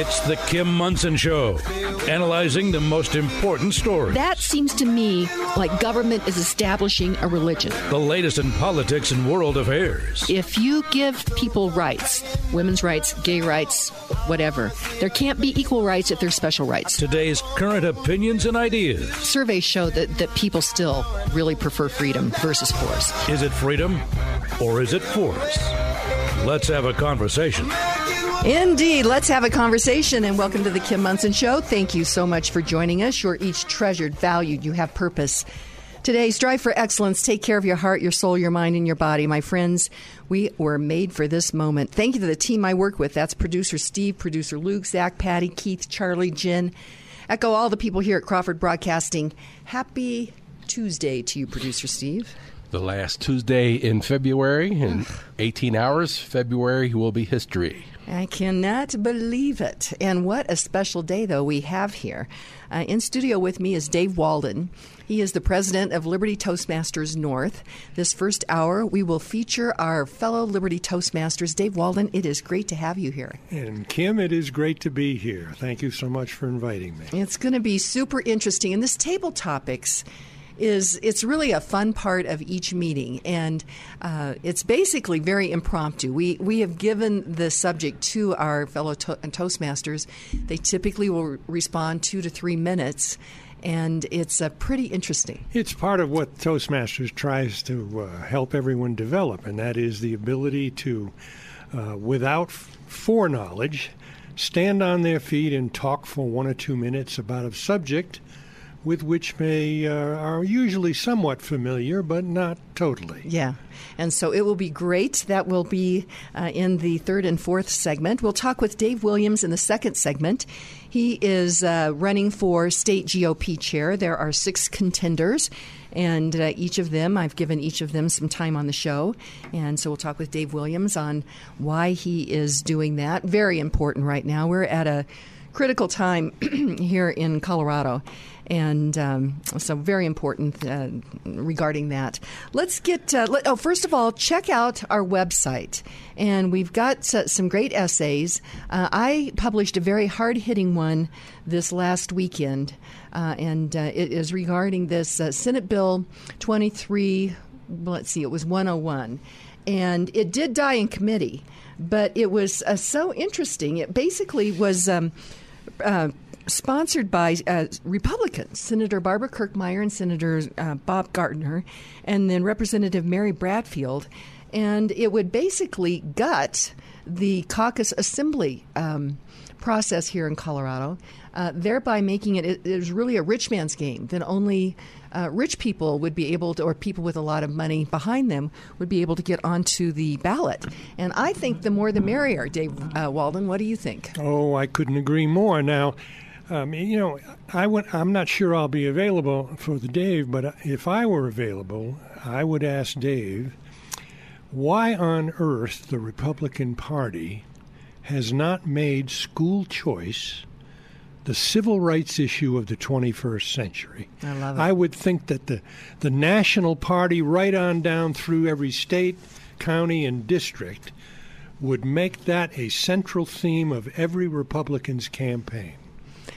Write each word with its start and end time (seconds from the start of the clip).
It's 0.00 0.20
the 0.20 0.36
Kim 0.46 0.72
Monson 0.72 1.16
Show, 1.16 1.58
analyzing 2.08 2.70
the 2.70 2.80
most 2.80 3.16
important 3.16 3.74
stories. 3.74 4.14
That 4.14 4.38
seems 4.38 4.72
to 4.74 4.84
me 4.84 5.26
like 5.56 5.80
government 5.80 6.28
is 6.28 6.36
establishing 6.36 7.16
a 7.16 7.26
religion. 7.26 7.72
The 7.90 7.98
latest 7.98 8.38
in 8.38 8.52
politics 8.52 9.10
and 9.10 9.28
world 9.28 9.56
affairs. 9.56 10.24
If 10.30 10.56
you 10.56 10.84
give 10.92 11.26
people 11.34 11.72
rights, 11.72 12.22
women's 12.52 12.84
rights, 12.84 13.12
gay 13.22 13.40
rights, 13.40 13.88
whatever, 14.28 14.70
there 15.00 15.08
can't 15.08 15.40
be 15.40 15.60
equal 15.60 15.82
rights 15.82 16.12
if 16.12 16.20
there's 16.20 16.36
special 16.36 16.64
rights. 16.64 16.96
Today's 16.96 17.42
current 17.56 17.84
opinions 17.84 18.46
and 18.46 18.56
ideas. 18.56 19.12
Surveys 19.14 19.64
show 19.64 19.90
that, 19.90 20.16
that 20.18 20.32
people 20.36 20.62
still 20.62 21.04
really 21.32 21.56
prefer 21.56 21.88
freedom 21.88 22.30
versus 22.38 22.70
force. 22.70 23.28
Is 23.28 23.42
it 23.42 23.50
freedom 23.50 24.00
or 24.62 24.80
is 24.80 24.92
it 24.92 25.02
force? 25.02 25.58
Let's 26.44 26.68
have 26.68 26.84
a 26.84 26.92
conversation. 26.92 27.68
Indeed. 28.48 29.04
Let's 29.04 29.28
have 29.28 29.44
a 29.44 29.50
conversation 29.50 30.24
and 30.24 30.38
welcome 30.38 30.64
to 30.64 30.70
the 30.70 30.80
Kim 30.80 31.02
Monson 31.02 31.32
Show. 31.32 31.60
Thank 31.60 31.94
you 31.94 32.02
so 32.02 32.26
much 32.26 32.50
for 32.50 32.62
joining 32.62 33.02
us. 33.02 33.22
You're 33.22 33.36
each 33.36 33.66
treasured, 33.66 34.14
valued, 34.14 34.64
you 34.64 34.72
have 34.72 34.94
purpose. 34.94 35.44
Today, 36.02 36.30
strive 36.30 36.62
for 36.62 36.72
excellence. 36.74 37.20
Take 37.20 37.42
care 37.42 37.58
of 37.58 37.66
your 37.66 37.76
heart, 37.76 38.00
your 38.00 38.10
soul, 38.10 38.38
your 38.38 38.50
mind, 38.50 38.74
and 38.74 38.86
your 38.86 38.96
body. 38.96 39.26
My 39.26 39.42
friends, 39.42 39.90
we 40.30 40.48
were 40.56 40.78
made 40.78 41.12
for 41.12 41.28
this 41.28 41.52
moment. 41.52 41.90
Thank 41.92 42.14
you 42.14 42.22
to 42.22 42.26
the 42.26 42.34
team 42.34 42.64
I 42.64 42.72
work 42.72 42.98
with. 42.98 43.12
That's 43.12 43.34
producer 43.34 43.76
Steve, 43.76 44.16
producer 44.16 44.58
Luke, 44.58 44.86
Zach, 44.86 45.18
Patty, 45.18 45.50
Keith, 45.50 45.90
Charlie, 45.90 46.30
Jen. 46.30 46.72
Echo 47.28 47.50
all 47.50 47.68
the 47.68 47.76
people 47.76 48.00
here 48.00 48.16
at 48.16 48.24
Crawford 48.24 48.58
Broadcasting. 48.58 49.34
Happy 49.64 50.32
Tuesday 50.66 51.20
to 51.20 51.38
you, 51.38 51.46
producer 51.46 51.86
Steve. 51.86 52.34
The 52.70 52.80
last 52.80 53.22
Tuesday 53.22 53.76
in 53.76 54.02
February, 54.02 54.70
in 54.70 55.06
18 55.38 55.74
hours, 55.74 56.18
February 56.18 56.92
will 56.92 57.12
be 57.12 57.24
history. 57.24 57.86
I 58.06 58.26
cannot 58.26 59.02
believe 59.02 59.62
it. 59.62 59.94
And 60.02 60.26
what 60.26 60.50
a 60.50 60.56
special 60.56 61.02
day, 61.02 61.24
though, 61.24 61.44
we 61.44 61.60
have 61.62 61.94
here. 61.94 62.28
Uh, 62.70 62.84
in 62.86 63.00
studio 63.00 63.38
with 63.38 63.58
me 63.58 63.74
is 63.74 63.88
Dave 63.88 64.18
Walden. 64.18 64.68
He 65.06 65.22
is 65.22 65.32
the 65.32 65.40
president 65.40 65.94
of 65.94 66.04
Liberty 66.04 66.36
Toastmasters 66.36 67.16
North. 67.16 67.64
This 67.94 68.12
first 68.12 68.44
hour, 68.50 68.84
we 68.84 69.02
will 69.02 69.18
feature 69.18 69.74
our 69.80 70.04
fellow 70.04 70.44
Liberty 70.44 70.78
Toastmasters. 70.78 71.54
Dave 71.54 71.74
Walden, 71.74 72.10
it 72.12 72.26
is 72.26 72.42
great 72.42 72.68
to 72.68 72.74
have 72.74 72.98
you 72.98 73.10
here. 73.10 73.38
And 73.50 73.88
Kim, 73.88 74.18
it 74.18 74.32
is 74.32 74.50
great 74.50 74.80
to 74.80 74.90
be 74.90 75.16
here. 75.16 75.52
Thank 75.56 75.80
you 75.80 75.90
so 75.90 76.10
much 76.10 76.34
for 76.34 76.46
inviting 76.48 76.98
me. 76.98 77.06
It's 77.12 77.38
going 77.38 77.54
to 77.54 77.60
be 77.60 77.78
super 77.78 78.20
interesting. 78.20 78.74
And 78.74 78.82
this 78.82 78.96
table 78.96 79.32
topics 79.32 80.04
is 80.58 80.98
it's 81.02 81.24
really 81.24 81.52
a 81.52 81.60
fun 81.60 81.92
part 81.92 82.26
of 82.26 82.42
each 82.42 82.74
meeting, 82.74 83.20
and 83.24 83.64
uh, 84.02 84.34
it's 84.42 84.62
basically 84.62 85.20
very 85.20 85.50
impromptu. 85.50 86.12
We 86.12 86.36
we 86.40 86.60
have 86.60 86.78
given 86.78 87.32
the 87.32 87.50
subject 87.50 88.00
to 88.12 88.34
our 88.36 88.66
fellow 88.66 88.94
to- 88.94 89.16
Toastmasters. 89.16 90.06
They 90.46 90.56
typically 90.56 91.10
will 91.10 91.38
respond 91.46 92.02
two 92.02 92.22
to 92.22 92.30
three 92.30 92.56
minutes. 92.56 93.18
And 93.60 94.06
it's 94.12 94.40
uh, 94.40 94.50
pretty 94.50 94.84
interesting. 94.84 95.44
It's 95.52 95.72
part 95.72 95.98
of 95.98 96.10
what 96.10 96.38
Toastmasters 96.38 97.12
tries 97.12 97.60
to 97.64 98.02
uh, 98.02 98.22
help 98.22 98.54
everyone 98.54 98.94
develop, 98.94 99.46
and 99.46 99.58
that 99.58 99.76
is 99.76 99.98
the 99.98 100.14
ability 100.14 100.70
to, 100.70 101.12
uh, 101.76 101.96
without 101.98 102.52
foreknowledge, 102.52 103.90
stand 104.36 104.80
on 104.80 105.02
their 105.02 105.18
feet 105.18 105.52
and 105.52 105.74
talk 105.74 106.06
for 106.06 106.28
one 106.28 106.46
or 106.46 106.54
two 106.54 106.76
minutes 106.76 107.18
about 107.18 107.44
a 107.44 107.52
subject 107.52 108.20
with 108.84 109.02
which 109.02 109.36
they 109.36 109.86
uh, 109.86 109.92
are 109.92 110.44
usually 110.44 110.94
somewhat 110.94 111.42
familiar, 111.42 112.02
but 112.02 112.24
not 112.24 112.58
totally. 112.74 113.22
Yeah. 113.24 113.54
And 113.96 114.12
so 114.12 114.32
it 114.32 114.42
will 114.42 114.54
be 114.54 114.70
great. 114.70 115.24
That 115.26 115.48
will 115.48 115.64
be 115.64 116.06
uh, 116.34 116.50
in 116.54 116.78
the 116.78 116.98
third 116.98 117.24
and 117.24 117.40
fourth 117.40 117.68
segment. 117.68 118.22
We'll 118.22 118.32
talk 118.32 118.60
with 118.60 118.78
Dave 118.78 119.02
Williams 119.02 119.42
in 119.42 119.50
the 119.50 119.56
second 119.56 119.96
segment. 119.96 120.46
He 120.88 121.18
is 121.20 121.62
uh, 121.64 121.92
running 121.94 122.30
for 122.30 122.70
state 122.70 123.06
GOP 123.06 123.58
chair. 123.58 123.96
There 123.96 124.16
are 124.16 124.32
six 124.32 124.68
contenders, 124.68 125.50
and 125.92 126.34
uh, 126.40 126.52
each 126.56 126.78
of 126.78 126.90
them, 126.90 127.18
I've 127.18 127.36
given 127.36 127.58
each 127.58 127.80
of 127.80 127.92
them 127.92 128.08
some 128.08 128.28
time 128.28 128.56
on 128.56 128.66
the 128.66 128.72
show. 128.72 129.14
And 129.52 129.78
so 129.78 129.90
we'll 129.90 129.96
talk 129.96 130.18
with 130.18 130.30
Dave 130.30 130.54
Williams 130.54 130.96
on 130.96 131.24
why 131.58 131.90
he 131.90 132.22
is 132.22 132.62
doing 132.62 132.96
that. 132.96 133.24
Very 133.24 133.58
important 133.58 134.06
right 134.06 134.24
now. 134.24 134.46
We're 134.46 134.64
at 134.64 134.86
a 134.86 135.04
critical 135.52 135.88
time 135.88 136.32
here 136.78 137.10
in 137.10 137.40
Colorado 137.40 138.02
and 138.50 138.96
um, 138.96 139.40
so 139.58 139.76
very 139.76 140.06
important 140.06 140.66
uh, 140.66 140.88
regarding 141.24 141.90
that. 141.90 142.18
Let's 142.52 142.80
get. 142.80 143.14
Uh, 143.14 143.26
let, 143.28 143.46
oh, 143.46 143.56
first 143.56 143.84
of 143.84 143.92
all, 143.92 144.12
check 144.12 144.48
out 144.48 144.82
our 144.90 145.04
website, 145.04 145.82
and 146.16 146.50
we've 146.50 146.72
got 146.72 147.14
uh, 147.14 147.26
some 147.26 147.48
great 147.48 147.72
essays. 147.72 148.40
Uh, 148.70 148.88
I 148.90 149.32
published 149.36 149.76
a 149.76 149.80
very 149.80 150.06
hard 150.06 150.36
hitting 150.36 150.74
one 150.74 151.08
this 151.46 151.72
last 151.72 152.12
weekend, 152.12 152.74
uh, 153.12 153.34
and 153.38 153.74
uh, 153.76 153.90
it 153.94 154.12
is 154.12 154.32
regarding 154.32 154.86
this 154.86 155.20
Senate 155.30 155.68
Bill 155.68 156.04
twenty 156.38 156.70
three. 156.70 157.36
Let's 157.68 158.10
see, 158.10 158.22
it 158.22 158.30
was 158.30 158.46
one 158.46 158.66
hundred 158.66 158.82
one, 158.82 159.20
and 159.66 160.10
it 160.14 160.32
did 160.32 160.54
die 160.54 160.74
in 160.74 160.88
committee, 160.88 161.44
but 161.78 162.12
it 162.14 162.30
was 162.30 162.62
so 162.76 163.12
interesting. 163.14 163.78
It 163.78 163.92
basically 163.92 164.52
was. 164.52 164.88
Um, 164.88 165.12
sponsored 166.48 167.10
by 167.10 167.36
uh, 167.46 167.66
Republicans, 167.84 168.58
Senator 168.58 169.00
Barbara 169.00 169.28
Kirkmeyer 169.28 169.80
and 169.80 169.92
Senator 169.92 170.42
uh, 170.58 170.74
Bob 170.74 171.12
Gardner, 171.12 171.64
and 172.04 172.28
then 172.28 172.42
Representative 172.42 173.04
Mary 173.04 173.32
Bradfield. 173.32 174.08
And 174.52 174.90
it 174.92 175.12
would 175.12 175.30
basically 175.30 176.00
gut 176.00 176.72
the 177.06 177.42
caucus 177.42 177.92
assembly 177.96 178.64
um, 178.76 179.18
process 179.58 180.08
here 180.08 180.26
in 180.26 180.36
Colorado, 180.36 180.98
uh, 181.34 181.52
thereby 181.54 182.00
making 182.00 182.36
it, 182.36 182.44
it, 182.44 182.66
it 182.66 182.76
was 182.76 182.90
really 182.92 183.16
a 183.16 183.22
rich 183.22 183.50
man's 183.50 183.74
game 183.74 184.06
Then 184.06 184.22
only 184.22 184.76
uh, 185.14 185.28
rich 185.30 185.58
people 185.58 185.98
would 185.98 186.14
be 186.14 186.32
able 186.32 186.54
to, 186.54 186.62
or 186.62 186.74
people 186.74 187.04
with 187.04 187.16
a 187.16 187.20
lot 187.20 187.42
of 187.42 187.50
money 187.50 187.84
behind 187.84 188.30
them, 188.30 188.50
would 188.78 188.88
be 188.88 189.02
able 189.02 189.16
to 189.16 189.22
get 189.22 189.44
onto 189.44 189.92
the 189.92 190.16
ballot. 190.18 190.64
And 190.96 191.12
I 191.14 191.32
think 191.32 191.62
the 191.62 191.70
more 191.70 191.92
the 191.92 192.00
merrier, 192.00 192.48
Dave 192.48 192.72
uh, 192.96 193.10
Walden. 193.10 193.48
What 193.48 193.58
do 193.58 193.64
you 193.64 193.76
think? 193.76 194.12
Oh, 194.18 194.54
I 194.54 194.66
couldn't 194.66 194.96
agree 194.96 195.26
more. 195.26 195.62
Now, 195.62 195.94
um, 196.50 196.74
you 196.74 196.98
know, 196.98 197.18
I 197.52 197.66
would, 197.66 197.86
I'm 197.92 198.12
not 198.12 198.28
sure 198.28 198.54
I'll 198.54 198.68
be 198.68 198.86
available 198.86 199.50
for 199.56 199.78
the 199.78 199.88
Dave, 199.88 200.30
but 200.30 200.54
if 200.64 200.88
I 200.88 201.06
were 201.06 201.26
available, 201.26 201.96
I 202.24 202.44
would 202.44 202.64
ask 202.64 202.98
Dave 202.98 203.54
why 204.50 204.94
on 204.94 205.32
earth 205.38 205.88
the 205.88 205.98
Republican 205.98 206.74
Party 206.74 207.44
has 208.02 208.32
not 208.32 208.66
made 208.66 209.10
school 209.10 209.64
choice 209.66 210.44
the 211.24 211.34
civil 211.34 211.78
rights 211.78 212.18
issue 212.18 212.56
of 212.56 212.66
the 212.66 212.76
21st 212.76 213.52
century. 213.52 214.08
I 214.22 214.32
love 214.32 214.56
it. 214.56 214.60
I 214.62 214.72
would 214.72 214.94
think 214.94 215.26
that 215.26 215.46
the, 215.46 215.60
the 216.00 216.08
national 216.08 216.74
party, 216.74 217.20
right 217.20 217.54
on 217.54 217.82
down 217.82 218.14
through 218.14 218.48
every 218.48 218.70
state, 218.70 219.18
county, 219.58 220.06
and 220.06 220.26
district, 220.26 220.90
would 221.60 221.84
make 221.84 222.24
that 222.24 222.58
a 222.58 222.70
central 222.70 223.26
theme 223.26 223.72
of 223.72 223.88
every 223.98 224.26
Republican's 224.26 225.08
campaign. 225.08 225.74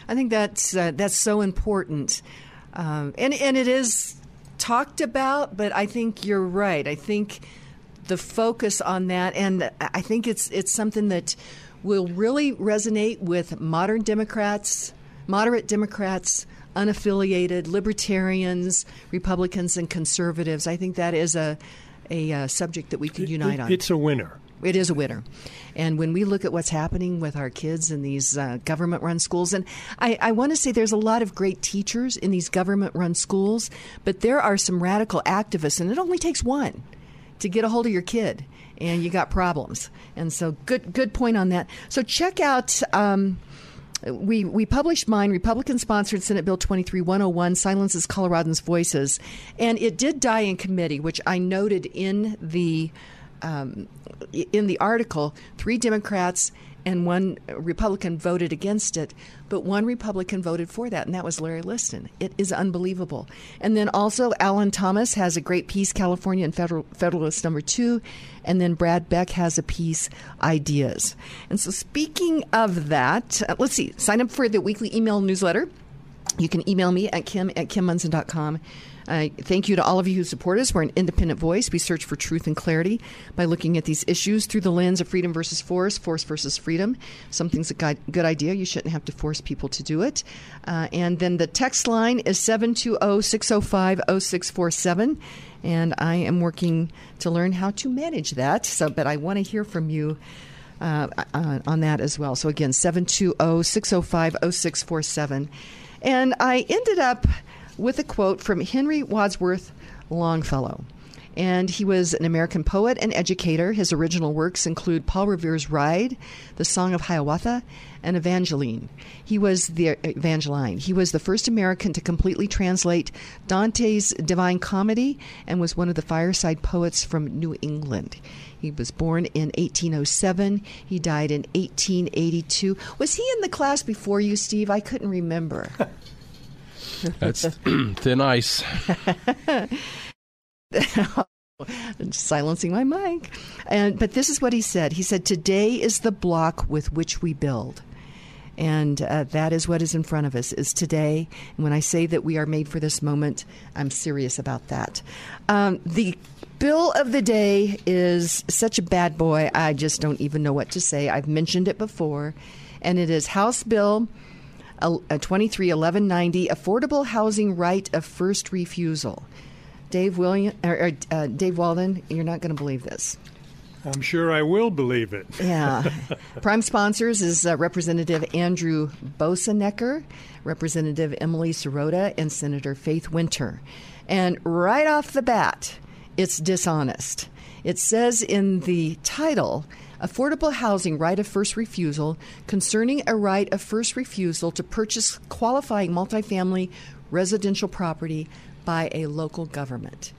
I 0.07 0.15
think 0.15 0.29
that's 0.29 0.75
uh, 0.75 0.91
that's 0.93 1.15
so 1.15 1.41
important, 1.41 2.21
um, 2.73 3.13
and 3.17 3.33
and 3.33 3.57
it 3.57 3.67
is 3.67 4.15
talked 4.57 5.01
about. 5.01 5.57
But 5.57 5.75
I 5.75 5.85
think 5.85 6.25
you're 6.25 6.45
right. 6.45 6.87
I 6.87 6.95
think 6.95 7.39
the 8.07 8.17
focus 8.17 8.81
on 8.81 9.07
that, 9.07 9.35
and 9.35 9.69
I 9.79 10.01
think 10.01 10.27
it's 10.27 10.49
it's 10.51 10.71
something 10.71 11.09
that 11.09 11.35
will 11.83 12.07
really 12.07 12.53
resonate 12.53 13.19
with 13.19 13.59
modern 13.59 14.01
Democrats, 14.01 14.93
moderate 15.27 15.67
Democrats, 15.67 16.45
unaffiliated 16.75 17.67
libertarians, 17.67 18.85
Republicans, 19.11 19.77
and 19.77 19.89
conservatives. 19.89 20.67
I 20.67 20.77
think 20.77 20.95
that 20.95 21.13
is 21.13 21.35
a 21.35 21.57
a 22.09 22.33
uh, 22.33 22.47
subject 22.47 22.89
that 22.89 22.99
we 22.99 23.09
could 23.09 23.29
unite 23.29 23.55
it, 23.55 23.59
on. 23.61 23.71
It's 23.71 23.89
a 23.89 23.97
winner. 23.97 24.39
It 24.63 24.75
is 24.75 24.89
a 24.89 24.93
winner. 24.93 25.23
And 25.75 25.97
when 25.97 26.13
we 26.13 26.23
look 26.23 26.45
at 26.45 26.53
what's 26.53 26.69
happening 26.69 27.19
with 27.19 27.35
our 27.35 27.49
kids 27.49 27.91
in 27.91 28.01
these 28.01 28.37
uh, 28.37 28.59
government 28.65 29.03
run 29.03 29.19
schools, 29.19 29.53
and 29.53 29.65
I, 29.99 30.17
I 30.21 30.31
want 30.31 30.51
to 30.51 30.55
say 30.55 30.71
there's 30.71 30.91
a 30.91 30.97
lot 30.97 31.21
of 31.21 31.35
great 31.35 31.61
teachers 31.61 32.17
in 32.17 32.31
these 32.31 32.49
government 32.49 32.93
run 32.95 33.13
schools, 33.13 33.69
but 34.03 34.21
there 34.21 34.39
are 34.39 34.57
some 34.57 34.81
radical 34.81 35.21
activists, 35.25 35.79
and 35.79 35.91
it 35.91 35.97
only 35.97 36.17
takes 36.17 36.43
one 36.43 36.83
to 37.39 37.49
get 37.49 37.63
a 37.63 37.69
hold 37.69 37.85
of 37.85 37.91
your 37.91 38.01
kid, 38.01 38.45
and 38.77 39.03
you 39.03 39.09
got 39.09 39.29
problems. 39.29 39.89
And 40.15 40.31
so, 40.31 40.55
good, 40.65 40.93
good 40.93 41.13
point 41.13 41.37
on 41.37 41.49
that. 41.49 41.69
So, 41.89 42.01
check 42.01 42.39
out. 42.39 42.81
Um, 42.93 43.39
we 44.05 44.45
we 44.45 44.65
published 44.65 45.07
mine, 45.07 45.29
Republican 45.29 45.77
sponsored 45.77 46.23
Senate 46.23 46.43
Bill 46.43 46.57
23101, 46.57 47.55
Silences 47.55 48.07
Coloradans' 48.07 48.61
Voices. 48.61 49.19
And 49.59 49.79
it 49.79 49.97
did 49.97 50.19
die 50.19 50.41
in 50.41 50.57
committee, 50.57 50.99
which 50.99 51.21
I 51.27 51.37
noted 51.37 51.85
in 51.85 52.35
the 52.41 52.91
um, 53.41 53.87
in 54.51 54.67
the 54.67 54.79
article, 54.79 55.35
three 55.57 55.77
Democrats 55.77 56.51
and 56.85 57.05
one 57.05 57.37
Republican 57.47 58.17
voted 58.17 58.51
against 58.51 58.97
it, 58.97 59.13
but 59.49 59.61
one 59.61 59.85
Republican 59.85 60.41
voted 60.41 60.69
for 60.69 60.89
that, 60.89 61.05
and 61.05 61.15
that 61.15 61.23
was 61.23 61.39
Larry 61.39 61.61
Liston. 61.61 62.09
It 62.19 62.33
is 62.37 62.51
unbelievable. 62.51 63.27
And 63.59 63.77
then 63.77 63.89
also, 63.89 64.31
Alan 64.39 64.71
Thomas 64.71 65.13
has 65.13 65.37
a 65.37 65.41
great 65.41 65.67
piece, 65.67 65.93
California 65.93 66.45
and 66.45 66.55
Federal, 66.55 66.85
Federalist 66.93 67.43
number 67.43 67.61
two, 67.61 68.01
and 68.43 68.59
then 68.59 68.73
Brad 68.73 69.09
Beck 69.09 69.31
has 69.31 69.57
a 69.57 69.63
piece, 69.63 70.09
Ideas. 70.41 71.15
And 71.49 71.59
so, 71.59 71.71
speaking 71.71 72.43
of 72.53 72.89
that, 72.89 73.41
uh, 73.47 73.55
let's 73.59 73.73
see, 73.73 73.93
sign 73.97 74.21
up 74.21 74.31
for 74.31 74.49
the 74.49 74.61
weekly 74.61 74.95
email 74.95 75.21
newsletter. 75.21 75.69
You 76.37 76.49
can 76.49 76.67
email 76.67 76.91
me 76.91 77.09
at 77.09 77.25
kim 77.25 77.49
at 77.51 77.67
kimmonson.com. 77.67 78.59
Uh, 79.11 79.27
thank 79.39 79.67
you 79.67 79.75
to 79.75 79.83
all 79.83 79.99
of 79.99 80.07
you 80.07 80.15
who 80.15 80.23
support 80.23 80.57
us. 80.57 80.73
We're 80.73 80.83
an 80.83 80.93
independent 80.95 81.37
voice. 81.37 81.69
We 81.69 81.79
search 81.79 82.05
for 82.05 82.15
truth 82.15 82.47
and 82.47 82.55
clarity 82.55 83.01
by 83.35 83.43
looking 83.43 83.77
at 83.77 83.83
these 83.83 84.05
issues 84.07 84.45
through 84.45 84.61
the 84.61 84.71
lens 84.71 85.01
of 85.01 85.07
freedom 85.09 85.33
versus 85.33 85.59
force, 85.59 85.97
force 85.97 86.23
versus 86.23 86.57
freedom. 86.57 86.95
Something's 87.29 87.69
a 87.71 87.73
good 87.73 88.23
idea. 88.23 88.53
You 88.53 88.63
shouldn't 88.63 88.93
have 88.93 89.03
to 89.03 89.11
force 89.11 89.41
people 89.41 89.67
to 89.67 89.83
do 89.83 90.01
it. 90.01 90.23
Uh, 90.65 90.87
and 90.93 91.19
then 91.19 91.35
the 91.35 91.45
text 91.45 91.89
line 91.89 92.19
is 92.19 92.39
720 92.39 93.21
605 93.21 93.99
0647. 94.07 95.19
And 95.61 95.93
I 95.97 96.15
am 96.15 96.39
working 96.39 96.89
to 97.19 97.29
learn 97.29 97.51
how 97.51 97.71
to 97.71 97.89
manage 97.89 98.31
that. 98.31 98.65
So, 98.65 98.89
but 98.89 99.07
I 99.07 99.17
want 99.17 99.35
to 99.37 99.43
hear 99.43 99.65
from 99.65 99.89
you. 99.89 100.17
Uh, 100.79 101.07
uh 101.35 101.59
on 101.67 101.81
that 101.81 102.01
as 102.01 102.17
well. 102.17 102.35
So 102.35 102.49
again, 102.49 102.73
720 102.73 103.61
605 103.61 104.37
0647. 104.41 105.47
And 106.01 106.33
I 106.39 106.65
ended 106.67 106.97
up 106.97 107.27
with 107.81 107.97
a 107.97 108.03
quote 108.03 108.39
from 108.39 108.61
Henry 108.61 109.01
Wadsworth 109.01 109.71
Longfellow. 110.09 110.83
And 111.35 111.69
he 111.69 111.85
was 111.85 112.13
an 112.13 112.25
American 112.25 112.63
poet 112.63 112.97
and 113.01 113.13
educator. 113.13 113.71
His 113.71 113.93
original 113.93 114.33
works 114.33 114.67
include 114.67 115.07
Paul 115.07 115.27
Revere's 115.27 115.69
Ride, 115.69 116.17
The 116.57 116.65
Song 116.65 116.93
of 116.93 117.01
Hiawatha, 117.01 117.63
and 118.03 118.17
Evangeline. 118.17 118.89
He 119.23 119.37
was 119.37 119.67
the 119.67 119.97
Evangeline. 120.03 120.77
He 120.77 120.91
was 120.91 121.11
the 121.11 121.19
first 121.19 121.47
American 121.47 121.93
to 121.93 122.01
completely 122.01 122.47
translate 122.47 123.11
Dante's 123.47 124.09
Divine 124.09 124.59
Comedy 124.59 125.17
and 125.47 125.61
was 125.61 125.77
one 125.77 125.87
of 125.87 125.95
the 125.95 126.01
fireside 126.01 126.61
poets 126.61 127.05
from 127.05 127.39
New 127.39 127.55
England. 127.61 128.17
He 128.59 128.71
was 128.71 128.91
born 128.91 129.25
in 129.27 129.51
1807. 129.57 130.61
He 130.85 130.99
died 130.99 131.31
in 131.31 131.45
1882. 131.55 132.75
Was 132.99 133.15
he 133.15 133.23
in 133.35 133.41
the 133.41 133.49
class 133.49 133.83
before 133.83 134.19
you, 134.19 134.35
Steve? 134.35 134.69
I 134.69 134.81
couldn't 134.81 135.09
remember. 135.09 135.69
That's 137.19 137.45
thin 137.95 138.21
ice. 138.21 138.63
silencing 142.11 142.71
my 142.71 142.83
mic. 142.83 143.31
And 143.67 143.97
but 143.99 144.13
this 144.13 144.29
is 144.29 144.41
what 144.41 144.53
he 144.53 144.61
said. 144.61 144.93
He 144.93 145.03
said, 145.03 145.25
"Today 145.25 145.75
is 145.75 145.99
the 145.99 146.11
block 146.11 146.65
with 146.69 146.91
which 146.93 147.21
we 147.21 147.33
build." 147.33 147.81
And 148.57 149.01
uh, 149.01 149.23
that 149.25 149.53
is 149.53 149.67
what 149.67 149.81
is 149.81 149.95
in 149.95 150.03
front 150.03 150.27
of 150.27 150.35
us 150.35 150.53
is 150.53 150.73
today. 150.73 151.27
And 151.57 151.63
when 151.63 151.73
I 151.73 151.79
say 151.79 152.05
that 152.05 152.23
we 152.23 152.37
are 152.37 152.45
made 152.45 152.67
for 152.67 152.79
this 152.79 153.01
moment, 153.01 153.45
I'm 153.75 153.89
serious 153.89 154.37
about 154.37 154.67
that. 154.67 155.01
Um, 155.49 155.79
the 155.85 156.17
bill 156.59 156.91
of 156.91 157.11
the 157.11 157.21
day 157.21 157.79
is 157.87 158.43
such 158.49 158.77
a 158.77 158.83
bad 158.83 159.17
boy. 159.17 159.49
I 159.55 159.73
just 159.73 160.01
don't 160.01 160.21
even 160.21 160.43
know 160.43 160.53
what 160.53 160.69
to 160.71 160.81
say. 160.81 161.09
I've 161.09 161.27
mentioned 161.27 161.67
it 161.67 161.77
before, 161.77 162.35
and 162.81 162.99
it 162.99 163.09
is 163.09 163.27
House 163.27 163.63
Bill 163.63 164.07
231190 164.81 166.47
Affordable 166.47 167.05
Housing 167.05 167.55
Right 167.55 167.89
of 167.93 168.03
First 168.05 168.51
Refusal. 168.51 169.23
Dave 169.89 170.17
William 170.17 170.55
or, 170.63 170.91
uh, 171.11 171.27
Dave 171.27 171.57
Walden, 171.57 172.01
you're 172.09 172.23
not 172.23 172.41
going 172.41 172.55
to 172.55 172.61
believe 172.61 172.83
this. 172.83 173.17
I'm 173.83 174.01
sure 174.01 174.31
I 174.31 174.43
will 174.43 174.69
believe 174.69 175.13
it. 175.13 175.25
yeah. 175.39 175.83
Prime 176.41 176.61
sponsors 176.61 177.21
is 177.21 177.45
uh, 177.45 177.57
Representative 177.57 178.23
Andrew 178.35 178.91
Boesenecker, 179.19 180.03
Representative 180.43 181.15
Emily 181.19 181.51
Sirota, 181.51 182.13
and 182.17 182.31
Senator 182.31 182.75
Faith 182.75 183.09
Winter. 183.09 183.59
And 184.07 184.37
right 184.43 184.85
off 184.87 185.13
the 185.13 185.21
bat, 185.23 185.77
it's 186.15 186.37
dishonest. 186.37 187.27
It 187.63 187.79
says 187.79 188.21
in 188.21 188.61
the 188.61 188.97
title 189.03 189.65
affordable 190.01 190.53
housing 190.53 190.97
right 190.97 191.19
of 191.19 191.27
first 191.27 191.55
refusal 191.55 192.17
concerning 192.47 193.03
a 193.07 193.15
right 193.15 193.51
of 193.53 193.61
first 193.61 193.95
refusal 193.95 194.51
to 194.51 194.63
purchase 194.63 195.19
qualifying 195.29 195.91
multifamily 195.91 196.69
residential 197.11 197.67
property 197.67 198.27
by 198.65 198.89
a 198.93 199.05
local 199.05 199.45
government. 199.45 200.13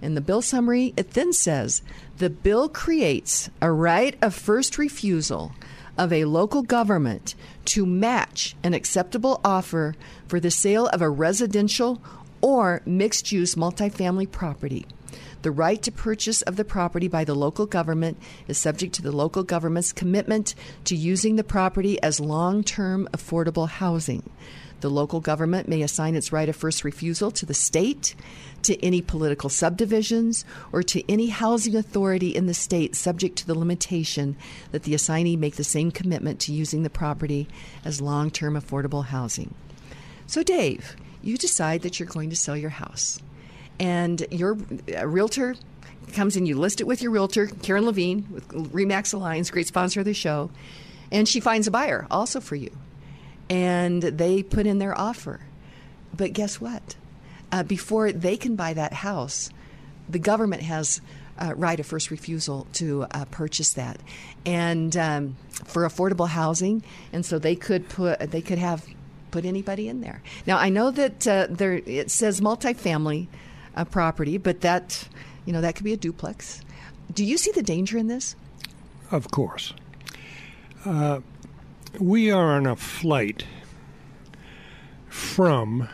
In 0.00 0.14
the 0.14 0.20
bill 0.20 0.42
summary, 0.42 0.94
it 0.96 1.12
then 1.12 1.32
says 1.32 1.82
the 2.18 2.30
bill 2.30 2.68
creates 2.68 3.50
a 3.60 3.70
right 3.70 4.16
of 4.22 4.34
first 4.34 4.78
refusal 4.78 5.52
of 5.96 6.12
a 6.12 6.24
local 6.24 6.62
government 6.62 7.34
to 7.64 7.84
match 7.84 8.54
an 8.62 8.72
acceptable 8.72 9.40
offer 9.44 9.96
for 10.28 10.38
the 10.38 10.50
sale 10.50 10.86
of 10.88 11.02
a 11.02 11.10
residential 11.10 12.00
or 12.40 12.82
mixed 12.86 13.32
use 13.32 13.56
multifamily 13.56 14.30
property. 14.30 14.86
The 15.42 15.50
right 15.52 15.80
to 15.82 15.92
purchase 15.92 16.42
of 16.42 16.56
the 16.56 16.64
property 16.64 17.06
by 17.06 17.24
the 17.24 17.34
local 17.34 17.66
government 17.66 18.18
is 18.48 18.58
subject 18.58 18.94
to 18.94 19.02
the 19.02 19.12
local 19.12 19.44
government's 19.44 19.92
commitment 19.92 20.56
to 20.84 20.96
using 20.96 21.36
the 21.36 21.44
property 21.44 22.00
as 22.02 22.18
long 22.18 22.64
term 22.64 23.08
affordable 23.12 23.68
housing. 23.68 24.28
The 24.80 24.90
local 24.90 25.20
government 25.20 25.68
may 25.68 25.82
assign 25.82 26.14
its 26.16 26.32
right 26.32 26.48
of 26.48 26.56
first 26.56 26.84
refusal 26.84 27.30
to 27.32 27.46
the 27.46 27.54
state, 27.54 28.14
to 28.62 28.80
any 28.84 29.00
political 29.00 29.48
subdivisions, 29.48 30.44
or 30.72 30.82
to 30.84 31.08
any 31.10 31.28
housing 31.28 31.76
authority 31.76 32.34
in 32.34 32.46
the 32.46 32.54
state, 32.54 32.94
subject 32.96 33.36
to 33.38 33.46
the 33.46 33.58
limitation 33.58 34.36
that 34.72 34.84
the 34.84 34.94
assignee 34.94 35.36
make 35.36 35.56
the 35.56 35.64
same 35.64 35.90
commitment 35.90 36.40
to 36.40 36.52
using 36.52 36.82
the 36.82 36.90
property 36.90 37.48
as 37.84 38.00
long 38.00 38.30
term 38.30 38.54
affordable 38.54 39.04
housing. 39.06 39.54
So, 40.26 40.42
Dave, 40.42 40.96
you 41.22 41.36
decide 41.36 41.82
that 41.82 41.98
you're 41.98 42.08
going 42.08 42.30
to 42.30 42.36
sell 42.36 42.56
your 42.56 42.70
house 42.70 43.20
and 43.78 44.26
your 44.30 44.54
realtor 45.04 45.54
comes 46.12 46.36
in, 46.36 46.46
you 46.46 46.58
list 46.58 46.80
it 46.80 46.86
with 46.86 47.02
your 47.02 47.12
realtor, 47.12 47.46
Karen 47.46 47.84
Levine 47.84 48.26
with 48.30 48.48
Remax 48.48 49.12
Alliance, 49.14 49.50
great 49.50 49.66
sponsor 49.66 50.00
of 50.00 50.06
the 50.06 50.14
show, 50.14 50.50
and 51.12 51.28
she 51.28 51.40
finds 51.40 51.66
a 51.66 51.70
buyer 51.70 52.06
also 52.10 52.40
for 52.40 52.56
you. 52.56 52.70
And 53.50 54.02
they 54.02 54.42
put 54.42 54.66
in 54.66 54.78
their 54.78 54.98
offer. 54.98 55.40
But 56.14 56.32
guess 56.32 56.60
what? 56.60 56.96
Uh, 57.50 57.62
before 57.62 58.12
they 58.12 58.36
can 58.36 58.56
buy 58.56 58.74
that 58.74 58.92
house, 58.92 59.50
the 60.08 60.18
government 60.18 60.62
has 60.62 61.00
uh, 61.38 61.54
right 61.54 61.78
of 61.78 61.86
first 61.86 62.10
refusal 62.10 62.66
to 62.74 63.04
uh, 63.10 63.24
purchase 63.26 63.72
that, 63.74 64.00
and 64.44 64.96
um, 64.96 65.36
for 65.50 65.86
affordable 65.86 66.28
housing, 66.28 66.82
and 67.12 67.24
so 67.24 67.38
they 67.38 67.54
could 67.54 67.88
put 67.88 68.18
they 68.30 68.42
could 68.42 68.58
have 68.58 68.84
put 69.30 69.44
anybody 69.44 69.88
in 69.88 70.00
there. 70.00 70.20
Now 70.46 70.58
I 70.58 70.68
know 70.68 70.90
that 70.90 71.26
uh, 71.26 71.46
there 71.48 71.74
it 71.74 72.10
says 72.10 72.40
multifamily 72.40 73.28
a 73.78 73.84
property, 73.84 74.36
but 74.36 74.60
that 74.60 75.08
you 75.46 75.52
know 75.52 75.62
that 75.62 75.76
could 75.76 75.84
be 75.84 75.94
a 75.94 75.96
duplex. 75.96 76.60
Do 77.14 77.24
you 77.24 77.38
see 77.38 77.52
the 77.52 77.62
danger 77.62 77.96
in 77.96 78.08
this? 78.08 78.36
Of 79.10 79.30
course. 79.30 79.72
Uh, 80.84 81.20
we 81.98 82.30
are 82.30 82.52
on 82.52 82.66
a 82.66 82.76
flight 82.76 83.46
from 85.08 85.88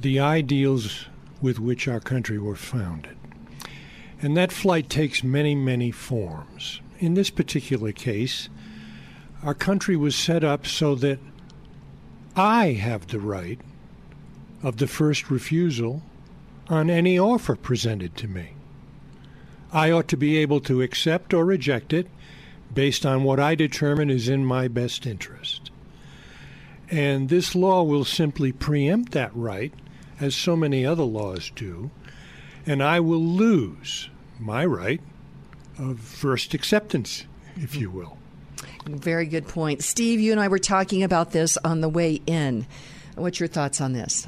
the 0.00 0.18
ideals 0.18 1.06
with 1.42 1.58
which 1.58 1.86
our 1.86 2.00
country 2.00 2.38
was 2.38 2.58
founded. 2.58 3.16
And 4.22 4.36
that 4.36 4.52
flight 4.52 4.88
takes 4.88 5.22
many, 5.22 5.54
many 5.54 5.90
forms. 5.90 6.80
In 6.98 7.14
this 7.14 7.30
particular 7.30 7.92
case, 7.92 8.48
our 9.42 9.54
country 9.54 9.96
was 9.96 10.14
set 10.14 10.44
up 10.44 10.66
so 10.66 10.94
that 10.96 11.18
I 12.36 12.72
have 12.72 13.06
the 13.06 13.20
right 13.20 13.60
of 14.62 14.76
the 14.76 14.86
first 14.86 15.30
refusal 15.30 16.02
on 16.70 16.88
any 16.88 17.18
offer 17.18 17.56
presented 17.56 18.16
to 18.16 18.28
me. 18.28 18.52
I 19.72 19.90
ought 19.90 20.08
to 20.08 20.16
be 20.16 20.38
able 20.38 20.60
to 20.60 20.82
accept 20.82 21.34
or 21.34 21.44
reject 21.44 21.92
it 21.92 22.06
based 22.72 23.04
on 23.04 23.24
what 23.24 23.40
I 23.40 23.54
determine 23.54 24.08
is 24.08 24.28
in 24.28 24.44
my 24.44 24.68
best 24.68 25.06
interest. 25.06 25.70
And 26.88 27.28
this 27.28 27.54
law 27.54 27.82
will 27.82 28.04
simply 28.04 28.52
preempt 28.52 29.12
that 29.12 29.34
right, 29.34 29.72
as 30.20 30.34
so 30.34 30.56
many 30.56 30.86
other 30.86 31.02
laws 31.02 31.50
do, 31.54 31.90
and 32.66 32.82
I 32.82 33.00
will 33.00 33.22
lose 33.22 34.08
my 34.38 34.64
right 34.64 35.00
of 35.78 36.00
first 36.00 36.54
acceptance, 36.54 37.24
if 37.56 37.74
you 37.74 37.90
will. 37.90 38.18
Very 38.86 39.26
good 39.26 39.48
point. 39.48 39.82
Steve, 39.82 40.20
you 40.20 40.32
and 40.32 40.40
I 40.40 40.48
were 40.48 40.58
talking 40.58 41.02
about 41.02 41.32
this 41.32 41.56
on 41.58 41.80
the 41.80 41.88
way 41.88 42.20
in. 42.26 42.66
What's 43.14 43.40
your 43.40 43.48
thoughts 43.48 43.80
on 43.80 43.92
this? 43.92 44.26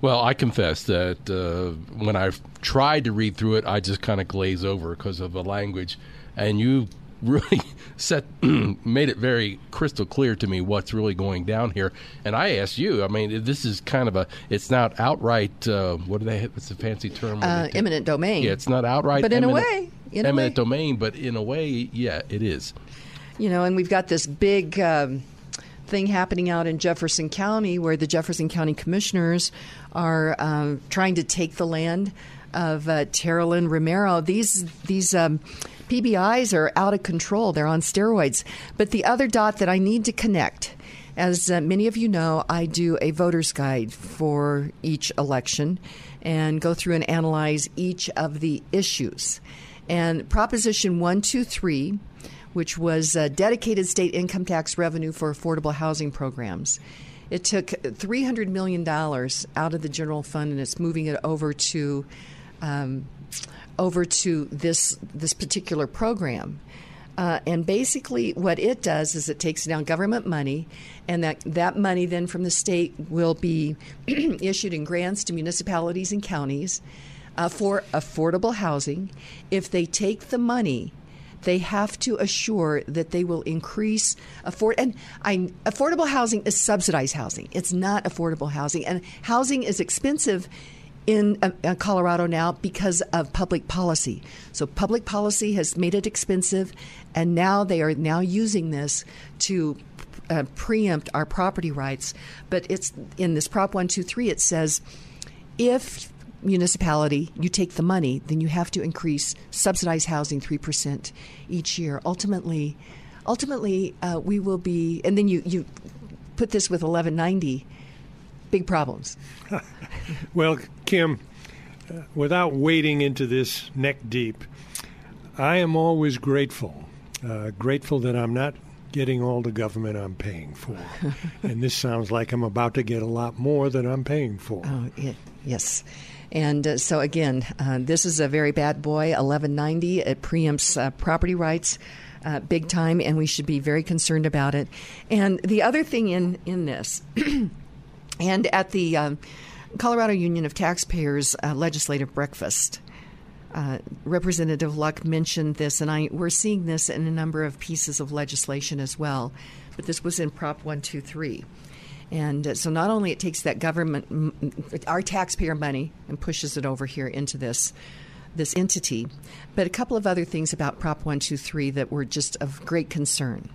Well, 0.00 0.20
I 0.22 0.32
confess 0.34 0.84
that 0.84 1.28
uh, 1.28 1.72
when 1.96 2.16
I 2.16 2.30
tried 2.62 3.04
to 3.04 3.12
read 3.12 3.36
through 3.36 3.56
it, 3.56 3.66
I 3.66 3.80
just 3.80 4.00
kind 4.00 4.20
of 4.20 4.28
glaze 4.28 4.64
over 4.64 4.96
because 4.96 5.20
of 5.20 5.32
the 5.32 5.44
language, 5.44 5.98
and 6.36 6.58
you 6.58 6.88
really 7.22 7.60
set 7.98 8.24
made 8.42 9.10
it 9.10 9.18
very 9.18 9.60
crystal 9.70 10.06
clear 10.06 10.34
to 10.34 10.46
me 10.46 10.62
what's 10.62 10.94
really 10.94 11.12
going 11.12 11.44
down 11.44 11.70
here. 11.72 11.92
And 12.24 12.34
I 12.34 12.52
asked 12.56 12.78
you, 12.78 13.04
I 13.04 13.08
mean, 13.08 13.44
this 13.44 13.66
is 13.66 13.82
kind 13.82 14.08
of 14.08 14.16
a 14.16 14.26
it's 14.48 14.70
not 14.70 14.98
outright. 14.98 15.68
Uh, 15.68 15.96
what 15.98 16.20
do 16.20 16.24
they? 16.24 16.46
What's 16.46 16.70
the 16.70 16.76
fancy 16.76 17.10
term? 17.10 17.42
Uh, 17.42 17.68
eminent 17.74 18.06
domain. 18.06 18.42
Yeah, 18.42 18.52
it's 18.52 18.70
not 18.70 18.86
outright. 18.86 19.20
But 19.20 19.34
in 19.34 19.44
eminent, 19.44 19.66
a 19.66 19.70
way, 19.70 19.90
in 20.12 20.24
eminent 20.24 20.56
a 20.56 20.62
way. 20.62 20.64
domain. 20.64 20.96
But 20.96 21.14
in 21.14 21.36
a 21.36 21.42
way, 21.42 21.68
yeah, 21.92 22.22
it 22.30 22.42
is. 22.42 22.72
you 23.36 23.50
know, 23.50 23.64
and 23.64 23.76
we've 23.76 23.90
got 23.90 24.08
this 24.08 24.24
big. 24.26 24.80
Um, 24.80 25.22
thing 25.90 26.06
happening 26.06 26.48
out 26.48 26.66
in 26.66 26.78
Jefferson 26.78 27.28
County 27.28 27.78
where 27.78 27.96
the 27.96 28.06
Jefferson 28.06 28.48
County 28.48 28.72
commissioners 28.72 29.52
are 29.92 30.36
um, 30.38 30.80
trying 30.88 31.16
to 31.16 31.24
take 31.24 31.56
the 31.56 31.66
land 31.66 32.12
of 32.54 32.88
uh, 32.88 33.04
Teralyn 33.06 33.68
Romero. 33.68 34.20
These 34.20 34.64
these 34.82 35.14
um, 35.14 35.40
PBIs 35.88 36.54
are 36.54 36.72
out 36.76 36.94
of 36.94 37.02
control. 37.02 37.52
They're 37.52 37.66
on 37.66 37.80
steroids. 37.80 38.44
But 38.76 38.90
the 38.90 39.04
other 39.04 39.26
dot 39.26 39.58
that 39.58 39.68
I 39.68 39.78
need 39.78 40.04
to 40.06 40.12
connect, 40.12 40.74
as 41.16 41.50
uh, 41.50 41.60
many 41.60 41.86
of 41.86 41.96
you 41.96 42.08
know, 42.08 42.44
I 42.48 42.66
do 42.66 42.96
a 43.02 43.10
voter's 43.10 43.52
guide 43.52 43.92
for 43.92 44.70
each 44.82 45.12
election 45.18 45.78
and 46.22 46.60
go 46.60 46.74
through 46.74 46.94
and 46.94 47.10
analyze 47.10 47.68
each 47.76 48.08
of 48.10 48.40
the 48.40 48.62
issues. 48.72 49.40
And 49.88 50.28
Proposition 50.28 51.00
123 51.00 51.98
which 52.52 52.76
was 52.78 53.12
dedicated 53.34 53.86
state 53.86 54.14
income 54.14 54.44
tax 54.44 54.78
revenue 54.78 55.12
for 55.12 55.32
affordable 55.32 55.74
housing 55.74 56.10
programs. 56.10 56.80
It 57.30 57.44
took 57.44 57.66
$300 57.66 58.48
million 58.48 58.86
out 58.88 59.74
of 59.74 59.82
the 59.82 59.88
general 59.88 60.22
fund 60.22 60.50
and 60.50 60.60
it's 60.60 60.78
moving 60.78 61.06
it 61.06 61.18
over 61.22 61.52
to. 61.52 62.04
Um, 62.62 63.06
over 63.80 64.04
to 64.04 64.44
this 64.52 64.98
this 65.14 65.32
particular 65.32 65.86
program. 65.86 66.60
Uh, 67.18 67.40
and 67.46 67.66
basically, 67.66 68.32
what 68.32 68.58
it 68.58 68.82
does 68.82 69.14
is 69.14 69.28
it 69.28 69.38
takes 69.38 69.64
down 69.64 69.84
government 69.84 70.26
money, 70.26 70.66
and 71.08 71.24
that, 71.24 71.40
that 71.44 71.76
money 71.76 72.06
then 72.06 72.26
from 72.26 72.44
the 72.44 72.50
state 72.50 72.94
will 73.10 73.34
be 73.34 73.76
issued 74.06 74.72
in 74.72 74.84
grants 74.84 75.24
to 75.24 75.32
municipalities 75.32 76.12
and 76.12 76.22
counties 76.22 76.80
uh, 77.36 77.48
for 77.48 77.82
affordable 77.92 78.54
housing. 78.54 79.10
If 79.50 79.70
they 79.70 79.84
take 79.84 80.28
the 80.28 80.38
money 80.38 80.92
they 81.42 81.58
have 81.58 81.98
to 82.00 82.16
assure 82.16 82.82
that 82.82 83.10
they 83.10 83.24
will 83.24 83.42
increase 83.42 84.16
afford 84.44 84.74
and 84.78 84.94
I, 85.22 85.50
affordable 85.64 86.08
housing 86.08 86.42
is 86.42 86.60
subsidized 86.60 87.14
housing. 87.14 87.48
It's 87.52 87.72
not 87.72 88.04
affordable 88.04 88.50
housing, 88.50 88.86
and 88.86 89.02
housing 89.22 89.62
is 89.62 89.80
expensive 89.80 90.48
in 91.06 91.38
uh, 91.42 91.50
uh, 91.64 91.74
Colorado 91.76 92.26
now 92.26 92.52
because 92.52 93.00
of 93.12 93.32
public 93.32 93.66
policy. 93.68 94.22
So 94.52 94.66
public 94.66 95.04
policy 95.04 95.54
has 95.54 95.76
made 95.76 95.94
it 95.94 96.06
expensive, 96.06 96.72
and 97.14 97.34
now 97.34 97.64
they 97.64 97.82
are 97.82 97.94
now 97.94 98.20
using 98.20 98.70
this 98.70 99.04
to 99.40 99.76
uh, 100.28 100.44
preempt 100.54 101.08
our 101.14 101.24
property 101.24 101.70
rights. 101.70 102.14
But 102.50 102.66
it's 102.68 102.92
in 103.16 103.34
this 103.34 103.48
Prop 103.48 103.74
one 103.74 103.88
two 103.88 104.02
three. 104.02 104.28
It 104.28 104.40
says 104.40 104.80
if 105.58 106.12
municipality, 106.42 107.30
you 107.34 107.48
take 107.48 107.74
the 107.74 107.82
money, 107.82 108.22
then 108.26 108.40
you 108.40 108.48
have 108.48 108.70
to 108.72 108.82
increase 108.82 109.34
subsidized 109.50 110.06
housing 110.06 110.40
three 110.40 110.58
percent 110.58 111.12
each 111.48 111.78
year. 111.78 112.00
Ultimately, 112.04 112.76
ultimately, 113.26 113.94
uh, 114.02 114.20
we 114.22 114.38
will 114.38 114.58
be, 114.58 115.00
and 115.04 115.16
then 115.16 115.28
you 115.28 115.42
you 115.44 115.64
put 116.36 116.50
this 116.50 116.70
with 116.70 116.82
1190, 116.82 117.66
big 118.50 118.66
problems. 118.66 119.18
well, 120.34 120.58
Kim, 120.86 121.20
uh, 121.90 122.00
without 122.14 122.54
wading 122.54 123.02
into 123.02 123.26
this 123.26 123.70
neck 123.74 123.98
deep, 124.08 124.42
I 125.36 125.56
am 125.56 125.76
always 125.76 126.16
grateful, 126.16 126.88
uh, 127.22 127.50
grateful 127.50 127.98
that 128.00 128.16
I'm 128.16 128.32
not 128.32 128.54
getting 128.92 129.22
all 129.22 129.42
the 129.42 129.52
government 129.52 129.96
I'm 129.96 130.14
paying 130.14 130.54
for. 130.54 130.78
and 131.42 131.62
this 131.62 131.74
sounds 131.74 132.10
like 132.10 132.32
I'm 132.32 132.42
about 132.42 132.74
to 132.74 132.82
get 132.82 133.02
a 133.02 133.06
lot 133.06 133.38
more 133.38 133.68
than 133.70 133.86
I'm 133.86 134.02
paying 134.02 134.38
for. 134.38 134.62
Oh, 134.64 134.90
yeah, 134.96 135.12
yes. 135.44 135.84
And 136.32 136.66
uh, 136.66 136.78
so, 136.78 137.00
again, 137.00 137.44
uh, 137.58 137.78
this 137.80 138.04
is 138.04 138.20
a 138.20 138.28
very 138.28 138.52
bad 138.52 138.82
boy, 138.82 139.08
1190. 139.10 140.00
It 140.00 140.22
preempts 140.22 140.80
uh, 140.80 140.90
property 140.90 141.34
rights. 141.34 141.78
Uh, 142.22 142.38
big 142.38 142.68
time, 142.68 143.00
and 143.00 143.16
we 143.16 143.24
should 143.24 143.46
be 143.46 143.60
very 143.60 143.82
concerned 143.82 144.26
about 144.26 144.54
it. 144.54 144.68
And 145.10 145.40
the 145.40 145.62
other 145.62 145.82
thing 145.82 146.10
in 146.10 146.38
in 146.44 146.66
this, 146.66 147.00
and 148.20 148.46
at 148.54 148.72
the 148.72 148.98
um, 148.98 149.18
Colorado 149.78 150.12
Union 150.12 150.44
of 150.44 150.52
Taxpayers 150.52 151.34
uh, 151.42 151.54
legislative 151.54 152.12
breakfast, 152.12 152.82
uh, 153.54 153.78
Representative 154.04 154.76
Luck 154.76 155.02
mentioned 155.02 155.56
this, 155.56 155.80
and 155.80 155.90
I 155.90 156.08
we're 156.10 156.28
seeing 156.28 156.66
this 156.66 156.90
in 156.90 157.06
a 157.06 157.10
number 157.10 157.42
of 157.42 157.58
pieces 157.58 158.00
of 158.00 158.12
legislation 158.12 158.80
as 158.80 158.98
well. 158.98 159.32
But 159.76 159.86
this 159.86 160.04
was 160.04 160.20
in 160.20 160.30
Prop 160.30 160.58
123. 160.58 161.44
And 162.10 162.46
uh, 162.46 162.54
so 162.54 162.70
not 162.70 162.90
only 162.90 163.12
it 163.12 163.20
takes 163.20 163.42
that 163.42 163.58
government, 163.58 164.06
our 164.86 165.02
taxpayer 165.02 165.54
money, 165.54 165.92
and 166.08 166.20
pushes 166.20 166.56
it 166.56 166.66
over 166.66 166.86
here 166.86 167.06
into 167.06 167.38
this 167.38 167.72
this 168.36 168.54
entity, 168.56 169.08
but 169.56 169.66
a 169.66 169.70
couple 169.70 169.96
of 169.96 170.06
other 170.06 170.24
things 170.24 170.52
about 170.52 170.78
Prop 170.78 170.98
123 170.98 171.70
that 171.70 171.90
were 171.90 172.04
just 172.04 172.36
of 172.36 172.64
great 172.64 172.88
concern. 172.88 173.48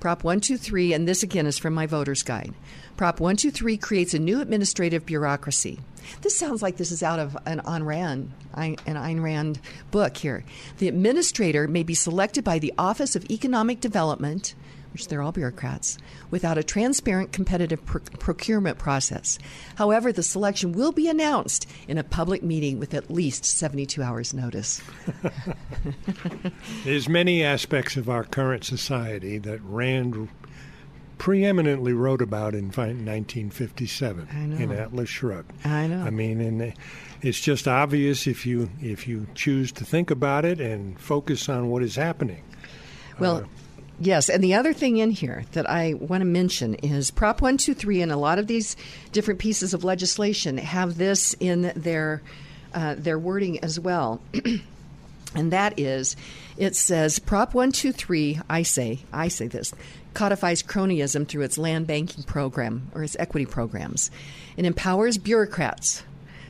Prop 0.00 0.24
123, 0.24 0.92
and 0.92 1.08
this 1.08 1.22
again 1.22 1.46
is 1.46 1.58
from 1.58 1.74
my 1.74 1.86
voter's 1.86 2.22
guide. 2.22 2.54
Prop 2.96 3.20
123 3.20 3.76
creates 3.76 4.14
a 4.14 4.18
new 4.18 4.40
administrative 4.40 5.06
bureaucracy. 5.06 5.80
This 6.22 6.38
sounds 6.38 6.62
like 6.62 6.76
this 6.76 6.92
is 6.92 7.02
out 7.02 7.18
of 7.18 7.36
an 7.46 7.60
Ayn 7.60 7.84
Rand, 7.86 8.30
an 8.54 8.76
Ayn 8.76 9.22
Rand 9.22 9.60
book 9.90 10.16
here. 10.16 10.44
The 10.78 10.88
administrator 10.88 11.66
may 11.66 11.82
be 11.82 11.94
selected 11.94 12.44
by 12.44 12.58
the 12.58 12.74
Office 12.76 13.16
of 13.16 13.30
Economic 13.30 13.80
Development 13.80 14.54
which 14.94 15.08
they're 15.08 15.20
all 15.20 15.32
bureaucrats, 15.32 15.98
without 16.30 16.56
a 16.56 16.62
transparent 16.62 17.32
competitive 17.32 17.84
pr- 17.84 17.98
procurement 17.98 18.78
process. 18.78 19.38
However, 19.74 20.12
the 20.12 20.22
selection 20.22 20.72
will 20.72 20.92
be 20.92 21.08
announced 21.08 21.68
in 21.86 21.98
a 21.98 22.04
public 22.04 22.42
meeting 22.42 22.78
with 22.78 22.94
at 22.94 23.10
least 23.10 23.44
72 23.44 24.00
hours' 24.02 24.32
notice. 24.32 24.80
There's 26.84 27.08
many 27.08 27.44
aspects 27.44 27.96
of 27.96 28.08
our 28.08 28.24
current 28.24 28.64
society 28.64 29.38
that 29.38 29.60
Rand 29.64 30.28
preeminently 31.18 31.92
wrote 31.92 32.22
about 32.22 32.54
in 32.54 32.66
1957 32.66 34.28
in 34.58 34.72
Atlas 34.72 35.08
Shrugged. 35.08 35.52
I 35.64 35.86
know. 35.88 36.02
I 36.02 36.10
mean, 36.10 36.40
and 36.40 36.74
it's 37.22 37.40
just 37.40 37.66
obvious 37.66 38.26
if 38.26 38.46
you 38.46 38.70
if 38.80 39.08
you 39.08 39.26
choose 39.34 39.72
to 39.72 39.84
think 39.84 40.10
about 40.10 40.44
it 40.44 40.60
and 40.60 40.98
focus 41.00 41.48
on 41.48 41.68
what 41.68 41.82
is 41.82 41.96
happening. 41.96 42.42
Well, 43.18 43.36
uh, 43.36 43.44
Yes, 44.00 44.28
and 44.28 44.42
the 44.42 44.54
other 44.54 44.72
thing 44.72 44.96
in 44.96 45.12
here 45.12 45.44
that 45.52 45.70
I 45.70 45.94
want 45.94 46.20
to 46.20 46.26
mention 46.26 46.74
is 46.74 47.10
Prop 47.10 47.40
123 47.40 48.02
and 48.02 48.10
a 48.10 48.16
lot 48.16 48.38
of 48.38 48.48
these 48.48 48.76
different 49.12 49.38
pieces 49.38 49.72
of 49.72 49.84
legislation 49.84 50.58
have 50.58 50.96
this 50.98 51.34
in 51.38 51.72
their 51.76 52.20
uh, 52.72 52.96
their 52.98 53.18
wording 53.18 53.60
as 53.60 53.78
well. 53.78 54.20
and 55.34 55.52
that 55.52 55.78
is 55.78 56.16
it 56.56 56.74
says 56.74 57.20
Prop 57.20 57.54
123, 57.54 58.40
I 58.50 58.62
say, 58.62 59.00
I 59.12 59.28
say 59.28 59.46
this, 59.46 59.72
codifies 60.12 60.62
cronyism 60.62 61.26
through 61.28 61.42
its 61.42 61.58
land 61.58 61.86
banking 61.86 62.24
program 62.24 62.90
or 62.94 63.04
its 63.04 63.16
equity 63.18 63.46
programs. 63.46 64.10
It 64.56 64.64
empowers 64.64 65.18
bureaucrats 65.18 66.02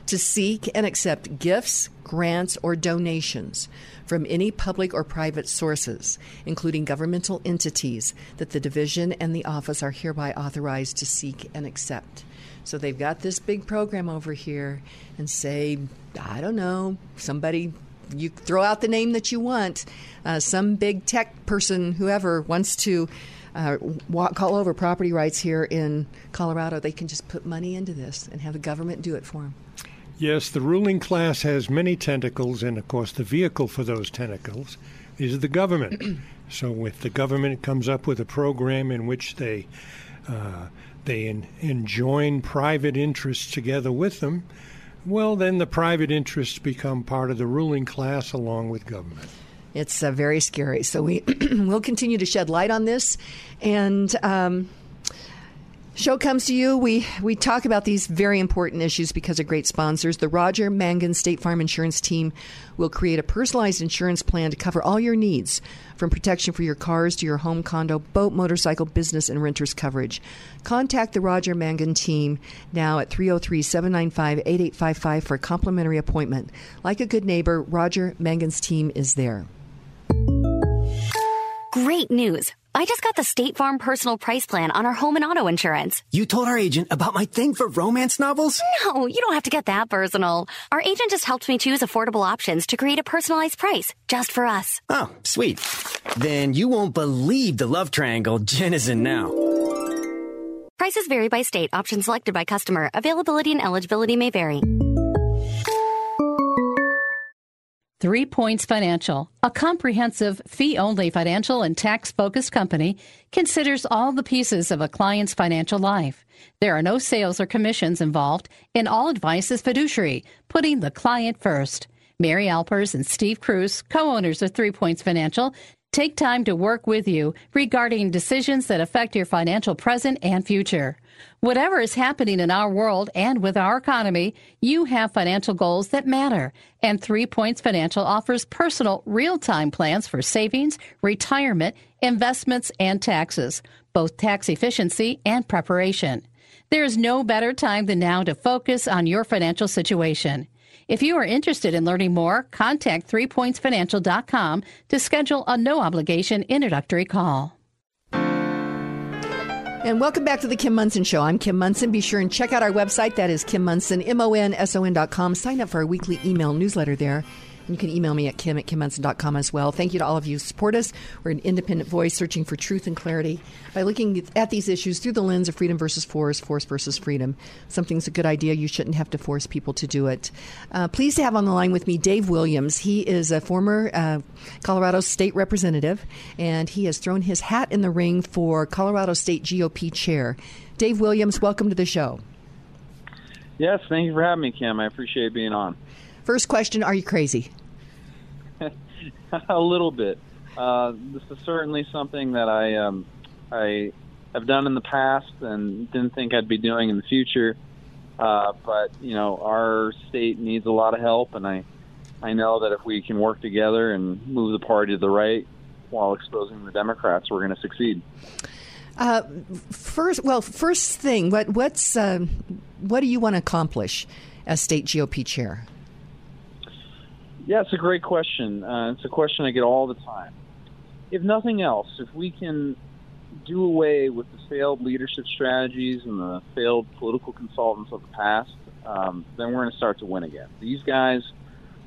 to 0.07 0.17
seek 0.17 0.69
and 0.75 0.85
accept 0.85 1.39
gifts, 1.39 1.89
grants, 2.03 2.57
or 2.61 2.75
donations 2.75 3.67
from 4.05 4.25
any 4.29 4.51
public 4.51 4.93
or 4.93 5.03
private 5.03 5.49
sources, 5.49 6.19
including 6.45 6.85
governmental 6.85 7.41
entities, 7.43 8.13
that 8.37 8.51
the 8.51 8.59
division 8.59 9.13
and 9.13 9.35
the 9.35 9.45
office 9.45 9.81
are 9.81 9.91
hereby 9.91 10.31
authorized 10.33 10.97
to 10.97 11.05
seek 11.05 11.49
and 11.53 11.65
accept. 11.65 12.23
So 12.63 12.77
they've 12.77 12.97
got 12.97 13.19
this 13.19 13.39
big 13.39 13.67
program 13.67 14.09
over 14.09 14.33
here 14.33 14.81
and 15.17 15.29
say, 15.29 15.77
I 16.19 16.41
don't 16.41 16.55
know, 16.55 16.97
somebody, 17.15 17.73
you 18.15 18.29
throw 18.29 18.63
out 18.63 18.81
the 18.81 18.87
name 18.87 19.13
that 19.13 19.31
you 19.31 19.39
want, 19.39 19.85
uh, 20.25 20.39
some 20.39 20.75
big 20.75 21.05
tech 21.05 21.45
person, 21.45 21.93
whoever 21.93 22.41
wants 22.41 22.75
to. 22.77 23.07
Uh, 23.53 23.77
walk 24.09 24.41
all 24.41 24.55
over 24.55 24.73
property 24.73 25.13
rights 25.13 25.39
here 25.39 25.63
in 25.63 26.05
Colorado, 26.33 26.77
they 26.77 26.91
can 26.91 27.07
just 27.07 27.25
put 27.29 27.45
money 27.45 27.73
into 27.73 27.93
this 27.93 28.27
and 28.29 28.41
have 28.41 28.51
the 28.51 28.59
government 28.59 29.01
do 29.01 29.15
it 29.15 29.25
for 29.25 29.43
them. 29.43 29.53
Yes, 30.17 30.49
the 30.49 30.61
ruling 30.61 30.99
class 30.99 31.41
has 31.41 31.69
many 31.69 31.97
tentacles, 31.97 32.63
and 32.63 32.77
of 32.77 32.87
course, 32.87 33.11
the 33.11 33.23
vehicle 33.23 33.67
for 33.67 33.83
those 33.83 34.09
tentacles 34.09 34.77
is 35.17 35.39
the 35.39 35.49
government. 35.49 36.19
so, 36.49 36.85
if 36.85 37.01
the 37.01 37.09
government 37.09 37.61
comes 37.61 37.89
up 37.89 38.07
with 38.07 38.19
a 38.21 38.25
program 38.25 38.91
in 38.91 39.07
which 39.07 39.35
they 39.35 39.67
uh, 40.29 40.67
they 41.03 41.27
en- 41.27 41.47
enjoin 41.59 42.41
private 42.41 42.95
interests 42.95 43.51
together 43.51 43.91
with 43.91 44.21
them, 44.21 44.43
well, 45.05 45.35
then 45.35 45.57
the 45.57 45.67
private 45.67 46.11
interests 46.11 46.59
become 46.59 47.03
part 47.03 47.29
of 47.29 47.37
the 47.37 47.45
ruling 47.45 47.85
class 47.85 48.31
along 48.31 48.69
with 48.69 48.85
government. 48.85 49.27
It's 49.73 50.01
uh, 50.01 50.11
very 50.11 50.39
scary. 50.39 50.83
So 50.83 51.03
we 51.03 51.23
will 51.51 51.81
continue 51.81 52.17
to 52.17 52.25
shed 52.25 52.49
light 52.49 52.71
on 52.71 52.85
this, 52.85 53.17
and. 53.61 54.15
Um, 54.23 54.69
Show 55.97 56.17
comes 56.17 56.47
to 56.47 56.53
you. 56.53 56.77
We 56.77 57.07
we 57.21 57.37
talk 57.37 57.63
about 57.63 57.85
these 57.85 58.05
very 58.07 58.41
important 58.41 58.81
issues 58.81 59.13
because 59.13 59.39
of 59.39 59.47
great 59.47 59.65
sponsors. 59.65 60.17
The 60.17 60.27
Roger 60.27 60.69
Mangan 60.69 61.13
State 61.13 61.39
Farm 61.39 61.61
Insurance 61.61 62.01
Team 62.01 62.33
will 62.75 62.89
create 62.89 63.17
a 63.17 63.23
personalized 63.23 63.81
insurance 63.81 64.21
plan 64.21 64.51
to 64.51 64.57
cover 64.57 64.83
all 64.83 64.99
your 64.99 65.15
needs, 65.15 65.61
from 65.95 66.09
protection 66.09 66.53
for 66.53 66.63
your 66.63 66.75
cars 66.75 67.15
to 67.15 67.25
your 67.25 67.37
home, 67.37 67.63
condo, 67.63 67.99
boat, 67.99 68.33
motorcycle, 68.33 68.85
business, 68.85 69.29
and 69.29 69.41
renters 69.41 69.73
coverage. 69.73 70.21
Contact 70.65 71.13
the 71.13 71.21
Roger 71.21 71.55
Mangan 71.55 71.93
team 71.93 72.39
now 72.73 72.99
at 72.99 73.09
303 73.09 73.61
795 73.61 74.39
8855 74.39 75.23
for 75.23 75.35
a 75.35 75.39
complimentary 75.39 75.97
appointment. 75.97 76.49
Like 76.83 76.99
a 76.99 77.05
good 77.05 77.23
neighbor, 77.23 77.61
Roger 77.61 78.15
Mangan's 78.19 78.59
team 78.59 78.91
is 78.95 79.13
there. 79.13 79.45
Great 81.71 82.11
news! 82.11 82.51
I 82.77 82.83
just 82.83 83.01
got 83.01 83.15
the 83.15 83.23
State 83.23 83.55
Farm 83.55 83.77
personal 83.77 84.17
price 84.17 84.45
plan 84.45 84.69
on 84.71 84.85
our 84.85 84.91
home 84.91 85.15
and 85.15 85.23
auto 85.23 85.47
insurance. 85.47 86.03
You 86.11 86.25
told 86.25 86.49
our 86.49 86.57
agent 86.57 86.89
about 86.91 87.13
my 87.13 87.23
thing 87.23 87.53
for 87.53 87.69
romance 87.69 88.19
novels? 88.19 88.61
No, 88.83 89.05
you 89.07 89.15
don't 89.15 89.33
have 89.33 89.43
to 89.43 89.49
get 89.49 89.67
that 89.67 89.89
personal. 89.89 90.47
Our 90.73 90.81
agent 90.81 91.09
just 91.09 91.23
helped 91.23 91.47
me 91.47 91.57
choose 91.57 91.79
affordable 91.79 92.29
options 92.29 92.67
to 92.67 92.75
create 92.75 92.99
a 92.99 93.03
personalized 93.03 93.57
price 93.57 93.93
just 94.09 94.33
for 94.33 94.45
us. 94.45 94.81
Oh, 94.89 95.09
sweet. 95.23 95.61
Then 96.17 96.53
you 96.53 96.67
won't 96.67 96.93
believe 96.93 97.55
the 97.55 97.65
love 97.65 97.91
triangle 97.91 98.39
Jen 98.39 98.73
is 98.73 98.89
in 98.89 99.03
now. 99.03 99.31
Prices 100.77 101.07
vary 101.07 101.29
by 101.29 101.43
state. 101.43 101.69
Options 101.71 102.03
selected 102.03 102.33
by 102.33 102.43
customer. 102.43 102.89
Availability 102.93 103.53
and 103.53 103.61
eligibility 103.61 104.17
may 104.17 104.31
vary. 104.31 104.61
Three 108.05 108.27
Points 108.27 108.65
Financial, 108.67 109.31
a 109.41 109.49
comprehensive, 109.49 110.39
fee 110.47 110.77
only 110.77 111.09
financial 111.09 111.63
and 111.63 111.75
tax 111.75 112.11
focused 112.11 112.51
company, 112.51 112.97
considers 113.31 113.83
all 113.89 114.11
the 114.11 114.21
pieces 114.21 114.69
of 114.69 114.79
a 114.79 114.87
client's 114.87 115.33
financial 115.33 115.79
life. 115.79 116.23
There 116.61 116.77
are 116.77 116.83
no 116.83 116.99
sales 116.99 117.39
or 117.39 117.47
commissions 117.47 118.01
involved, 118.01 118.47
and 118.75 118.87
all 118.87 119.09
advice 119.09 119.49
is 119.49 119.63
fiduciary, 119.63 120.23
putting 120.49 120.81
the 120.81 120.91
client 120.91 121.41
first. 121.41 121.87
Mary 122.19 122.47
Alpers 122.47 122.95
and 122.95 123.05
Steve 123.05 123.41
Cruz, 123.41 123.81
co 123.81 124.15
owners 124.15 124.41
of 124.41 124.51
Three 124.51 124.71
Points 124.71 125.01
Financial, 125.01 125.53
take 125.91 126.15
time 126.15 126.43
to 126.45 126.55
work 126.55 126.87
with 126.87 127.07
you 127.07 127.33
regarding 127.53 128.11
decisions 128.11 128.67
that 128.67 128.81
affect 128.81 129.15
your 129.15 129.25
financial 129.25 129.75
present 129.75 130.19
and 130.21 130.45
future. 130.45 130.97
Whatever 131.41 131.79
is 131.79 131.93
happening 131.93 132.39
in 132.39 132.51
our 132.51 132.69
world 132.69 133.09
and 133.15 133.41
with 133.41 133.57
our 133.57 133.77
economy, 133.77 134.33
you 134.61 134.85
have 134.85 135.13
financial 135.13 135.53
goals 135.53 135.89
that 135.89 136.07
matter. 136.07 136.53
And 136.81 137.01
Three 137.01 137.25
Points 137.25 137.61
Financial 137.61 138.03
offers 138.03 138.45
personal, 138.45 139.03
real 139.05 139.37
time 139.37 139.71
plans 139.71 140.07
for 140.07 140.21
savings, 140.21 140.77
retirement, 141.01 141.75
investments, 142.01 142.71
and 142.79 143.01
taxes, 143.01 143.61
both 143.93 144.17
tax 144.17 144.49
efficiency 144.49 145.19
and 145.25 145.47
preparation. 145.47 146.25
There 146.71 146.83
is 146.83 146.97
no 146.97 147.23
better 147.23 147.53
time 147.53 147.85
than 147.85 147.99
now 147.99 148.23
to 148.23 148.35
focus 148.35 148.87
on 148.87 149.05
your 149.05 149.23
financial 149.23 149.67
situation. 149.67 150.47
If 150.87 151.01
you 151.01 151.15
are 151.17 151.25
interested 151.25 151.73
in 151.73 151.83
learning 151.83 152.13
more, 152.13 152.43
contact 152.51 153.11
threepointsfinancial.com 153.11 154.63
to 154.89 154.99
schedule 154.99 155.43
a 155.47 155.57
no 155.57 155.81
obligation 155.81 156.43
introductory 156.43 157.05
call. 157.05 157.57
And 158.13 159.99
welcome 159.99 160.23
back 160.23 160.41
to 160.41 160.47
the 160.47 160.55
Kim 160.55 160.75
Monson 160.75 161.03
Show. 161.03 161.21
I'm 161.21 161.39
Kim 161.39 161.57
Monson. 161.57 161.91
Be 161.91 162.01
sure 162.01 162.19
and 162.19 162.31
check 162.31 162.53
out 162.53 162.61
our 162.61 162.71
website. 162.71 163.15
That 163.15 163.31
is 163.31 163.43
Kim 163.43 163.63
Monson, 163.63 164.01
M-O-N-S-O-N 164.03 164.93
dot 164.93 165.09
com. 165.09 165.33
Sign 165.33 165.59
up 165.59 165.69
for 165.69 165.79
our 165.79 165.85
weekly 165.87 166.19
email 166.23 166.53
newsletter 166.53 166.95
there. 166.95 167.23
You 167.67 167.77
can 167.77 167.89
email 167.89 168.13
me 168.13 168.27
at 168.27 168.37
kim 168.37 168.57
at 168.57 168.65
kimmonson.com 168.65 169.35
as 169.35 169.51
well. 169.51 169.71
Thank 169.71 169.93
you 169.93 169.99
to 169.99 170.05
all 170.05 170.17
of 170.17 170.27
you 170.27 170.35
who 170.35 170.39
support 170.39 170.75
us. 170.75 170.93
We're 171.23 171.31
an 171.31 171.39
independent 171.39 171.89
voice 171.89 172.13
searching 172.13 172.45
for 172.45 172.55
truth 172.55 172.87
and 172.87 172.95
clarity 172.95 173.39
by 173.73 173.81
looking 173.81 174.27
at 174.35 174.49
these 174.49 174.69
issues 174.69 174.99
through 174.99 175.13
the 175.13 175.23
lens 175.23 175.49
of 175.49 175.55
freedom 175.55 175.77
versus 175.77 176.05
force, 176.05 176.39
force 176.39 176.65
versus 176.65 176.97
freedom. 176.97 177.35
Something's 177.67 178.07
a 178.07 178.11
good 178.11 178.25
idea. 178.25 178.53
You 178.53 178.67
shouldn't 178.67 178.95
have 178.95 179.09
to 179.11 179.17
force 179.17 179.47
people 179.47 179.73
to 179.73 179.87
do 179.87 180.07
it. 180.07 180.31
Uh, 180.71 180.87
pleased 180.87 181.17
to 181.17 181.23
have 181.23 181.35
on 181.35 181.45
the 181.45 181.51
line 181.51 181.71
with 181.71 181.87
me 181.87 181.97
Dave 181.97 182.29
Williams. 182.29 182.77
He 182.77 183.01
is 183.01 183.31
a 183.31 183.41
former 183.41 183.89
uh, 183.93 184.19
Colorado 184.63 184.99
state 184.99 185.35
representative, 185.35 186.05
and 186.37 186.69
he 186.69 186.85
has 186.85 186.97
thrown 186.97 187.21
his 187.21 187.41
hat 187.41 187.71
in 187.71 187.81
the 187.81 187.89
ring 187.89 188.21
for 188.21 188.65
Colorado 188.65 189.13
State 189.13 189.43
GOP 189.43 189.91
chair. 189.91 190.37
Dave 190.77 190.99
Williams, 190.99 191.41
welcome 191.41 191.69
to 191.69 191.75
the 191.75 191.85
show. 191.85 192.19
Yes, 193.57 193.79
thank 193.87 194.05
you 194.05 194.13
for 194.13 194.21
having 194.21 194.41
me, 194.41 194.51
Kim. 194.51 194.79
I 194.79 194.85
appreciate 194.85 195.33
being 195.33 195.53
on. 195.53 195.77
First 196.25 196.47
question 196.47 196.81
Are 196.81 196.93
you 196.93 197.03
crazy? 197.03 197.51
a 199.49 199.59
little 199.59 199.91
bit. 199.91 200.17
Uh, 200.57 200.93
this 201.13 201.21
is 201.29 201.37
certainly 201.45 201.85
something 201.91 202.31
that 202.31 202.49
I 202.49 202.77
um, 202.77 203.05
I 203.51 203.91
have 204.33 204.47
done 204.47 204.65
in 204.65 204.73
the 204.73 204.81
past 204.81 205.31
and 205.41 205.89
didn't 205.91 206.15
think 206.15 206.33
I'd 206.33 206.47
be 206.47 206.57
doing 206.57 206.89
in 206.89 206.97
the 206.97 207.03
future. 207.03 207.55
Uh, 208.17 208.53
but 208.65 208.89
you 209.01 209.13
know, 209.13 209.37
our 209.37 209.93
state 210.09 210.39
needs 210.39 210.65
a 210.65 210.71
lot 210.71 210.95
of 210.95 210.99
help, 210.99 211.35
and 211.35 211.45
I 211.45 211.63
I 212.23 212.33
know 212.33 212.61
that 212.61 212.71
if 212.71 212.83
we 212.83 213.03
can 213.03 213.19
work 213.19 213.39
together 213.39 213.93
and 213.93 214.25
move 214.27 214.59
the 214.59 214.65
party 214.65 214.93
to 214.93 214.97
the 214.97 215.09
right 215.09 215.45
while 215.91 216.13
exposing 216.13 216.65
the 216.65 216.71
Democrats, 216.71 217.29
we're 217.29 217.45
going 217.45 217.55
to 217.55 217.61
succeed. 217.61 218.01
Uh, 218.97 219.21
first, 219.69 220.23
well, 220.23 220.41
first 220.41 220.97
thing, 220.97 221.29
what 221.29 221.49
what's 221.49 221.95
uh, 221.95 222.25
what 222.79 223.01
do 223.01 223.05
you 223.05 223.19
want 223.19 223.35
to 223.35 223.39
accomplish 223.39 224.07
as 224.47 224.59
state 224.59 224.85
GOP 224.85 225.23
chair? 225.23 225.67
Yeah, 227.47 227.61
it's 227.61 227.73
a 227.73 227.77
great 227.77 228.01
question. 228.01 228.63
Uh, 228.63 228.93
it's 228.93 229.05
a 229.05 229.09
question 229.09 229.45
I 229.45 229.51
get 229.51 229.61
all 229.61 229.85
the 229.85 229.93
time. 229.93 230.33
If 231.11 231.21
nothing 231.21 231.61
else, 231.61 231.87
if 231.99 232.11
we 232.15 232.31
can 232.31 232.75
do 233.45 233.63
away 233.63 234.09
with 234.09 234.25
the 234.31 234.39
failed 234.49 234.81
leadership 234.81 235.25
strategies 235.27 236.01
and 236.05 236.19
the 236.19 236.41
failed 236.55 236.87
political 236.97 237.33
consultants 237.33 237.91
of 237.91 238.01
the 238.01 238.07
past, 238.07 238.49
um, 238.85 239.25
then 239.37 239.47
we're 239.53 239.61
going 239.61 239.71
to 239.71 239.77
start 239.77 239.99
to 239.99 240.05
win 240.05 240.23
again. 240.23 240.47
These 240.59 240.81
guys 240.83 241.21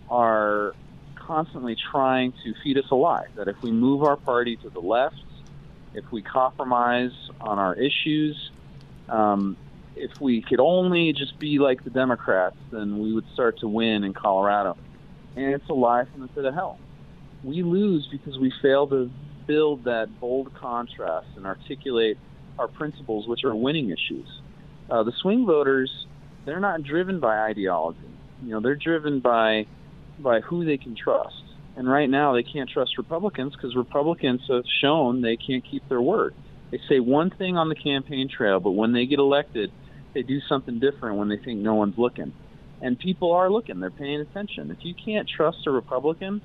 are 0.09 0.75
constantly 1.17 1.77
trying 1.91 2.33
to 2.45 2.55
feed 2.63 2.79
us 2.79 2.85
a 2.93 2.95
lie 2.95 3.27
that 3.37 3.49
if 3.49 3.57
we 3.61 3.73
move 3.73 4.05
our 4.05 4.17
party 4.17 4.57
to 4.59 4.71
the 4.71 4.81
left, 4.81 5.17
if 5.95 6.05
we 6.13 6.23
compromise 6.23 7.13
on 7.41 7.59
our 7.59 7.75
issues, 7.75 8.53
um, 9.09 9.57
if 9.97 10.13
we 10.21 10.41
could 10.41 10.61
only 10.61 11.13
just 11.13 11.37
be 11.41 11.59
like 11.59 11.83
the 11.83 11.91
Democrats, 11.91 12.57
then 12.71 13.01
we 13.01 13.13
would 13.13 13.27
start 13.33 13.59
to 13.59 13.69
win 13.69 14.05
in 14.05 14.15
Colorado 14.15 14.77
and 15.37 15.55
it's 15.55 15.69
a 15.69 15.75
lie 15.75 16.05
from 16.11 16.23
the 16.23 16.29
pit 16.29 16.45
of 16.45 16.55
hell. 16.55 16.79
We 17.45 17.63
lose 17.63 18.09
because 18.11 18.39
we 18.39 18.53
fail 18.63 18.87
to 18.89 19.11
build 19.47 19.85
that 19.85 20.21
bold 20.21 20.53
contrast 20.55 21.29
and 21.37 21.47
articulate 21.47 22.19
our 22.59 22.69
principles, 22.69 23.29
which 23.29 23.45
are 23.45 23.55
winning 23.55 23.91
issues. 23.91 24.27
Uh, 24.91 25.03
the 25.05 25.13
swing 25.23 25.47
voters, 25.47 25.91
they're 26.45 26.61
not 26.61 26.83
driven 26.83 27.21
by 27.21 27.39
ideology. 27.39 27.99
You 28.43 28.51
know, 28.51 28.61
they're 28.61 28.77
driven 28.77 29.21
by 29.21 29.67
by 30.19 30.41
who 30.41 30.65
they 30.65 30.77
can 30.77 30.97
trust. 30.97 31.35
And 31.77 31.89
right 31.89 32.11
now, 32.11 32.33
they 32.33 32.43
can't 32.43 32.69
trust 32.69 32.99
Republicans 32.99 33.55
because 33.55 33.77
Republicans 33.77 34.41
have 34.49 34.65
shown 34.81 35.23
they 35.23 35.37
can't 35.37 35.65
keep 35.65 35.89
their 35.89 36.03
word. 36.03 36.35
They 36.73 36.81
say 36.89 36.99
one 36.99 37.31
thing 37.31 37.57
on 37.57 37.69
the 37.69 37.77
campaign 37.77 38.29
trail, 38.29 38.59
but 38.59 38.73
when 38.73 38.93
they 38.93 39.07
get 39.07 39.21
elected, 39.21 39.71
they 40.13 40.23
do 40.23 40.41
something 40.49 40.81
different 40.81 41.19
when 41.19 41.29
they 41.29 41.37
think 41.37 41.61
no 41.61 41.75
one's 41.75 41.97
looking 41.97 42.33
and 42.81 42.99
people 42.99 43.33
are 43.33 43.51
looking; 43.51 43.81
they're 43.81 43.91
paying 43.91 44.21
attention. 44.21 44.71
If 44.71 44.85
you 44.85 44.95
can't 44.95 45.29
trust 45.29 45.67
a 45.67 45.71
Republican 45.71 46.41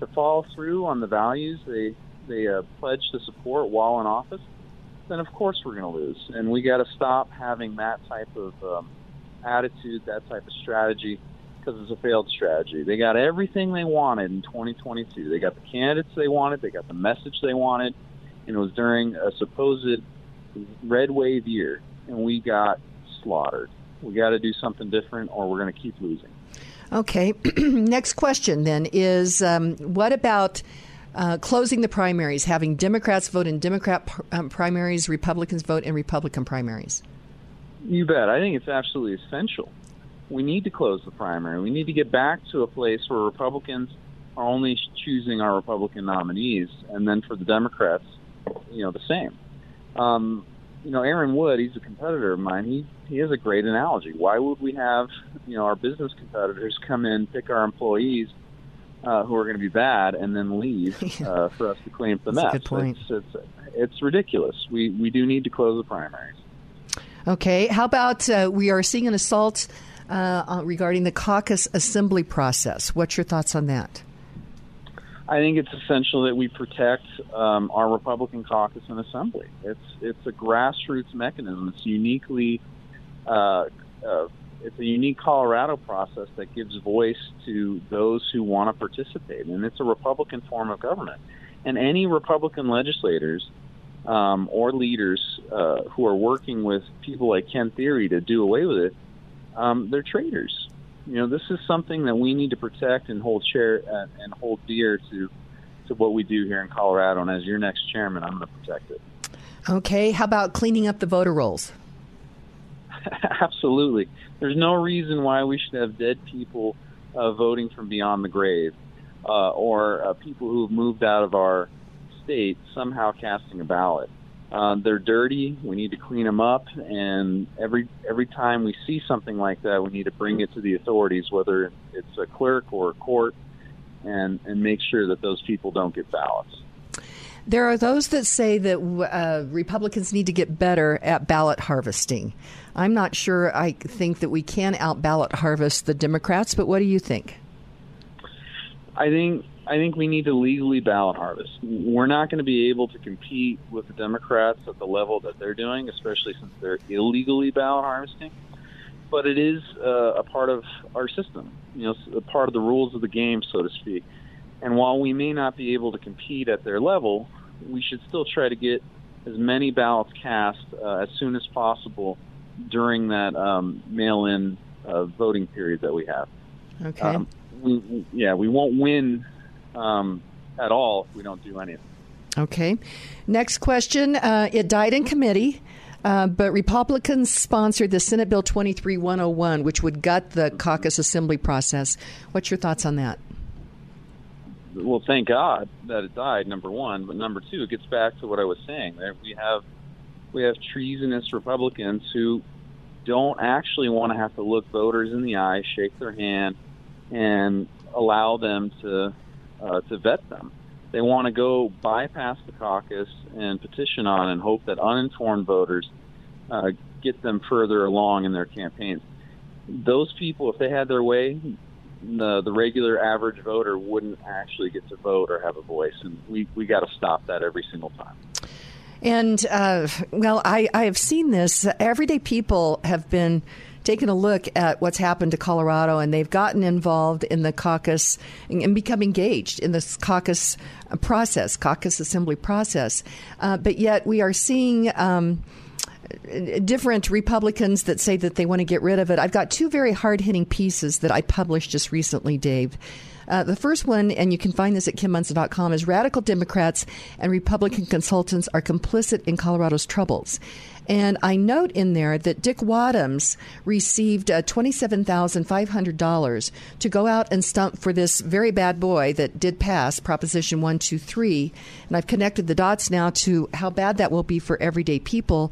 to 0.00 0.06
follow 0.08 0.44
through 0.54 0.86
on 0.86 1.00
the 1.00 1.06
values 1.06 1.60
they 1.66 1.94
they 2.28 2.46
uh, 2.46 2.62
pledge 2.80 3.02
to 3.12 3.20
support 3.20 3.68
while 3.68 4.00
in 4.00 4.06
office, 4.06 4.40
then 5.08 5.20
of 5.20 5.26
course 5.32 5.60
we're 5.64 5.74
going 5.74 5.92
to 5.92 5.98
lose. 5.98 6.30
And 6.34 6.50
we 6.50 6.62
got 6.62 6.78
to 6.78 6.86
stop 6.94 7.30
having 7.30 7.76
that 7.76 8.00
type 8.08 8.28
of 8.36 8.54
um, 8.62 8.90
attitude, 9.44 10.02
that 10.06 10.28
type 10.28 10.46
of 10.46 10.52
strategy, 10.62 11.20
because 11.58 11.80
it's 11.82 11.90
a 11.90 12.02
failed 12.02 12.28
strategy. 12.28 12.82
They 12.82 12.96
got 12.96 13.16
everything 13.16 13.72
they 13.72 13.84
wanted 13.84 14.30
in 14.30 14.42
2022. 14.42 15.28
They 15.28 15.38
got 15.38 15.54
the 15.54 15.68
candidates 15.70 16.10
they 16.16 16.28
wanted, 16.28 16.60
they 16.60 16.70
got 16.70 16.88
the 16.88 16.94
message 16.94 17.40
they 17.42 17.54
wanted, 17.54 17.94
and 18.46 18.56
it 18.56 18.58
was 18.58 18.72
during 18.72 19.16
a 19.16 19.30
supposed 19.38 20.02
red 20.84 21.10
wave 21.10 21.46
year, 21.46 21.80
and 22.08 22.18
we 22.18 22.40
got 22.40 22.80
slaughtered. 23.22 23.70
We 24.02 24.14
got 24.14 24.30
to 24.30 24.38
do 24.38 24.52
something 24.52 24.90
different, 24.90 25.30
or 25.32 25.48
we're 25.50 25.58
going 25.58 25.72
to 25.72 25.78
keep 25.78 25.94
losing. 26.00 26.30
Okay. 26.92 27.32
Next 27.56 28.14
question 28.14 28.64
then 28.64 28.86
is 28.92 29.42
um, 29.42 29.76
what 29.76 30.12
about 30.12 30.62
uh, 31.14 31.38
closing 31.38 31.80
the 31.80 31.88
primaries, 31.88 32.44
having 32.44 32.76
Democrats 32.76 33.28
vote 33.28 33.46
in 33.46 33.58
Democrat 33.58 34.08
um, 34.32 34.48
primaries, 34.48 35.08
Republicans 35.08 35.62
vote 35.62 35.84
in 35.84 35.94
Republican 35.94 36.44
primaries? 36.44 37.02
You 37.84 38.06
bet. 38.06 38.28
I 38.28 38.38
think 38.40 38.56
it's 38.56 38.68
absolutely 38.68 39.24
essential. 39.26 39.70
We 40.30 40.42
need 40.42 40.64
to 40.64 40.70
close 40.70 41.02
the 41.04 41.10
primary. 41.10 41.60
We 41.60 41.70
need 41.70 41.86
to 41.86 41.92
get 41.92 42.10
back 42.10 42.40
to 42.52 42.62
a 42.62 42.66
place 42.66 43.00
where 43.08 43.20
Republicans 43.20 43.90
are 44.36 44.44
only 44.44 44.78
choosing 45.04 45.40
our 45.40 45.54
Republican 45.54 46.06
nominees, 46.06 46.68
and 46.90 47.06
then 47.06 47.22
for 47.22 47.36
the 47.36 47.44
Democrats, 47.44 48.04
you 48.70 48.82
know, 48.82 48.90
the 48.90 49.00
same. 49.06 49.36
Um, 49.96 50.46
you 50.84 50.90
know, 50.90 51.02
Aaron 51.02 51.34
Wood, 51.34 51.60
he's 51.60 51.76
a 51.76 51.80
competitor 51.80 52.32
of 52.32 52.38
mine. 52.38 52.64
He 52.64 52.86
he 53.08 53.18
has 53.18 53.30
a 53.30 53.36
great 53.36 53.64
analogy. 53.64 54.12
Why 54.12 54.38
would 54.38 54.60
we 54.60 54.72
have, 54.74 55.08
you 55.46 55.56
know, 55.56 55.64
our 55.64 55.76
business 55.76 56.12
competitors 56.18 56.78
come 56.86 57.04
in, 57.04 57.26
pick 57.26 57.50
our 57.50 57.64
employees 57.64 58.28
uh, 59.04 59.24
who 59.24 59.34
are 59.36 59.44
going 59.44 59.56
to 59.56 59.60
be 59.60 59.68
bad, 59.68 60.14
and 60.14 60.34
then 60.34 60.58
leave 60.58 60.96
uh, 61.22 61.48
for 61.50 61.68
us 61.68 61.78
to 61.84 61.90
clean 61.90 62.14
up 62.14 62.24
the 62.24 62.32
That's 62.32 62.44
mess? 62.44 62.54
A 62.54 62.58
good 62.58 62.64
point. 62.64 62.98
It's, 63.08 63.10
it's 63.34 63.46
it's 63.74 64.02
ridiculous. 64.02 64.56
We 64.70 64.90
we 64.90 65.10
do 65.10 65.26
need 65.26 65.44
to 65.44 65.50
close 65.50 65.82
the 65.82 65.88
primaries. 65.88 66.36
Okay. 67.26 67.68
How 67.68 67.84
about 67.84 68.28
uh, 68.28 68.50
we 68.52 68.70
are 68.70 68.82
seeing 68.82 69.06
an 69.06 69.14
assault 69.14 69.68
uh, 70.08 70.62
regarding 70.64 71.04
the 71.04 71.12
caucus 71.12 71.68
assembly 71.72 72.24
process? 72.24 72.94
What's 72.94 73.16
your 73.16 73.24
thoughts 73.24 73.54
on 73.54 73.66
that? 73.66 74.02
I 75.32 75.38
think 75.38 75.56
it's 75.56 75.72
essential 75.72 76.24
that 76.24 76.36
we 76.36 76.48
protect 76.48 77.06
um, 77.32 77.70
our 77.72 77.88
Republican 77.88 78.44
caucus 78.44 78.82
and 78.88 79.00
assembly. 79.00 79.46
It's 79.64 79.80
it's 80.02 80.26
a 80.26 80.30
grassroots 80.30 81.14
mechanism. 81.14 81.72
It's 81.74 81.86
uniquely 81.86 82.60
uh, 83.26 83.64
uh, 84.06 84.28
it's 84.62 84.78
a 84.78 84.84
unique 84.84 85.16
Colorado 85.16 85.78
process 85.78 86.28
that 86.36 86.54
gives 86.54 86.76
voice 86.76 87.16
to 87.46 87.80
those 87.88 88.28
who 88.30 88.42
want 88.42 88.68
to 88.68 88.78
participate, 88.78 89.46
and 89.46 89.64
it's 89.64 89.80
a 89.80 89.84
Republican 89.84 90.42
form 90.50 90.68
of 90.68 90.80
government. 90.80 91.18
And 91.64 91.78
any 91.78 92.04
Republican 92.04 92.68
legislators 92.68 93.50
um, 94.04 94.50
or 94.52 94.70
leaders 94.70 95.40
uh, 95.50 95.84
who 95.84 96.06
are 96.08 96.14
working 96.14 96.62
with 96.62 96.82
people 97.00 97.30
like 97.30 97.48
Kent 97.50 97.74
Thiry 97.74 98.10
to 98.10 98.20
do 98.20 98.42
away 98.42 98.66
with 98.66 98.76
it, 98.76 98.96
um, 99.56 99.88
they're 99.88 100.02
traitors. 100.02 100.68
You 101.06 101.14
know, 101.14 101.26
this 101.26 101.42
is 101.50 101.58
something 101.66 102.04
that 102.04 102.14
we 102.14 102.34
need 102.34 102.50
to 102.50 102.56
protect 102.56 103.08
and 103.08 103.20
hold 103.20 103.44
chair 103.44 103.82
uh, 103.86 104.06
and 104.20 104.32
hold 104.34 104.60
dear 104.66 104.98
to 105.10 105.28
to 105.88 105.94
what 105.94 106.12
we 106.12 106.22
do 106.22 106.46
here 106.46 106.62
in 106.62 106.68
Colorado. 106.68 107.20
And 107.20 107.30
as 107.30 107.44
your 107.44 107.58
next 107.58 107.90
chairman, 107.92 108.22
I'm 108.22 108.38
going 108.38 108.46
to 108.46 108.46
protect 108.46 108.90
it. 108.90 109.00
Okay. 109.68 110.12
How 110.12 110.24
about 110.24 110.52
cleaning 110.52 110.86
up 110.86 111.00
the 111.00 111.06
voter 111.06 111.34
rolls? 111.34 111.72
Absolutely. 113.40 114.08
There's 114.38 114.56
no 114.56 114.74
reason 114.74 115.22
why 115.22 115.44
we 115.44 115.58
should 115.58 115.80
have 115.80 115.98
dead 115.98 116.24
people 116.24 116.76
uh, 117.14 117.32
voting 117.32 117.68
from 117.68 117.88
beyond 117.88 118.24
the 118.24 118.28
grave, 118.28 118.74
uh, 119.24 119.50
or 119.50 120.04
uh, 120.04 120.12
people 120.14 120.48
who 120.48 120.62
have 120.62 120.70
moved 120.70 121.04
out 121.04 121.24
of 121.24 121.34
our 121.34 121.68
state 122.24 122.58
somehow 122.74 123.12
casting 123.12 123.60
a 123.60 123.64
ballot. 123.64 124.10
Uh, 124.52 124.76
they're 124.84 124.98
dirty. 124.98 125.56
We 125.62 125.76
need 125.76 125.92
to 125.92 125.96
clean 125.96 126.26
them 126.26 126.38
up, 126.38 126.66
and 126.76 127.46
every 127.58 127.88
every 128.06 128.26
time 128.26 128.64
we 128.64 128.74
see 128.86 129.00
something 129.08 129.38
like 129.38 129.62
that, 129.62 129.82
we 129.82 129.90
need 129.90 130.04
to 130.04 130.10
bring 130.10 130.40
it 130.40 130.52
to 130.52 130.60
the 130.60 130.74
authorities, 130.74 131.30
whether 131.30 131.72
it's 131.94 132.18
a 132.18 132.26
clerk 132.26 132.70
or 132.70 132.90
a 132.90 132.94
court, 132.94 133.34
and 134.04 134.40
and 134.44 134.62
make 134.62 134.80
sure 134.90 135.06
that 135.08 135.22
those 135.22 135.40
people 135.42 135.70
don't 135.70 135.94
get 135.94 136.10
ballots. 136.10 136.54
There 137.46 137.64
are 137.64 137.78
those 137.78 138.08
that 138.08 138.26
say 138.26 138.58
that 138.58 138.76
uh, 138.78 139.46
Republicans 139.50 140.12
need 140.12 140.26
to 140.26 140.32
get 140.32 140.58
better 140.58 140.98
at 141.02 141.26
ballot 141.26 141.58
harvesting. 141.58 142.34
I'm 142.76 142.92
not 142.92 143.16
sure. 143.16 143.56
I 143.56 143.72
think 143.72 144.20
that 144.20 144.28
we 144.28 144.42
can 144.42 144.74
out 144.74 145.00
ballot 145.00 145.32
harvest 145.32 145.86
the 145.86 145.94
Democrats, 145.94 146.54
but 146.54 146.68
what 146.68 146.78
do 146.78 146.84
you 146.84 146.98
think? 146.98 147.38
I 148.96 149.08
think 149.08 149.46
I 149.72 149.76
think 149.76 149.96
we 149.96 150.06
need 150.06 150.26
to 150.26 150.34
legally 150.34 150.80
ballot 150.80 151.16
harvest. 151.16 151.52
We're 151.62 152.06
not 152.06 152.28
going 152.28 152.40
to 152.40 152.44
be 152.44 152.68
able 152.68 152.88
to 152.88 152.98
compete 152.98 153.58
with 153.70 153.86
the 153.86 153.94
Democrats 153.94 154.58
at 154.68 154.78
the 154.78 154.84
level 154.84 155.20
that 155.20 155.38
they're 155.38 155.54
doing, 155.54 155.88
especially 155.88 156.34
since 156.38 156.52
they're 156.60 156.78
illegally 156.90 157.50
ballot 157.52 157.86
harvesting. 157.86 158.32
But 159.10 159.26
it 159.26 159.38
is 159.38 159.62
uh, 159.82 160.12
a 160.12 160.24
part 160.24 160.50
of 160.50 160.64
our 160.94 161.08
system, 161.08 161.50
you 161.74 161.84
know, 161.84 161.94
a 162.14 162.20
part 162.20 162.50
of 162.50 162.52
the 162.52 162.60
rules 162.60 162.94
of 162.94 163.00
the 163.00 163.08
game, 163.08 163.42
so 163.50 163.62
to 163.62 163.70
speak. 163.70 164.04
And 164.60 164.76
while 164.76 165.00
we 165.00 165.14
may 165.14 165.32
not 165.32 165.56
be 165.56 165.72
able 165.72 165.92
to 165.92 165.98
compete 165.98 166.50
at 166.50 166.64
their 166.64 166.78
level, 166.78 167.26
we 167.66 167.80
should 167.80 168.02
still 168.08 168.26
try 168.26 168.50
to 168.50 168.56
get 168.56 168.82
as 169.24 169.38
many 169.38 169.70
ballots 169.70 170.12
cast 170.22 170.66
uh, 170.82 170.96
as 170.96 171.08
soon 171.18 171.34
as 171.34 171.46
possible 171.46 172.18
during 172.68 173.08
that 173.08 173.34
um, 173.36 173.82
mail-in 173.86 174.58
uh, 174.84 175.06
voting 175.06 175.46
period 175.46 175.80
that 175.80 175.94
we 175.94 176.04
have. 176.04 176.28
Okay. 176.84 177.00
Um, 177.00 177.26
we, 177.62 178.04
yeah, 178.12 178.34
we 178.34 178.48
won't 178.48 178.78
win 178.78 179.24
um, 179.74 180.22
at 180.58 180.72
all 180.72 181.06
if 181.10 181.16
we 181.16 181.22
don't 181.22 181.42
do 181.44 181.58
anything. 181.60 181.84
Okay. 182.36 182.78
Next 183.26 183.58
question. 183.58 184.16
Uh, 184.16 184.48
it 184.52 184.68
died 184.68 184.94
in 184.94 185.04
committee. 185.04 185.60
Uh, 186.04 186.26
but 186.26 186.52
Republicans 186.52 187.32
sponsored 187.32 187.90
the 187.90 188.00
Senate 188.00 188.28
Bill 188.28 188.42
23101, 188.42 189.62
which 189.62 189.82
would 189.82 190.02
gut 190.02 190.30
the 190.30 190.50
caucus 190.50 190.98
assembly 190.98 191.36
process. 191.36 191.96
What's 192.32 192.50
your 192.50 192.58
thoughts 192.58 192.84
on 192.84 192.96
that? 192.96 193.18
Well, 194.74 195.02
thank 195.06 195.28
God 195.28 195.68
that 195.86 196.02
it 196.02 196.14
died. 196.14 196.46
Number 196.48 196.70
one, 196.70 197.04
but 197.04 197.14
number 197.14 197.40
two, 197.40 197.62
it 197.62 197.70
gets 197.70 197.86
back 197.86 198.18
to 198.20 198.26
what 198.26 198.40
I 198.40 198.44
was 198.44 198.58
saying. 198.66 198.96
There, 198.96 199.14
we 199.22 199.36
have 199.38 199.62
we 200.32 200.44
have 200.44 200.56
treasonous 200.72 201.32
Republicans 201.32 202.02
who 202.12 202.42
don't 203.04 203.38
actually 203.38 203.90
want 203.90 204.12
to 204.12 204.18
have 204.18 204.34
to 204.36 204.42
look 204.42 204.66
voters 204.70 205.12
in 205.12 205.22
the 205.22 205.36
eye, 205.36 205.62
shake 205.76 205.98
their 205.98 206.12
hand, 206.12 206.56
and 207.10 207.68
allow 207.94 208.38
them 208.38 208.72
to 208.80 209.12
uh, 209.62 209.80
to 209.82 209.98
vet 209.98 210.28
them. 210.28 210.52
They 210.90 211.00
want 211.00 211.26
to 211.26 211.32
go 211.32 211.68
bypass 211.68 212.36
the 212.44 212.52
caucus 212.52 213.08
and 213.36 213.60
petition 213.60 214.06
on 214.06 214.28
and 214.28 214.40
hope 214.40 214.66
that 214.66 214.78
uninformed 214.78 215.46
voters 215.46 215.88
uh, 216.50 216.70
get 217.02 217.22
them 217.22 217.40
further 217.48 217.84
along 217.84 218.24
in 218.24 218.32
their 218.32 218.44
campaigns. 218.44 219.00
Those 219.68 220.12
people, 220.18 220.52
if 220.52 220.58
they 220.58 220.68
had 220.68 220.88
their 220.88 221.02
way, 221.02 221.40
the 222.02 222.42
the 222.42 222.52
regular 222.52 223.02
average 223.02 223.40
voter 223.42 223.78
wouldn't 223.78 224.18
actually 224.26 224.70
get 224.70 224.86
to 224.88 224.96
vote 224.96 225.30
or 225.30 225.40
have 225.40 225.56
a 225.56 225.62
voice, 225.62 225.94
and 226.02 226.20
we 226.28 226.48
we 226.54 226.66
got 226.66 226.80
to 226.80 226.92
stop 226.96 227.26
that 227.26 227.42
every 227.42 227.64
single 227.70 227.90
time. 227.90 228.16
And 229.00 229.44
uh, 229.46 229.88
well, 230.10 230.42
I 230.44 230.68
I 230.74 230.84
have 230.84 230.98
seen 230.98 231.30
this. 231.30 231.66
Everyday 231.78 232.18
people 232.18 232.80
have 232.84 233.08
been 233.08 233.42
taken 233.84 234.08
a 234.08 234.14
look 234.14 234.48
at 234.56 234.80
what's 234.80 234.98
happened 234.98 235.32
to 235.32 235.36
Colorado, 235.36 235.98
and 235.98 236.12
they've 236.12 236.28
gotten 236.28 236.62
involved 236.62 237.24
in 237.24 237.42
the 237.42 237.52
caucus 237.52 238.18
and 238.50 238.74
become 238.74 239.02
engaged 239.02 239.60
in 239.60 239.72
this 239.72 239.96
caucus 239.96 240.56
process, 241.00 241.56
caucus 241.56 242.00
assembly 242.00 242.36
process. 242.36 243.02
Uh, 243.40 243.56
but 243.56 243.78
yet, 243.78 244.06
we 244.06 244.20
are 244.20 244.32
seeing. 244.32 244.92
Um, 244.94 245.42
different 246.64 247.08
Republicans 247.08 247.84
that 247.84 247.98
say 247.98 248.16
that 248.18 248.34
they 248.34 248.44
want 248.44 248.60
to 248.60 248.64
get 248.64 248.82
rid 248.82 248.98
of 248.98 249.10
it. 249.10 249.18
I've 249.18 249.32
got 249.32 249.50
two 249.50 249.70
very 249.70 249.92
hard 249.92 250.20
hitting 250.20 250.44
pieces 250.44 250.98
that 250.98 251.10
I 251.10 251.22
published 251.22 251.70
just 251.70 251.90
recently, 251.90 252.36
Dave. 252.36 252.76
Uh, 253.28 253.44
the 253.44 253.56
first 253.56 253.86
one, 253.86 254.10
and 254.10 254.32
you 254.32 254.38
can 254.38 254.52
find 254.52 254.76
this 254.76 254.88
at 254.88 254.96
kimmonson.com, 254.96 255.72
is 255.72 255.86
radical 255.86 256.20
Democrats 256.20 256.84
and 257.18 257.30
Republican 257.30 257.86
consultants 257.86 258.48
are 258.52 258.62
complicit 258.62 259.24
in 259.24 259.36
Colorado's 259.36 259.86
troubles. 259.86 260.40
And 260.92 261.16
I 261.22 261.36
note 261.36 261.72
in 261.72 261.94
there 261.94 262.18
that 262.18 262.42
Dick 262.42 262.58
Wadhams 262.58 263.38
received 263.64 264.30
uh, 264.30 264.42
$27,500 264.42 266.50
to 266.80 266.88
go 266.90 267.06
out 267.06 267.32
and 267.32 267.42
stump 267.42 267.78
for 267.78 267.94
this 267.94 268.20
very 268.20 268.50
bad 268.50 268.78
boy 268.78 269.14
that 269.14 269.40
did 269.40 269.58
pass 269.58 270.00
Proposition 270.00 270.60
123. 270.60 271.50
And 271.88 271.96
I've 271.96 272.06
connected 272.06 272.46
the 272.46 272.54
dots 272.54 272.90
now 272.90 273.08
to 273.08 273.48
how 273.54 273.70
bad 273.70 273.96
that 273.96 274.12
will 274.12 274.22
be 274.22 274.38
for 274.38 274.60
everyday 274.60 274.98
people. 274.98 275.50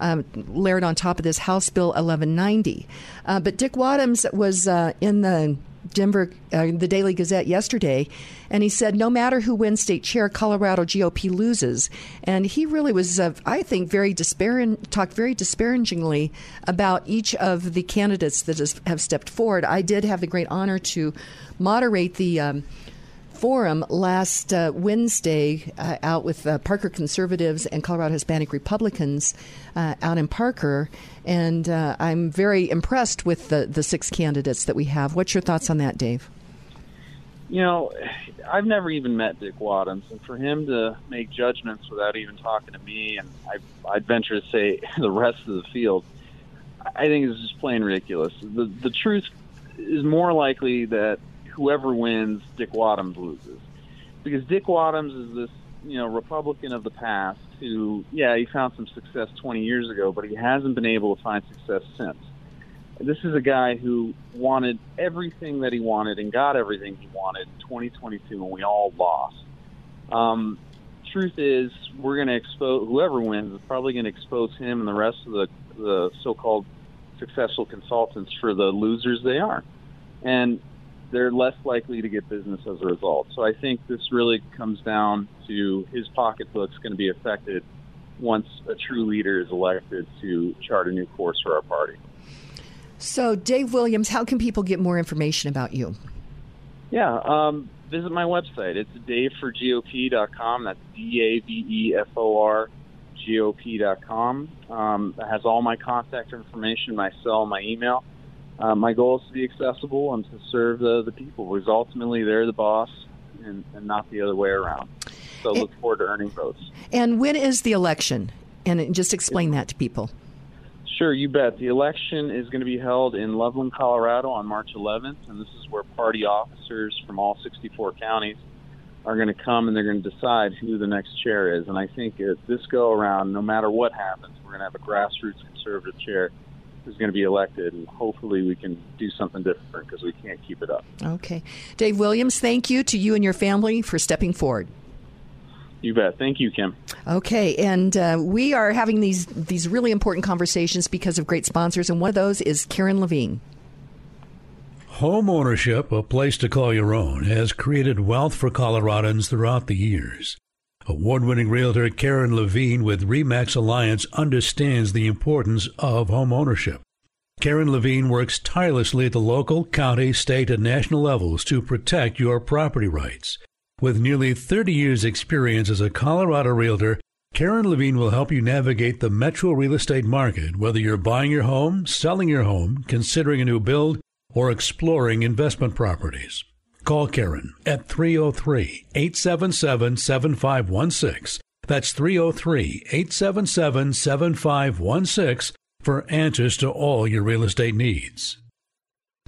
Um, 0.00 0.24
layered 0.48 0.82
on 0.82 0.96
top 0.96 1.20
of 1.20 1.22
this 1.22 1.38
House 1.38 1.70
Bill 1.70 1.90
1190. 1.90 2.88
Uh, 3.26 3.38
but 3.38 3.56
Dick 3.58 3.74
Wadhams 3.74 4.32
was 4.32 4.66
uh, 4.66 4.94
in 5.00 5.20
the 5.20 5.56
Denver, 5.92 6.30
uh, 6.52 6.68
the 6.72 6.88
Daily 6.88 7.14
Gazette 7.14 7.46
yesterday, 7.46 8.08
and 8.48 8.62
he 8.62 8.68
said, 8.68 8.94
no 8.94 9.10
matter 9.10 9.40
who 9.40 9.54
wins 9.54 9.80
state 9.80 10.02
chair, 10.02 10.28
Colorado 10.28 10.84
GOP 10.84 11.30
loses. 11.30 11.90
And 12.24 12.46
he 12.46 12.66
really 12.66 12.92
was, 12.92 13.18
uh, 13.18 13.34
I 13.44 13.62
think, 13.62 13.90
very 13.90 14.14
disparaging, 14.14 14.76
talked 14.90 15.12
very 15.12 15.34
disparagingly 15.34 16.32
about 16.66 17.02
each 17.06 17.34
of 17.36 17.74
the 17.74 17.82
candidates 17.82 18.42
that 18.42 18.58
has, 18.58 18.80
have 18.86 19.00
stepped 19.00 19.28
forward. 19.28 19.64
I 19.64 19.82
did 19.82 20.04
have 20.04 20.20
the 20.20 20.26
great 20.26 20.48
honor 20.48 20.78
to 20.78 21.12
moderate 21.58 22.14
the. 22.14 22.40
Um, 22.40 22.64
forum 23.40 23.82
last 23.88 24.52
uh, 24.52 24.70
Wednesday 24.74 25.72
uh, 25.78 25.96
out 26.02 26.24
with 26.24 26.46
uh, 26.46 26.58
Parker 26.58 26.90
conservatives 26.90 27.64
and 27.64 27.82
Colorado 27.82 28.12
Hispanic 28.12 28.52
Republicans 28.52 29.32
uh, 29.74 29.94
out 30.02 30.18
in 30.18 30.28
Parker, 30.28 30.90
and 31.24 31.66
uh, 31.66 31.96
I'm 31.98 32.30
very 32.30 32.68
impressed 32.68 33.24
with 33.24 33.48
the 33.48 33.64
the 33.64 33.82
six 33.82 34.10
candidates 34.10 34.66
that 34.66 34.76
we 34.76 34.84
have. 34.84 35.14
What's 35.14 35.32
your 35.32 35.40
thoughts 35.40 35.70
on 35.70 35.78
that, 35.78 35.96
Dave? 35.96 36.28
You 37.48 37.62
know, 37.62 37.92
I've 38.46 38.66
never 38.66 38.90
even 38.90 39.16
met 39.16 39.40
Dick 39.40 39.58
Wadhams, 39.58 40.08
and 40.10 40.20
for 40.22 40.36
him 40.36 40.66
to 40.66 40.98
make 41.08 41.30
judgments 41.30 41.88
without 41.88 42.16
even 42.16 42.36
talking 42.36 42.74
to 42.74 42.78
me, 42.80 43.16
and 43.16 43.28
I, 43.48 43.90
I'd 43.90 44.06
venture 44.06 44.38
to 44.38 44.46
say 44.48 44.80
the 44.98 45.10
rest 45.10 45.40
of 45.48 45.54
the 45.54 45.64
field, 45.72 46.04
I 46.94 47.06
think 47.06 47.30
is 47.30 47.40
just 47.40 47.58
plain 47.58 47.82
ridiculous. 47.82 48.34
The 48.42 48.66
the 48.66 48.90
truth 48.90 49.24
is 49.78 50.04
more 50.04 50.34
likely 50.34 50.84
that 50.84 51.20
whoever 51.52 51.94
wins, 51.94 52.42
Dick 52.56 52.72
Wadhams 52.72 53.16
loses. 53.16 53.60
Because 54.22 54.44
Dick 54.44 54.66
Wadhams 54.66 55.30
is 55.30 55.34
this, 55.34 55.50
you 55.84 55.98
know, 55.98 56.06
Republican 56.06 56.72
of 56.72 56.84
the 56.84 56.90
past 56.90 57.40
who, 57.58 58.04
yeah, 58.12 58.36
he 58.36 58.46
found 58.46 58.74
some 58.76 58.86
success 58.86 59.28
20 59.40 59.62
years 59.62 59.88
ago, 59.90 60.12
but 60.12 60.24
he 60.24 60.34
hasn't 60.34 60.74
been 60.74 60.86
able 60.86 61.16
to 61.16 61.22
find 61.22 61.42
success 61.48 61.82
since. 61.96 62.18
This 62.98 63.18
is 63.24 63.34
a 63.34 63.40
guy 63.40 63.76
who 63.76 64.12
wanted 64.34 64.78
everything 64.98 65.60
that 65.60 65.72
he 65.72 65.80
wanted 65.80 66.18
and 66.18 66.30
got 66.30 66.56
everything 66.56 66.96
he 66.96 67.08
wanted 67.14 67.48
in 67.48 67.60
2022, 67.60 68.42
and 68.42 68.50
we 68.50 68.62
all 68.62 68.92
lost. 68.96 69.36
Um, 70.12 70.58
truth 71.10 71.38
is, 71.38 71.72
we're 71.98 72.16
going 72.16 72.28
to 72.28 72.34
expose 72.34 72.86
whoever 72.86 73.20
wins 73.20 73.54
is 73.54 73.60
probably 73.66 73.94
going 73.94 74.04
to 74.04 74.10
expose 74.10 74.54
him 74.56 74.80
and 74.80 74.88
the 74.88 74.92
rest 74.92 75.18
of 75.26 75.32
the, 75.32 75.48
the 75.78 76.10
so-called 76.22 76.66
successful 77.18 77.64
consultants 77.64 78.32
for 78.40 78.54
the 78.54 78.64
losers 78.64 79.22
they 79.22 79.38
are. 79.38 79.64
And 80.22 80.60
they're 81.10 81.32
less 81.32 81.54
likely 81.64 82.02
to 82.02 82.08
get 82.08 82.28
business 82.28 82.60
as 82.60 82.80
a 82.80 82.86
result. 82.86 83.28
So 83.34 83.44
I 83.44 83.52
think 83.52 83.80
this 83.88 84.12
really 84.12 84.42
comes 84.56 84.80
down 84.80 85.28
to 85.48 85.86
his 85.92 86.06
pocketbook's 86.08 86.76
going 86.78 86.92
to 86.92 86.96
be 86.96 87.08
affected 87.08 87.64
once 88.18 88.46
a 88.68 88.74
true 88.74 89.06
leader 89.06 89.40
is 89.40 89.48
elected 89.50 90.06
to 90.20 90.54
chart 90.66 90.88
a 90.88 90.92
new 90.92 91.06
course 91.06 91.40
for 91.42 91.56
our 91.56 91.62
party. 91.62 91.94
So, 92.98 93.34
Dave 93.34 93.72
Williams, 93.72 94.10
how 94.10 94.24
can 94.24 94.38
people 94.38 94.62
get 94.62 94.78
more 94.78 94.98
information 94.98 95.48
about 95.48 95.72
you? 95.72 95.94
Yeah, 96.90 97.18
um, 97.24 97.70
visit 97.90 98.12
my 98.12 98.24
website. 98.24 98.76
It's 98.76 98.90
daveforgop.com. 99.08 100.64
That's 100.64 100.78
D 100.94 101.22
A 101.22 101.46
V 101.46 101.66
E 101.68 101.96
F 101.98 102.08
O 102.16 102.42
R 102.42 102.68
G 103.24 103.40
O 103.40 103.52
P.com. 103.52 104.48
Um, 104.68 105.14
it 105.18 105.26
has 105.26 105.42
all 105.44 105.62
my 105.62 105.76
contact 105.76 106.32
information, 106.32 106.94
my 106.94 107.10
cell, 107.22 107.46
my 107.46 107.60
email. 107.60 108.04
Uh, 108.60 108.74
my 108.74 108.92
goal 108.92 109.20
is 109.20 109.26
to 109.26 109.32
be 109.32 109.44
accessible 109.44 110.12
and 110.12 110.24
to 110.24 110.38
serve 110.50 110.80
the, 110.80 111.02
the 111.02 111.12
people 111.12 111.52
because 111.52 111.68
ultimately 111.68 112.22
they're 112.22 112.46
the 112.46 112.52
boss 112.52 112.90
and, 113.42 113.64
and 113.74 113.86
not 113.86 114.08
the 114.10 114.20
other 114.20 114.34
way 114.34 114.50
around. 114.50 114.88
So 115.42 115.52
look 115.52 115.70
forward 115.80 115.98
to 115.98 116.04
earning 116.04 116.28
votes. 116.30 116.60
And 116.92 117.18
when 117.18 117.36
is 117.36 117.62
the 117.62 117.72
election? 117.72 118.30
And 118.66 118.94
just 118.94 119.14
explain 119.14 119.52
that 119.52 119.68
to 119.68 119.74
people. 119.74 120.10
Sure, 120.98 121.14
you 121.14 121.30
bet. 121.30 121.56
The 121.56 121.68
election 121.68 122.30
is 122.30 122.50
going 122.50 122.60
to 122.60 122.66
be 122.66 122.76
held 122.76 123.14
in 123.14 123.32
Loveland, 123.32 123.72
Colorado 123.72 124.28
on 124.28 124.44
March 124.44 124.72
11th, 124.76 125.16
and 125.28 125.40
this 125.40 125.48
is 125.58 125.70
where 125.70 125.82
party 125.82 126.26
officers 126.26 127.00
from 127.06 127.18
all 127.18 127.38
64 127.42 127.92
counties 127.92 128.36
are 129.06 129.16
going 129.16 129.28
to 129.28 129.34
come 129.34 129.66
and 129.66 129.74
they're 129.74 129.90
going 129.90 130.02
to 130.02 130.10
decide 130.10 130.52
who 130.60 130.76
the 130.76 130.86
next 130.86 131.14
chair 131.22 131.54
is. 131.54 131.68
And 131.68 131.78
I 131.78 131.86
think 131.86 132.16
if 132.18 132.36
this 132.46 132.66
go 132.66 132.92
around, 132.92 133.32
no 133.32 133.40
matter 133.40 133.70
what 133.70 133.94
happens, 133.94 134.36
we're 134.44 134.50
going 134.50 134.60
to 134.60 134.64
have 134.64 134.74
a 134.74 134.78
grassroots 134.78 135.42
conservative 135.54 135.98
chair 136.00 136.30
who's 136.90 136.98
going 136.98 137.08
to 137.08 137.12
be 137.12 137.22
elected, 137.22 137.72
and 137.72 137.86
hopefully 137.88 138.42
we 138.42 138.56
can 138.56 138.82
do 138.98 139.10
something 139.10 139.42
different 139.42 139.86
because 139.86 140.02
we 140.02 140.12
can't 140.12 140.42
keep 140.42 140.60
it 140.62 140.70
up. 140.70 140.84
Okay. 141.02 141.42
Dave 141.76 141.98
Williams, 141.98 142.40
thank 142.40 142.68
you 142.68 142.82
to 142.84 142.98
you 142.98 143.14
and 143.14 143.22
your 143.22 143.32
family 143.32 143.80
for 143.80 143.98
stepping 143.98 144.32
forward. 144.32 144.66
You 145.82 145.94
bet. 145.94 146.18
Thank 146.18 146.40
you, 146.40 146.50
Kim. 146.50 146.76
Okay, 147.06 147.56
and 147.56 147.96
uh, 147.96 148.18
we 148.20 148.52
are 148.52 148.72
having 148.72 149.00
these 149.00 149.24
these 149.24 149.66
really 149.66 149.92
important 149.92 150.24
conversations 150.26 150.88
because 150.88 151.18
of 151.18 151.26
great 151.26 151.46
sponsors, 151.46 151.88
and 151.88 152.02
one 152.02 152.10
of 152.10 152.14
those 152.14 152.42
is 152.42 152.66
Karen 152.66 153.00
Levine. 153.00 153.40
Home 154.88 155.30
ownership, 155.30 155.90
a 155.90 156.02
place 156.02 156.36
to 156.38 156.50
call 156.50 156.74
your 156.74 156.92
own, 156.92 157.24
has 157.24 157.54
created 157.54 158.00
wealth 158.00 158.34
for 158.34 158.50
Coloradans 158.50 159.30
throughout 159.30 159.68
the 159.68 159.76
years. 159.76 160.36
Award 160.90 161.24
winning 161.24 161.48
realtor 161.48 161.88
Karen 161.88 162.34
Levine 162.34 162.82
with 162.82 163.08
REMAX 163.08 163.54
Alliance 163.54 164.06
understands 164.14 164.92
the 164.92 165.06
importance 165.06 165.68
of 165.78 166.08
home 166.08 166.32
ownership. 166.32 166.80
Karen 167.40 167.70
Levine 167.70 168.08
works 168.08 168.40
tirelessly 168.40 169.06
at 169.06 169.12
the 169.12 169.20
local, 169.20 169.64
county, 169.64 170.12
state, 170.12 170.50
and 170.50 170.64
national 170.64 171.00
levels 171.00 171.44
to 171.44 171.62
protect 171.62 172.18
your 172.18 172.40
property 172.40 172.88
rights. 172.88 173.38
With 173.80 174.00
nearly 174.00 174.34
30 174.34 174.72
years' 174.72 175.04
experience 175.04 175.70
as 175.70 175.80
a 175.80 175.90
Colorado 175.90 176.50
realtor, 176.50 176.98
Karen 177.32 177.70
Levine 177.70 177.96
will 177.96 178.10
help 178.10 178.32
you 178.32 178.42
navigate 178.42 178.98
the 178.98 179.10
metro 179.10 179.52
real 179.52 179.74
estate 179.74 180.04
market, 180.04 180.56
whether 180.56 180.80
you're 180.80 180.96
buying 180.96 181.30
your 181.30 181.44
home, 181.44 181.86
selling 181.86 182.28
your 182.28 182.42
home, 182.42 182.84
considering 182.88 183.40
a 183.40 183.44
new 183.44 183.60
build, 183.60 184.00
or 184.34 184.50
exploring 184.50 185.22
investment 185.22 185.76
properties. 185.76 186.42
Call 186.84 187.06
Karen 187.06 187.54
at 187.66 187.86
303 187.86 188.86
877 188.94 189.96
7516. 189.96 191.40
That's 191.66 191.92
303 191.92 192.82
877 192.90 193.92
7516 193.92 195.56
for 195.80 196.04
answers 196.10 196.56
to 196.58 196.70
all 196.70 197.06
your 197.06 197.22
real 197.22 197.42
estate 197.42 197.74
needs. 197.74 198.38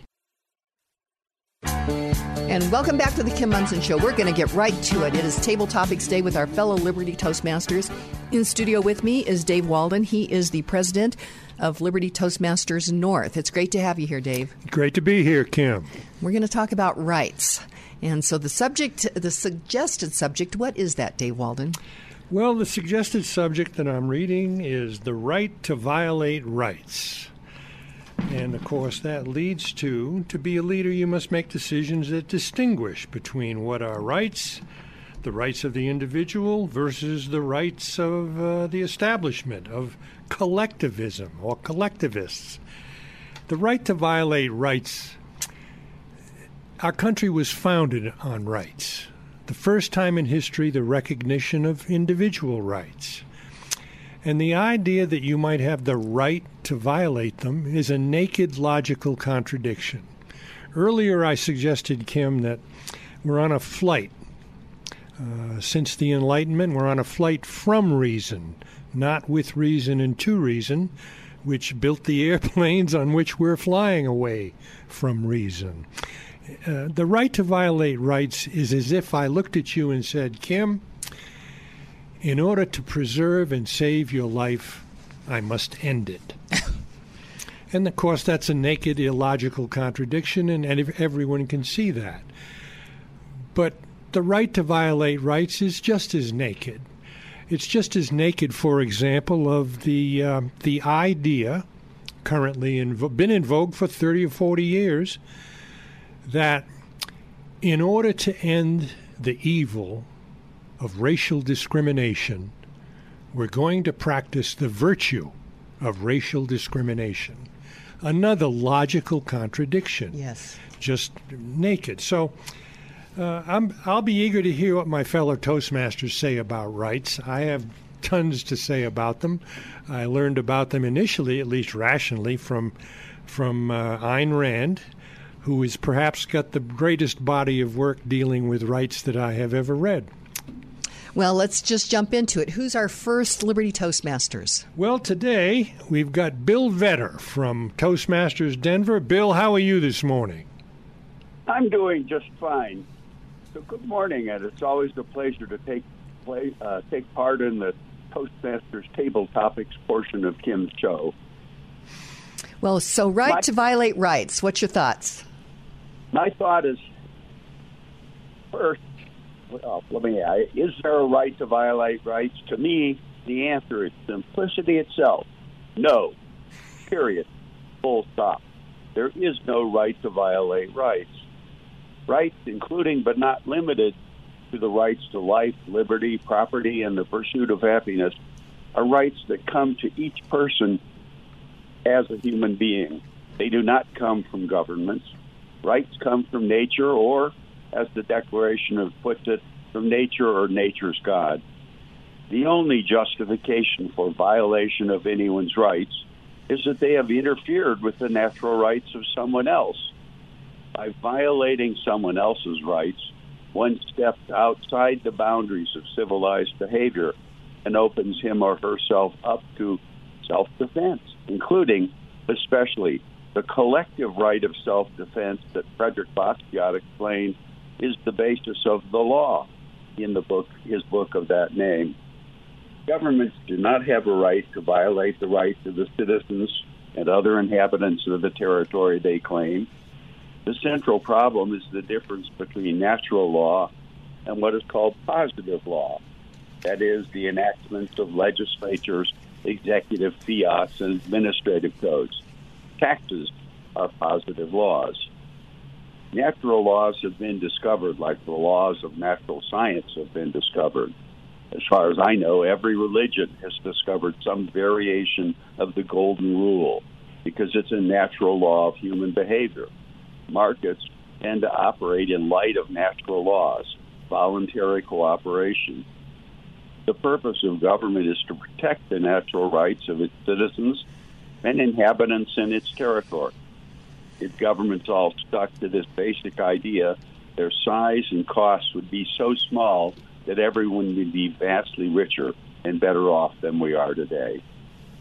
And 1.65 2.71
welcome 2.71 2.95
back 2.97 3.15
to 3.15 3.23
the 3.23 3.31
Kim 3.31 3.49
Monson 3.49 3.81
Show. 3.81 3.97
We're 3.97 4.15
going 4.15 4.27
to 4.27 4.31
get 4.31 4.53
right 4.53 4.81
to 4.83 5.05
it. 5.05 5.15
It 5.15 5.25
is 5.25 5.35
Table 5.37 5.67
Topics 5.67 6.07
Day 6.07 6.21
with 6.21 6.37
our 6.37 6.47
fellow 6.47 6.75
Liberty 6.75 7.15
Toastmasters. 7.15 7.91
In 8.31 8.45
studio 8.45 8.81
with 8.81 9.03
me 9.03 9.25
is 9.25 9.43
Dave 9.43 9.67
Walden. 9.67 10.03
He 10.03 10.31
is 10.31 10.51
the 10.51 10.61
president 10.61 11.17
of 11.59 11.81
Liberty 11.81 12.09
Toastmasters 12.09 12.91
North. 12.91 13.35
It's 13.35 13.49
great 13.49 13.71
to 13.71 13.81
have 13.81 13.99
you 13.99 14.07
here, 14.07 14.21
Dave. 14.21 14.55
Great 14.69 14.93
to 14.93 15.01
be 15.01 15.23
here, 15.23 15.43
Kim. 15.43 15.85
We're 16.21 16.31
going 16.31 16.43
to 16.43 16.47
talk 16.47 16.71
about 16.71 17.03
rights. 17.03 17.59
And 18.01 18.23
so 18.23 18.37
the 18.37 18.47
subject, 18.47 19.07
the 19.15 19.31
suggested 19.31 20.13
subject, 20.13 20.55
what 20.55 20.77
is 20.77 20.95
that, 20.95 21.17
Dave 21.17 21.37
Walden? 21.37 21.73
Well, 22.31 22.55
the 22.55 22.65
suggested 22.65 23.25
subject 23.25 23.75
that 23.75 23.87
I'm 23.87 24.07
reading 24.07 24.63
is 24.63 24.99
the 24.99 25.13
right 25.13 25.61
to 25.63 25.75
violate 25.75 26.45
rights. 26.45 27.29
And 28.17 28.55
of 28.55 28.63
course, 28.63 28.99
that 28.99 29.27
leads 29.27 29.71
to 29.73 30.25
to 30.27 30.39
be 30.39 30.57
a 30.57 30.61
leader, 30.61 30.91
you 30.91 31.07
must 31.07 31.31
make 31.31 31.49
decisions 31.49 32.09
that 32.09 32.27
distinguish 32.27 33.05
between 33.05 33.63
what 33.63 33.81
are 33.81 34.01
rights, 34.01 34.61
the 35.23 35.31
rights 35.31 35.63
of 35.63 35.73
the 35.73 35.87
individual, 35.87 36.67
versus 36.67 37.29
the 37.29 37.41
rights 37.41 37.99
of 37.99 38.41
uh, 38.41 38.67
the 38.67 38.81
establishment, 38.81 39.67
of 39.67 39.97
collectivism 40.29 41.31
or 41.41 41.55
collectivists. 41.57 42.59
The 43.47 43.57
right 43.57 43.83
to 43.85 43.93
violate 43.93 44.51
rights. 44.51 45.15
Our 46.79 46.91
country 46.91 47.29
was 47.29 47.51
founded 47.51 48.11
on 48.21 48.45
rights. 48.45 49.07
The 49.47 49.53
first 49.53 49.93
time 49.93 50.17
in 50.17 50.25
history, 50.25 50.71
the 50.71 50.83
recognition 50.83 51.65
of 51.65 51.89
individual 51.89 52.61
rights. 52.61 53.21
And 54.23 54.41
the 54.41 54.55
idea 54.55 55.05
that 55.05 55.23
you 55.23 55.37
might 55.37 55.59
have 55.59 55.83
the 55.83 55.95
right 55.95 56.43
to 56.65 56.75
violate 56.75 57.39
them 57.39 57.65
is 57.75 57.89
a 57.89 57.97
naked 57.97 58.57
logical 58.57 59.15
contradiction. 59.15 60.03
Earlier, 60.75 61.23
I 61.23 61.35
suggested, 61.35 62.05
Kim, 62.05 62.41
that 62.41 62.59
we're 63.23 63.39
on 63.39 63.51
a 63.51 63.59
flight. 63.59 64.11
Uh, 65.19 65.61
since 65.61 65.95
the 65.95 66.11
Enlightenment, 66.11 66.73
we're 66.73 66.87
on 66.87 66.99
a 66.99 67.03
flight 67.03 67.45
from 67.45 67.93
reason, 67.93 68.55
not 68.93 69.29
with 69.29 69.55
reason 69.55 70.01
and 70.01 70.19
to 70.19 70.37
reason, 70.37 70.89
which 71.43 71.79
built 71.79 72.03
the 72.03 72.23
airplanes 72.29 72.93
on 72.93 73.13
which 73.13 73.39
we're 73.39 73.57
flying 73.57 74.05
away 74.05 74.53
from 74.87 75.25
reason. 75.25 75.85
Uh, 76.67 76.87
the 76.93 77.05
right 77.05 77.33
to 77.33 77.43
violate 77.43 77.99
rights 77.99 78.47
is 78.47 78.73
as 78.73 78.91
if 78.91 79.13
I 79.13 79.27
looked 79.27 79.55
at 79.55 79.75
you 79.75 79.89
and 79.89 80.05
said, 80.05 80.41
Kim, 80.41 80.81
in 82.21 82.39
order 82.39 82.65
to 82.65 82.81
preserve 82.81 83.51
and 83.51 83.67
save 83.67 84.11
your 84.11 84.29
life, 84.29 84.84
I 85.27 85.41
must 85.41 85.83
end 85.83 86.09
it. 86.09 86.33
and 87.73 87.87
of 87.87 87.95
course, 87.95 88.23
that's 88.23 88.49
a 88.49 88.53
naked, 88.53 88.99
illogical 88.99 89.67
contradiction, 89.67 90.49
and, 90.49 90.65
everyone 90.99 91.47
can 91.47 91.63
see 91.63 91.91
that. 91.91 92.21
But 93.53 93.73
the 94.11 94.21
right 94.21 94.53
to 94.53 94.63
violate 94.63 95.21
rights 95.21 95.61
is 95.61 95.81
just 95.81 96.13
as 96.13 96.31
naked. 96.31 96.81
It's 97.49 97.67
just 97.67 97.95
as 97.95 98.11
naked, 98.11 98.55
for 98.55 98.81
example, 98.81 99.51
of 99.51 99.83
the 99.83 100.23
uh, 100.23 100.41
the 100.61 100.81
idea, 100.81 101.65
currently 102.23 102.79
in, 102.79 102.95
been 103.15 103.29
in 103.29 103.45
vogue 103.45 103.75
for 103.75 103.87
30 103.87 104.25
or 104.25 104.29
40 104.29 104.63
years, 104.63 105.19
that 106.27 106.65
in 107.61 107.81
order 107.81 108.13
to 108.13 108.35
end 108.39 108.93
the 109.19 109.37
evil 109.47 110.05
of 110.79 111.01
racial 111.01 111.41
discrimination, 111.41 112.51
we're 113.35 113.47
going 113.47 113.83
to 113.83 113.93
practice 113.93 114.55
the 114.55 114.69
virtue 114.69 115.29
of 115.81 116.03
racial 116.03 116.45
discrimination. 116.45 117.35
Another 118.01 118.47
logical 118.47 119.19
contradiction. 119.19 120.11
Yes. 120.13 120.57
Just 120.79 121.11
naked. 121.31 121.99
So 121.99 122.31
uh, 123.17 123.43
I'm, 123.45 123.75
I'll 123.85 124.01
be 124.01 124.13
eager 124.13 124.41
to 124.41 124.51
hear 124.51 124.75
what 124.75 124.87
my 124.87 125.03
fellow 125.03 125.35
Toastmasters 125.35 126.17
say 126.17 126.37
about 126.37 126.67
rights. 126.67 127.19
I 127.25 127.41
have 127.41 127.65
tons 128.01 128.43
to 128.43 128.55
say 128.55 128.83
about 128.83 129.19
them. 129.19 129.41
I 129.89 130.05
learned 130.05 130.37
about 130.37 130.69
them 130.69 130.85
initially, 130.85 131.41
at 131.41 131.47
least 131.47 131.75
rationally, 131.75 132.37
from 132.37 132.71
from 133.25 133.71
uh, 133.71 133.97
Ayn 133.97 134.37
Rand, 134.37 134.79
who 135.41 135.59
has 135.63 135.77
perhaps 135.77 136.25
got 136.25 136.51
the 136.51 136.59
greatest 136.59 137.25
body 137.25 137.59
of 137.59 137.75
work 137.75 137.97
dealing 138.07 138.47
with 138.47 138.61
rights 138.63 139.01
that 139.01 139.17
I 139.17 139.33
have 139.33 139.51
ever 139.51 139.75
read. 139.75 140.07
Well, 141.15 141.33
let's 141.33 141.61
just 141.61 141.89
jump 141.89 142.13
into 142.13 142.41
it. 142.41 142.49
Who's 142.51 142.75
our 142.75 142.89
first 142.89 143.41
Liberty 143.41 143.71
Toastmasters? 143.71 144.65
Well, 144.75 144.99
today 144.99 145.73
we've 145.89 146.11
got 146.11 146.45
Bill 146.45 146.69
Vetter 146.69 147.21
from 147.21 147.71
Toastmasters 147.77 148.59
Denver. 148.59 148.99
Bill, 148.99 149.31
how 149.31 149.53
are 149.53 149.59
you 149.59 149.79
this 149.79 150.03
morning? 150.03 150.45
I'm 151.47 151.69
doing 151.69 152.05
just 152.07 152.25
fine. 152.37 152.85
So, 153.53 153.61
good 153.61 153.85
morning, 153.85 154.27
and 154.27 154.43
it's 154.43 154.61
always 154.61 154.91
a 154.97 155.03
pleasure 155.03 155.47
to 155.47 155.57
take 155.59 155.85
play, 156.25 156.53
uh, 156.59 156.81
take 156.91 157.11
part 157.13 157.39
in 157.39 157.59
the 157.59 157.73
Toastmasters 158.11 158.91
table 158.97 159.27
topics 159.27 159.73
portion 159.87 160.25
of 160.25 160.37
Kim's 160.39 160.71
show. 160.77 161.13
Well, 162.59 162.81
so 162.81 163.07
right 163.07 163.35
My- 163.35 163.41
to 163.41 163.53
violate 163.53 163.95
rights. 163.95 164.43
What's 164.43 164.61
your 164.61 164.67
thoughts? 164.67 165.23
My 166.11 166.29
thought 166.31 166.65
is 166.65 166.77
first, 168.51 168.81
well, 169.63 169.83
let 169.89 170.03
me 170.03 170.21
is 170.55 170.71
there 170.83 170.99
a 170.99 171.05
right 171.05 171.37
to 171.37 171.45
violate 171.45 172.05
rights? 172.05 172.35
To 172.47 172.57
me, 172.57 172.99
the 173.25 173.49
answer 173.49 173.85
is 173.85 173.91
simplicity 174.07 174.77
itself. 174.77 175.25
No. 175.75 176.13
Period. 176.87 177.27
Full 177.81 178.05
stop. 178.13 178.41
There 178.93 179.11
is 179.15 179.35
no 179.45 179.71
right 179.71 179.99
to 180.03 180.09
violate 180.09 180.73
rights. 180.75 181.09
Rights, 182.07 182.35
including 182.45 183.03
but 183.03 183.17
not 183.17 183.47
limited 183.47 183.95
to 184.51 184.59
the 184.59 184.69
rights 184.69 185.01
to 185.11 185.19
life, 185.19 185.55
liberty, 185.67 186.17
property, 186.17 186.83
and 186.83 186.97
the 186.97 187.05
pursuit 187.05 187.51
of 187.51 187.61
happiness, 187.61 188.13
are 188.73 188.85
rights 188.85 189.17
that 189.27 189.45
come 189.45 189.75
to 189.81 189.89
each 189.99 190.17
person 190.29 190.79
as 191.85 192.09
a 192.09 192.17
human 192.17 192.55
being. 192.55 193.01
They 193.37 193.49
do 193.49 193.61
not 193.61 193.87
come 193.95 194.23
from 194.29 194.47
governments. 194.47 195.05
Rights 195.63 195.97
come 196.01 196.25
from 196.25 196.47
nature, 196.47 196.89
or, 196.89 197.33
as 197.75 197.87
the 197.95 198.03
Declaration 198.03 198.77
of 198.77 198.93
puts 199.03 199.21
it, 199.25 199.41
from 199.71 199.89
nature 199.89 200.27
or 200.27 200.47
nature's 200.47 200.99
God. 201.03 201.41
The 202.31 202.45
only 202.45 202.81
justification 202.81 203.91
for 203.95 204.13
violation 204.13 204.89
of 204.89 205.05
anyone's 205.05 205.55
rights 205.57 205.91
is 206.49 206.59
that 206.65 206.79
they 206.79 206.93
have 206.93 207.09
interfered 207.11 207.81
with 207.81 207.99
the 207.99 208.09
natural 208.09 208.57
rights 208.57 208.87
of 208.95 209.01
someone 209.15 209.47
else. 209.47 209.77
By 210.73 210.89
violating 211.01 211.75
someone 211.85 212.17
else's 212.17 212.63
rights, 212.65 212.99
one 213.53 213.79
steps 213.93 214.19
outside 214.33 215.01
the 215.03 215.11
boundaries 215.11 215.69
of 215.75 215.83
civilized 215.95 216.57
behavior 216.59 217.13
and 217.65 217.75
opens 217.75 218.21
him 218.21 218.43
or 218.43 218.57
herself 218.57 219.13
up 219.23 219.41
to 219.57 219.77
self 220.27 220.47
defense, 220.59 221.01
including, 221.27 221.91
especially, 222.29 223.01
the 223.33 223.43
collective 223.43 224.15
right 224.17 224.43
of 224.43 224.51
self 224.63 224.87
defense 224.97 225.41
that 225.53 225.63
Frederick 225.77 226.09
Bastiat 226.15 226.75
explained 226.75 227.35
is 227.79 227.95
the 228.05 228.11
basis 228.11 228.57
of 228.65 228.83
the 228.91 228.99
law 228.99 229.47
in 229.97 230.13
the 230.13 230.21
book, 230.21 230.47
his 230.63 230.83
book 230.83 231.15
of 231.15 231.29
that 231.29 231.55
name. 231.55 231.95
Governments 232.87 233.35
do 233.47 233.57
not 233.57 233.85
have 233.87 234.07
a 234.07 234.13
right 234.13 234.45
to 234.53 234.61
violate 234.61 235.19
the 235.19 235.27
rights 235.27 235.65
of 235.65 235.75
the 235.75 235.87
citizens 235.97 236.51
and 236.95 237.09
other 237.09 237.39
inhabitants 237.39 238.05
of 238.07 238.21
the 238.21 238.29
territory 238.29 238.99
they 238.99 239.19
claim. 239.19 239.67
The 240.45 240.53
central 240.61 240.99
problem 240.99 241.55
is 241.55 241.63
the 241.71 241.81
difference 241.81 242.29
between 242.37 242.79
natural 242.79 243.31
law 243.31 243.71
and 244.25 244.41
what 244.41 244.53
is 244.53 244.61
called 244.67 244.95
positive 245.05 245.65
law. 245.65 245.99
That 246.63 246.81
is, 246.81 247.05
the 247.13 247.27
enactments 247.27 247.97
of 247.99 248.13
legislatures, 248.13 249.13
executive 249.43 250.13
fiats, 250.25 250.79
and 250.79 251.01
administrative 251.01 251.73
codes. 251.81 252.21
Taxes 252.79 253.31
are 253.75 253.89
positive 253.99 254.53
laws. 254.53 255.09
Natural 256.15 256.63
laws 256.63 256.97
have 257.03 257.19
been 257.19 257.41
discovered, 257.41 257.99
like 257.99 258.23
the 258.23 258.31
laws 258.31 258.81
of 258.85 258.97
natural 258.97 259.43
science 259.51 259.91
have 259.97 260.13
been 260.13 260.31
discovered. 260.31 260.93
As 261.51 261.59
far 261.69 261.91
as 261.91 261.97
I 262.01 262.15
know, 262.15 262.43
every 262.43 262.77
religion 262.77 263.35
has 263.41 263.51
discovered 263.65 264.15
some 264.23 264.49
variation 264.53 265.35
of 265.57 265.75
the 265.75 265.83
golden 265.83 266.37
rule 266.37 266.83
because 267.25 267.49
it's 267.53 267.73
a 267.73 267.81
natural 267.81 268.39
law 268.39 268.69
of 268.69 268.77
human 268.77 269.13
behavior. 269.13 269.65
Markets 270.29 270.79
tend 271.21 271.41
to 271.41 271.51
operate 271.51 272.09
in 272.09 272.29
light 272.29 272.55
of 272.55 272.69
natural 272.69 273.25
laws, 273.25 273.65
voluntary 274.09 274.83
cooperation. 274.83 275.83
The 276.85 276.93
purpose 276.93 277.43
of 277.43 277.59
government 277.59 278.07
is 278.07 278.23
to 278.29 278.35
protect 278.35 278.89
the 278.89 279.01
natural 279.01 279.51
rights 279.51 279.89
of 279.89 279.99
its 279.99 280.13
citizens 280.25 280.81
and 281.43 281.59
inhabitants 281.59 282.31
in 282.37 282.53
its 282.53 282.71
territory. 282.77 283.33
If 284.19 284.37
governments 284.37 284.89
all 284.89 285.13
stuck 285.27 285.53
to 285.59 285.69
this 285.69 285.85
basic 285.95 286.39
idea, 286.39 286.97
their 287.35 287.51
size 287.51 288.05
and 288.11 288.27
costs 288.27 288.73
would 288.73 288.89
be 288.89 289.07
so 289.17 289.35
small 289.49 289.93
that 290.25 290.39
everyone 290.39 290.95
would 290.95 291.13
be 291.13 291.29
vastly 291.29 291.89
richer 291.89 292.33
and 292.63 292.79
better 292.79 293.09
off 293.09 293.33
than 293.41 293.59
we 293.59 293.75
are 293.75 293.93
today. 293.93 294.41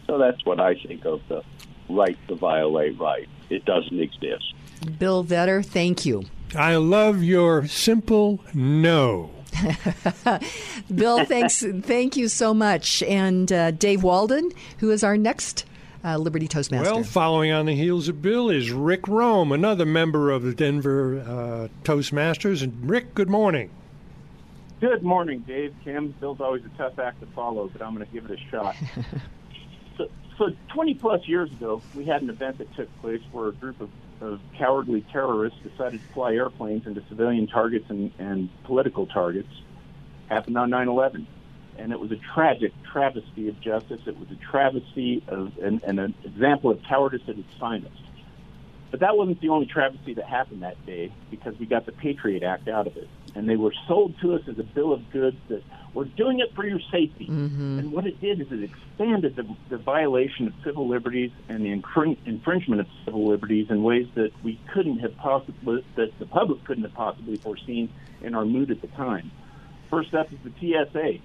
So 0.07 0.17
that's 0.17 0.45
what 0.45 0.59
I 0.59 0.75
think 0.75 1.05
of 1.05 1.21
the 1.27 1.43
right 1.89 2.17
to 2.27 2.35
violate 2.35 2.99
right. 2.99 3.27
It 3.49 3.65
doesn't 3.65 3.99
exist. 3.99 4.53
Bill 4.99 5.23
Vetter, 5.23 5.65
thank 5.65 6.05
you. 6.05 6.23
I 6.55 6.75
love 6.75 7.23
your 7.23 7.67
simple 7.67 8.41
no. 8.53 9.31
Bill, 10.93 11.25
thanks, 11.25 11.63
thank 11.81 12.15
you 12.15 12.27
so 12.27 12.53
much. 12.53 13.01
And 13.03 13.51
uh, 13.51 13.71
Dave 13.71 14.03
Walden, 14.03 14.51
who 14.79 14.91
is 14.91 15.03
our 15.03 15.17
next 15.17 15.65
uh, 16.05 16.17
Liberty 16.17 16.47
Toastmaster. 16.47 16.93
Well, 16.93 17.03
following 17.03 17.51
on 17.51 17.65
the 17.65 17.75
heels 17.75 18.07
of 18.07 18.21
Bill 18.21 18.49
is 18.49 18.71
Rick 18.71 19.07
Rome, 19.07 19.51
another 19.51 19.85
member 19.85 20.29
of 20.29 20.43
the 20.43 20.53
Denver 20.53 21.19
uh, 21.19 21.67
Toastmasters. 21.83 22.61
And 22.61 22.87
Rick, 22.87 23.15
good 23.15 23.29
morning. 23.29 23.71
Good 24.79 25.01
morning, 25.01 25.39
Dave. 25.47 25.73
Kim, 25.83 26.13
Bill's 26.19 26.39
always 26.39 26.63
a 26.63 26.77
tough 26.77 26.99
act 26.99 27.21
to 27.21 27.25
follow, 27.27 27.69
but 27.69 27.81
I'm 27.81 27.95
going 27.95 28.05
to 28.05 28.13
give 28.13 28.29
it 28.29 28.39
a 28.39 28.49
shot. 28.51 28.75
so, 29.97 30.07
so, 30.37 30.49
20 30.73 30.93
plus 30.95 31.27
years 31.27 31.49
ago, 31.51 31.81
we 31.95 32.05
had 32.05 32.21
an 32.21 32.29
event 32.29 32.59
that 32.59 32.73
took 32.75 32.89
place 33.01 33.21
where 33.31 33.47
a 33.47 33.53
group 33.53 33.81
of, 33.81 33.89
of 34.21 34.39
cowardly 34.57 35.03
terrorists 35.11 35.57
decided 35.63 36.01
to 36.01 36.13
fly 36.13 36.33
airplanes 36.33 36.85
into 36.85 37.03
civilian 37.09 37.47
targets 37.47 37.85
and, 37.89 38.11
and 38.19 38.49
political 38.65 39.07
targets. 39.07 39.49
Happened 40.27 40.57
on 40.57 40.69
9 40.69 40.87
11. 40.87 41.27
And 41.77 41.91
it 41.91 41.99
was 41.99 42.11
a 42.11 42.19
tragic 42.33 42.71
travesty 42.91 43.49
of 43.49 43.59
justice. 43.59 44.01
It 44.05 44.17
was 44.17 44.29
a 44.31 44.35
travesty 44.35 45.23
of 45.27 45.57
and, 45.59 45.83
and 45.83 45.99
an 45.99 46.13
example 46.23 46.71
of 46.71 46.81
cowardice 46.83 47.21
at 47.27 47.37
its 47.37 47.53
finest. 47.59 48.01
But 48.91 49.01
that 49.01 49.17
wasn't 49.17 49.41
the 49.41 49.49
only 49.49 49.65
travesty 49.65 50.13
that 50.13 50.25
happened 50.25 50.63
that 50.63 50.85
day 50.85 51.11
because 51.29 51.59
we 51.59 51.65
got 51.65 51.85
the 51.85 51.91
Patriot 51.91 52.43
Act 52.43 52.69
out 52.69 52.87
of 52.87 52.95
it. 52.95 53.09
And 53.35 53.49
they 53.49 53.57
were 53.57 53.73
sold 53.87 54.17
to 54.21 54.35
us 54.35 54.41
as 54.47 54.57
a 54.57 54.63
bill 54.63 54.93
of 54.93 55.11
goods 55.11 55.35
that 55.49 55.63
we're 55.93 56.05
doing 56.05 56.39
it 56.39 56.55
for 56.55 56.65
your 56.65 56.79
safety. 56.91 57.27
Mm-hmm. 57.29 57.79
And 57.79 57.91
what 57.91 58.05
it 58.05 58.21
did 58.21 58.39
is 58.39 58.47
it 58.51 58.63
expanded 58.63 59.35
the, 59.35 59.45
the 59.69 59.77
violation 59.77 60.47
of 60.47 60.53
civil 60.63 60.87
liberties 60.87 61.31
and 61.49 61.65
the 61.65 61.71
infring- 61.71 62.17
infringement 62.25 62.81
of 62.81 62.87
civil 63.03 63.27
liberties 63.27 63.67
in 63.69 63.83
ways 63.83 64.07
that 64.15 64.31
we 64.43 64.59
couldn't 64.73 64.99
have 64.99 65.17
possibly, 65.17 65.85
that 65.95 66.17
the 66.19 66.25
public 66.25 66.63
couldn't 66.63 66.83
have 66.83 66.93
possibly 66.93 67.35
foreseen 67.35 67.89
in 68.21 68.33
our 68.35 68.45
mood 68.45 68.71
at 68.71 68.81
the 68.81 68.87
time. 68.87 69.31
First 69.89 70.13
up 70.13 70.31
is 70.31 70.39
the 70.43 70.51
TSA. 70.59 71.19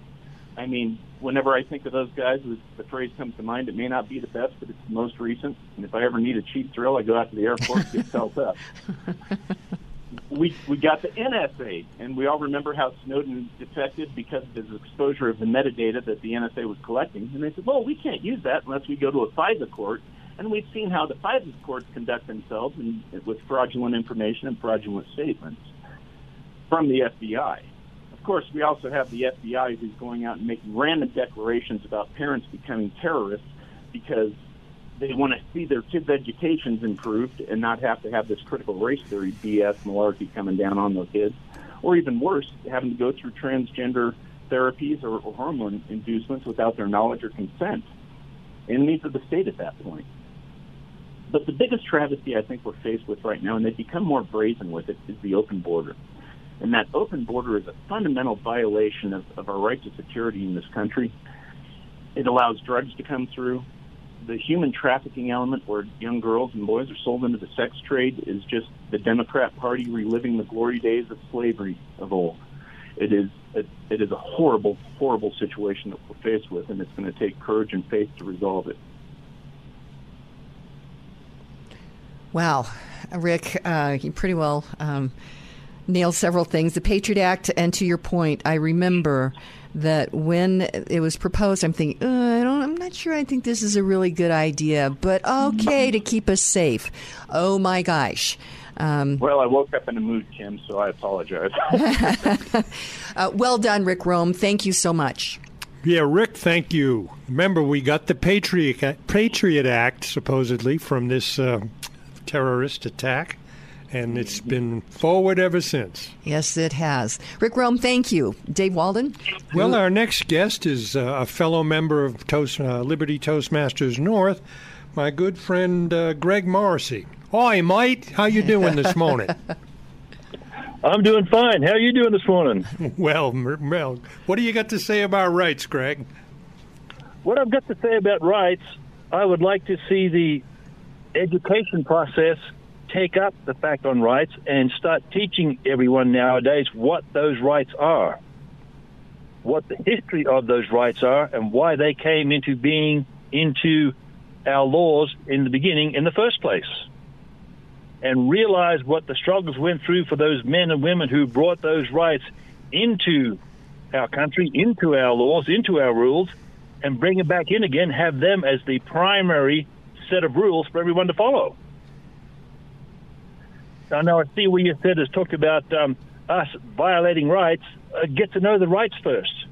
I 0.61 0.67
mean, 0.67 0.99
whenever 1.21 1.55
I 1.55 1.63
think 1.63 1.87
of 1.87 1.93
those 1.93 2.11
guys, 2.15 2.41
the 2.77 2.85
phrase 2.85 3.11
comes 3.17 3.35
to 3.37 3.43
mind. 3.43 3.71
It 3.71 3.77
may 3.77 3.89
not 3.89 4.11
be 4.11 4.21
the 4.21 4.27
best, 4.27 4.53
but 4.61 4.69
it's 4.69 4.79
the 4.87 4.93
most 4.93 5.19
recent. 5.19 5.57
And 5.77 5.87
if 5.87 5.95
I 5.95 6.05
ever 6.05 6.21
need 6.21 6.37
a 6.37 6.43
cheap 6.43 6.75
thrill, 6.75 6.99
I 6.99 7.03
go 7.03 7.17
out 7.17 7.31
to 7.31 7.37
the 7.37 7.47
airport, 7.47 7.85
and 7.85 7.93
get 7.93 8.07
felt 8.13 8.37
up. 8.37 8.57
we 10.29 10.55
we 10.69 10.77
got 10.77 11.01
the 11.01 11.09
NSA, 11.09 11.87
and 11.99 12.15
we 12.15 12.27
all 12.27 12.39
remember 12.39 12.75
how 12.75 12.93
Snowden 13.07 13.49
defected 13.59 14.15
because 14.15 14.43
of 14.43 14.55
his 14.55 14.67
exposure 14.75 15.31
of 15.31 15.39
the 15.39 15.47
metadata 15.47 16.05
that 16.05 16.21
the 16.21 16.33
NSA 16.33 16.69
was 16.69 16.77
collecting. 16.85 17.31
And 17.33 17.43
they 17.43 17.55
said, 17.55 17.65
well, 17.65 17.83
we 17.83 17.95
can't 17.95 18.23
use 18.23 18.43
that 18.43 18.65
unless 18.67 18.87
we 18.87 18.97
go 18.97 19.11
to 19.11 19.23
a 19.23 19.31
FISA 19.33 19.71
court. 19.71 20.03
And 20.37 20.51
we've 20.51 20.69
seen 20.75 20.91
how 20.91 21.07
the 21.07 21.15
FISA 21.15 21.55
courts 21.63 21.87
conduct 21.95 22.27
themselves 22.27 22.79
and, 22.79 23.03
with 23.25 23.41
fraudulent 23.49 23.95
information 23.95 24.47
and 24.47 24.59
fraudulent 24.59 25.07
statements 25.15 25.63
from 26.69 26.89
the 26.89 27.01
FBI. 27.01 27.63
Of 28.21 28.27
course, 28.27 28.45
we 28.53 28.61
also 28.61 28.91
have 28.91 29.11
the 29.11 29.23
FBI 29.23 29.81
who's 29.81 29.95
going 29.99 30.27
out 30.27 30.37
and 30.37 30.47
making 30.47 30.77
random 30.77 31.09
declarations 31.15 31.87
about 31.87 32.15
parents 32.17 32.47
becoming 32.53 32.93
terrorists 33.01 33.47
because 33.95 34.33
they 35.01 35.15
want 35.15 35.33
to 35.33 35.39
see 35.55 35.65
their 35.65 35.81
kids' 35.81 36.11
educations 36.11 36.83
improved 36.83 37.41
and 37.41 37.63
not 37.63 37.81
have 37.81 38.03
to 38.03 38.11
have 38.11 38.29
this 38.29 38.39
critical 38.45 38.79
race 38.79 39.01
theory 39.09 39.35
BS 39.43 39.75
malarkey 39.87 40.33
coming 40.35 40.59
down 40.59 40.77
on 40.77 40.93
those 40.93 41.09
kids, 41.11 41.35
or 41.83 41.97
even 41.97 42.21
worse, 42.21 42.47
having 42.71 42.91
to 42.91 42.97
go 42.97 43.11
through 43.11 43.33
transgender 43.43 44.15
therapies 44.51 45.03
or, 45.03 45.19
or 45.21 45.33
hormone 45.33 45.83
inducements 45.89 46.45
without 46.45 46.77
their 46.77 46.89
knowledge 46.89 47.25
or 47.25 47.31
consent. 47.31 47.83
Enemies 48.69 49.01
of 49.03 49.15
the 49.15 49.23
state 49.29 49.49
at 49.49 49.57
that 49.57 49.83
point. 49.83 50.05
But 51.33 51.47
the 51.47 51.53
biggest 51.53 51.87
travesty 51.87 52.37
I 52.37 52.43
think 52.43 52.67
we're 52.67 52.77
faced 52.83 53.09
with 53.09 53.25
right 53.25 53.43
now, 53.43 53.57
and 53.57 53.65
they've 53.65 53.75
become 53.75 54.05
more 54.05 54.23
brazen 54.23 54.71
with 54.71 54.91
it, 54.91 54.99
is 55.09 55.17
the 55.23 55.37
open 55.37 55.61
border. 55.61 55.97
And 56.61 56.75
that 56.75 56.87
open 56.93 57.25
border 57.25 57.57
is 57.57 57.67
a 57.67 57.75
fundamental 57.89 58.37
violation 58.37 59.15
of, 59.15 59.25
of 59.37 59.49
our 59.49 59.59
right 59.59 59.83
to 59.83 59.91
security 59.97 60.45
in 60.45 60.55
this 60.55 60.67
country. 60.75 61.13
It 62.15 62.27
allows 62.27 62.61
drugs 62.61 62.95
to 62.97 63.03
come 63.03 63.29
through. 63.35 63.65
The 64.27 64.37
human 64.37 64.73
trafficking 64.73 65.31
element, 65.31 65.67
where 65.67 65.85
young 65.99 66.21
girls 66.21 66.51
and 66.53 66.67
boys 66.67 66.91
are 66.91 66.97
sold 67.05 67.25
into 67.25 67.39
the 67.39 67.49
sex 67.57 67.75
trade, 67.89 68.25
is 68.27 68.43
just 68.45 68.67
the 68.91 68.99
Democrat 68.99 69.57
Party 69.57 69.89
reliving 69.89 70.37
the 70.37 70.45
glory 70.45 70.79
days 70.79 71.11
of 71.11 71.19
slavery 71.31 71.81
of 71.99 72.13
old. 72.13 72.37
it 72.97 73.13
is 73.13 73.31
it, 73.55 73.67
it 73.89 74.01
is 74.01 74.11
a 74.13 74.17
horrible, 74.17 74.77
horrible 74.99 75.33
situation 75.39 75.91
that 75.91 75.99
we're 76.09 76.23
faced 76.23 76.51
with, 76.51 76.71
and 76.71 76.81
it's 76.81 76.93
going 76.93 77.11
to 77.11 77.19
take 77.19 77.41
courage 77.41 77.73
and 77.73 77.85
faith 77.89 78.09
to 78.19 78.25
resolve 78.25 78.69
it. 78.69 78.77
Wow, 82.33 82.67
Rick, 83.17 83.61
uh, 83.65 83.99
you 84.01 84.13
pretty 84.13 84.35
well 84.35 84.65
um, 84.79 85.11
nailed 85.91 86.15
several 86.15 86.45
things. 86.45 86.75
The 86.75 86.81
Patriot 86.81 87.21
Act, 87.21 87.51
and 87.57 87.73
to 87.75 87.85
your 87.85 87.99
point, 87.99 88.43
I 88.45 88.55
remember 88.55 89.33
that 89.75 90.13
when 90.13 90.63
it 90.63 91.01
was 91.01 91.17
proposed, 91.17 91.63
I'm 91.63 91.73
thinking, 91.73 92.03
uh, 92.03 92.41
I 92.41 92.43
don't, 92.43 92.63
I'm 92.63 92.75
not 92.75 92.95
sure. 92.95 93.15
I 93.15 93.25
think 93.25 93.45
this 93.45 93.63
is 93.63 93.77
a 93.77 93.83
really 93.83 94.11
good 94.11 94.31
idea, 94.31 94.91
but 95.01 95.25
okay 95.27 95.91
to 95.91 96.01
keep 96.01 96.29
us 96.29 96.41
safe. 96.41 96.91
Oh 97.29 97.59
my 97.59 97.83
gosh. 97.83 98.39
Um, 98.77 99.19
well, 99.19 99.41
I 99.41 99.47
woke 99.47 99.75
up 99.75 99.89
in 99.89 99.97
a 99.97 100.01
mood, 100.01 100.27
Kim, 100.37 100.59
so 100.67 100.79
I 100.79 100.89
apologize. 100.89 101.51
uh, 103.17 103.31
well 103.35 103.59
done, 103.59 103.85
Rick 103.85 104.07
Rome. 104.07 104.33
Thank 104.33 104.65
you 104.65 104.73
so 104.73 104.93
much. 104.93 105.39
Yeah, 105.85 106.05
Rick, 106.07 106.37
thank 106.37 106.75
you. 106.75 107.11
Remember, 107.29 107.63
we 107.63 107.81
got 107.81 108.07
the 108.07 108.15
Patriot 108.15 109.07
Patriot 109.07 109.67
Act 109.67 110.05
supposedly 110.05 110.77
from 110.77 111.09
this 111.09 111.39
uh, 111.39 111.61
terrorist 112.27 112.85
attack, 112.85 113.39
and 113.93 114.17
it's 114.17 114.41
been 114.41 114.81
forward 114.83 115.39
ever 115.39 115.61
since. 115.61 116.11
Yes, 116.23 116.57
it 116.57 116.73
has. 116.75 117.19
Rick 117.41 117.57
Rome, 117.57 117.79
thank 117.79 118.13
you. 118.13 118.35
Dave 118.53 118.75
Walden? 118.75 119.15
Well, 119.55 119.75
our 119.75 119.91
next 119.91 120.29
guest 120.29 120.67
is 120.67 120.95
uh, 120.95 121.01
a 121.01 121.27
fellow 121.27 121.63
member 121.63 122.05
of 122.05 122.27
Toast, 122.27 122.61
uh, 122.61 122.83
Liberty 122.83 123.19
Toastmasters 123.19 123.99
North, 123.99 124.41
my 124.95 125.11
good 125.11 125.39
friend 125.39 125.93
uh, 125.93 126.13
Greg 126.15 126.47
Morrissey. 126.47 127.07
Hi, 127.33 127.61
mate. 127.61 128.11
How 128.11 128.25
you 128.25 128.43
doing 128.43 128.77
this 128.77 128.97
morning? 128.97 129.29
I'm 130.85 131.03
doing 131.03 131.27
fine. 131.27 131.63
How 131.63 131.73
are 131.73 131.79
you 131.79 131.93
doing 131.93 132.13
this 132.13 132.27
morning? 132.27 132.65
Well, 132.97 133.33
well, 133.33 134.01
what 134.27 134.37
do 134.37 134.43
you 134.43 134.53
got 134.53 134.71
to 134.71 134.79
say 134.79 135.03
about 135.03 135.29
rights, 135.29 135.67
Greg? 135.67 136.07
What 137.23 137.39
I've 137.39 137.51
got 137.51 137.67
to 137.69 137.77
say 137.83 137.97
about 137.97 138.23
rights, 138.23 138.63
I 139.13 139.25
would 139.25 139.43
like 139.43 139.67
to 139.67 139.77
see 139.89 140.09
the 140.09 140.43
education 141.15 141.85
process 141.85 142.39
take 142.93 143.17
up 143.17 143.35
the 143.45 143.55
fact 143.55 143.87
on 143.87 144.01
rights 144.01 144.33
and 144.47 144.71
start 144.73 145.03
teaching 145.13 145.59
everyone 145.65 146.13
nowadays 146.13 146.67
what 146.73 147.05
those 147.13 147.39
rights 147.41 147.73
are, 147.79 148.19
what 149.43 149.67
the 149.69 149.77
history 149.77 150.27
of 150.27 150.47
those 150.47 150.71
rights 150.71 151.03
are, 151.03 151.25
and 151.25 151.53
why 151.53 151.77
they 151.77 151.95
came 151.95 152.33
into 152.33 152.57
being 152.57 153.07
into 153.33 153.93
our 154.47 154.65
laws 154.65 155.15
in 155.27 155.45
the 155.45 155.51
beginning 155.51 155.95
in 155.95 156.05
the 156.05 156.11
first 156.11 156.41
place. 156.41 156.65
And 158.03 158.31
realize 158.31 158.83
what 158.83 159.07
the 159.07 159.15
struggles 159.15 159.59
went 159.59 159.83
through 159.83 160.07
for 160.07 160.17
those 160.17 160.43
men 160.45 160.71
and 160.71 160.83
women 160.83 161.09
who 161.09 161.27
brought 161.27 161.61
those 161.61 161.91
rights 161.91 162.25
into 162.73 163.39
our 163.93 164.09
country, 164.09 164.51
into 164.53 164.97
our 164.97 165.13
laws, 165.13 165.47
into 165.49 165.81
our 165.81 165.93
rules, 165.93 166.31
and 166.83 166.99
bring 166.99 167.19
it 167.19 167.29
back 167.29 167.51
in 167.51 167.63
again, 167.63 167.91
have 167.91 168.19
them 168.19 168.43
as 168.45 168.61
the 168.67 168.79
primary 168.79 169.67
set 170.09 170.25
of 170.25 170.35
rules 170.37 170.67
for 170.69 170.81
everyone 170.81 171.09
to 171.09 171.13
follow. 171.13 171.57
I 173.93 174.03
know 174.03 174.21
I 174.21 174.25
see 174.35 174.47
what 174.47 174.63
you 174.63 174.77
said 174.83 174.99
has 174.99 175.09
talked 175.11 175.33
about 175.33 175.71
um, 175.73 175.97
us 176.29 176.49
violating 176.77 177.29
rights. 177.29 177.63
Uh, 177.95 178.07
get 178.07 178.33
to 178.33 178.41
know 178.41 178.59
the 178.59 178.69
rights 178.69 178.95
first. 179.03 179.47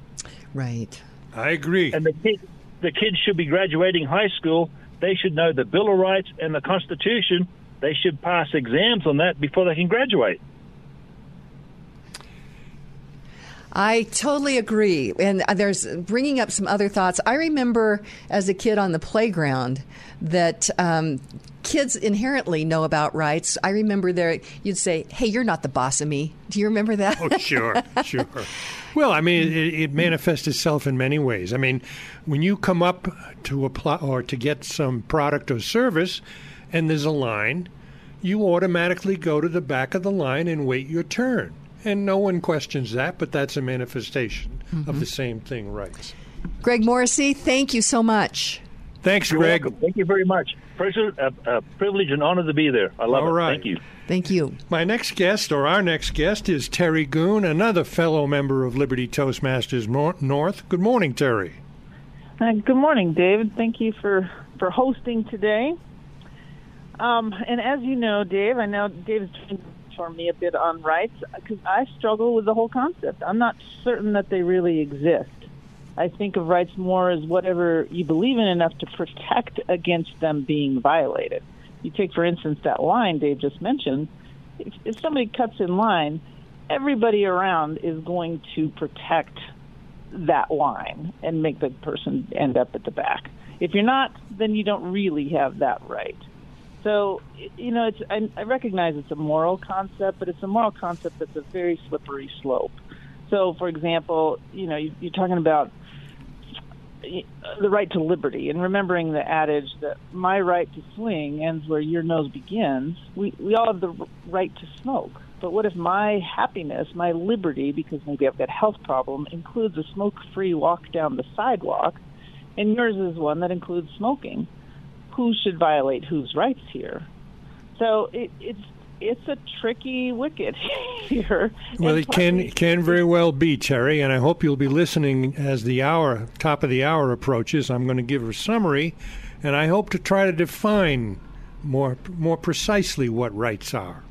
Right. 0.53 1.01
I 1.35 1.51
agree. 1.51 1.93
And 1.93 2.05
the 2.05 2.13
kids, 2.13 2.41
the 2.81 2.91
kids 2.91 3.17
should 3.25 3.37
be 3.37 3.45
graduating 3.45 4.05
high 4.05 4.29
school. 4.37 4.69
They 4.99 5.15
should 5.15 5.33
know 5.33 5.53
the 5.53 5.65
Bill 5.65 5.91
of 5.91 5.97
Rights 5.97 6.29
and 6.39 6.53
the 6.53 6.61
Constitution. 6.61 7.47
They 7.81 7.93
should 7.93 8.21
pass 8.21 8.47
exams 8.53 9.05
on 9.05 9.17
that 9.17 9.39
before 9.39 9.65
they 9.65 9.75
can 9.75 9.87
graduate. 9.87 10.41
I 13.71 14.03
totally 14.03 14.57
agree. 14.57 15.13
And 15.19 15.43
uh, 15.47 15.53
there's 15.53 15.85
bringing 15.85 16.39
up 16.39 16.51
some 16.51 16.67
other 16.67 16.89
thoughts. 16.89 17.19
I 17.25 17.35
remember 17.35 18.01
as 18.29 18.49
a 18.49 18.53
kid 18.53 18.77
on 18.77 18.91
the 18.91 18.99
playground 18.99 19.83
that 20.21 20.69
um, 20.79 21.19
kids 21.63 21.95
inherently 21.95 22.65
know 22.65 22.83
about 22.83 23.13
rights. 23.13 23.57
I 23.63 23.69
remember 23.69 24.11
there 24.11 24.39
you'd 24.63 24.77
say, 24.77 25.05
"Hey, 25.09 25.27
you're 25.27 25.43
not 25.43 25.61
the 25.61 25.69
boss 25.69 26.01
of 26.01 26.07
me." 26.07 26.33
Do 26.49 26.59
you 26.59 26.65
remember 26.65 26.95
that? 26.95 27.19
Oh, 27.21 27.37
sure, 27.37 27.81
sure. 28.03 28.25
Well, 28.95 29.11
I 29.11 29.21
mean, 29.21 29.51
it, 29.51 29.73
it, 29.81 29.93
manifests 29.93 30.47
itself 30.47 30.87
in 30.87 30.97
many 30.97 31.19
ways. 31.19 31.53
I 31.53 31.57
mean, 31.57 31.81
when 32.25 32.41
you 32.41 32.57
come 32.57 32.81
up 32.81 33.07
to 33.43 33.65
apply 33.65 33.97
or 33.97 34.23
to 34.23 34.35
get 34.35 34.63
some 34.63 35.03
product 35.03 35.51
or 35.51 35.59
service, 35.59 36.21
and 36.73 36.89
there's 36.89 37.05
a 37.05 37.11
line, 37.11 37.69
you 38.21 38.41
automatically 38.43 39.15
go 39.15 39.39
to 39.39 39.47
the 39.47 39.61
back 39.61 39.93
of 39.93 40.01
the 40.01 40.11
line 40.11 40.47
and 40.47 40.65
wait 40.65 40.87
your 40.87 41.03
turn 41.03 41.53
and 41.85 42.05
no 42.05 42.17
one 42.17 42.41
questions 42.41 42.91
that, 42.93 43.17
but 43.17 43.31
that's 43.31 43.57
a 43.57 43.61
manifestation 43.61 44.63
mm-hmm. 44.73 44.89
of 44.89 44.99
the 44.99 45.05
same 45.05 45.39
thing, 45.39 45.71
rights. 45.71 46.13
Greg 46.61 46.83
Morrissey, 46.83 47.33
thank 47.33 47.73
you 47.73 47.81
so 47.81 48.01
much. 48.01 48.61
Thanks, 49.01 49.31
You're 49.31 49.39
Greg. 49.39 49.63
Welcome. 49.63 49.79
Thank 49.81 49.97
you 49.97 50.05
very 50.05 50.25
much. 50.25 50.55
President, 50.77 51.17
a, 51.17 51.57
a 51.57 51.61
privilege 51.77 52.11
and 52.11 52.21
honor 52.21 52.45
to 52.45 52.53
be 52.53 52.69
there. 52.69 52.91
I 52.99 53.05
love 53.05 53.23
All 53.23 53.29
it. 53.29 53.33
Right. 53.33 53.53
Thank 53.53 53.65
you. 53.65 53.77
Thank 54.07 54.29
you. 54.29 54.55
My 54.69 54.83
next 54.83 55.15
guest, 55.15 55.51
or 55.51 55.67
our 55.67 55.81
next 55.81 56.13
guest, 56.13 56.49
is 56.49 56.67
Terry 56.67 57.05
Goon, 57.05 57.45
another 57.45 57.83
fellow 57.83 58.25
member 58.25 58.65
of 58.65 58.75
Liberty 58.75 59.07
Toastmasters 59.07 59.87
North. 60.21 60.67
Good 60.67 60.79
morning, 60.79 61.13
Terry. 61.13 61.55
Uh, 62.41 62.53
good 62.53 62.75
morning, 62.75 63.13
David. 63.13 63.55
Thank 63.55 63.79
you 63.79 63.93
for, 64.01 64.29
for 64.57 64.69
hosting 64.71 65.25
today. 65.25 65.73
Um, 66.99 67.33
and 67.47 67.61
as 67.61 67.81
you 67.81 67.95
know, 67.95 68.23
Dave, 68.23 68.57
I 68.57 68.65
know 68.65 68.87
Dave's 68.87 69.29
for 69.99 70.09
me 70.09 70.29
a 70.29 70.33
bit 70.33 70.55
on 70.55 70.81
rights 70.81 71.21
because 71.35 71.57
I 71.65 71.85
struggle 71.97 72.33
with 72.33 72.45
the 72.45 72.53
whole 72.53 72.69
concept. 72.69 73.21
I'm 73.21 73.37
not 73.37 73.57
certain 73.83 74.13
that 74.13 74.29
they 74.29 74.43
really 74.43 74.79
exist. 74.79 75.29
I 75.97 76.07
think 76.07 76.37
of 76.37 76.47
rights 76.47 76.71
more 76.77 77.11
as 77.11 77.19
whatever 77.19 77.85
you 77.91 78.05
believe 78.05 78.37
in 78.37 78.47
enough 78.47 78.77
to 78.77 78.85
protect 78.85 79.59
against 79.67 80.17
them 80.21 80.45
being 80.45 80.79
violated. 80.79 81.43
You 81.81 81.91
take, 81.91 82.13
for 82.13 82.23
instance, 82.23 82.59
that 82.63 82.81
line 82.81 83.19
Dave 83.19 83.39
just 83.39 83.61
mentioned. 83.61 84.07
If, 84.57 84.73
if 84.85 85.01
somebody 85.01 85.27
cuts 85.27 85.59
in 85.59 85.75
line, 85.75 86.21
everybody 86.69 87.25
around 87.25 87.79
is 87.79 88.01
going 88.01 88.41
to 88.55 88.69
protect 88.69 89.37
that 90.13 90.49
line 90.49 91.11
and 91.21 91.43
make 91.43 91.59
the 91.59 91.71
person 91.71 92.31
end 92.33 92.55
up 92.55 92.69
at 92.73 92.85
the 92.85 92.91
back. 92.91 93.29
If 93.59 93.73
you're 93.73 93.83
not, 93.83 94.15
then 94.31 94.55
you 94.55 94.63
don't 94.63 94.93
really 94.93 95.27
have 95.29 95.59
that 95.59 95.81
right. 95.89 96.15
So, 96.83 97.21
you 97.57 97.71
know, 97.71 97.87
it's 97.87 97.99
I, 98.09 98.19
I 98.37 98.43
recognize 98.43 98.95
it's 98.97 99.11
a 99.11 99.15
moral 99.15 99.57
concept, 99.57 100.19
but 100.19 100.29
it's 100.29 100.41
a 100.43 100.47
moral 100.47 100.71
concept 100.71 101.19
that's 101.19 101.35
a 101.35 101.43
very 101.51 101.79
slippery 101.89 102.29
slope. 102.41 102.71
So, 103.29 103.55
for 103.59 103.67
example, 103.67 104.37
you 104.53 104.67
know, 104.67 104.77
you, 104.77 104.91
you're 104.99 105.11
talking 105.11 105.37
about 105.37 105.71
the 107.61 107.69
right 107.69 107.89
to 107.91 108.01
liberty 108.01 108.49
and 108.49 108.61
remembering 108.61 109.13
the 109.13 109.27
adage 109.27 109.69
that 109.81 109.95
my 110.11 110.39
right 110.39 110.71
to 110.73 110.81
swing 110.95 111.43
ends 111.43 111.67
where 111.67 111.79
your 111.79 112.03
nose 112.03 112.29
begins. 112.31 112.97
We 113.15 113.33
we 113.39 113.55
all 113.55 113.71
have 113.71 113.81
the 113.81 114.07
right 114.27 114.53
to 114.53 114.67
smoke. 114.81 115.11
But 115.41 115.51
what 115.51 115.65
if 115.65 115.75
my 115.75 116.19
happiness, 116.35 116.87
my 116.93 117.13
liberty, 117.13 117.71
because 117.71 118.01
maybe 118.05 118.27
I've 118.27 118.37
got 118.37 118.49
a 118.49 118.51
health 118.51 118.75
problem, 118.83 119.25
includes 119.31 119.77
a 119.77 119.83
smoke-free 119.93 120.53
walk 120.53 120.91
down 120.91 121.15
the 121.15 121.23
sidewalk, 121.35 121.95
and 122.57 122.75
yours 122.75 122.95
is 122.95 123.17
one 123.17 123.39
that 123.39 123.51
includes 123.51 123.87
smoking? 123.97 124.47
Who 125.11 125.33
should 125.33 125.57
violate 125.57 126.05
whose 126.05 126.33
rights 126.35 126.61
here. 126.71 127.05
So 127.77 128.09
it, 128.13 128.31
it's 128.39 128.61
it's 129.01 129.27
a 129.27 129.37
tricky 129.61 130.11
wicket 130.11 130.55
here. 131.03 131.51
Well, 131.79 131.95
it 131.95 132.07
can 132.09 132.49
can 132.51 132.83
very 132.83 133.03
well 133.03 133.31
be, 133.31 133.57
Terry, 133.57 134.01
and 134.01 134.11
I 134.11 134.17
hope 134.17 134.43
you'll 134.43 134.57
be 134.57 134.67
listening 134.67 135.35
as 135.37 135.63
the 135.63 135.81
hour 135.81 136.27
top 136.37 136.63
of 136.63 136.69
the 136.69 136.83
hour 136.83 137.11
approaches. 137.11 137.69
I'm 137.69 137.85
going 137.85 137.97
to 137.97 138.03
give 138.03 138.27
a 138.27 138.33
summary, 138.33 138.95
and 139.43 139.55
I 139.55 139.67
hope 139.67 139.89
to 139.91 139.99
try 139.99 140.25
to 140.25 140.31
define 140.31 141.19
more 141.63 141.97
more 142.17 142.37
precisely 142.37 143.09
what 143.09 143.35
rights 143.35 143.73
are. 143.73 144.03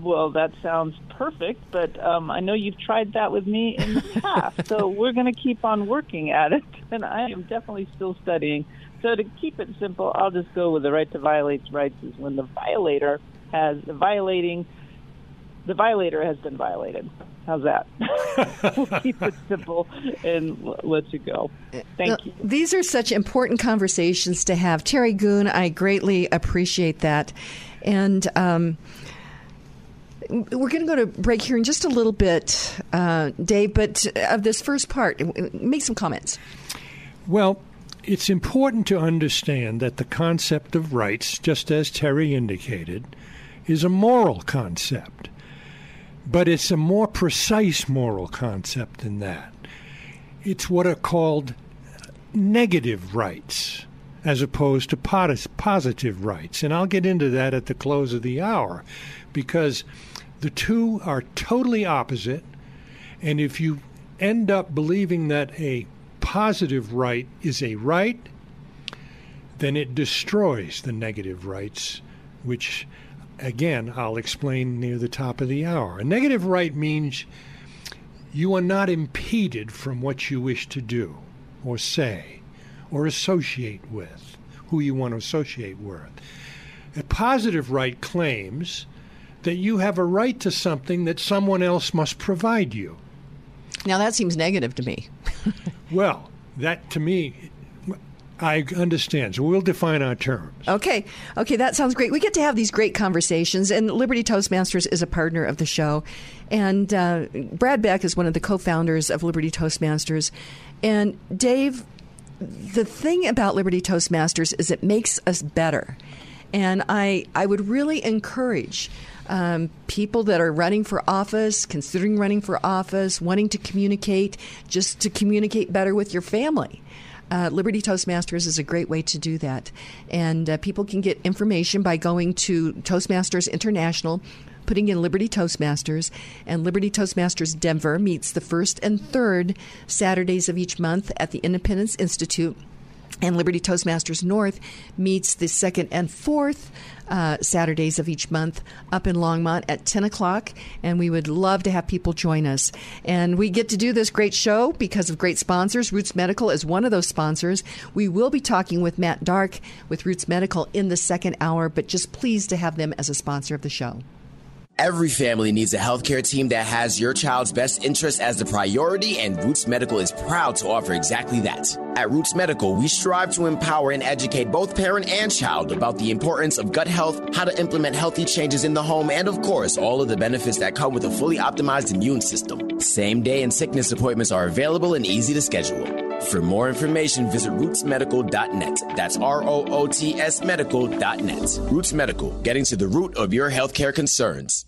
Well, 0.00 0.30
that 0.30 0.52
sounds 0.62 0.94
perfect, 1.10 1.60
but 1.72 1.98
um, 2.02 2.30
I 2.30 2.38
know 2.38 2.54
you've 2.54 2.78
tried 2.78 3.14
that 3.14 3.32
with 3.32 3.48
me 3.48 3.76
in 3.76 3.94
the 3.94 4.02
past, 4.22 4.66
so 4.68 4.86
we're 4.88 5.12
going 5.12 5.26
to 5.26 5.40
keep 5.40 5.64
on 5.64 5.88
working 5.88 6.30
at 6.30 6.52
it, 6.52 6.62
and 6.92 7.04
I 7.04 7.30
am 7.30 7.42
definitely 7.42 7.88
still 7.96 8.16
studying 8.22 8.64
so 9.02 9.14
to 9.14 9.24
keep 9.40 9.60
it 9.60 9.68
simple, 9.78 10.12
I'll 10.14 10.30
just 10.30 10.52
go 10.54 10.70
with 10.70 10.82
the 10.82 10.92
right 10.92 11.10
to 11.12 11.18
violate 11.18 11.62
rights 11.70 11.96
is 12.02 12.16
when 12.16 12.36
the 12.36 12.42
violator 12.42 13.20
has 13.52 13.78
the 13.86 13.94
violating 13.94 14.66
the 15.66 15.74
violator 15.74 16.24
has 16.24 16.36
been 16.38 16.56
violated. 16.56 17.08
How's 17.46 17.62
that? 17.62 17.86
we'll 18.76 19.00
keep 19.00 19.22
it 19.22 19.34
simple 19.48 19.86
and 20.24 20.76
let 20.82 21.12
you 21.12 21.18
go. 21.18 21.50
Thank 21.96 22.24
you. 22.26 22.32
These 22.42 22.74
are 22.74 22.82
such 22.82 23.12
important 23.12 23.60
conversations 23.60 24.44
to 24.44 24.54
have. 24.54 24.82
Terry 24.82 25.12
Goon, 25.12 25.46
I 25.46 25.68
greatly 25.68 26.28
appreciate 26.30 27.00
that. 27.00 27.32
And 27.82 28.26
um, 28.34 28.76
we're 30.28 30.68
going 30.68 30.80
to 30.80 30.86
go 30.86 30.96
to 30.96 31.06
break 31.06 31.40
here 31.40 31.56
in 31.56 31.64
just 31.64 31.84
a 31.84 31.88
little 31.88 32.12
bit, 32.12 32.78
uh, 32.92 33.30
Dave, 33.42 33.74
but 33.74 34.06
of 34.30 34.42
this 34.42 34.60
first 34.60 34.88
part, 34.88 35.20
make 35.54 35.82
some 35.82 35.94
comments. 35.94 36.38
Well, 37.26 37.60
it's 38.04 38.30
important 38.30 38.86
to 38.88 38.98
understand 38.98 39.80
that 39.80 39.96
the 39.96 40.04
concept 40.04 40.74
of 40.76 40.94
rights, 40.94 41.38
just 41.38 41.70
as 41.70 41.90
Terry 41.90 42.34
indicated, 42.34 43.04
is 43.66 43.84
a 43.84 43.88
moral 43.88 44.40
concept. 44.42 45.28
but 46.30 46.46
it's 46.46 46.70
a 46.70 46.76
more 46.76 47.06
precise 47.06 47.88
moral 47.88 48.28
concept 48.28 49.00
than 49.00 49.18
that. 49.20 49.52
It's 50.44 50.68
what 50.68 50.86
are 50.86 50.94
called 50.94 51.54
negative 52.34 53.14
rights 53.14 53.86
as 54.24 54.42
opposed 54.42 54.90
to 54.90 54.96
positive 54.96 56.24
rights. 56.24 56.62
And 56.62 56.74
I'll 56.74 56.86
get 56.86 57.06
into 57.06 57.30
that 57.30 57.54
at 57.54 57.66
the 57.66 57.74
close 57.74 58.12
of 58.12 58.22
the 58.22 58.40
hour 58.42 58.84
because 59.32 59.84
the 60.40 60.50
two 60.50 61.00
are 61.04 61.22
totally 61.34 61.86
opposite. 61.86 62.44
And 63.22 63.40
if 63.40 63.58
you 63.60 63.78
end 64.20 64.50
up 64.50 64.74
believing 64.74 65.28
that 65.28 65.58
a 65.58 65.86
positive 66.20 66.92
right 66.92 67.26
is 67.42 67.62
a 67.62 67.76
right, 67.76 68.20
then 69.58 69.76
it 69.76 69.94
destroys 69.94 70.82
the 70.82 70.92
negative 70.92 71.46
rights, 71.46 72.00
which, 72.42 72.86
again, 73.38 73.92
I'll 73.96 74.16
explain 74.16 74.80
near 74.80 74.98
the 74.98 75.08
top 75.08 75.40
of 75.40 75.48
the 75.48 75.66
hour. 75.66 75.98
A 75.98 76.04
negative 76.04 76.46
right 76.46 76.74
means 76.74 77.24
you 78.32 78.54
are 78.54 78.60
not 78.60 78.88
impeded 78.88 79.72
from 79.72 80.00
what 80.00 80.30
you 80.30 80.40
wish 80.40 80.68
to 80.68 80.80
do 80.80 81.18
or 81.64 81.78
say 81.78 82.40
or 82.90 83.06
associate 83.06 83.90
with, 83.90 84.36
who 84.68 84.80
you 84.80 84.94
want 84.94 85.12
to 85.12 85.18
associate 85.18 85.78
with. 85.78 86.08
A 86.96 87.02
positive 87.04 87.70
right 87.70 88.00
claims 88.00 88.86
that 89.42 89.56
you 89.56 89.78
have 89.78 89.98
a 89.98 90.04
right 90.04 90.38
to 90.40 90.50
something 90.50 91.04
that 91.04 91.20
someone 91.20 91.62
else 91.62 91.94
must 91.94 92.18
provide 92.18 92.74
you. 92.74 92.96
Now, 93.88 93.98
that 93.98 94.14
seems 94.14 94.36
negative 94.36 94.74
to 94.76 94.82
me. 94.82 95.08
well, 95.90 96.30
that 96.58 96.90
to 96.90 97.00
me, 97.00 97.50
I 98.40 98.64
understand. 98.76 99.34
So 99.34 99.42
we'll 99.42 99.60
define 99.60 100.02
our 100.02 100.14
terms. 100.14 100.68
Okay. 100.68 101.04
Okay, 101.36 101.56
that 101.56 101.74
sounds 101.74 101.94
great. 101.94 102.12
We 102.12 102.20
get 102.20 102.34
to 102.34 102.40
have 102.40 102.54
these 102.54 102.70
great 102.70 102.94
conversations, 102.94 103.70
and 103.70 103.90
Liberty 103.90 104.22
Toastmasters 104.22 104.86
is 104.92 105.02
a 105.02 105.06
partner 105.06 105.44
of 105.44 105.56
the 105.56 105.66
show. 105.66 106.04
And 106.50 106.92
uh, 106.94 107.26
Brad 107.52 107.82
Beck 107.82 108.04
is 108.04 108.16
one 108.16 108.26
of 108.26 108.34
the 108.34 108.40
co 108.40 108.58
founders 108.58 109.10
of 109.10 109.22
Liberty 109.22 109.50
Toastmasters. 109.50 110.30
And 110.82 111.18
Dave, 111.34 111.84
the 112.40 112.84
thing 112.84 113.26
about 113.26 113.54
Liberty 113.54 113.80
Toastmasters 113.80 114.54
is 114.58 114.70
it 114.70 114.82
makes 114.82 115.18
us 115.26 115.42
better. 115.42 115.96
And 116.52 116.82
I, 116.88 117.26
I 117.34 117.46
would 117.46 117.68
really 117.68 118.04
encourage 118.04 118.90
um, 119.28 119.70
people 119.86 120.24
that 120.24 120.40
are 120.40 120.52
running 120.52 120.84
for 120.84 121.02
office, 121.08 121.66
considering 121.66 122.18
running 122.18 122.40
for 122.40 122.64
office, 122.64 123.20
wanting 123.20 123.48
to 123.50 123.58
communicate, 123.58 124.36
just 124.68 125.00
to 125.00 125.10
communicate 125.10 125.72
better 125.72 125.94
with 125.94 126.12
your 126.12 126.22
family. 126.22 126.82
Uh, 127.30 127.50
Liberty 127.52 127.82
Toastmasters 127.82 128.46
is 128.46 128.58
a 128.58 128.62
great 128.62 128.88
way 128.88 129.02
to 129.02 129.18
do 129.18 129.36
that. 129.38 129.70
And 130.10 130.48
uh, 130.48 130.56
people 130.56 130.84
can 130.84 131.00
get 131.00 131.20
information 131.24 131.82
by 131.82 131.98
going 131.98 132.34
to 132.34 132.72
Toastmasters 132.72 133.50
International, 133.52 134.22
putting 134.64 134.88
in 134.88 135.02
Liberty 135.02 135.28
Toastmasters. 135.28 136.10
And 136.46 136.64
Liberty 136.64 136.90
Toastmasters 136.90 137.58
Denver 137.58 137.98
meets 137.98 138.32
the 138.32 138.40
first 138.40 138.80
and 138.82 139.00
third 139.00 139.58
Saturdays 139.86 140.48
of 140.48 140.56
each 140.56 140.78
month 140.78 141.12
at 141.18 141.30
the 141.30 141.38
Independence 141.40 141.96
Institute. 141.96 142.56
And 143.20 143.36
Liberty 143.36 143.60
Toastmasters 143.60 144.22
North 144.22 144.60
meets 144.96 145.34
the 145.34 145.48
second 145.48 145.88
and 145.90 146.10
fourth 146.10 146.70
uh, 147.10 147.38
Saturdays 147.40 147.98
of 147.98 148.08
each 148.08 148.30
month 148.30 148.62
up 148.92 149.06
in 149.06 149.16
Longmont 149.16 149.64
at 149.68 149.86
10 149.86 150.04
o'clock. 150.04 150.52
And 150.82 150.98
we 150.98 151.10
would 151.10 151.28
love 151.28 151.62
to 151.64 151.70
have 151.70 151.86
people 151.86 152.12
join 152.12 152.46
us. 152.46 152.72
And 153.04 153.38
we 153.38 153.50
get 153.50 153.68
to 153.70 153.76
do 153.76 153.92
this 153.92 154.10
great 154.10 154.34
show 154.34 154.72
because 154.72 155.10
of 155.10 155.18
great 155.18 155.38
sponsors. 155.38 155.92
Roots 155.92 156.14
Medical 156.14 156.50
is 156.50 156.64
one 156.64 156.84
of 156.84 156.90
those 156.90 157.06
sponsors. 157.06 157.64
We 157.94 158.08
will 158.08 158.30
be 158.30 158.40
talking 158.40 158.80
with 158.80 158.98
Matt 158.98 159.24
Dark 159.24 159.60
with 159.88 160.06
Roots 160.06 160.28
Medical 160.28 160.68
in 160.72 160.88
the 160.88 160.96
second 160.96 161.36
hour, 161.40 161.68
but 161.68 161.88
just 161.88 162.12
pleased 162.12 162.50
to 162.50 162.56
have 162.56 162.76
them 162.76 162.94
as 162.98 163.08
a 163.08 163.14
sponsor 163.14 163.54
of 163.54 163.62
the 163.62 163.68
show. 163.68 164.00
Every 164.78 165.08
family 165.08 165.50
needs 165.50 165.74
a 165.74 165.78
healthcare 165.78 166.22
team 166.22 166.50
that 166.50 166.64
has 166.64 167.00
your 167.00 167.12
child's 167.12 167.50
best 167.50 167.84
interest 167.84 168.20
as 168.20 168.36
the 168.36 168.44
priority, 168.44 169.18
and 169.18 169.42
Roots 169.42 169.66
Medical 169.66 169.98
is 169.98 170.12
proud 170.12 170.54
to 170.56 170.68
offer 170.68 170.92
exactly 170.92 171.40
that. 171.40 171.76
At 171.96 172.12
Roots 172.12 172.36
Medical, 172.36 172.76
we 172.76 172.86
strive 172.86 173.34
to 173.34 173.46
empower 173.46 173.90
and 173.90 174.04
educate 174.04 174.52
both 174.52 174.76
parent 174.76 175.08
and 175.08 175.32
child 175.32 175.72
about 175.72 175.98
the 175.98 176.12
importance 176.12 176.58
of 176.58 176.70
gut 176.70 176.86
health, 176.86 177.20
how 177.34 177.44
to 177.44 177.60
implement 177.60 177.96
healthy 177.96 178.24
changes 178.24 178.62
in 178.62 178.72
the 178.72 178.82
home, 178.82 179.10
and 179.10 179.26
of 179.26 179.42
course, 179.42 179.76
all 179.76 180.00
of 180.00 180.06
the 180.06 180.16
benefits 180.16 180.58
that 180.58 180.76
come 180.76 180.94
with 180.94 181.04
a 181.04 181.10
fully 181.10 181.38
optimized 181.38 181.92
immune 181.92 182.20
system. 182.20 182.78
Same 182.78 183.24
day 183.24 183.42
and 183.42 183.52
sickness 183.52 183.90
appointments 183.90 184.30
are 184.30 184.46
available 184.46 184.94
and 184.94 185.04
easy 185.04 185.34
to 185.34 185.42
schedule. 185.42 185.86
For 186.30 186.40
more 186.40 186.68
information, 186.68 187.32
visit 187.32 187.50
rootsmedical.net. 187.50 188.96
That's 188.96 189.16
R 189.16 189.42
O 189.42 189.64
O 189.66 189.88
T 189.88 190.14
S 190.20 190.40
medical.net. 190.44 191.58
Roots 191.72 191.92
Medical, 191.92 192.30
getting 192.42 192.64
to 192.66 192.76
the 192.76 192.86
root 192.86 193.16
of 193.16 193.34
your 193.34 193.50
healthcare 193.50 193.92
concerns. 193.92 194.67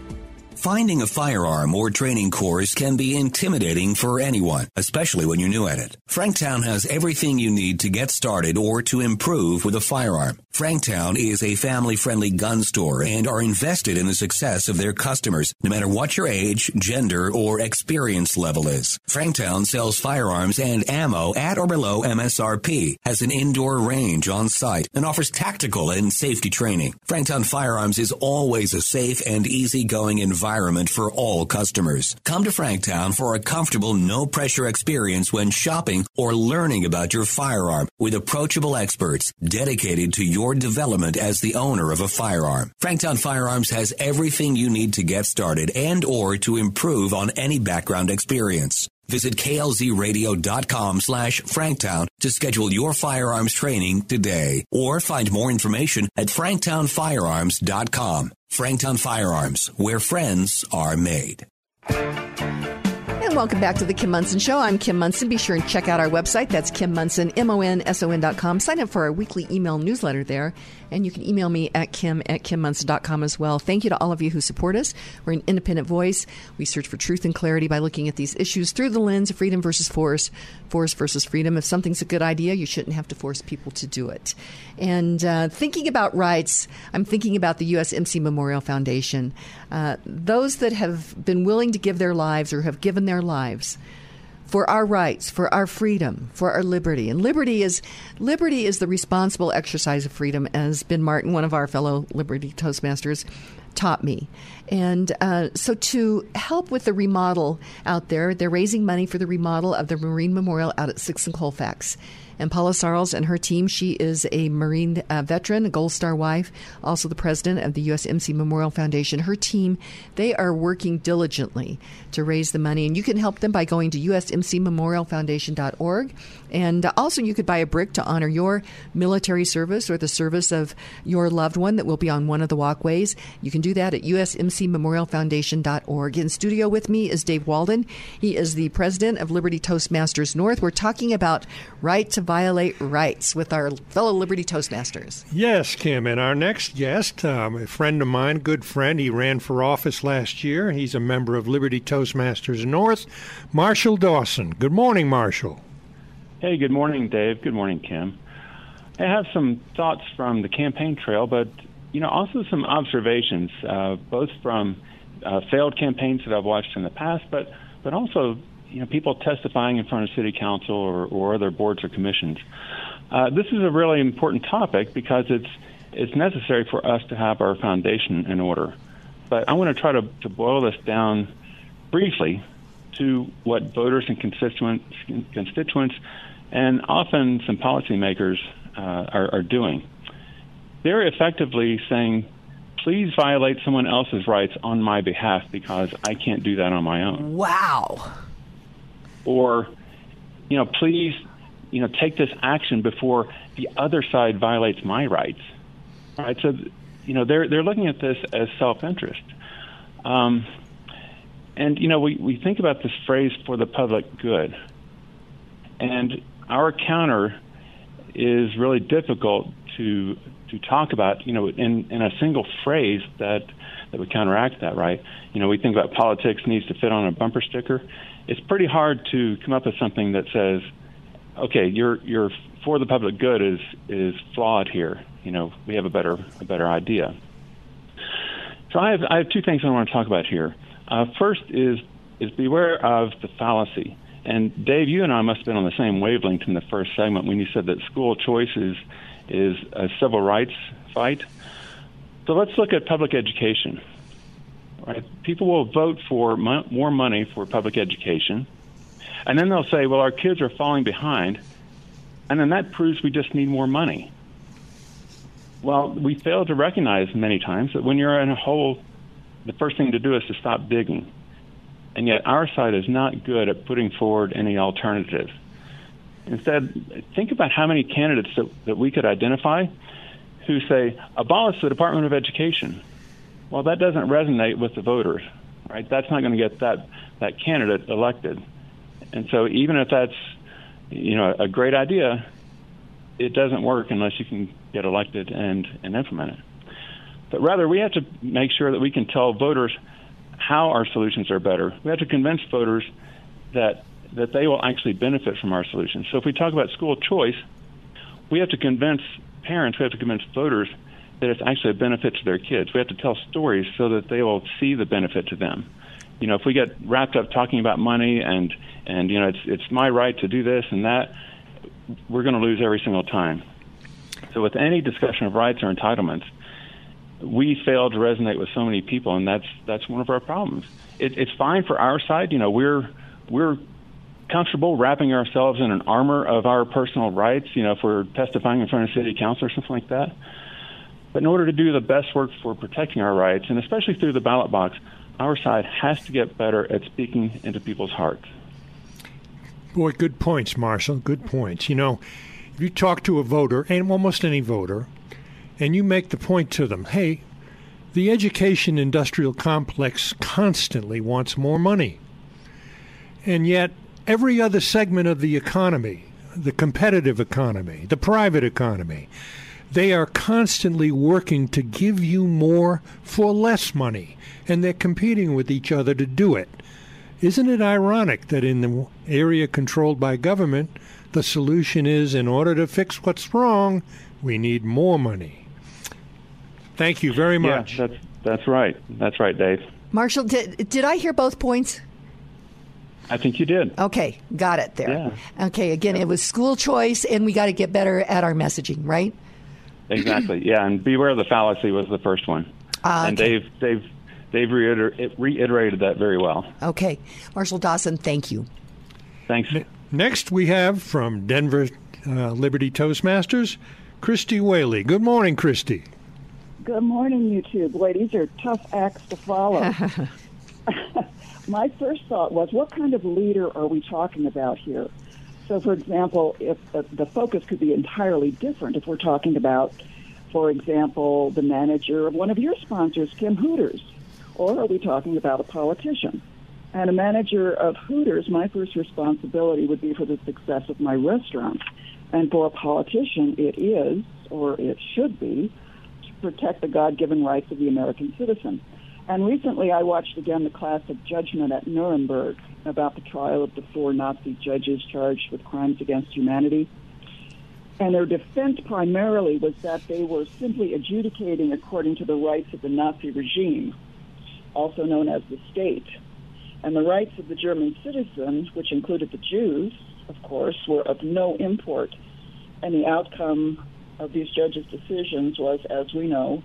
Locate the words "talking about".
140.71-141.45, 317.31-317.79, 423.81-424.57, 428.97-429.73, 434.79-435.39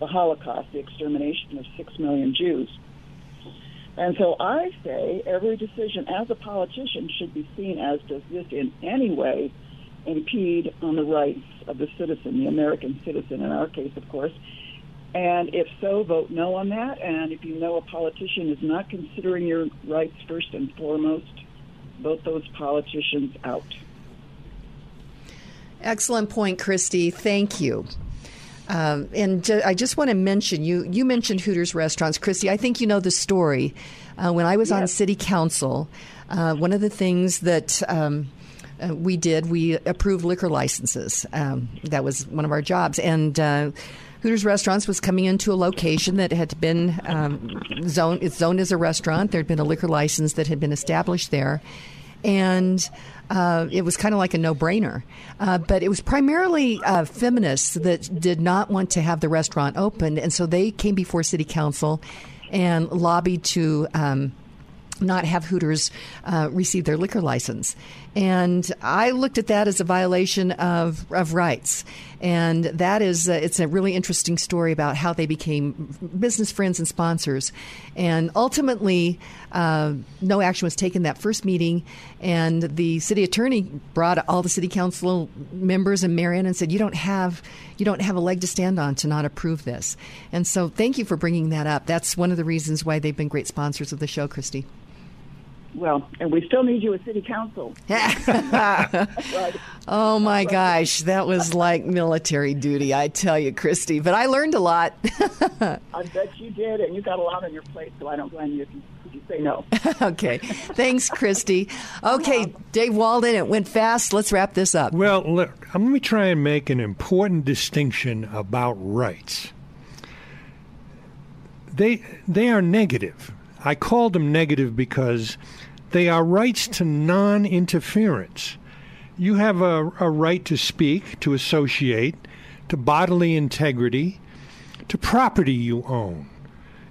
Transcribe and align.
the 0.00 0.06
Holocaust, 0.06 0.68
the 0.72 0.78
extermination 0.78 1.58
of 1.58 1.64
six 1.76 1.98
million 1.98 2.34
Jews. 2.34 2.68
And 3.96 4.16
so 4.18 4.34
I 4.40 4.70
say 4.82 5.22
every 5.26 5.56
decision 5.56 6.08
as 6.08 6.30
a 6.30 6.34
politician 6.34 7.10
should 7.18 7.34
be 7.34 7.48
seen 7.56 7.78
as 7.78 8.00
does 8.08 8.22
this 8.30 8.46
in 8.50 8.72
any 8.82 9.10
way 9.10 9.52
impede 10.06 10.74
on 10.80 10.96
the 10.96 11.04
rights 11.04 11.44
of 11.66 11.78
the 11.78 11.86
citizen, 11.98 12.40
the 12.40 12.46
American 12.46 13.00
citizen 13.04 13.42
in 13.42 13.50
our 13.50 13.68
case, 13.68 13.92
of 13.96 14.08
course. 14.08 14.32
And 15.14 15.54
if 15.54 15.66
so, 15.80 16.04
vote 16.04 16.30
no 16.30 16.54
on 16.54 16.68
that. 16.70 17.00
And 17.00 17.32
if 17.32 17.44
you 17.44 17.58
know 17.58 17.76
a 17.76 17.82
politician 17.82 18.50
is 18.50 18.58
not 18.62 18.88
considering 18.88 19.46
your 19.46 19.66
rights 19.86 20.16
first 20.28 20.54
and 20.54 20.72
foremost, 20.76 21.26
vote 22.00 22.24
those 22.24 22.46
politicians 22.56 23.36
out. 23.44 23.64
Excellent 25.82 26.30
point, 26.30 26.58
Christy. 26.58 27.10
Thank 27.10 27.60
you. 27.60 27.86
Um, 28.70 29.08
and 29.12 29.42
ju- 29.42 29.60
I 29.64 29.74
just 29.74 29.96
want 29.96 30.10
to 30.10 30.14
mention 30.14 30.62
you. 30.62 30.84
You 30.84 31.04
mentioned 31.04 31.40
Hooters 31.40 31.74
restaurants, 31.74 32.18
Christy. 32.18 32.48
I 32.48 32.56
think 32.56 32.80
you 32.80 32.86
know 32.86 33.00
the 33.00 33.10
story. 33.10 33.74
Uh, 34.16 34.32
when 34.32 34.46
I 34.46 34.56
was 34.56 34.70
on 34.70 34.86
City 34.86 35.16
Council, 35.16 35.88
uh, 36.28 36.54
one 36.54 36.72
of 36.72 36.80
the 36.80 36.90
things 36.90 37.40
that 37.40 37.82
um, 37.88 38.30
uh, 38.80 38.94
we 38.94 39.16
did, 39.16 39.50
we 39.50 39.74
approved 39.78 40.24
liquor 40.24 40.48
licenses. 40.48 41.26
Um, 41.32 41.68
that 41.84 42.04
was 42.04 42.26
one 42.28 42.44
of 42.44 42.52
our 42.52 42.62
jobs, 42.62 42.98
and. 42.98 43.38
Uh, 43.38 43.70
Hooters 44.22 44.44
Restaurants 44.44 44.86
was 44.86 45.00
coming 45.00 45.24
into 45.24 45.50
a 45.50 45.54
location 45.56 46.16
that 46.18 46.30
had 46.30 46.60
been 46.60 47.00
um, 47.06 47.58
zoned. 47.88 48.22
It's 48.22 48.36
zoned 48.36 48.60
as 48.60 48.70
a 48.70 48.76
restaurant. 48.76 49.30
There 49.30 49.38
had 49.38 49.46
been 49.46 49.58
a 49.58 49.64
liquor 49.64 49.88
license 49.88 50.34
that 50.34 50.46
had 50.46 50.60
been 50.60 50.72
established 50.72 51.30
there, 51.30 51.62
and 52.24 52.88
uh, 53.30 53.68
it 53.70 53.82
was 53.82 53.96
kind 53.96 54.14
of 54.14 54.18
like 54.18 54.34
a 54.34 54.38
no-brainer. 54.38 55.02
Uh, 55.38 55.58
but 55.58 55.82
it 55.82 55.88
was 55.88 56.00
primarily 56.00 56.80
uh, 56.84 57.04
feminists 57.04 57.74
that 57.74 58.20
did 58.20 58.40
not 58.40 58.70
want 58.70 58.90
to 58.90 59.00
have 59.00 59.20
the 59.20 59.28
restaurant 59.28 59.76
open, 59.76 60.18
and 60.18 60.32
so 60.32 60.46
they 60.46 60.70
came 60.70 60.94
before 60.94 61.22
City 61.22 61.44
Council 61.44 62.02
and 62.50 62.90
lobbied 62.90 63.44
to. 63.44 63.86
Um, 63.94 64.32
not 65.02 65.24
have 65.24 65.46
Hooters 65.46 65.90
uh, 66.24 66.50
receive 66.52 66.84
their 66.84 66.98
liquor 66.98 67.22
license. 67.22 67.74
And 68.16 68.70
I 68.82 69.12
looked 69.12 69.38
at 69.38 69.46
that 69.46 69.68
as 69.68 69.80
a 69.80 69.84
violation 69.84 70.50
of, 70.52 71.10
of 71.12 71.32
rights. 71.32 71.84
And 72.20 72.64
that 72.64 73.02
is, 73.02 73.28
uh, 73.28 73.34
it's 73.34 73.60
a 73.60 73.68
really 73.68 73.94
interesting 73.94 74.36
story 74.36 74.72
about 74.72 74.96
how 74.96 75.12
they 75.12 75.26
became 75.26 75.96
business 76.18 76.50
friends 76.50 76.78
and 76.78 76.88
sponsors. 76.88 77.52
And 77.94 78.30
ultimately, 78.34 79.20
uh, 79.52 79.94
no 80.20 80.40
action 80.40 80.66
was 80.66 80.74
taken 80.74 81.04
that 81.04 81.18
first 81.18 81.44
meeting. 81.44 81.84
And 82.20 82.62
the 82.62 82.98
city 82.98 83.22
attorney 83.22 83.62
brought 83.94 84.22
all 84.28 84.42
the 84.42 84.48
city 84.48 84.68
council 84.68 85.30
members 85.52 86.02
and 86.02 86.14
Marion 86.14 86.46
and 86.46 86.56
said, 86.56 86.72
"You 86.72 86.78
don't 86.78 86.94
have, 86.94 87.42
you 87.78 87.84
don't 87.84 88.02
have 88.02 88.16
a 88.16 88.20
leg 88.20 88.40
to 88.42 88.46
stand 88.46 88.78
on 88.78 88.96
to 88.96 89.08
not 89.08 89.24
approve 89.24 89.64
this." 89.64 89.96
And 90.30 90.46
so, 90.46 90.68
thank 90.68 90.98
you 90.98 91.04
for 91.04 91.16
bringing 91.16 91.50
that 91.50 91.66
up. 91.66 91.86
That's 91.86 92.16
one 92.16 92.30
of 92.30 92.36
the 92.36 92.44
reasons 92.44 92.84
why 92.84 92.98
they've 92.98 93.16
been 93.16 93.28
great 93.28 93.46
sponsors 93.46 93.92
of 93.92 93.98
the 93.98 94.06
show, 94.06 94.28
Christy. 94.28 94.66
Well, 95.74 96.08
and 96.18 96.32
we 96.32 96.44
still 96.46 96.62
need 96.62 96.82
you 96.82 96.94
as 96.94 97.00
city 97.02 97.22
council. 97.22 97.74
right. 97.88 99.54
Oh 99.92 100.20
my 100.20 100.44
gosh, 100.44 101.00
that 101.00 101.26
was 101.26 101.52
like 101.52 101.84
military 101.84 102.54
duty, 102.54 102.94
I 102.94 103.08
tell 103.08 103.36
you, 103.36 103.52
Christy. 103.52 103.98
But 103.98 104.14
I 104.14 104.26
learned 104.26 104.54
a 104.54 104.60
lot. 104.60 104.94
I 105.60 106.02
bet 106.14 106.38
you 106.38 106.50
did, 106.50 106.80
and 106.80 106.94
you 106.94 107.02
got 107.02 107.18
a 107.18 107.22
lot 107.22 107.42
on 107.42 107.52
your 107.52 107.62
plate, 107.62 107.92
so 107.98 108.06
I 108.06 108.14
don't 108.14 108.30
blame 108.30 108.52
you 108.52 108.62
if 108.62 108.68
you, 108.72 108.82
if 109.06 109.14
you 109.14 109.22
say 109.26 109.40
no. 109.40 109.64
okay. 110.02 110.38
Thanks, 110.38 111.08
Christy. 111.08 111.68
Okay, 112.04 112.54
Dave 112.70 112.94
Walden, 112.94 113.34
it 113.34 113.48
went 113.48 113.66
fast. 113.66 114.12
Let's 114.12 114.30
wrap 114.30 114.54
this 114.54 114.76
up. 114.76 114.92
Well, 114.92 115.22
look, 115.22 115.74
let 115.74 115.80
me 115.80 115.98
try 115.98 116.26
and 116.26 116.44
make 116.44 116.70
an 116.70 116.78
important 116.78 117.44
distinction 117.44 118.24
about 118.32 118.74
rights. 118.74 119.52
They 121.74 122.04
they 122.28 122.48
are 122.50 122.62
negative. 122.62 123.32
I 123.64 123.74
called 123.74 124.12
them 124.12 124.30
negative 124.30 124.76
because 124.76 125.36
they 125.90 126.08
are 126.08 126.24
rights 126.24 126.68
to 126.68 126.84
non-interference. 126.84 128.56
You 129.18 129.34
have 129.34 129.60
a, 129.60 129.90
a 129.98 130.08
right 130.08 130.44
to 130.44 130.56
speak, 130.56 131.18
to 131.20 131.34
associate, 131.34 132.14
to 132.68 132.76
bodily 132.76 133.36
integrity, 133.36 134.20
to 134.88 134.96
property 134.96 135.52
you 135.52 135.82
own. 135.84 136.30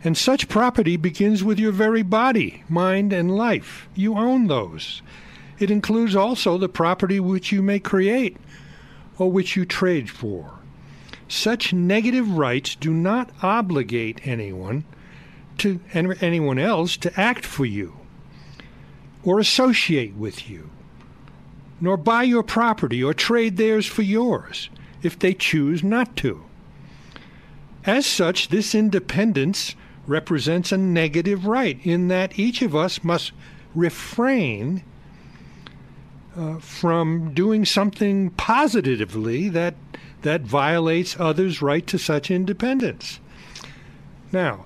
And 0.04 0.18
such 0.18 0.50
property 0.50 0.98
begins 0.98 1.44
with 1.44 1.60
your 1.60 1.72
very 1.72 2.04
body, 2.04 2.64
mind, 2.70 3.12
and 3.12 3.36
life. 3.36 3.90
You 3.96 4.18
own 4.18 4.48
those. 4.48 5.02
It 5.60 5.72
includes 5.72 6.16
also 6.16 6.58
the 6.58 6.70
property 6.70 7.20
which 7.20 7.52
you 7.52 7.62
may 7.62 7.80
create 7.80 8.38
or 9.18 9.32
which 9.32 9.56
you 9.56 9.66
trade 9.66 10.10
for. 10.10 10.60
Such 11.28 11.74
negative 11.74 12.38
rights 12.38 12.76
do 12.76 12.92
not 12.92 13.30
obligate 13.42 14.22
anyone 14.24 14.86
to 15.58 15.80
anyone 15.92 16.58
else 16.58 16.96
to 16.98 17.20
act 17.20 17.46
for 17.46 17.66
you 17.66 17.99
or 19.24 19.40
associate 19.40 20.16
with 20.16 20.50
you, 20.50 20.70
nor 21.82 21.98
buy 21.98 22.24
your 22.24 22.44
property 22.44 23.04
or 23.04 23.14
trade 23.14 23.58
theirs 23.58 23.86
for 23.86 24.02
yours 24.02 24.70
if 25.02 25.18
they 25.18 25.34
choose 25.34 25.84
not 25.84 26.16
to. 26.18 26.44
As 27.86 28.06
such, 28.06 28.50
this 28.50 28.76
independence 28.76 29.76
represents 30.06 30.72
a 30.72 30.78
negative 30.78 31.46
right 31.46 31.80
in 31.84 32.08
that 32.08 32.38
each 32.38 32.62
of 32.62 32.76
us 32.76 33.04
must 33.04 33.32
refrain 33.76 34.84
uh, 36.36 36.58
from 36.60 37.34
doing 37.34 37.66
something 37.66 38.30
positively 38.32 39.50
that 39.50 39.76
that 40.22 40.42
violates 40.42 41.18
others' 41.20 41.62
right 41.62 41.88
to 41.88 41.98
such 41.98 42.30
independence. 42.30 43.20
Now, 44.32 44.66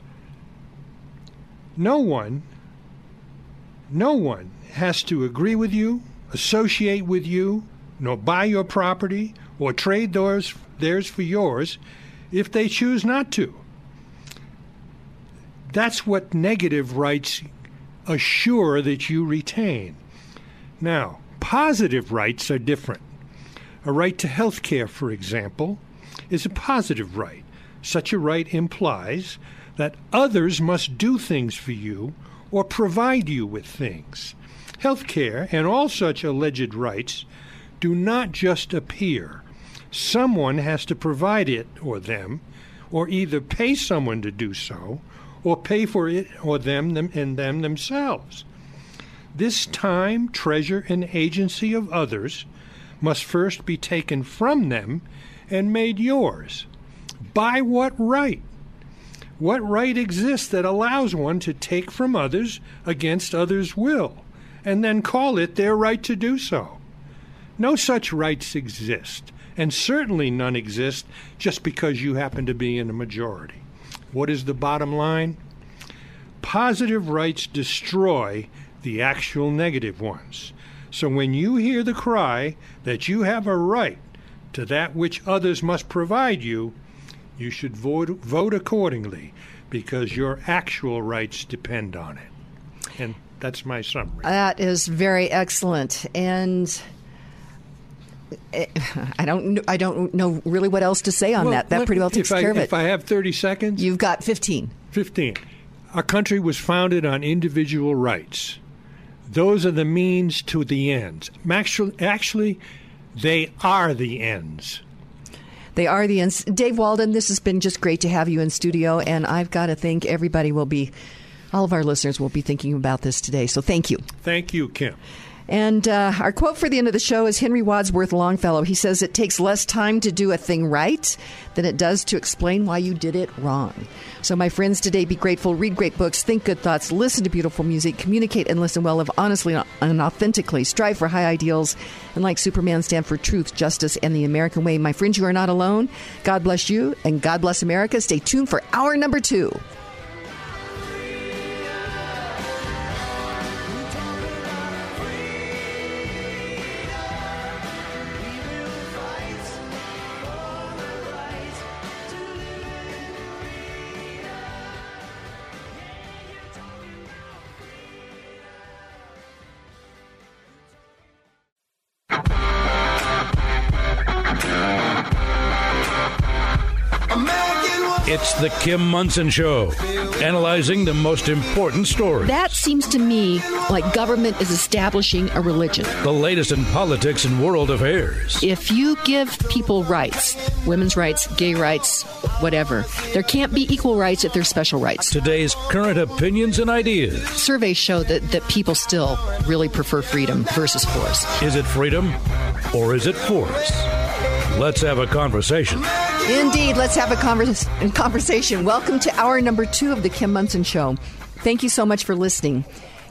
no 1.77 1.99
one 1.99 2.41
no 3.93 4.13
one 4.13 4.49
has 4.71 5.03
to 5.03 5.23
agree 5.23 5.55
with 5.55 5.71
you, 5.71 6.01
associate 6.31 7.05
with 7.05 7.27
you, 7.27 7.63
nor 7.99 8.17
buy 8.17 8.45
your 8.45 8.63
property 8.63 9.35
or 9.59 9.71
trade 9.71 10.13
theirs, 10.13 10.55
theirs 10.79 11.07
for 11.07 11.21
yours 11.21 11.77
if 12.31 12.51
they 12.51 12.67
choose 12.67 13.05
not 13.05 13.31
to. 13.31 13.53
That's 15.71 16.07
what 16.07 16.33
negative 16.33 16.97
rights 16.97 17.43
assure 18.07 18.81
that 18.81 19.09
you 19.09 19.25
retain. 19.25 19.95
Now, 20.81 21.19
positive 21.39 22.11
rights 22.11 22.49
are 22.49 22.59
different. 22.59 23.01
A 23.85 23.91
right 23.91 24.17
to 24.17 24.27
health 24.27 24.63
care, 24.63 24.87
for 24.87 25.11
example, 25.11 25.77
is 26.29 26.45
a 26.45 26.49
positive 26.49 27.17
right. 27.17 27.43
Such 27.81 28.11
a 28.11 28.19
right 28.19 28.51
implies 28.53 29.37
that 29.77 29.95
others 30.11 30.59
must 30.59 30.97
do 30.97 31.17
things 31.17 31.55
for 31.55 31.71
you 31.71 32.13
or 32.53 32.63
provide 32.63 33.27
you 33.27 33.47
with 33.47 33.65
things. 33.65 34.35
Health 34.77 35.07
care 35.07 35.49
and 35.51 35.65
all 35.65 35.89
such 35.89 36.23
alleged 36.23 36.75
rights 36.75 37.25
do 37.79 37.95
not 37.95 38.31
just 38.31 38.75
appear. 38.75 39.41
Someone 39.89 40.59
has 40.59 40.85
to 40.85 40.95
provide 40.95 41.49
it 41.49 41.65
or 41.81 41.99
them 41.99 42.41
or 42.91 43.09
either 43.09 43.41
pay 43.41 43.73
someone 43.73 44.21
to 44.21 44.29
do 44.29 44.53
so 44.53 45.01
or 45.43 45.57
pay 45.57 45.87
for 45.87 46.07
it 46.07 46.27
or 46.45 46.59
them, 46.59 46.93
them 46.93 47.09
and 47.15 47.37
them 47.37 47.61
themselves. 47.61 48.45
This 49.35 49.65
time, 49.65 50.29
treasure, 50.29 50.85
and 50.87 51.09
agency 51.11 51.73
of 51.73 51.91
others 51.91 52.45
must 53.01 53.23
first 53.23 53.65
be 53.65 53.77
taken 53.77 54.21
from 54.21 54.69
them 54.69 55.01
and 55.49 55.73
made 55.73 55.97
yours. 55.97 56.67
By 57.33 57.61
what 57.61 57.93
right? 57.97 58.43
What 59.39 59.67
right 59.67 59.97
exists 59.97 60.47
that 60.49 60.65
allows 60.65 61.15
one 61.15 61.39
to 61.41 61.53
take 61.53 61.91
from 61.91 62.15
others 62.15 62.59
against 62.85 63.33
others' 63.33 63.75
will, 63.75 64.23
and 64.63 64.83
then 64.83 65.01
call 65.01 65.37
it 65.37 65.55
their 65.55 65.75
right 65.75 66.01
to 66.03 66.15
do 66.15 66.37
so? 66.37 66.77
No 67.57 67.75
such 67.75 68.13
rights 68.13 68.55
exist, 68.55 69.31
and 69.57 69.73
certainly 69.73 70.31
none 70.31 70.55
exist 70.55 71.05
just 71.37 71.63
because 71.63 72.01
you 72.01 72.15
happen 72.15 72.45
to 72.45 72.53
be 72.53 72.77
in 72.77 72.89
a 72.89 72.93
majority. 72.93 73.61
What 74.11 74.29
is 74.29 74.45
the 74.45 74.53
bottom 74.53 74.95
line? 74.95 75.37
Positive 76.41 77.09
rights 77.09 77.47
destroy 77.47 78.47
the 78.83 79.01
actual 79.01 79.49
negative 79.49 79.99
ones. 80.01 80.53
So 80.91 81.09
when 81.09 81.33
you 81.33 81.55
hear 81.55 81.83
the 81.83 81.93
cry 81.93 82.55
that 82.83 83.07
you 83.07 83.23
have 83.23 83.47
a 83.47 83.57
right 83.57 83.97
to 84.53 84.65
that 84.65 84.95
which 84.95 85.25
others 85.25 85.63
must 85.63 85.89
provide 85.89 86.43
you, 86.43 86.73
you 87.37 87.49
should 87.49 87.75
vote, 87.75 88.09
vote 88.09 88.53
accordingly 88.53 89.33
because 89.69 90.15
your 90.15 90.39
actual 90.47 91.01
rights 91.01 91.45
depend 91.45 91.95
on 91.95 92.17
it. 92.17 92.27
And 92.99 93.15
that's 93.39 93.65
my 93.65 93.81
summary. 93.81 94.21
That 94.23 94.59
is 94.59 94.87
very 94.87 95.29
excellent. 95.31 96.05
And 96.13 96.81
eh, 98.53 98.65
I 99.19 99.25
don't, 99.25 99.59
I 99.67 99.77
don't 99.77 100.13
know 100.13 100.41
really 100.45 100.69
what 100.69 100.83
else 100.83 101.01
to 101.03 101.11
say 101.11 101.33
on 101.33 101.45
Well, 101.45 101.53
that. 101.53 101.69
That 101.69 101.79
let- 101.79 101.85
pretty 101.87 101.99
well 101.99 102.09
takes 102.09 102.31
I- 102.31 102.41
care 102.41 102.51
of 102.51 102.57
it. 102.57 102.61
If 102.63 102.73
I 102.73 102.83
have 102.83 103.03
30 103.03 103.31
seconds? 103.31 103.83
You've 103.83 103.97
got 103.97 104.23
15. 104.23 104.69
15. 104.91 105.35
Our 105.93 106.03
country 106.03 106.39
was 106.39 106.57
founded 106.57 107.05
on 107.05 107.23
individual 107.23 107.95
rights. 107.95 108.59
Those 109.29 109.65
are 109.65 109.71
the 109.71 109.85
means 109.85 110.41
to 110.43 110.63
the 110.63 110.91
ends. 110.91 111.31
Actually, 111.49 111.95
actually 111.99 112.59
they 113.15 113.51
are 113.61 113.93
the 113.93 114.21
ends. 114.21 114.81
They 115.75 115.87
are 115.87 116.07
the 116.07 116.21
ends. 116.21 116.43
Dave 116.43 116.77
Walden, 116.77 117.11
this 117.11 117.29
has 117.29 117.39
been 117.39 117.59
just 117.59 117.81
great 117.81 118.01
to 118.01 118.09
have 118.09 118.29
you 118.29 118.41
in 118.41 118.49
studio, 118.49 118.99
and 118.99 119.25
I've 119.25 119.51
got 119.51 119.67
to 119.67 119.75
think 119.75 120.05
everybody 120.05 120.51
will 120.51 120.65
be, 120.65 120.91
all 121.51 121.63
of 121.63 121.73
our 121.73 121.83
listeners 121.83 122.19
will 122.19 122.29
be 122.29 122.41
thinking 122.41 122.73
about 122.73 123.01
this 123.01 123.21
today. 123.21 123.47
So 123.47 123.61
thank 123.61 123.89
you. 123.89 123.97
Thank 124.21 124.53
you, 124.53 124.69
Kim. 124.69 124.95
And 125.47 125.87
uh, 125.87 126.13
our 126.19 126.31
quote 126.31 126.57
for 126.57 126.69
the 126.69 126.77
end 126.77 126.87
of 126.87 126.93
the 126.93 126.99
show 126.99 127.25
is 127.25 127.39
Henry 127.39 127.61
Wadsworth 127.61 128.13
Longfellow. 128.13 128.63
He 128.63 128.75
says, 128.75 129.01
It 129.01 129.13
takes 129.13 129.39
less 129.39 129.65
time 129.65 129.99
to 130.01 130.11
do 130.11 130.31
a 130.31 130.37
thing 130.37 130.65
right 130.65 131.17
than 131.55 131.65
it 131.65 131.75
does 131.75 132.05
to 132.05 132.17
explain 132.17 132.65
why 132.65 132.77
you 132.77 132.93
did 132.93 133.15
it 133.15 133.29
wrong. 133.37 133.73
So, 134.21 134.35
my 134.37 134.47
friends, 134.47 134.79
today 134.79 135.03
be 135.03 135.15
grateful, 135.15 135.53
read 135.53 135.75
great 135.75 135.97
books, 135.97 136.23
think 136.23 136.45
good 136.45 136.59
thoughts, 136.59 136.91
listen 136.91 137.25
to 137.25 137.29
beautiful 137.29 137.65
music, 137.65 137.97
communicate 137.97 138.47
and 138.47 138.61
listen 138.61 138.83
well, 138.83 138.95
live 138.95 139.11
honestly 139.17 139.53
and 139.81 140.01
authentically, 140.01 140.63
strive 140.63 140.97
for 140.97 141.09
high 141.09 141.25
ideals, 141.25 141.75
and 142.15 142.23
like 142.23 142.37
Superman, 142.37 142.81
stand 142.81 143.05
for 143.05 143.17
truth, 143.17 143.53
justice, 143.53 143.97
and 143.97 144.15
the 144.15 144.23
American 144.23 144.63
way. 144.63 144.77
My 144.77 144.93
friends, 144.93 145.17
you 145.17 145.25
are 145.25 145.33
not 145.33 145.49
alone. 145.49 145.89
God 146.23 146.43
bless 146.43 146.69
you, 146.69 146.95
and 147.03 147.21
God 147.21 147.41
bless 147.41 147.61
America. 147.61 147.99
Stay 147.99 148.19
tuned 148.19 148.49
for 148.49 148.63
hour 148.71 148.95
number 148.95 149.19
two. 149.19 149.51
The 178.43 178.49
Kim 178.59 178.85
Monson 178.85 179.29
Show, 179.29 179.71
analyzing 180.21 180.83
the 180.83 180.93
most 180.93 181.29
important 181.29 181.87
stories. 181.87 182.27
That 182.27 182.51
seems 182.51 182.85
to 182.89 182.99
me 182.99 183.41
like 183.69 183.93
government 183.93 184.41
is 184.41 184.51
establishing 184.51 185.29
a 185.29 185.39
religion. 185.39 185.85
The 186.03 186.11
latest 186.11 186.51
in 186.51 186.65
politics 186.65 187.23
and 187.23 187.41
world 187.41 187.71
affairs. 187.71 188.43
If 188.43 188.69
you 188.69 188.97
give 189.05 189.39
people 189.49 189.85
rights, 189.85 190.35
women's 190.65 190.97
rights, 190.97 191.25
gay 191.37 191.55
rights, 191.55 192.03
whatever, 192.41 192.83
there 193.13 193.23
can't 193.23 193.53
be 193.53 193.73
equal 193.73 193.95
rights 193.95 194.25
if 194.25 194.33
there's 194.33 194.49
special 194.49 194.81
rights. 194.81 195.09
Today's 195.09 195.55
current 195.69 195.97
opinions 195.97 196.59
and 196.59 196.69
ideas. 196.69 197.25
Surveys 197.29 197.77
show 197.77 198.03
that, 198.03 198.29
that 198.31 198.45
people 198.49 198.75
still 198.75 199.17
really 199.47 199.69
prefer 199.69 200.01
freedom 200.01 200.43
versus 200.51 200.83
force. 200.83 201.41
Is 201.41 201.55
it 201.55 201.63
freedom 201.63 202.13
or 202.75 202.93
is 202.93 203.07
it 203.07 203.15
force? 203.15 203.71
Let's 204.59 204.81
have 204.81 204.99
a 204.99 205.07
conversation. 205.07 205.79
Indeed, 206.29 206.77
let's 206.77 206.95
have 206.95 207.11
a 207.11 207.15
convers- 207.15 207.65
conversation. 207.93 208.63
Welcome 208.63 208.99
to 208.99 209.13
hour 209.19 209.41
number 209.41 209.65
two 209.65 209.91
of 209.91 210.03
the 210.03 210.09
Kim 210.09 210.31
Monson 210.31 210.63
Show. 210.63 210.95
Thank 211.37 211.63
you 211.63 211.69
so 211.69 211.85
much 211.85 212.05
for 212.05 212.15
listening. 212.15 212.63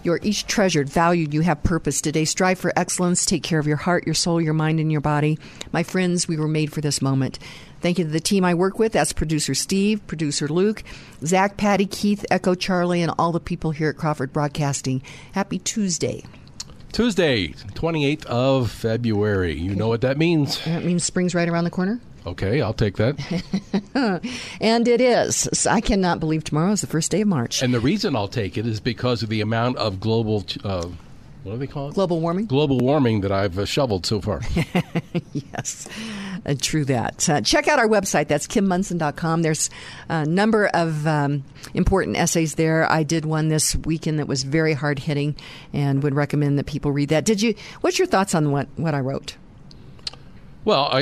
You're 0.05 0.21
each 0.23 0.47
treasured, 0.47 0.89
valued, 0.89 1.35
you 1.35 1.43
have 1.43 1.63
purpose. 1.63 2.01
Today, 2.01 2.25
strive 2.25 2.59
for 2.59 2.73
excellence. 2.77 3.27
Take 3.27 3.43
care 3.43 3.59
of 3.59 3.67
your 3.67 3.77
heart, 3.77 4.07
your 4.07 4.15
soul, 4.15 4.41
your 4.41 4.55
mind, 4.55 4.81
and 4.81 4.91
your 4.91 5.01
body. 5.01 5.39
My 5.73 5.83
friends, 5.83 6.27
we 6.27 6.37
were 6.37 6.49
made 6.49 6.73
for 6.73 6.81
this 6.81 7.03
moment. 7.03 7.39
Thank 7.81 7.99
you 7.99 8.05
to 8.05 8.11
the 8.11 8.21
team 8.21 8.45
I 8.45 8.55
work 8.55 8.79
with. 8.79 8.93
That's 8.93 9.13
producer 9.13 9.55
Steve, 9.55 10.05
producer 10.07 10.49
Luke, 10.49 10.83
Zach, 11.25 11.57
Patty, 11.57 11.87
Keith, 11.87 12.25
Echo, 12.31 12.55
Charlie, 12.55 13.03
and 13.03 13.13
all 13.19 13.33
the 13.33 13.41
people 13.41 13.73
here 13.73 13.91
at 13.91 13.97
Crawford 13.97 14.33
Broadcasting. 14.33 15.03
Happy 15.33 15.59
Tuesday. 15.59 16.23
Tuesday, 16.93 17.49
28th 17.49 18.27
of 18.27 18.71
February. 18.71 19.55
You 19.55 19.75
know 19.75 19.89
what 19.89 20.03
that 20.03 20.19
means. 20.19 20.63
That 20.67 20.85
means 20.85 21.03
spring's 21.03 21.35
right 21.35 21.49
around 21.49 21.65
the 21.65 21.71
corner. 21.71 22.01
Okay, 22.27 22.61
I'll 22.61 22.75
take 22.75 22.97
that. 22.99 23.19
and 24.61 24.87
it 24.87 25.01
is. 25.01 25.67
I 25.67 25.81
cannot 25.81 26.21
believe 26.21 26.45
tomorrow 26.45 26.73
is 26.73 26.83
the 26.83 26.87
first 26.87 27.11
day 27.11 27.23
of 27.23 27.29
March. 27.29 27.63
And 27.63 27.73
the 27.73 27.81
reason 27.81 28.15
I'll 28.15 28.29
take 28.29 28.59
it 28.59 28.67
is 28.67 28.79
because 28.79 29.23
of 29.23 29.31
the 29.31 29.41
amount 29.41 29.79
of 29.79 30.01
global, 30.01 30.45
uh, 30.63 30.87
what 31.43 31.53
do 31.53 31.59
they 31.59 31.67
call 31.67 31.89
it? 31.89 31.95
Global 31.95 32.21
warming? 32.21 32.45
Global 32.47 32.79
warming 32.79 33.23
that 33.23 33.33
I've 33.33 33.59
uh, 33.59 33.65
shoveled 33.65 34.05
so 34.05 34.21
far. 34.21 34.43
yes, 35.33 35.89
uh, 36.45 36.55
true 36.61 36.85
that. 36.87 37.29
Uh, 37.29 37.41
check 37.41 37.69
out 37.69 37.79
our 37.79 37.89
website. 37.89 38.29
That's 38.29 38.47
kimmonson.com. 38.47 39.43
There's 39.43 39.71
a 40.09 40.25
number 40.25 40.67
of 40.69 41.07
um, 41.07 41.45
important 41.75 42.17
essays 42.17 42.55
there. 42.55 42.91
I 42.91 43.03
did 43.03 43.25
one 43.25 43.49
this 43.49 43.77
weekend 43.77 44.19
that 44.19 44.27
was 44.27 44.43
very 44.43 44.75
hard 44.75 45.01
hitting 45.01 45.37
and 45.73 46.03
would 46.03 46.15
recommend 46.15 46.59
that 46.59 46.67
people 46.67 46.93
read 46.93 47.09
that. 47.11 47.25
Did 47.25 47.43
you? 47.43 47.55
What's 47.81 47.99
your 47.99 48.07
thoughts 48.07 48.35
on 48.35 48.51
what, 48.51 48.69
what 48.77 48.95
I 48.95 49.01
wrote? 49.01 49.37
Well, 50.65 50.89
I, 50.93 51.01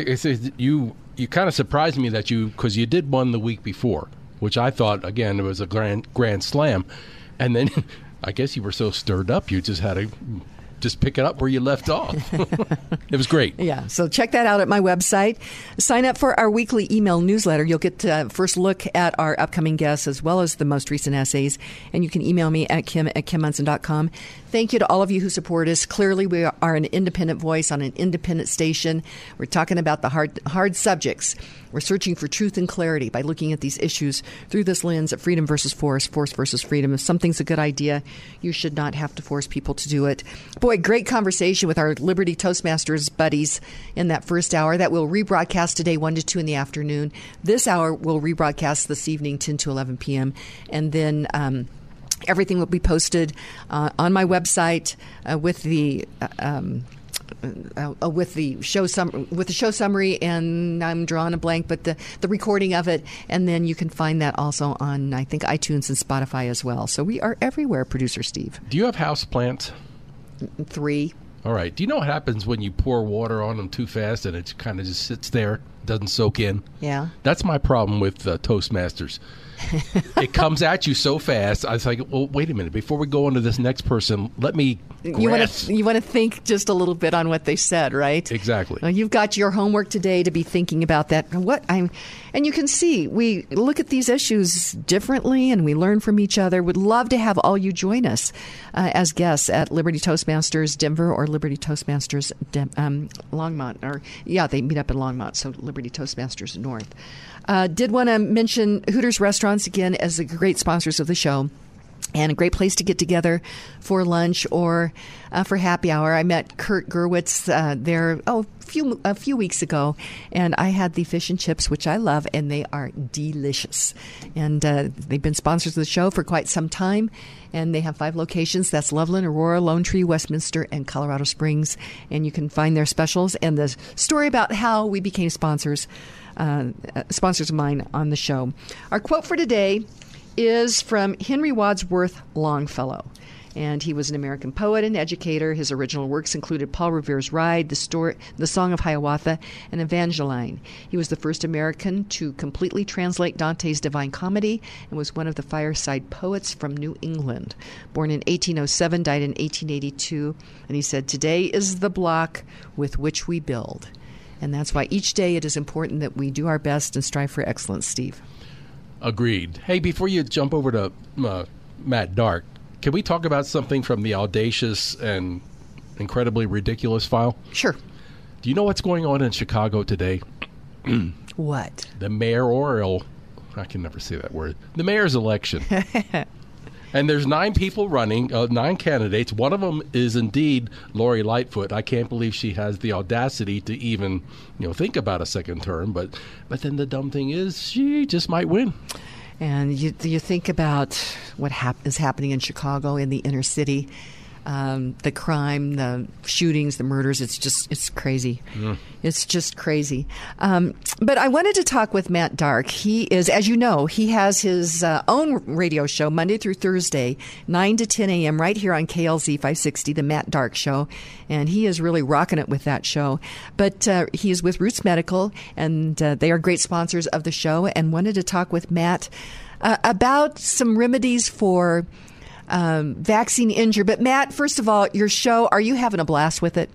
you 0.57 0.95
you 1.17 1.29
kind 1.29 1.49
of 1.49 1.55
surprised 1.55 1.99
me 1.99 2.09
that 2.09 2.31
you 2.31 2.49
because 2.49 2.77
you 2.77 2.87
did 2.87 3.11
one 3.11 3.33
the 3.33 3.39
week 3.39 3.63
before, 3.63 4.09
which 4.39 4.57
I 4.57 4.71
thought 4.71 5.05
again 5.05 5.39
it 5.39 5.43
was 5.43 5.61
a 5.61 5.67
grand 5.67 6.13
grand 6.15 6.43
slam, 6.43 6.87
and 7.39 7.55
then 7.55 7.69
I 8.25 8.33
guess 8.33 8.57
you 8.57 8.63
were 8.63 8.73
so 8.73 8.91
stirred 8.91 9.31
up 9.31 9.51
you 9.51 9.61
just 9.61 9.81
had 9.81 9.95
to 9.95 10.11
just 10.81 11.01
pick 11.01 11.19
it 11.19 11.25
up 11.25 11.41
where 11.41 11.49
you 11.49 11.61
left 11.61 11.89
off. 11.89 12.15
it 12.33 13.17
was 13.17 13.27
great. 13.27 13.59
Yeah, 13.59 13.87
so 13.87 14.09
check 14.09 14.33
that 14.33 14.47
out 14.47 14.61
at 14.61 14.69
my 14.69 14.81
website. 14.81 15.39
Sign 15.79 16.05
up 16.05 16.19
for 16.19 16.39
our 16.39 16.51
weekly 16.51 16.89
email 16.91 17.21
newsletter. 17.21 17.65
You'll 17.65 17.79
get 17.79 18.05
a 18.05 18.29
first 18.31 18.57
look 18.57 18.85
at 18.95 19.19
our 19.19 19.39
upcoming 19.39 19.77
guests 19.77 20.07
as 20.07 20.23
well 20.23 20.41
as 20.41 20.57
the 20.57 20.65
most 20.65 20.91
recent 20.91 21.15
essays. 21.15 21.59
And 21.93 22.05
you 22.05 22.11
can 22.11 22.23
email 22.23 22.51
me 22.51 22.67
at 22.69 22.87
kim 22.87 23.09
at 23.09 23.27
kimmonson.com. 23.27 24.11
Thank 24.51 24.73
you 24.73 24.81
to 24.81 24.91
all 24.91 25.01
of 25.01 25.13
you 25.13 25.21
who 25.21 25.31
support 25.31 25.69
us. 25.69 25.87
Clearly, 25.87 26.27
we 26.27 26.45
are 26.45 26.75
an 26.75 26.87
independent 26.87 27.41
voice 27.41 27.71
on 27.71 27.83
an 27.83 27.93
independent 27.95 28.49
station. 28.49 29.05
We're 29.39 29.47
talking 29.47 29.79
about 29.79 30.03
the 30.03 30.09
hard, 30.09 30.41
hard 30.45 30.75
subjects. 30.75 31.37
We're 31.73 31.81
searching 31.81 32.17
for 32.17 32.27
truth 32.27 32.59
and 32.59 32.69
clarity 32.69 33.11
by 33.11 33.23
looking 33.23 33.53
at 33.53 33.61
these 33.61 33.79
issues 33.79 34.25
through 34.49 34.65
this 34.65 34.83
lens 34.83 35.13
of 35.13 35.21
freedom 35.21 35.47
versus 35.47 35.73
force, 35.73 36.07
force 36.09 36.33
versus 36.33 36.63
freedom. 36.63 36.93
If 36.93 37.01
something's 37.01 37.39
a 37.39 37.45
good 37.45 37.61
idea, 37.61 38.03
you 38.41 38.51
should 38.51 38.75
not 38.75 38.97
have 38.97 39.15
to 39.15 39.23
force 39.23 39.47
people 39.47 39.75
to 39.75 39.89
do 39.89 40.07
it. 40.07 40.25
Boy, 40.59 40.70
great 40.77 41.07
conversation 41.07 41.67
with 41.67 41.79
our 41.79 41.95
Liberty 41.95 42.35
Toastmasters 42.35 43.15
buddies 43.15 43.61
in 43.97 44.09
that 44.09 44.25
first 44.25 44.55
hour. 44.55 44.77
That 44.77 44.93
will 44.93 45.09
rebroadcast 45.09 45.77
today, 45.77 45.97
1 45.97 46.17
to 46.17 46.23
2 46.23 46.39
in 46.39 46.47
the 46.47 46.55
afternoon. 46.55 47.13
This 47.43 47.67
hour 47.67 47.93
will 47.95 48.21
rebroadcast 48.21 48.87
this 48.87 49.09
evening, 49.09 49.39
10 49.39 49.57
to 49.59 49.71
11 49.71 49.97
p.m. 49.99 50.35
And 50.71 50.93
then. 50.93 51.27
Um, 51.35 51.69
Everything 52.29 52.59
will 52.59 52.67
be 52.67 52.81
posted 52.81 53.33
uh, 53.71 53.89
on 53.99 54.13
my 54.13 54.27
website 54.27 54.95
uh, 55.25 55.39
with 55.39 55.63
the 55.63 56.07
uh, 56.21 56.29
um, 56.39 56.85
uh, 57.43 58.11
with 58.11 58.35
the 58.35 58.61
show 58.61 58.87
sum- 58.87 59.27
with 59.31 59.47
the 59.47 59.53
show 59.53 59.71
summary, 59.71 60.21
and 60.21 60.85
I'm 60.85 61.07
drawing 61.07 61.35
a 61.35 61.39
blank, 61.39 61.69
but 61.69 61.85
the 61.85 61.97
the 62.21 62.29
recording 62.29 62.75
of 62.75 62.89
it, 62.89 63.05
and 63.29 63.49
then 63.49 63.65
you 63.65 63.75
can 63.75 63.89
find 63.89 64.21
that 64.23 64.39
also 64.39 64.77
on 64.81 65.15
I 65.15 65.25
think 65.25 65.45
iTunes 65.45 65.89
and 65.89 65.97
Spotify 65.97 66.49
as 66.51 66.63
well. 66.63 66.87
So 66.87 67.03
we 67.03 67.21
are 67.21 67.37
everywhere, 67.41 67.85
producer 67.85 68.23
Steve. 68.23 68.61
Do 68.69 68.77
you 68.77 68.85
have 68.85 68.97
house 68.97 69.25
plants? 69.25 69.73
Three. 70.67 71.15
All 71.45 71.53
right. 71.55 71.75
Do 71.75 71.83
you 71.83 71.87
know 71.87 71.97
what 71.97 72.07
happens 72.07 72.47
when 72.47 72.61
you 72.61 72.71
pour 72.71 73.03
water 73.03 73.43
on 73.43 73.57
them 73.57 73.69
too 73.69 73.87
fast 73.87 74.27
and 74.27 74.37
it 74.37 74.55
kind 74.59 74.79
of 74.79 74.87
just 74.87 75.03
sits 75.05 75.31
there, 75.31 75.61
doesn't 75.87 76.09
soak 76.09 76.39
in? 76.39 76.63
Yeah. 76.81 77.09
That's 77.23 77.45
my 77.45 77.57
problem 77.57 77.99
with 77.99 78.27
uh, 78.27 78.39
Toastmasters. 78.39 79.19
it 80.17 80.33
comes 80.33 80.63
at 80.63 80.87
you 80.87 80.95
so 80.95 81.19
fast. 81.19 81.65
I 81.65 81.73
was 81.73 81.87
like, 81.87 82.01
well, 82.09 82.27
wait 82.29 82.51
a 82.51 82.55
minute. 82.55 82.73
Before 82.73 82.99
we 82.99 83.07
go 83.07 83.27
on 83.27 83.35
to 83.35 83.41
this 83.41 83.59
next 83.59 83.83
person, 83.83 84.31
let 84.39 84.55
me. 84.55 84.79
You 85.03 85.31
want 85.31 85.49
to 85.49 85.73
you 85.73 85.85
want 85.85 85.97
to 85.97 86.03
think 86.03 86.45
just 86.45 86.69
a 86.69 86.75
little 86.75 86.95
bit 86.95 87.15
on 87.15 87.29
what 87.29 87.45
they 87.45 87.57
said, 87.57 87.95
right? 87.95 88.31
Exactly. 88.31 88.79
Well, 88.83 88.91
you've 88.91 89.11
got 89.11 89.37
your 89.37 89.51
homework 89.51 89.89
today 89.89 90.23
to 90.23 90.31
be 90.31 90.43
thinking 90.43 90.83
about 90.83 91.09
that. 91.09 91.33
What 91.35 91.65
I'm, 91.69 91.91
and 92.35 92.45
you 92.45 92.53
can 92.53 92.69
see 92.69 93.09
we 93.09 93.47
look 93.51 93.81
at 93.81 93.89
these 93.89 94.09
issues 94.09 94.73
differently, 94.73 95.51
and 95.51 95.65
we 95.65 95.75
learn 95.75 96.01
from 96.01 96.21
each 96.21 96.37
other. 96.37 96.63
Would 96.63 96.77
love 96.77 97.09
to 97.11 97.19
have 97.19 97.39
all 97.39 97.57
you 97.57 97.73
join 97.73 98.05
us 98.05 98.33
uh, 98.75 98.91
as 98.93 99.13
guests 99.13 99.49
at 99.49 99.71
Liberty 99.71 99.99
Toastmasters 99.99 100.77
Denver 100.77 101.13
or 101.13 101.27
Liberty 101.27 101.57
Toastmasters 101.57 102.33
um, 102.77 103.09
Longmont, 103.33 103.83
or 103.83 104.03
yeah, 104.25 104.47
they 104.47 104.61
meet 104.61 104.79
up 104.79 104.91
in 104.91 104.97
Longmont, 104.97 105.37
so 105.37 105.55
Liberty 105.59 105.89
Toastmasters 105.89 106.59
North. 106.59 106.95
Uh, 107.47 107.67
did 107.67 107.91
want 107.91 108.09
to 108.09 108.19
mention 108.19 108.85
Hooters 108.91 109.21
Restaurants 109.21 109.67
again 109.67 109.95
as 109.97 110.17
the 110.19 110.25
great 110.25 110.59
sponsors 110.59 111.01
of 111.01 111.07
the 111.07 111.15
show 111.15 111.51
and 112.15 112.33
a 112.33 112.35
great 112.35 112.53
place 112.53 112.75
to 112.77 112.85
get 112.85 112.99
together 112.99 113.41
for 113.81 114.05
lunch 114.05 114.47
or 114.51 114.93
uh, 115.33 115.45
for 115.45 115.57
happy 115.57 115.91
hour. 115.91 116.15
I 116.15 116.23
met 116.23 116.57
Kurt 116.57 116.89
Gerwitz 116.89 117.49
uh, 117.49 117.77
there 117.79 118.21
oh 118.27 118.41
a 118.61 118.65
few 118.65 119.01
a 119.05 119.15
few 119.15 119.37
weeks 119.37 119.63
ago, 119.63 119.97
and 120.33 120.55
I 120.57 120.69
had 120.69 120.95
the 120.95 121.05
fish 121.05 121.31
and 121.31 121.39
chips, 121.39 121.71
which 121.71 121.87
I 121.87 121.97
love, 121.97 122.27
and 122.33 122.51
they 122.51 122.65
are 122.73 122.91
delicious. 122.91 123.95
And 124.35 124.65
uh, 124.65 124.89
they've 124.97 125.23
been 125.23 125.35
sponsors 125.35 125.77
of 125.77 125.81
the 125.81 125.85
show 125.85 126.11
for 126.11 126.25
quite 126.25 126.49
some 126.49 126.69
time. 126.69 127.11
And 127.53 127.75
they 127.75 127.81
have 127.81 127.97
five 127.97 128.15
locations. 128.15 128.71
That's 128.71 128.93
Loveland, 128.93 129.27
Aurora, 129.27 129.61
Lone 129.61 129.83
Tree, 129.83 130.05
Westminster, 130.05 130.69
and 130.71 130.87
Colorado 130.87 131.25
Springs. 131.25 131.77
And 132.09 132.25
you 132.25 132.31
can 132.31 132.49
find 132.49 132.77
their 132.77 132.87
specials 132.87 133.35
and 133.37 133.59
the 133.59 133.75
story 133.97 134.29
about 134.29 134.53
how 134.53 134.87
we 134.87 135.01
became 135.01 135.31
sponsors, 135.31 135.89
uh, 136.41 137.03
sponsors 137.11 137.51
of 137.51 137.57
mine 137.57 137.87
on 137.93 138.11
the 138.11 138.17
show. 138.17 138.53
Our 138.91 139.01
quote 139.01 139.27
for 139.27 139.37
today 139.37 139.85
is 140.37 140.81
from 140.81 141.19
Henry 141.21 141.53
Wadsworth 141.53 142.23
Longfellow. 142.35 143.05
And 143.57 143.83
he 143.83 143.93
was 143.93 144.09
an 144.09 144.17
American 144.17 144.53
poet 144.53 144.85
and 144.85 144.97
educator. 144.97 145.55
His 145.55 145.73
original 145.73 146.09
works 146.09 146.37
included 146.37 146.73
Paul 146.73 146.93
Revere's 146.93 147.33
Ride, 147.33 147.69
The, 147.69 147.75
Story, 147.75 148.17
the 148.37 148.47
Song 148.47 148.73
of 148.73 148.81
Hiawatha, 148.81 149.41
and 149.73 149.81
Evangeline. 149.81 150.61
He 150.89 150.97
was 150.97 151.09
the 151.09 151.17
first 151.17 151.43
American 151.43 152.05
to 152.05 152.33
completely 152.35 152.85
translate 152.85 153.37
Dante's 153.37 153.81
Divine 153.81 154.13
Comedy 154.13 154.63
and 154.89 154.97
was 154.97 155.17
one 155.17 155.27
of 155.27 155.35
the 155.35 155.43
fireside 155.43 156.11
poets 156.11 156.55
from 156.55 156.77
New 156.77 156.97
England. 157.03 157.57
Born 157.93 158.11
in 158.11 158.21
1807, 158.29 159.03
died 159.03 159.23
in 159.23 159.31
1882. 159.31 160.37
And 160.69 160.77
he 160.77 160.83
said, 160.83 161.09
Today 161.09 161.45
is 161.45 161.81
the 161.81 161.91
block 161.91 162.45
with 162.77 162.99
which 162.99 163.27
we 163.27 163.41
build. 163.41 163.89
And 164.41 164.55
that's 164.55 164.75
why 164.75 164.89
each 164.91 165.15
day 165.15 165.37
it 165.37 165.45
is 165.45 165.57
important 165.57 166.01
that 166.01 166.17
we 166.17 166.31
do 166.31 166.47
our 166.47 166.59
best 166.59 166.97
and 166.97 167.05
strive 167.05 167.31
for 167.31 167.47
excellence, 167.49 167.87
Steve. 167.87 168.21
Agreed. 169.03 169.59
Hey, 169.59 169.79
before 169.79 170.09
you 170.09 170.23
jump 170.23 170.55
over 170.55 170.73
to 170.73 170.93
uh, 171.25 171.45
Matt 171.85 172.15
Dark, 172.15 172.45
can 172.83 172.93
we 172.93 173.03
talk 173.03 173.25
about 173.25 173.47
something 173.47 173.83
from 173.83 174.03
the 174.03 174.15
audacious 174.15 174.95
and 174.97 175.41
incredibly 175.99 176.47
ridiculous 176.47 177.07
file? 177.07 177.37
Sure. 177.53 177.77
Do 178.43 178.49
you 178.49 178.55
know 178.55 178.65
what's 178.65 178.81
going 178.81 179.05
on 179.05 179.21
in 179.23 179.31
Chicago 179.33 179.83
today? 179.83 180.23
what? 181.37 181.87
The 181.99 182.09
mayoral. 182.09 183.05
I 183.57 183.65
can 183.65 183.83
never 183.83 184.01
say 184.01 184.17
that 184.17 184.33
word. 184.33 184.57
The 184.77 184.85
mayor's 184.85 185.15
election. 185.15 185.63
and 186.93 187.09
there's 187.09 187.27
nine 187.27 187.55
people 187.55 187.89
running, 187.89 188.33
uh, 188.33 188.47
nine 188.51 188.77
candidates. 188.77 189.33
One 189.33 189.53
of 189.53 189.61
them 189.61 189.83
is 189.93 190.17
indeed 190.17 190.71
Lori 190.93 191.23
Lightfoot. 191.23 191.73
I 191.73 191.83
can't 191.83 192.09
believe 192.09 192.35
she 192.35 192.53
has 192.55 192.79
the 192.79 192.93
audacity 192.93 193.61
to 193.63 193.77
even, 193.79 194.23
you 194.59 194.67
know, 194.67 194.73
think 194.73 194.97
about 194.97 195.21
a 195.21 195.27
second 195.27 195.63
term. 195.63 195.93
But, 195.93 196.19
but 196.49 196.63
then 196.63 196.77
the 196.77 196.87
dumb 196.87 197.11
thing 197.11 197.31
is, 197.31 197.63
she 197.63 198.07
just 198.07 198.29
might 198.29 198.49
win. 198.49 198.73
And 199.39 199.73
you 199.73 199.95
you 200.03 200.19
think 200.19 200.51
about 200.51 200.95
what 201.39 201.51
hap- 201.51 201.87
is 201.87 201.97
happening 201.97 202.31
in 202.31 202.41
Chicago 202.41 202.97
in 202.97 203.09
the 203.09 203.19
inner 203.19 203.43
city, 203.43 203.89
um, 204.47 204.95
the 205.03 205.13
crime, 205.13 205.75
the 205.75 206.07
shootings, 206.25 206.77
the 206.77 206.85
murders. 206.85 207.21
It's 207.21 207.39
just 207.39 207.71
it's 207.71 207.91
crazy. 207.91 208.43
Mm. 208.55 208.79
It's 209.03 209.25
just 209.25 209.57
crazy. 209.57 210.07
Um, 210.39 210.75
but 211.01 211.17
I 211.17 211.29
wanted 211.29 211.55
to 211.55 211.65
talk 211.65 211.95
with 211.95 212.11
Matt 212.11 212.37
Dark. 212.37 212.69
He 212.69 213.05
is, 213.05 213.29
as 213.29 213.49
you 213.49 213.57
know, 213.57 213.87
he 213.87 214.11
has 214.11 214.43
his 214.43 214.83
uh, 214.83 215.03
own 215.09 215.43
radio 215.47 215.87
show 215.87 216.11
Monday 216.11 216.37
through 216.37 216.55
Thursday, 216.55 217.17
9 217.49 217.77
to 217.79 217.87
10 217.87 218.11
a.m., 218.11 218.41
right 218.41 218.57
here 218.57 218.75
on 218.75 218.87
KLZ 218.87 219.37
560, 219.37 219.93
The 219.95 220.03
Matt 220.03 220.31
Dark 220.31 220.55
Show. 220.55 220.89
And 221.29 221.49
he 221.49 221.67
is 221.67 221.81
really 221.81 222.03
rocking 222.03 222.39
it 222.39 222.49
with 222.49 222.65
that 222.65 222.85
show. 222.85 223.21
But 223.57 223.89
uh, 223.89 224.07
he 224.13 224.31
is 224.31 224.43
with 224.43 224.61
Roots 224.61 224.85
Medical, 224.85 225.33
and 225.57 226.01
uh, 226.03 226.17
they 226.17 226.31
are 226.31 226.39
great 226.39 226.61
sponsors 226.61 227.07
of 227.07 227.25
the 227.25 227.33
show, 227.33 227.67
and 227.67 227.93
wanted 227.93 228.15
to 228.17 228.23
talk 228.23 228.53
with 228.53 228.71
Matt 228.71 229.09
uh, 229.61 229.79
about 229.85 230.39
some 230.39 230.79
remedies 230.79 231.29
for. 231.29 231.87
Um, 232.51 232.97
vaccine 232.97 233.51
injury. 233.51 233.85
But 233.85 234.01
Matt, 234.01 234.33
first 234.33 234.59
of 234.59 234.69
all, 234.69 234.89
your 234.93 235.09
show, 235.09 235.49
are 235.53 235.61
you 235.61 235.77
having 235.77 236.01
a 236.01 236.05
blast 236.05 236.43
with 236.43 236.57
it? 236.57 236.69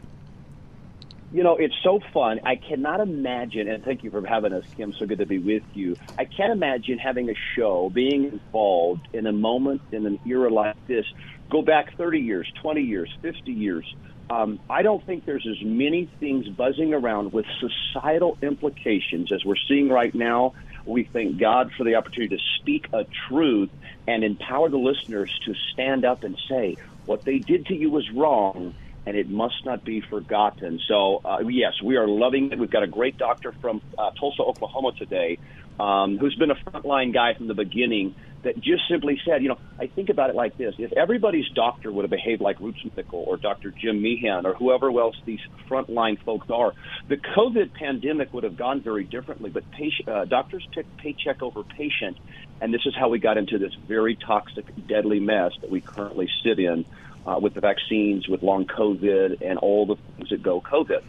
You 1.33 1.43
know, 1.43 1.57
it's 1.57 1.75
so 1.83 1.99
fun. 2.13 2.39
I 2.45 2.55
cannot 2.55 3.01
imagine, 3.01 3.67
and 3.67 3.83
thank 3.83 4.05
you 4.05 4.09
for 4.09 4.25
having 4.25 4.53
us, 4.53 4.63
Kim. 4.77 4.93
So 4.93 5.05
good 5.05 5.17
to 5.17 5.25
be 5.25 5.37
with 5.37 5.63
you. 5.73 5.97
I 6.17 6.23
can't 6.23 6.53
imagine 6.53 6.97
having 6.97 7.29
a 7.29 7.35
show, 7.57 7.89
being 7.89 8.23
involved 8.23 9.09
in 9.11 9.27
a 9.27 9.33
moment, 9.33 9.81
in 9.91 10.05
an 10.05 10.17
era 10.25 10.49
like 10.49 10.77
this. 10.87 11.05
Go 11.49 11.61
back 11.61 11.97
30 11.97 12.19
years, 12.21 12.49
20 12.61 12.81
years, 12.81 13.13
50 13.21 13.51
years. 13.51 13.95
Um, 14.29 14.59
I 14.69 14.81
don't 14.81 15.05
think 15.05 15.25
there's 15.25 15.45
as 15.45 15.61
many 15.61 16.09
things 16.21 16.47
buzzing 16.47 16.93
around 16.93 17.33
with 17.33 17.45
societal 17.59 18.37
implications 18.41 19.31
as 19.33 19.43
we're 19.43 19.55
seeing 19.67 19.89
right 19.89 20.15
now. 20.15 20.53
We 20.85 21.09
thank 21.11 21.39
God 21.39 21.71
for 21.77 21.83
the 21.83 21.95
opportunity 21.95 22.35
to 22.35 22.41
speak 22.59 22.87
a 22.93 23.03
truth 23.29 23.69
and 24.07 24.23
empower 24.23 24.69
the 24.69 24.77
listeners 24.77 25.31
to 25.45 25.53
stand 25.73 26.05
up 26.05 26.23
and 26.23 26.37
say, 26.49 26.77
what 27.05 27.23
they 27.25 27.39
did 27.39 27.65
to 27.67 27.75
you 27.75 27.89
was 27.89 28.05
wrong 28.15 28.73
and 29.05 29.15
it 29.15 29.29
must 29.29 29.65
not 29.65 29.83
be 29.83 30.01
forgotten. 30.01 30.79
So, 30.87 31.21
uh, 31.23 31.39
yes, 31.47 31.73
we 31.83 31.97
are 31.97 32.07
loving 32.07 32.51
it. 32.51 32.59
We've 32.59 32.71
got 32.71 32.83
a 32.83 32.87
great 32.87 33.17
doctor 33.17 33.53
from 33.61 33.81
uh, 33.97 34.11
Tulsa, 34.11 34.41
Oklahoma 34.41 34.93
today, 34.97 35.37
um, 35.79 36.17
who's 36.17 36.35
been 36.35 36.51
a 36.51 36.55
frontline 36.55 37.13
guy 37.13 37.33
from 37.35 37.47
the 37.47 37.53
beginning 37.53 38.15
that 38.45 38.55
just 38.59 38.87
simply 38.87 39.19
said, 39.25 39.41
you 39.41 39.49
know, 39.49 39.57
I 39.79 39.87
think 39.87 40.09
about 40.09 40.29
it 40.29 40.35
like 40.35 40.55
this. 40.57 40.75
If 40.77 40.93
everybody's 40.93 41.49
doctor 41.49 41.91
would 41.91 42.03
have 42.03 42.11
behaved 42.11 42.41
like 42.41 42.59
Roots 42.59 42.79
Medical 42.83 43.19
or 43.19 43.37
Dr. 43.37 43.71
Jim 43.71 44.01
Meehan 44.01 44.45
or 44.45 44.53
whoever 44.53 44.89
else 44.99 45.15
these 45.25 45.39
frontline 45.67 46.21
folks 46.23 46.49
are, 46.51 46.73
the 47.07 47.17
COVID 47.17 47.73
pandemic 47.73 48.33
would 48.33 48.43
have 48.43 48.55
gone 48.55 48.81
very 48.81 49.03
differently. 49.03 49.49
But 49.49 49.69
patient, 49.71 50.07
uh, 50.07 50.25
doctors 50.25 50.65
pick 50.73 50.85
paycheck 50.97 51.41
over 51.41 51.63
patient, 51.63 52.17
and 52.61 52.71
this 52.71 52.85
is 52.85 52.95
how 52.95 53.09
we 53.09 53.17
got 53.17 53.37
into 53.37 53.57
this 53.57 53.73
very 53.87 54.15
toxic, 54.15 54.65
deadly 54.87 55.19
mess 55.19 55.53
that 55.61 55.71
we 55.71 55.81
currently 55.81 56.29
sit 56.43 56.59
in 56.59 56.85
uh, 57.25 57.39
with 57.41 57.53
the 57.53 57.61
vaccines, 57.61 58.27
with 58.27 58.43
long 58.43 58.65
COVID, 58.65 59.41
and 59.41 59.57
all 59.59 59.85
the 59.85 59.95
things 60.17 60.29
that 60.29 60.43
go 60.43 60.61
COVID. 60.61 61.03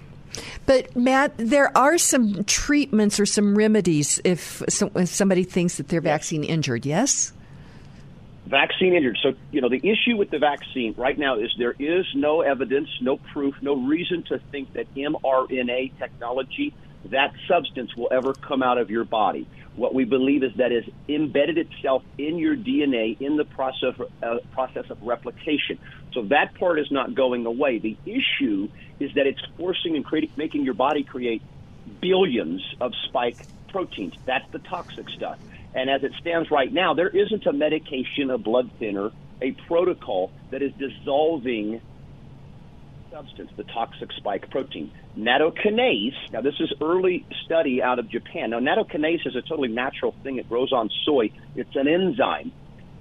But 0.66 0.94
Matt, 0.96 1.34
there 1.36 1.76
are 1.76 1.98
some 1.98 2.44
treatments 2.44 3.20
or 3.20 3.26
some 3.26 3.56
remedies 3.56 4.20
if, 4.24 4.62
some, 4.68 4.90
if 4.94 5.08
somebody 5.08 5.44
thinks 5.44 5.76
that 5.76 5.88
they're 5.88 6.00
vaccine 6.00 6.44
injured. 6.44 6.84
Yes. 6.84 7.32
Vaccine 8.46 8.94
injured. 8.94 9.18
So 9.22 9.32
you 9.50 9.60
know 9.60 9.68
the 9.68 9.80
issue 9.88 10.16
with 10.16 10.30
the 10.30 10.38
vaccine 10.38 10.94
right 10.96 11.18
now 11.18 11.36
is 11.36 11.52
there 11.58 11.74
is 11.78 12.06
no 12.14 12.42
evidence, 12.42 12.88
no 13.00 13.16
proof, 13.16 13.56
no 13.60 13.74
reason 13.74 14.22
to 14.24 14.38
think 14.52 14.72
that 14.74 14.92
mRNA 14.94 15.98
technology, 15.98 16.72
that 17.06 17.32
substance, 17.48 17.96
will 17.96 18.08
ever 18.12 18.34
come 18.34 18.62
out 18.62 18.78
of 18.78 18.88
your 18.88 19.04
body. 19.04 19.48
What 19.76 19.94
we 19.94 20.04
believe 20.04 20.42
is 20.42 20.52
that 20.56 20.70
embedded 21.08 21.58
itself 21.58 22.02
in 22.18 22.38
your 22.38 22.56
DNA 22.56 23.16
in 23.20 23.36
the 23.36 23.44
process 23.44 23.94
uh, 24.22 24.36
process 24.52 24.84
of 24.90 24.98
replication. 25.02 25.78
So 26.14 26.22
that 26.30 26.54
part 26.58 26.78
is 26.78 26.86
not 26.90 27.14
going 27.14 27.46
away. 27.46 27.78
The 27.78 27.98
issue 28.06 28.68
is 28.98 29.10
that 29.14 29.26
it's 29.26 29.40
forcing 29.56 29.96
and 29.96 30.04
creating, 30.04 30.30
making 30.36 30.64
your 30.64 30.74
body 30.74 31.04
create 31.04 31.42
billions 32.00 32.62
of 32.80 32.92
spike 33.06 33.46
proteins. 33.68 34.14
That's 34.26 34.46
the 34.52 34.60
toxic 34.60 35.06
stuff. 35.14 35.36
And 35.74 35.90
as 35.90 36.02
it 36.02 36.12
stands 36.20 36.50
right 36.50 36.72
now, 36.72 36.94
there 36.94 37.10
isn't 37.10 37.46
a 37.46 37.52
medication, 37.52 38.30
a 38.30 38.38
blood 38.38 38.70
thinner, 38.78 39.10
a 39.42 39.54
protocol 39.68 40.32
that 40.50 40.62
is 40.62 40.72
dissolving 40.78 41.82
substance, 43.10 43.50
the 43.56 43.64
toxic 43.64 44.10
spike 44.12 44.50
protein. 44.50 44.90
Nattokinase, 45.16 46.32
now 46.32 46.40
this 46.40 46.54
is 46.60 46.72
early 46.80 47.26
study 47.44 47.82
out 47.82 47.98
of 47.98 48.08
Japan. 48.10 48.50
Now, 48.50 48.60
nattokinase 48.60 49.26
is 49.26 49.36
a 49.36 49.42
totally 49.42 49.68
natural 49.68 50.14
thing. 50.22 50.38
It 50.38 50.48
grows 50.48 50.72
on 50.72 50.90
soy. 51.04 51.30
It's 51.54 51.74
an 51.74 51.88
enzyme 51.88 52.52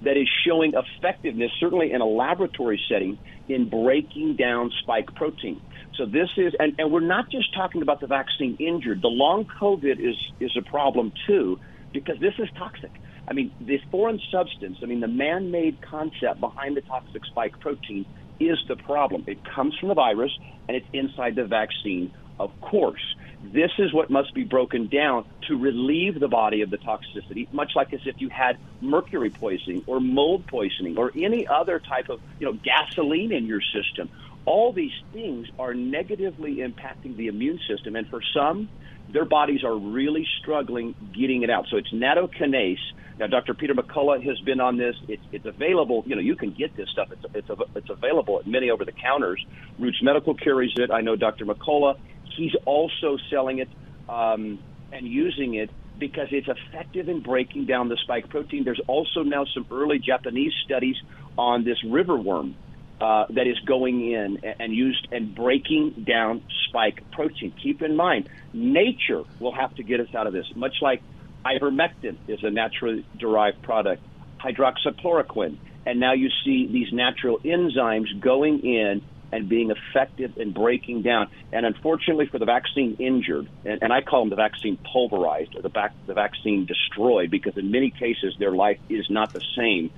that 0.02 0.16
is 0.16 0.28
showing 0.46 0.74
effectiveness, 0.74 1.50
certainly 1.58 1.92
in 1.92 2.00
a 2.00 2.06
laboratory 2.06 2.80
setting, 2.88 3.18
in 3.48 3.68
breaking 3.68 4.36
down 4.36 4.70
spike 4.82 5.14
protein. 5.14 5.60
So 5.96 6.04
this 6.04 6.28
is, 6.36 6.52
and, 6.58 6.74
and 6.78 6.92
we're 6.92 7.00
not 7.00 7.30
just 7.30 7.54
talking 7.54 7.82
about 7.82 8.00
the 8.00 8.06
vaccine 8.06 8.56
injured. 8.58 9.00
The 9.02 9.08
long 9.08 9.46
COVID 9.60 9.98
is 9.98 10.16
is 10.40 10.54
a 10.56 10.62
problem 10.62 11.12
too, 11.26 11.58
because 11.92 12.18
this 12.20 12.34
is 12.38 12.48
toxic. 12.58 12.90
I 13.28 13.32
mean, 13.32 13.52
this 13.60 13.80
foreign 13.90 14.20
substance. 14.30 14.78
I 14.82 14.86
mean, 14.86 15.00
the 15.00 15.08
man-made 15.08 15.80
concept 15.82 16.40
behind 16.40 16.76
the 16.76 16.82
toxic 16.82 17.24
spike 17.24 17.58
protein 17.60 18.04
is 18.40 18.58
the 18.68 18.76
problem. 18.76 19.24
It 19.26 19.38
comes 19.44 19.74
from 19.78 19.88
the 19.88 19.94
virus, 19.94 20.32
and 20.68 20.76
it's 20.76 20.86
inside 20.92 21.36
the 21.36 21.44
vaccine, 21.44 22.12
of 22.38 22.50
course. 22.60 23.00
This 23.42 23.70
is 23.78 23.92
what 23.92 24.10
must 24.10 24.34
be 24.34 24.44
broken 24.44 24.88
down 24.88 25.24
to 25.48 25.56
relieve 25.56 26.18
the 26.18 26.28
body 26.28 26.62
of 26.62 26.70
the 26.70 26.78
toxicity, 26.78 27.52
much 27.52 27.72
like 27.76 27.92
as 27.92 28.00
if 28.04 28.16
you 28.18 28.28
had 28.30 28.56
mercury 28.80 29.30
poisoning 29.30 29.82
or 29.86 30.00
mold 30.00 30.46
poisoning 30.46 30.96
or 30.96 31.12
any 31.16 31.46
other 31.46 31.78
type 31.78 32.08
of, 32.08 32.20
you 32.38 32.46
know, 32.46 32.58
gasoline 32.64 33.32
in 33.32 33.46
your 33.46 33.60
system. 33.60 34.10
All 34.46 34.72
these 34.72 34.92
things 35.12 35.48
are 35.58 35.74
negatively 35.74 36.56
impacting 36.56 37.16
the 37.16 37.26
immune 37.26 37.60
system, 37.68 37.96
and 37.96 38.06
for 38.08 38.20
some, 38.34 38.68
their 39.12 39.24
bodies 39.24 39.64
are 39.64 39.76
really 39.76 40.26
struggling 40.40 40.94
getting 41.14 41.42
it 41.42 41.50
out. 41.50 41.66
So 41.70 41.76
it's 41.76 41.92
nattokinase. 41.92 42.78
Now, 43.18 43.26
Dr. 43.28 43.54
Peter 43.54 43.74
McCullough 43.74 44.22
has 44.24 44.38
been 44.40 44.60
on 44.60 44.76
this. 44.76 44.94
It's, 45.08 45.22
it's 45.32 45.46
available. 45.46 46.04
You 46.06 46.16
know, 46.16 46.20
you 46.20 46.36
can 46.36 46.50
get 46.52 46.76
this 46.76 46.88
stuff. 46.90 47.08
It's, 47.12 47.34
it's, 47.34 47.60
it's 47.74 47.90
available 47.90 48.38
at 48.40 48.46
many 48.46 48.70
over 48.70 48.84
the 48.84 48.92
counters. 48.92 49.44
Roots 49.78 50.02
Medical 50.02 50.34
carries 50.34 50.72
it. 50.76 50.90
I 50.90 51.00
know 51.00 51.16
Dr. 51.16 51.46
McCullough. 51.46 51.98
He's 52.36 52.54
also 52.66 53.16
selling 53.30 53.60
it 53.60 53.68
um, 54.08 54.58
and 54.92 55.06
using 55.06 55.54
it 55.54 55.70
because 55.98 56.28
it's 56.30 56.48
effective 56.48 57.08
in 57.08 57.20
breaking 57.20 57.64
down 57.64 57.88
the 57.88 57.96
spike 58.02 58.28
protein. 58.28 58.64
There's 58.64 58.82
also 58.86 59.22
now 59.22 59.46
some 59.54 59.66
early 59.70 59.98
Japanese 59.98 60.52
studies 60.64 60.96
on 61.38 61.64
this 61.64 61.82
river 61.84 62.16
worm 62.16 62.54
uh, 63.00 63.26
that 63.30 63.46
is 63.46 63.58
going 63.60 64.12
in 64.12 64.38
and 64.58 64.72
used 64.72 65.08
and 65.12 65.34
breaking 65.34 66.04
down 66.06 66.42
spike 66.68 67.02
protein. 67.12 67.52
Keep 67.62 67.82
in 67.82 67.96
mind, 67.96 68.28
nature 68.52 69.22
will 69.38 69.54
have 69.54 69.74
to 69.76 69.82
get 69.82 70.00
us 70.00 70.14
out 70.14 70.26
of 70.26 70.32
this, 70.32 70.46
much 70.54 70.76
like 70.80 71.02
ivermectin 71.44 72.16
is 72.26 72.42
a 72.42 72.50
naturally 72.50 73.06
derived 73.18 73.62
product, 73.62 74.02
hydroxychloroquine, 74.40 75.56
and 75.84 76.00
now 76.00 76.12
you 76.12 76.28
see 76.44 76.66
these 76.66 76.92
natural 76.92 77.38
enzymes 77.40 78.18
going 78.20 78.60
in 78.60 79.02
and 79.32 79.48
being 79.48 79.70
effective 79.70 80.38
in 80.38 80.52
breaking 80.52 81.02
down. 81.02 81.28
And 81.52 81.66
unfortunately 81.66 82.26
for 82.26 82.38
the 82.38 82.46
vaccine 82.46 82.96
injured, 82.98 83.48
and, 83.64 83.82
and 83.82 83.92
I 83.92 84.00
call 84.00 84.22
them 84.22 84.30
the 84.30 84.36
vaccine 84.36 84.78
pulverized 84.92 85.54
or 85.54 85.62
the, 85.62 85.68
back, 85.68 85.92
the 86.06 86.14
vaccine 86.14 86.64
destroyed, 86.64 87.30
because 87.30 87.56
in 87.56 87.70
many 87.70 87.90
cases 87.90 88.34
their 88.38 88.52
life 88.52 88.78
is 88.88 89.08
not 89.10 89.32
the 89.32 89.42
same. 89.56 89.90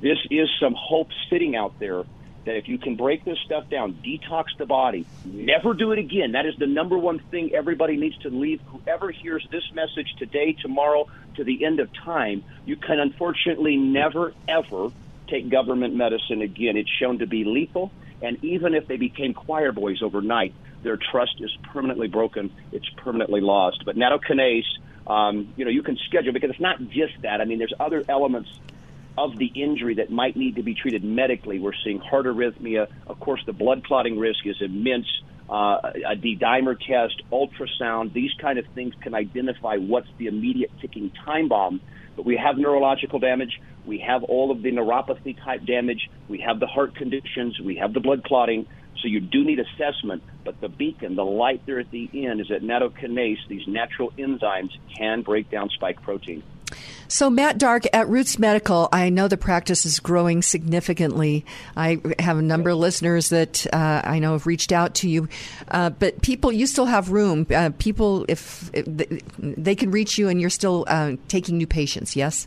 This 0.00 0.18
is 0.30 0.48
some 0.60 0.74
hope 0.76 1.08
sitting 1.28 1.56
out 1.56 1.78
there 1.78 2.04
that 2.44 2.56
if 2.56 2.68
you 2.68 2.78
can 2.78 2.96
break 2.96 3.24
this 3.24 3.38
stuff 3.44 3.68
down, 3.68 3.94
detox 4.04 4.46
the 4.58 4.66
body, 4.66 5.06
never 5.24 5.74
do 5.74 5.92
it 5.92 5.98
again. 5.98 6.32
That 6.32 6.46
is 6.46 6.56
the 6.58 6.66
number 6.66 6.96
one 6.98 7.18
thing 7.18 7.52
everybody 7.54 7.96
needs 7.96 8.16
to 8.18 8.30
leave. 8.30 8.60
Whoever 8.66 9.10
hears 9.10 9.46
this 9.50 9.64
message 9.72 10.14
today, 10.18 10.56
tomorrow, 10.60 11.08
to 11.36 11.44
the 11.44 11.64
end 11.64 11.80
of 11.80 11.92
time, 11.92 12.44
you 12.64 12.76
can 12.76 12.98
unfortunately 12.98 13.76
never, 13.76 14.32
ever 14.48 14.90
take 15.28 15.48
government 15.48 15.94
medicine 15.94 16.42
again. 16.42 16.76
It's 16.76 16.90
shown 16.90 17.18
to 17.18 17.26
be 17.26 17.44
lethal. 17.44 17.92
And 18.22 18.42
even 18.44 18.74
if 18.74 18.86
they 18.86 18.96
became 18.96 19.32
choir 19.32 19.72
boys 19.72 20.02
overnight, 20.02 20.52
their 20.82 20.96
trust 20.96 21.40
is 21.40 21.50
permanently 21.72 22.08
broken. 22.08 22.50
It's 22.72 22.88
permanently 22.96 23.40
lost. 23.40 23.84
But 23.84 23.96
nattokinase, 23.96 24.64
um, 25.06 25.52
you 25.56 25.64
know, 25.64 25.70
you 25.70 25.82
can 25.82 25.96
schedule 26.06 26.32
because 26.32 26.50
it's 26.50 26.60
not 26.60 26.80
just 26.88 27.20
that. 27.22 27.40
I 27.40 27.44
mean, 27.44 27.58
there's 27.58 27.72
other 27.78 28.04
elements 28.08 28.50
of 29.18 29.36
the 29.38 29.46
injury 29.46 29.94
that 29.94 30.10
might 30.10 30.36
need 30.36 30.56
to 30.56 30.62
be 30.62 30.74
treated 30.74 31.04
medically. 31.04 31.58
We're 31.58 31.72
seeing 31.84 31.98
heart 31.98 32.26
arrhythmia. 32.26 32.88
Of 33.06 33.20
course, 33.20 33.42
the 33.46 33.52
blood 33.52 33.84
clotting 33.84 34.18
risk 34.18 34.46
is 34.46 34.56
immense. 34.60 35.06
Uh, 35.48 35.80
a 36.08 36.14
D-dimer 36.14 36.78
test, 36.78 37.22
ultrasound, 37.32 38.12
these 38.12 38.30
kind 38.40 38.58
of 38.58 38.66
things 38.74 38.94
can 39.02 39.14
identify 39.14 39.76
what's 39.76 40.06
the 40.16 40.26
immediate 40.26 40.70
ticking 40.80 41.10
time 41.24 41.48
bomb. 41.48 41.80
But 42.14 42.24
we 42.24 42.36
have 42.36 42.56
neurological 42.56 43.18
damage. 43.18 43.60
We 43.84 43.98
have 43.98 44.22
all 44.22 44.50
of 44.52 44.62
the 44.62 44.70
neuropathy 44.70 45.36
type 45.42 45.64
damage. 45.64 46.08
We 46.28 46.38
have 46.46 46.60
the 46.60 46.66
heart 46.66 46.94
conditions. 46.94 47.58
We 47.58 47.76
have 47.76 47.92
the 47.92 48.00
blood 48.00 48.22
clotting. 48.22 48.66
So 49.02 49.08
you 49.08 49.20
do 49.20 49.44
need 49.44 49.58
assessment, 49.58 50.22
but 50.44 50.60
the 50.60 50.68
beacon, 50.68 51.16
the 51.16 51.24
light 51.24 51.64
there 51.64 51.80
at 51.80 51.90
the 51.90 52.08
end, 52.12 52.40
is 52.40 52.48
that 52.48 52.62
nattokinase, 52.62 53.38
these 53.48 53.66
natural 53.66 54.10
enzymes, 54.12 54.70
can 54.96 55.22
break 55.22 55.50
down 55.50 55.70
spike 55.70 56.02
protein. 56.02 56.42
So, 57.08 57.28
Matt 57.28 57.58
Dark 57.58 57.84
at 57.92 58.08
Roots 58.08 58.38
Medical, 58.38 58.88
I 58.92 59.10
know 59.10 59.26
the 59.26 59.36
practice 59.36 59.84
is 59.84 59.98
growing 59.98 60.42
significantly. 60.42 61.44
I 61.76 62.00
have 62.20 62.38
a 62.38 62.42
number 62.42 62.70
of 62.70 62.78
listeners 62.78 63.30
that 63.30 63.66
uh, 63.72 64.02
I 64.04 64.20
know 64.20 64.32
have 64.32 64.46
reached 64.46 64.70
out 64.70 64.94
to 64.96 65.08
you, 65.08 65.28
uh, 65.68 65.90
but 65.90 66.22
people, 66.22 66.52
you 66.52 66.66
still 66.66 66.86
have 66.86 67.10
room. 67.10 67.46
Uh, 67.52 67.70
people, 67.78 68.24
if, 68.28 68.70
if, 68.72 68.86
they 69.38 69.74
can 69.74 69.90
reach 69.90 70.18
you, 70.18 70.28
and 70.28 70.40
you're 70.40 70.50
still 70.50 70.84
uh, 70.86 71.16
taking 71.26 71.58
new 71.58 71.66
patients, 71.66 72.14
yes? 72.14 72.46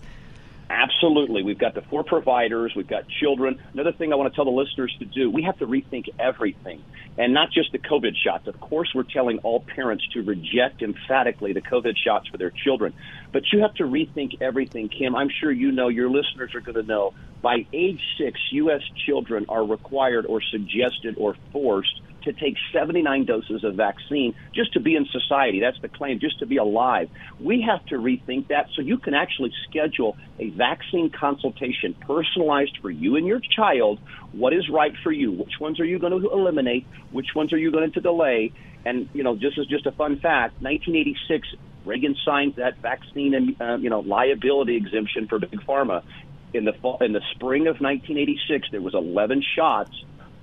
Absolutely. 0.70 1.44
We've 1.44 1.58
got 1.58 1.76
the 1.76 1.82
four 1.84 2.04
providers, 2.04 2.74
we've 2.76 2.88
got 2.88 3.04
children. 3.08 3.62
Another 3.74 3.92
thing 3.92 4.12
I 4.12 4.16
want 4.16 4.34
to 4.34 4.36
tell 4.36 4.46
the 4.46 4.52
listeners 4.52 4.96
to 5.00 5.06
do 5.06 5.30
we 5.30 5.44
have 5.44 5.58
to 5.60 5.68
rethink 5.68 6.10
everything, 6.18 6.82
and 7.18 7.32
not 7.32 7.52
just 7.52 7.72
the 7.74 7.78
COVID 7.78 8.16
shots. 8.16 8.48
Of 8.48 8.60
course, 8.60 8.90
we're 8.96 9.04
telling 9.04 9.38
all 9.40 9.60
parents 9.60 10.04
to 10.14 10.24
reject 10.24 10.82
emphatically 10.82 11.54
the 11.54 11.62
COVID 11.62 11.96
shots 11.96 12.28
for 12.28 12.38
their 12.38 12.50
children, 12.50 12.94
but 13.34 13.44
you 13.52 13.62
have 13.62 13.74
to 13.76 13.84
rethink 13.84 14.42
everything, 14.42 14.88
Kim. 14.88 15.16
I'm 15.16 15.30
sure 15.42 15.52
you 15.52 15.72
know, 15.72 15.90
your 15.90 16.10
listeners 16.10 16.54
are 16.56 16.62
going 16.62 16.76
to 16.76 16.84
know. 16.84 17.14
By 17.42 17.66
age 17.74 18.00
six, 18.18 18.40
U.S. 18.52 18.82
children 19.06 19.48
are 19.50 19.66
required 19.66 20.26
or 20.26 20.42
suggested 20.42 21.16
or 21.18 21.36
forced 21.52 22.00
to 22.24 22.32
take 22.32 22.56
79 22.72 23.26
doses 23.26 23.64
of 23.64 23.76
vaccine 23.76 24.34
just 24.54 24.74
to 24.74 24.80
be 24.80 24.96
in 24.96 25.06
society. 25.12 25.60
That's 25.60 25.80
the 25.82 25.90
claim, 25.90 26.20
just 26.20 26.40
to 26.40 26.46
be 26.46 26.58
alive. 26.58 27.10
We 27.40 27.66
have 27.68 27.86
to 27.88 27.96
rethink 27.96 28.48
that 28.48 28.68
so 28.76 28.82
you 28.82 28.98
can 28.98 29.14
actually 29.14 29.52
schedule 29.68 30.16
a 30.40 30.50
vaccine 30.52 31.10
consultation 31.10 31.96
personalized 32.08 32.78
for 32.82 32.90
you 32.90 33.18
and 33.18 33.28
your 33.28 33.42
child. 33.42 34.00
What 34.32 34.54
is 34.54 34.70
right 34.70 34.94
for 35.04 35.12
you? 35.12 35.32
Which 35.32 35.60
ones 35.60 35.80
are 35.80 35.86
you 35.86 36.00
going 36.00 36.20
to 36.20 36.30
eliminate? 36.32 36.86
Which 37.12 37.36
ones 37.36 37.52
are 37.52 37.58
you 37.58 37.72
going 37.72 37.92
to 37.92 38.00
delay? 38.00 38.54
And, 38.86 39.10
you 39.14 39.24
know, 39.24 39.36
this 39.36 39.54
is 39.58 39.68
just 39.68 39.86
a 39.86 39.92
fun 39.92 40.20
fact, 40.20 40.62
1986, 40.62 41.48
Reagan 41.86 42.16
signed 42.26 42.56
that 42.56 42.78
vaccine 42.78 43.34
and, 43.34 43.62
uh, 43.62 43.78
you 43.78 43.90
know, 43.90 44.00
liability 44.00 44.76
exemption 44.76 45.28
for 45.28 45.40
big 45.40 45.52
pharma. 45.68 46.04
In 46.54 46.66
the 46.66 46.74
fall, 46.74 47.00
in 47.02 47.14
the 47.14 47.22
spring 47.32 47.68
of 47.68 47.82
1986, 47.82 48.70
there 48.72 48.82
was 48.82 48.94
11 48.94 49.44
shots 49.56 49.92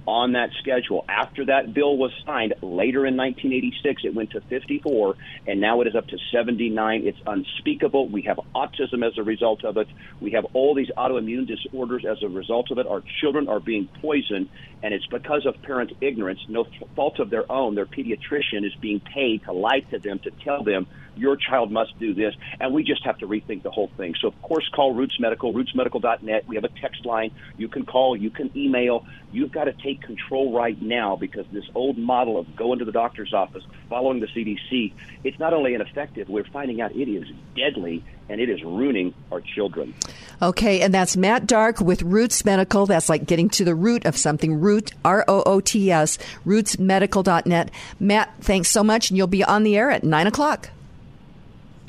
on 0.07 0.33
that 0.33 0.51
schedule. 0.61 1.05
After 1.09 1.45
that 1.47 1.73
bill 1.73 1.97
was 1.97 2.11
signed 2.27 2.55
later 2.63 3.07
in 3.07 3.17
1986, 3.17 4.03
it 4.05 4.15
went 4.15 4.31
to 4.31 4.41
54, 4.41 5.15
and 5.47 5.61
now 5.61 5.81
it 5.81 5.87
is 5.87 5.95
up 5.95 6.07
to 6.09 6.19
79. 6.33 7.03
It's 7.07 7.19
unspeakable. 7.27 8.09
We 8.09 8.23
have 8.23 8.41
autism 8.55 9.07
as 9.07 9.17
a 9.19 9.23
result 9.23 9.65
of 9.65 9.77
it. 9.77 9.89
We 10.21 10.33
have 10.33 10.47
all 10.53 10.75
these 10.75 10.91
autoimmune 10.97 11.47
disorders 11.47 12.05
as 12.05 12.23
a 12.23 12.29
result 12.29 12.71
of 12.71 12.79
it. 12.79 12.87
Our 12.87 13.03
children 13.21 13.49
are 13.49 13.61
being 13.61 13.89
poisoned, 14.01 14.49
and 14.83 14.95
it's 14.95 15.07
because 15.07 15.47
of 15.47 15.61
parent 15.63 15.93
ignorance, 16.01 16.41
no 16.49 16.67
fault 16.97 17.21
of 17.21 17.31
their 17.31 17.51
own. 17.51 17.75
Their 17.75 17.87
pediatrician 17.87 18.65
is 18.65 18.75
being 18.81 19.01
paid 19.01 19.45
to 19.45 19.53
lie 19.53 19.81
to 19.91 19.99
them, 19.99 20.19
to 20.21 20.31
tell 20.43 20.65
them 20.65 20.87
your 21.21 21.37
child 21.37 21.71
must 21.71 21.99
do 21.99 22.15
this, 22.15 22.35
and 22.59 22.73
we 22.73 22.83
just 22.83 23.05
have 23.05 23.19
to 23.19 23.29
rethink 23.29 23.63
the 23.63 23.71
whole 23.71 23.91
thing. 23.97 24.15
So, 24.21 24.29
of 24.29 24.43
course, 24.43 24.69
call 24.75 24.95
Roots 24.95 25.21
Medical, 25.21 25.53
rootsmedical.net. 25.53 26.49
We 26.49 26.57
have 26.57 26.65
a 26.65 26.81
text 26.81 27.05
line. 27.05 27.31
You 27.59 27.69
can 27.69 27.85
call, 27.85 28.17
you 28.17 28.31
can 28.31 28.51
email. 28.57 29.07
You've 29.31 29.53
got 29.53 29.65
to 29.65 29.73
take 29.73 30.01
control 30.01 30.53
right 30.53 30.81
now 30.81 31.17
because 31.17 31.47
this 31.53 31.67
old 31.75 31.99
model 31.99 32.39
of 32.39 32.57
going 32.57 32.79
to 32.79 32.85
the 32.85 32.93
doctor's 32.93 33.35
office, 33.35 33.63
following 33.89 34.21
the 34.21 34.27
CDC, 34.27 34.93
it's 35.23 35.39
not 35.39 35.53
only 35.53 35.75
ineffective, 35.75 36.29
we're 36.29 36.45
finding 36.45 36.81
out 36.81 36.93
it 36.97 37.09
is 37.09 37.29
deadly 37.55 38.03
and 38.31 38.41
it 38.41 38.49
is 38.49 38.63
ruining 38.63 39.13
our 39.31 39.41
children. 39.41 39.95
Okay, 40.41 40.81
and 40.81 40.95
that's 40.95 41.17
Matt 41.17 41.47
Dark 41.47 41.81
with 41.81 42.01
Roots 42.03 42.45
Medical. 42.45 42.87
That's 42.87 43.09
like 43.09 43.27
getting 43.27 43.51
to 43.51 43.65
the 43.65 43.75
root 43.75 44.07
of 44.07 44.17
something. 44.17 44.61
Root, 44.61 44.93
R 45.05 45.25
O 45.29 45.43
O 45.45 45.61
T 45.61 45.91
S, 45.91 46.17
rootsmedical.net. 46.47 47.71
Matt, 47.99 48.35
thanks 48.41 48.71
so 48.71 48.83
much, 48.83 49.11
and 49.11 49.19
you'll 49.19 49.27
be 49.27 49.45
on 49.45 49.65
the 49.65 49.77
air 49.77 49.91
at 49.91 50.05
9 50.05 50.27
o'clock. 50.27 50.71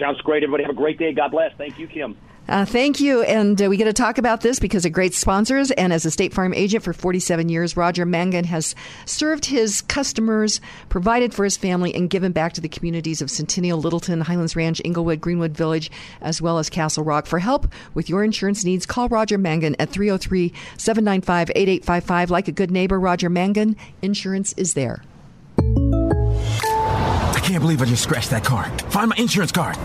Sounds 0.01 0.19
great. 0.21 0.41
Everybody 0.41 0.63
have 0.63 0.71
a 0.71 0.75
great 0.75 0.97
day. 0.97 1.13
God 1.13 1.29
bless. 1.29 1.53
Thank 1.59 1.77
you, 1.77 1.87
Kim. 1.87 2.17
Uh, 2.49 2.65
thank 2.65 2.99
you. 2.99 3.21
And 3.21 3.61
uh, 3.61 3.69
we 3.69 3.77
get 3.77 3.83
to 3.83 3.93
talk 3.93 4.17
about 4.17 4.41
this 4.41 4.57
because 4.57 4.83
of 4.83 4.91
great 4.91 5.13
sponsors. 5.13 5.69
And 5.69 5.93
as 5.93 6.07
a 6.07 6.11
State 6.11 6.33
Farm 6.33 6.55
agent 6.55 6.83
for 6.83 6.91
47 6.91 7.49
years, 7.49 7.77
Roger 7.77 8.03
Mangan 8.03 8.45
has 8.45 8.73
served 9.05 9.45
his 9.45 9.81
customers, 9.81 10.59
provided 10.89 11.35
for 11.35 11.43
his 11.43 11.55
family, 11.55 11.93
and 11.93 12.09
given 12.09 12.31
back 12.31 12.53
to 12.53 12.61
the 12.61 12.67
communities 12.67 13.21
of 13.21 13.29
Centennial, 13.29 13.79
Littleton, 13.79 14.21
Highlands 14.21 14.55
Ranch, 14.55 14.81
Englewood, 14.83 15.21
Greenwood 15.21 15.55
Village, 15.55 15.91
as 16.19 16.41
well 16.41 16.57
as 16.57 16.67
Castle 16.67 17.03
Rock. 17.03 17.27
For 17.27 17.37
help 17.37 17.71
with 17.93 18.09
your 18.09 18.23
insurance 18.23 18.65
needs, 18.65 18.87
call 18.87 19.07
Roger 19.07 19.37
Mangan 19.37 19.75
at 19.77 19.91
303 19.91 20.51
795 20.77 21.51
8855. 21.55 22.31
Like 22.31 22.47
a 22.47 22.51
good 22.51 22.71
neighbor, 22.71 22.99
Roger 22.99 23.29
Mangan, 23.29 23.75
insurance 24.01 24.53
is 24.53 24.73
there. 24.73 25.03
I 27.41 27.43
can't 27.43 27.61
believe 27.61 27.81
I 27.81 27.85
just 27.85 28.03
scratched 28.03 28.29
that 28.29 28.43
car. 28.45 28.65
Find 28.91 29.09
my 29.09 29.15
insurance 29.17 29.51
card. 29.51 29.75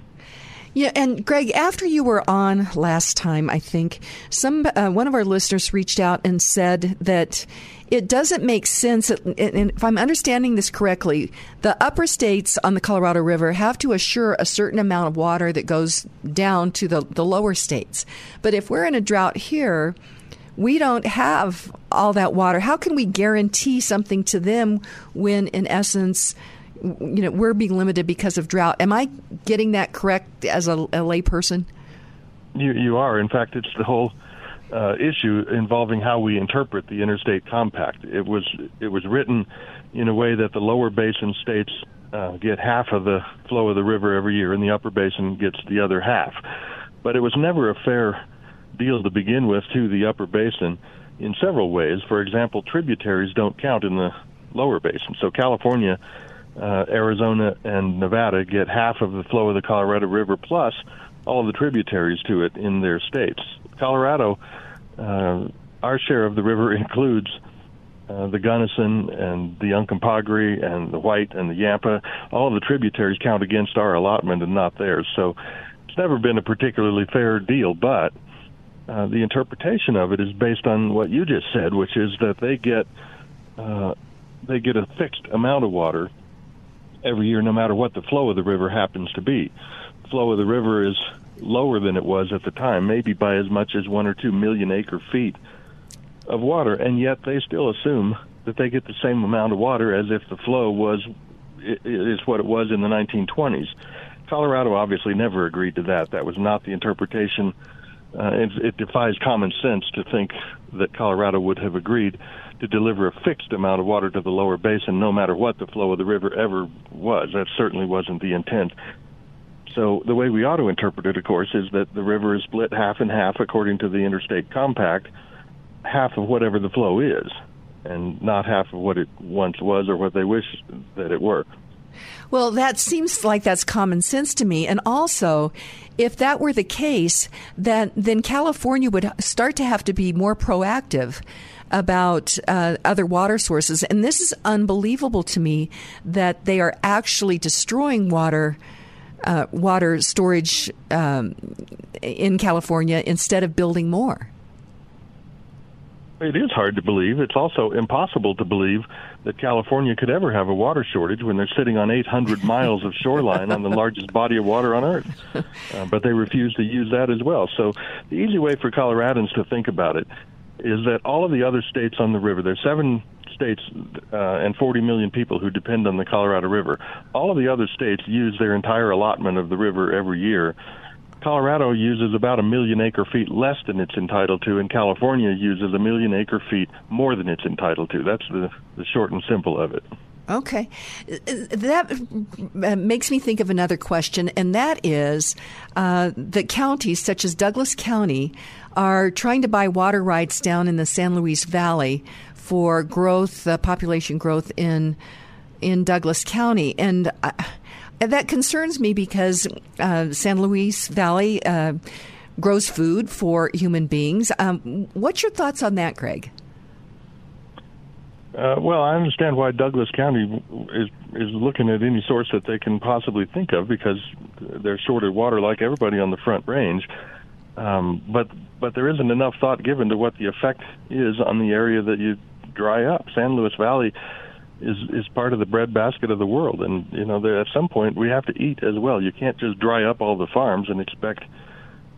Yeah, 0.74 0.90
and 0.94 1.24
Greg, 1.24 1.50
after 1.50 1.84
you 1.84 2.02
were 2.02 2.28
on 2.28 2.68
last 2.74 3.16
time, 3.16 3.50
I 3.50 3.58
think 3.58 4.00
some 4.30 4.66
uh, 4.74 4.88
one 4.88 5.06
of 5.06 5.14
our 5.14 5.24
listeners 5.24 5.74
reached 5.74 6.00
out 6.00 6.22
and 6.24 6.40
said 6.40 6.96
that 7.00 7.44
it 7.90 8.08
doesn't 8.08 8.42
make 8.42 8.66
sense. 8.66 9.10
And 9.10 9.70
if 9.70 9.84
I'm 9.84 9.98
understanding 9.98 10.54
this 10.54 10.70
correctly, 10.70 11.30
the 11.60 11.76
upper 11.82 12.06
states 12.06 12.56
on 12.64 12.72
the 12.72 12.80
Colorado 12.80 13.20
River 13.20 13.52
have 13.52 13.76
to 13.78 13.92
assure 13.92 14.34
a 14.38 14.46
certain 14.46 14.78
amount 14.78 15.08
of 15.08 15.16
water 15.16 15.52
that 15.52 15.66
goes 15.66 16.06
down 16.32 16.72
to 16.72 16.88
the, 16.88 17.02
the 17.02 17.24
lower 17.24 17.52
states. 17.52 18.06
But 18.40 18.54
if 18.54 18.70
we're 18.70 18.86
in 18.86 18.94
a 18.94 19.00
drought 19.02 19.36
here, 19.36 19.94
we 20.56 20.78
don't 20.78 21.04
have 21.04 21.70
all 21.90 22.14
that 22.14 22.32
water. 22.32 22.60
How 22.60 22.78
can 22.78 22.94
we 22.94 23.04
guarantee 23.04 23.80
something 23.80 24.24
to 24.24 24.40
them 24.40 24.80
when, 25.12 25.48
in 25.48 25.66
essence, 25.66 26.34
you 26.82 27.22
know, 27.22 27.30
we're 27.30 27.54
being 27.54 27.76
limited 27.76 28.06
because 28.06 28.38
of 28.38 28.48
drought? 28.48 28.76
Am 28.80 28.92
I 28.92 29.08
getting 29.44 29.72
that 29.72 29.92
correct 29.92 30.44
as 30.44 30.68
a, 30.68 30.74
a 30.74 31.00
layperson? 31.00 31.64
You, 32.54 32.72
you 32.72 32.96
are. 32.96 33.18
In 33.18 33.28
fact, 33.28 33.56
it's 33.56 33.72
the 33.78 33.84
whole 33.84 34.12
uh, 34.72 34.94
issue 34.96 35.44
involving 35.50 36.00
how 36.00 36.18
we 36.18 36.38
interpret 36.38 36.86
the 36.86 37.02
interstate 37.02 37.46
compact. 37.46 38.04
It 38.04 38.26
was 38.26 38.44
it 38.80 38.88
was 38.88 39.04
written 39.06 39.46
in 39.92 40.08
a 40.08 40.14
way 40.14 40.34
that 40.34 40.52
the 40.52 40.60
lower 40.60 40.90
basin 40.90 41.34
states 41.42 41.70
uh, 42.12 42.32
get 42.38 42.58
half 42.58 42.88
of 42.92 43.04
the 43.04 43.20
flow 43.48 43.68
of 43.68 43.76
the 43.76 43.84
river 43.84 44.16
every 44.16 44.36
year, 44.36 44.52
and 44.52 44.62
the 44.62 44.70
upper 44.70 44.90
basin 44.90 45.36
gets 45.36 45.58
the 45.68 45.80
other 45.80 46.00
half. 46.00 46.34
But 47.02 47.16
it 47.16 47.20
was 47.20 47.34
never 47.36 47.70
a 47.70 47.74
fair 47.84 48.26
deal 48.78 49.02
to 49.02 49.10
begin 49.10 49.46
with 49.46 49.64
to 49.74 49.88
the 49.88 50.06
upper 50.06 50.26
basin 50.26 50.78
in 51.18 51.34
several 51.40 51.70
ways. 51.70 52.00
For 52.08 52.20
example, 52.20 52.62
tributaries 52.62 53.34
don't 53.34 53.60
count 53.60 53.84
in 53.84 53.96
the 53.96 54.10
lower 54.54 54.80
basin. 54.80 55.14
So 55.20 55.30
California, 55.30 55.98
uh, 56.56 56.84
Arizona, 56.88 57.56
and 57.64 57.98
Nevada 57.98 58.44
get 58.44 58.68
half 58.68 59.00
of 59.00 59.12
the 59.12 59.24
flow 59.24 59.48
of 59.48 59.54
the 59.54 59.62
Colorado 59.62 60.06
River 60.06 60.36
plus 60.36 60.74
all 61.26 61.40
of 61.40 61.46
the 61.46 61.52
tributaries 61.52 62.20
to 62.22 62.42
it 62.42 62.56
in 62.56 62.80
their 62.80 63.00
states. 63.00 63.40
Colorado 63.78 64.38
uh, 64.98 65.48
our 65.82 65.98
share 65.98 66.24
of 66.24 66.34
the 66.34 66.42
river 66.42 66.72
includes 66.76 67.28
uh, 68.08 68.26
the 68.26 68.38
Gunnison 68.38 69.10
and 69.10 69.58
the 69.58 69.72
Uncompahgre 69.72 70.64
and 70.64 70.92
the 70.92 70.98
White 70.98 71.34
and 71.34 71.50
the 71.50 71.54
Yampa. 71.54 72.02
All 72.30 72.48
of 72.48 72.54
the 72.54 72.60
tributaries 72.60 73.18
count 73.18 73.42
against 73.42 73.76
our 73.76 73.94
allotment 73.94 74.42
and 74.42 74.54
not 74.54 74.76
theirs. 74.76 75.06
So 75.16 75.34
it's 75.88 75.96
never 75.96 76.18
been 76.18 76.38
a 76.38 76.42
particularly 76.42 77.06
fair 77.12 77.40
deal, 77.40 77.74
but 77.74 78.12
uh, 78.88 79.06
the 79.06 79.22
interpretation 79.22 79.96
of 79.96 80.12
it 80.12 80.20
is 80.20 80.32
based 80.32 80.66
on 80.66 80.92
what 80.92 81.10
you 81.10 81.24
just 81.24 81.46
said, 81.54 81.72
which 81.72 81.96
is 81.96 82.10
that 82.20 82.36
they 82.40 82.56
get 82.56 82.86
uh, 83.56 83.94
they 84.48 84.58
get 84.58 84.76
a 84.76 84.86
fixed 84.98 85.26
amount 85.32 85.64
of 85.64 85.70
water 85.70 86.10
every 87.04 87.28
year, 87.28 87.42
no 87.42 87.52
matter 87.52 87.74
what 87.74 87.94
the 87.94 88.02
flow 88.02 88.30
of 88.30 88.36
the 88.36 88.42
river 88.42 88.68
happens 88.68 89.10
to 89.12 89.22
be. 89.22 89.50
The 90.02 90.08
flow 90.08 90.32
of 90.32 90.38
the 90.38 90.46
river 90.46 90.86
is 90.86 90.96
lower 91.38 91.80
than 91.80 91.96
it 91.96 92.04
was 92.04 92.32
at 92.32 92.42
the 92.44 92.50
time, 92.50 92.86
maybe 92.86 93.12
by 93.12 93.36
as 93.36 93.50
much 93.50 93.74
as 93.74 93.88
one 93.88 94.06
or 94.06 94.14
two 94.14 94.32
million 94.32 94.70
acre 94.70 95.00
feet 95.10 95.36
of 96.26 96.40
water, 96.40 96.74
and 96.74 96.98
yet 96.98 97.18
they 97.24 97.40
still 97.40 97.70
assume 97.70 98.16
that 98.44 98.56
they 98.56 98.70
get 98.70 98.84
the 98.84 98.94
same 99.02 99.22
amount 99.24 99.52
of 99.52 99.58
water 99.58 99.94
as 99.94 100.06
if 100.10 100.22
the 100.28 100.36
flow 100.36 100.70
was 100.70 101.00
is 101.84 102.18
what 102.26 102.40
it 102.40 102.46
was 102.46 102.72
in 102.72 102.80
the 102.80 102.88
1920s. 102.88 103.68
Colorado 104.28 104.74
obviously 104.74 105.14
never 105.14 105.46
agreed 105.46 105.76
to 105.76 105.82
that. 105.84 106.10
That 106.10 106.24
was 106.24 106.36
not 106.36 106.64
the 106.64 106.72
interpretation. 106.72 107.54
Uh, 108.18 108.30
it, 108.32 108.50
it 108.64 108.76
defies 108.76 109.14
common 109.22 109.52
sense 109.62 109.88
to 109.94 110.04
think 110.04 110.32
that 110.72 110.92
Colorado 110.92 111.38
would 111.38 111.58
have 111.58 111.76
agreed 111.76 112.18
to 112.62 112.68
deliver 112.68 113.08
a 113.08 113.20
fixed 113.24 113.52
amount 113.52 113.80
of 113.80 113.86
water 113.86 114.08
to 114.08 114.20
the 114.22 114.30
lower 114.30 114.56
basin, 114.56 114.98
no 114.98 115.12
matter 115.12 115.34
what 115.36 115.58
the 115.58 115.66
flow 115.66 115.92
of 115.92 115.98
the 115.98 116.04
river 116.04 116.32
ever 116.32 116.68
was. 116.90 117.28
That 117.34 117.46
certainly 117.58 117.84
wasn't 117.84 118.22
the 118.22 118.32
intent. 118.32 118.72
So 119.74 120.02
the 120.06 120.14
way 120.14 120.28
we 120.28 120.44
ought 120.44 120.58
to 120.58 120.68
interpret 120.68 121.04
it, 121.06 121.16
of 121.16 121.24
course, 121.24 121.48
is 121.54 121.64
that 121.72 121.92
the 121.92 122.02
river 122.02 122.36
is 122.36 122.42
split 122.44 122.72
half 122.72 123.00
and 123.00 123.10
half 123.10 123.40
according 123.40 123.78
to 123.78 123.88
the 123.88 123.98
interstate 123.98 124.50
compact, 124.50 125.08
half 125.82 126.16
of 126.16 126.28
whatever 126.28 126.58
the 126.58 126.70
flow 126.70 127.00
is. 127.00 127.30
and 127.84 128.20
not 128.22 128.46
half 128.46 128.72
of 128.72 128.78
what 128.78 128.98
it 128.98 129.08
once 129.20 129.60
was 129.60 129.88
or 129.88 129.96
what 129.96 130.14
they 130.14 130.24
wish 130.24 130.44
that 130.96 131.10
it 131.12 131.20
were. 131.20 131.44
Well, 132.30 132.50
that 132.52 132.78
seems 132.78 133.22
like 133.24 133.42
that's 133.42 133.64
common 133.64 134.00
sense 134.00 134.34
to 134.34 134.46
me. 134.46 134.66
And 134.66 134.80
also, 134.86 135.52
if 135.98 136.16
that 136.16 136.40
were 136.40 136.52
the 136.52 136.64
case, 136.64 137.28
then 137.58 137.90
then 137.94 138.22
California 138.22 138.90
would 138.90 139.12
start 139.18 139.56
to 139.56 139.64
have 139.64 139.84
to 139.84 139.92
be 139.92 140.12
more 140.12 140.34
proactive 140.34 141.20
about 141.72 142.38
uh, 142.46 142.76
other 142.84 143.04
water 143.06 143.38
sources. 143.38 143.82
And 143.82 144.04
this 144.04 144.20
is 144.20 144.34
unbelievable 144.44 145.22
to 145.24 145.40
me 145.40 145.70
that 146.04 146.44
they 146.44 146.60
are 146.60 146.74
actually 146.82 147.38
destroying 147.38 148.08
water. 148.08 148.56
Uh, 149.24 149.46
water 149.52 150.00
storage 150.00 150.68
um, 150.90 151.36
in 152.02 152.38
California 152.38 153.00
instead 153.06 153.44
of 153.44 153.54
building 153.54 153.88
more. 153.88 154.28
It 156.22 156.36
is 156.36 156.52
hard 156.52 156.76
to 156.76 156.82
believe. 156.82 157.18
It's 157.18 157.34
also 157.34 157.72
impossible 157.72 158.36
to 158.36 158.44
believe 158.44 158.84
that 159.24 159.38
California 159.38 159.96
could 159.96 160.10
ever 160.10 160.32
have 160.32 160.48
a 160.48 160.54
water 160.54 160.84
shortage 160.84 161.22
when 161.22 161.36
they're 161.36 161.50
sitting 161.56 161.78
on 161.78 161.90
800 161.90 162.44
miles 162.44 162.84
of 162.84 162.94
shoreline 162.94 163.50
on 163.50 163.62
the 163.62 163.68
largest 163.68 164.12
body 164.12 164.36
of 164.36 164.44
water 164.44 164.74
on 164.74 164.84
Earth. 164.84 165.06
Uh, 165.34 165.84
but 165.86 166.02
they 166.02 166.12
refuse 166.12 166.54
to 166.54 166.62
use 166.62 166.90
that 166.92 167.10
as 167.10 167.22
well. 167.22 167.48
So 167.56 167.72
the 168.08 168.16
easy 168.16 168.38
way 168.38 168.54
for 168.54 168.70
Coloradans 168.70 169.32
to 169.34 169.44
think 169.44 169.68
about 169.68 169.96
it 169.96 170.06
is 170.64 170.84
that 170.84 171.00
all 171.04 171.24
of 171.24 171.30
the 171.30 171.42
other 171.42 171.62
states 171.68 171.96
on 171.98 172.12
the 172.12 172.18
river, 172.18 172.42
there's 172.42 172.60
seven 172.62 173.02
states 173.34 173.62
uh, 174.12 174.16
and 174.16 174.54
40 174.56 174.80
million 174.80 175.10
people 175.10 175.38
who 175.38 175.50
depend 175.50 175.86
on 175.86 175.96
the 175.96 176.04
Colorado 176.04 176.48
River. 176.48 176.78
All 177.14 177.30
of 177.30 177.36
the 177.36 177.48
other 177.48 177.66
states 177.74 178.02
use 178.06 178.36
their 178.38 178.54
entire 178.54 178.90
allotment 178.90 179.38
of 179.38 179.48
the 179.48 179.56
river 179.56 179.92
every 179.92 180.20
year. 180.20 180.54
Colorado 181.22 181.70
uses 181.72 182.14
about 182.14 182.38
a 182.38 182.42
million 182.42 182.80
acre 182.80 183.04
feet 183.04 183.30
less 183.30 183.56
than 183.66 183.80
it's 183.80 183.94
entitled 183.96 184.42
to, 184.42 184.58
and 184.58 184.68
California 184.68 185.30
uses 185.30 185.72
a 185.72 185.78
million 185.78 186.12
acre 186.14 186.42
feet 186.50 186.68
more 186.90 187.14
than 187.14 187.28
it's 187.28 187.44
entitled 187.44 187.90
to. 187.90 188.02
That's 188.02 188.26
the, 188.28 188.50
the 188.76 188.84
short 188.84 189.12
and 189.12 189.22
simple 189.28 189.60
of 189.60 189.72
it. 189.72 189.84
Okay. 190.28 190.68
That 191.06 191.90
uh, 192.62 192.76
makes 192.76 193.10
me 193.10 193.18
think 193.18 193.40
of 193.40 193.50
another 193.50 193.76
question, 193.76 194.28
and 194.30 194.54
that 194.54 194.84
is 194.84 195.34
uh, 195.74 196.12
that 196.16 196.48
counties 196.48 197.02
such 197.02 197.24
as 197.24 197.34
Douglas 197.34 197.74
County 197.74 198.32
are 198.76 199.10
trying 199.10 199.42
to 199.42 199.48
buy 199.48 199.68
water 199.68 200.02
rights 200.02 200.40
down 200.40 200.68
in 200.68 200.76
the 200.76 200.86
San 200.86 201.14
Luis 201.14 201.44
Valley 201.44 202.04
for 202.34 202.82
growth, 202.82 203.46
uh, 203.46 203.58
population 203.58 204.18
growth 204.18 204.52
in 204.56 204.96
in 205.60 205.84
Douglas 205.84 206.24
County, 206.24 206.74
and. 206.78 207.10
Uh, 207.22 207.32
that 208.00 208.26
concerns 208.26 208.80
me 208.80 208.92
because 208.92 209.46
uh, 209.78 210.12
San 210.12 210.42
Luis 210.42 210.88
Valley 210.88 211.40
uh, 211.44 211.74
grows 212.40 212.68
food 212.68 213.08
for 213.08 213.50
human 213.54 213.86
beings. 213.86 214.32
Um, 214.38 214.88
what's 214.94 215.22
your 215.22 215.30
thoughts 215.30 215.62
on 215.62 215.76
that, 215.76 215.96
Greg? 215.96 216.30
Uh, 218.36 218.56
well, 218.58 218.82
I 218.82 218.96
understand 218.96 219.36
why 219.36 219.52
Douglas 219.52 219.90
County 219.90 220.42
is 220.72 220.88
is 221.14 221.28
looking 221.34 221.68
at 221.68 221.82
any 221.82 222.02
source 222.08 222.30
that 222.32 222.46
they 222.46 222.58
can 222.58 222.80
possibly 222.80 223.26
think 223.26 223.52
of 223.52 223.68
because 223.68 223.98
they're 224.40 224.78
short 224.78 225.04
of 225.04 225.14
water 225.14 225.38
like 225.40 225.60
everybody 225.60 225.98
on 225.98 226.10
the 226.10 226.16
Front 226.16 226.48
Range. 226.48 226.88
Um, 227.56 228.02
but 228.08 228.28
but 228.60 228.74
there 228.74 228.88
isn't 228.88 229.10
enough 229.10 229.34
thought 229.40 229.62
given 229.62 229.88
to 229.90 229.96
what 229.96 230.16
the 230.16 230.26
effect 230.26 230.62
is 230.90 231.20
on 231.20 231.38
the 231.38 231.50
area 231.50 231.82
that 231.82 231.98
you 231.98 232.16
dry 232.54 232.84
up. 232.84 233.06
San 233.14 233.36
Luis 233.36 233.52
Valley 233.58 233.92
is 234.60 234.76
is 234.90 235.06
part 235.08 235.32
of 235.32 235.38
the 235.38 235.46
breadbasket 235.46 236.10
of 236.10 236.18
the 236.18 236.26
world, 236.26 236.62
and 236.62 236.86
you 236.92 237.04
know 237.04 237.20
there, 237.20 237.40
at 237.40 237.48
some 237.52 237.68
point 237.68 237.96
we 237.96 238.08
have 238.08 238.24
to 238.26 238.32
eat 238.40 238.62
as 238.62 238.78
well. 238.78 239.02
You 239.02 239.12
can't 239.12 239.36
just 239.38 239.58
dry 239.58 239.84
up 239.84 240.00
all 240.00 240.16
the 240.16 240.28
farms 240.28 240.70
and 240.70 240.80
expect 240.80 241.24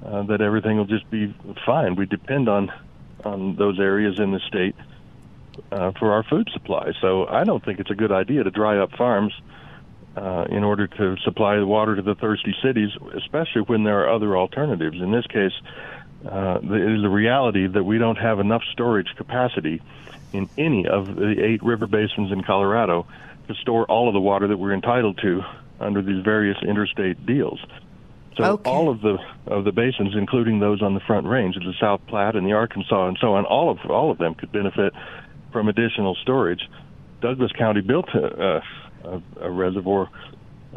uh, 0.05 0.23
that 0.25 0.41
everything 0.41 0.77
will 0.77 0.87
just 0.87 1.09
be 1.11 1.35
fine. 1.65 1.95
We 1.95 2.07
depend 2.07 2.49
on 2.49 2.73
on 3.25 3.57
those 3.57 3.79
areas 3.79 4.19
in 4.19 4.33
the 4.33 4.41
state 4.41 4.75
uh, 5.73 5.93
for 5.93 6.13
our 6.13 6.23
food 6.25 6.49
supply. 6.53 6.93
So 7.01 7.27
I 7.27 7.45
don't 7.45 7.65
think 7.65 7.79
it's 7.79 7.91
a 7.91 7.95
good 7.95 8.13
idea 8.13 8.45
to 8.45 8.51
dry 8.51 8.79
up 8.79 8.91
farms 8.93 9.33
uh, 10.17 10.45
in 10.49 10.65
order 10.65 10.87
to 10.87 11.17
supply 11.25 11.57
the 11.57 11.67
water 11.67 11.97
to 11.97 12.03
the 12.03 12.15
thirsty 12.15 12.55
cities, 12.63 12.91
especially 13.17 13.63
when 13.63 13.85
there 13.85 14.05
are 14.05 14.15
other 14.15 14.37
alternatives. 14.37 15.01
In 15.01 15.11
this 15.11 15.27
case, 15.27 15.53
uh, 16.25 16.59
it 16.63 16.99
is 16.99 17.05
a 17.05 17.09
reality 17.09 17.67
that 17.67 17.85
we 17.85 17.99
don't 17.99 18.17
have 18.17 18.39
enough 18.39 18.63
storage 18.73 19.09
capacity 19.17 19.83
in 20.33 20.49
any 20.57 20.87
of 20.87 21.15
the 21.15 21.37
eight 21.43 21.63
river 21.63 21.87
basins 21.87 22.33
in 22.33 22.43
Colorado 22.43 23.07
to 23.49 23.55
store 23.55 23.85
all 23.87 24.09
of 24.09 24.15
the 24.15 24.21
water 24.21 24.49
that 24.49 24.57
we're 24.57 24.73
entitled 24.73 25.19
to 25.19 25.43
under 25.81 26.01
these 26.01 26.25
various 26.25 26.57
interstate 26.63 27.27
deals. 27.27 27.61
So 28.37 28.45
okay. 28.45 28.71
all 28.71 28.89
of 28.89 29.01
the 29.01 29.19
of 29.47 29.65
the 29.65 29.71
basins, 29.71 30.15
including 30.17 30.59
those 30.59 30.83
on 30.83 30.95
the 30.95 31.01
Front 31.01 31.27
Range, 31.27 31.55
the 31.55 31.75
South 31.79 32.01
Platte 32.09 32.35
and 32.35 32.47
the 32.47 32.53
Arkansas 32.53 33.09
and 33.09 33.17
so 33.21 33.35
on, 33.35 33.45
all 33.45 33.71
of 33.71 33.79
all 33.89 34.11
of 34.11 34.19
them 34.19 34.35
could 34.35 34.51
benefit 34.51 34.93
from 35.53 35.69
additional 35.69 36.17
storage. 36.17 36.69
Douglas 37.21 37.53
County 37.53 37.81
built 37.81 38.09
a, 38.09 38.61
a, 39.05 39.23
a 39.41 39.51
reservoir. 39.51 40.09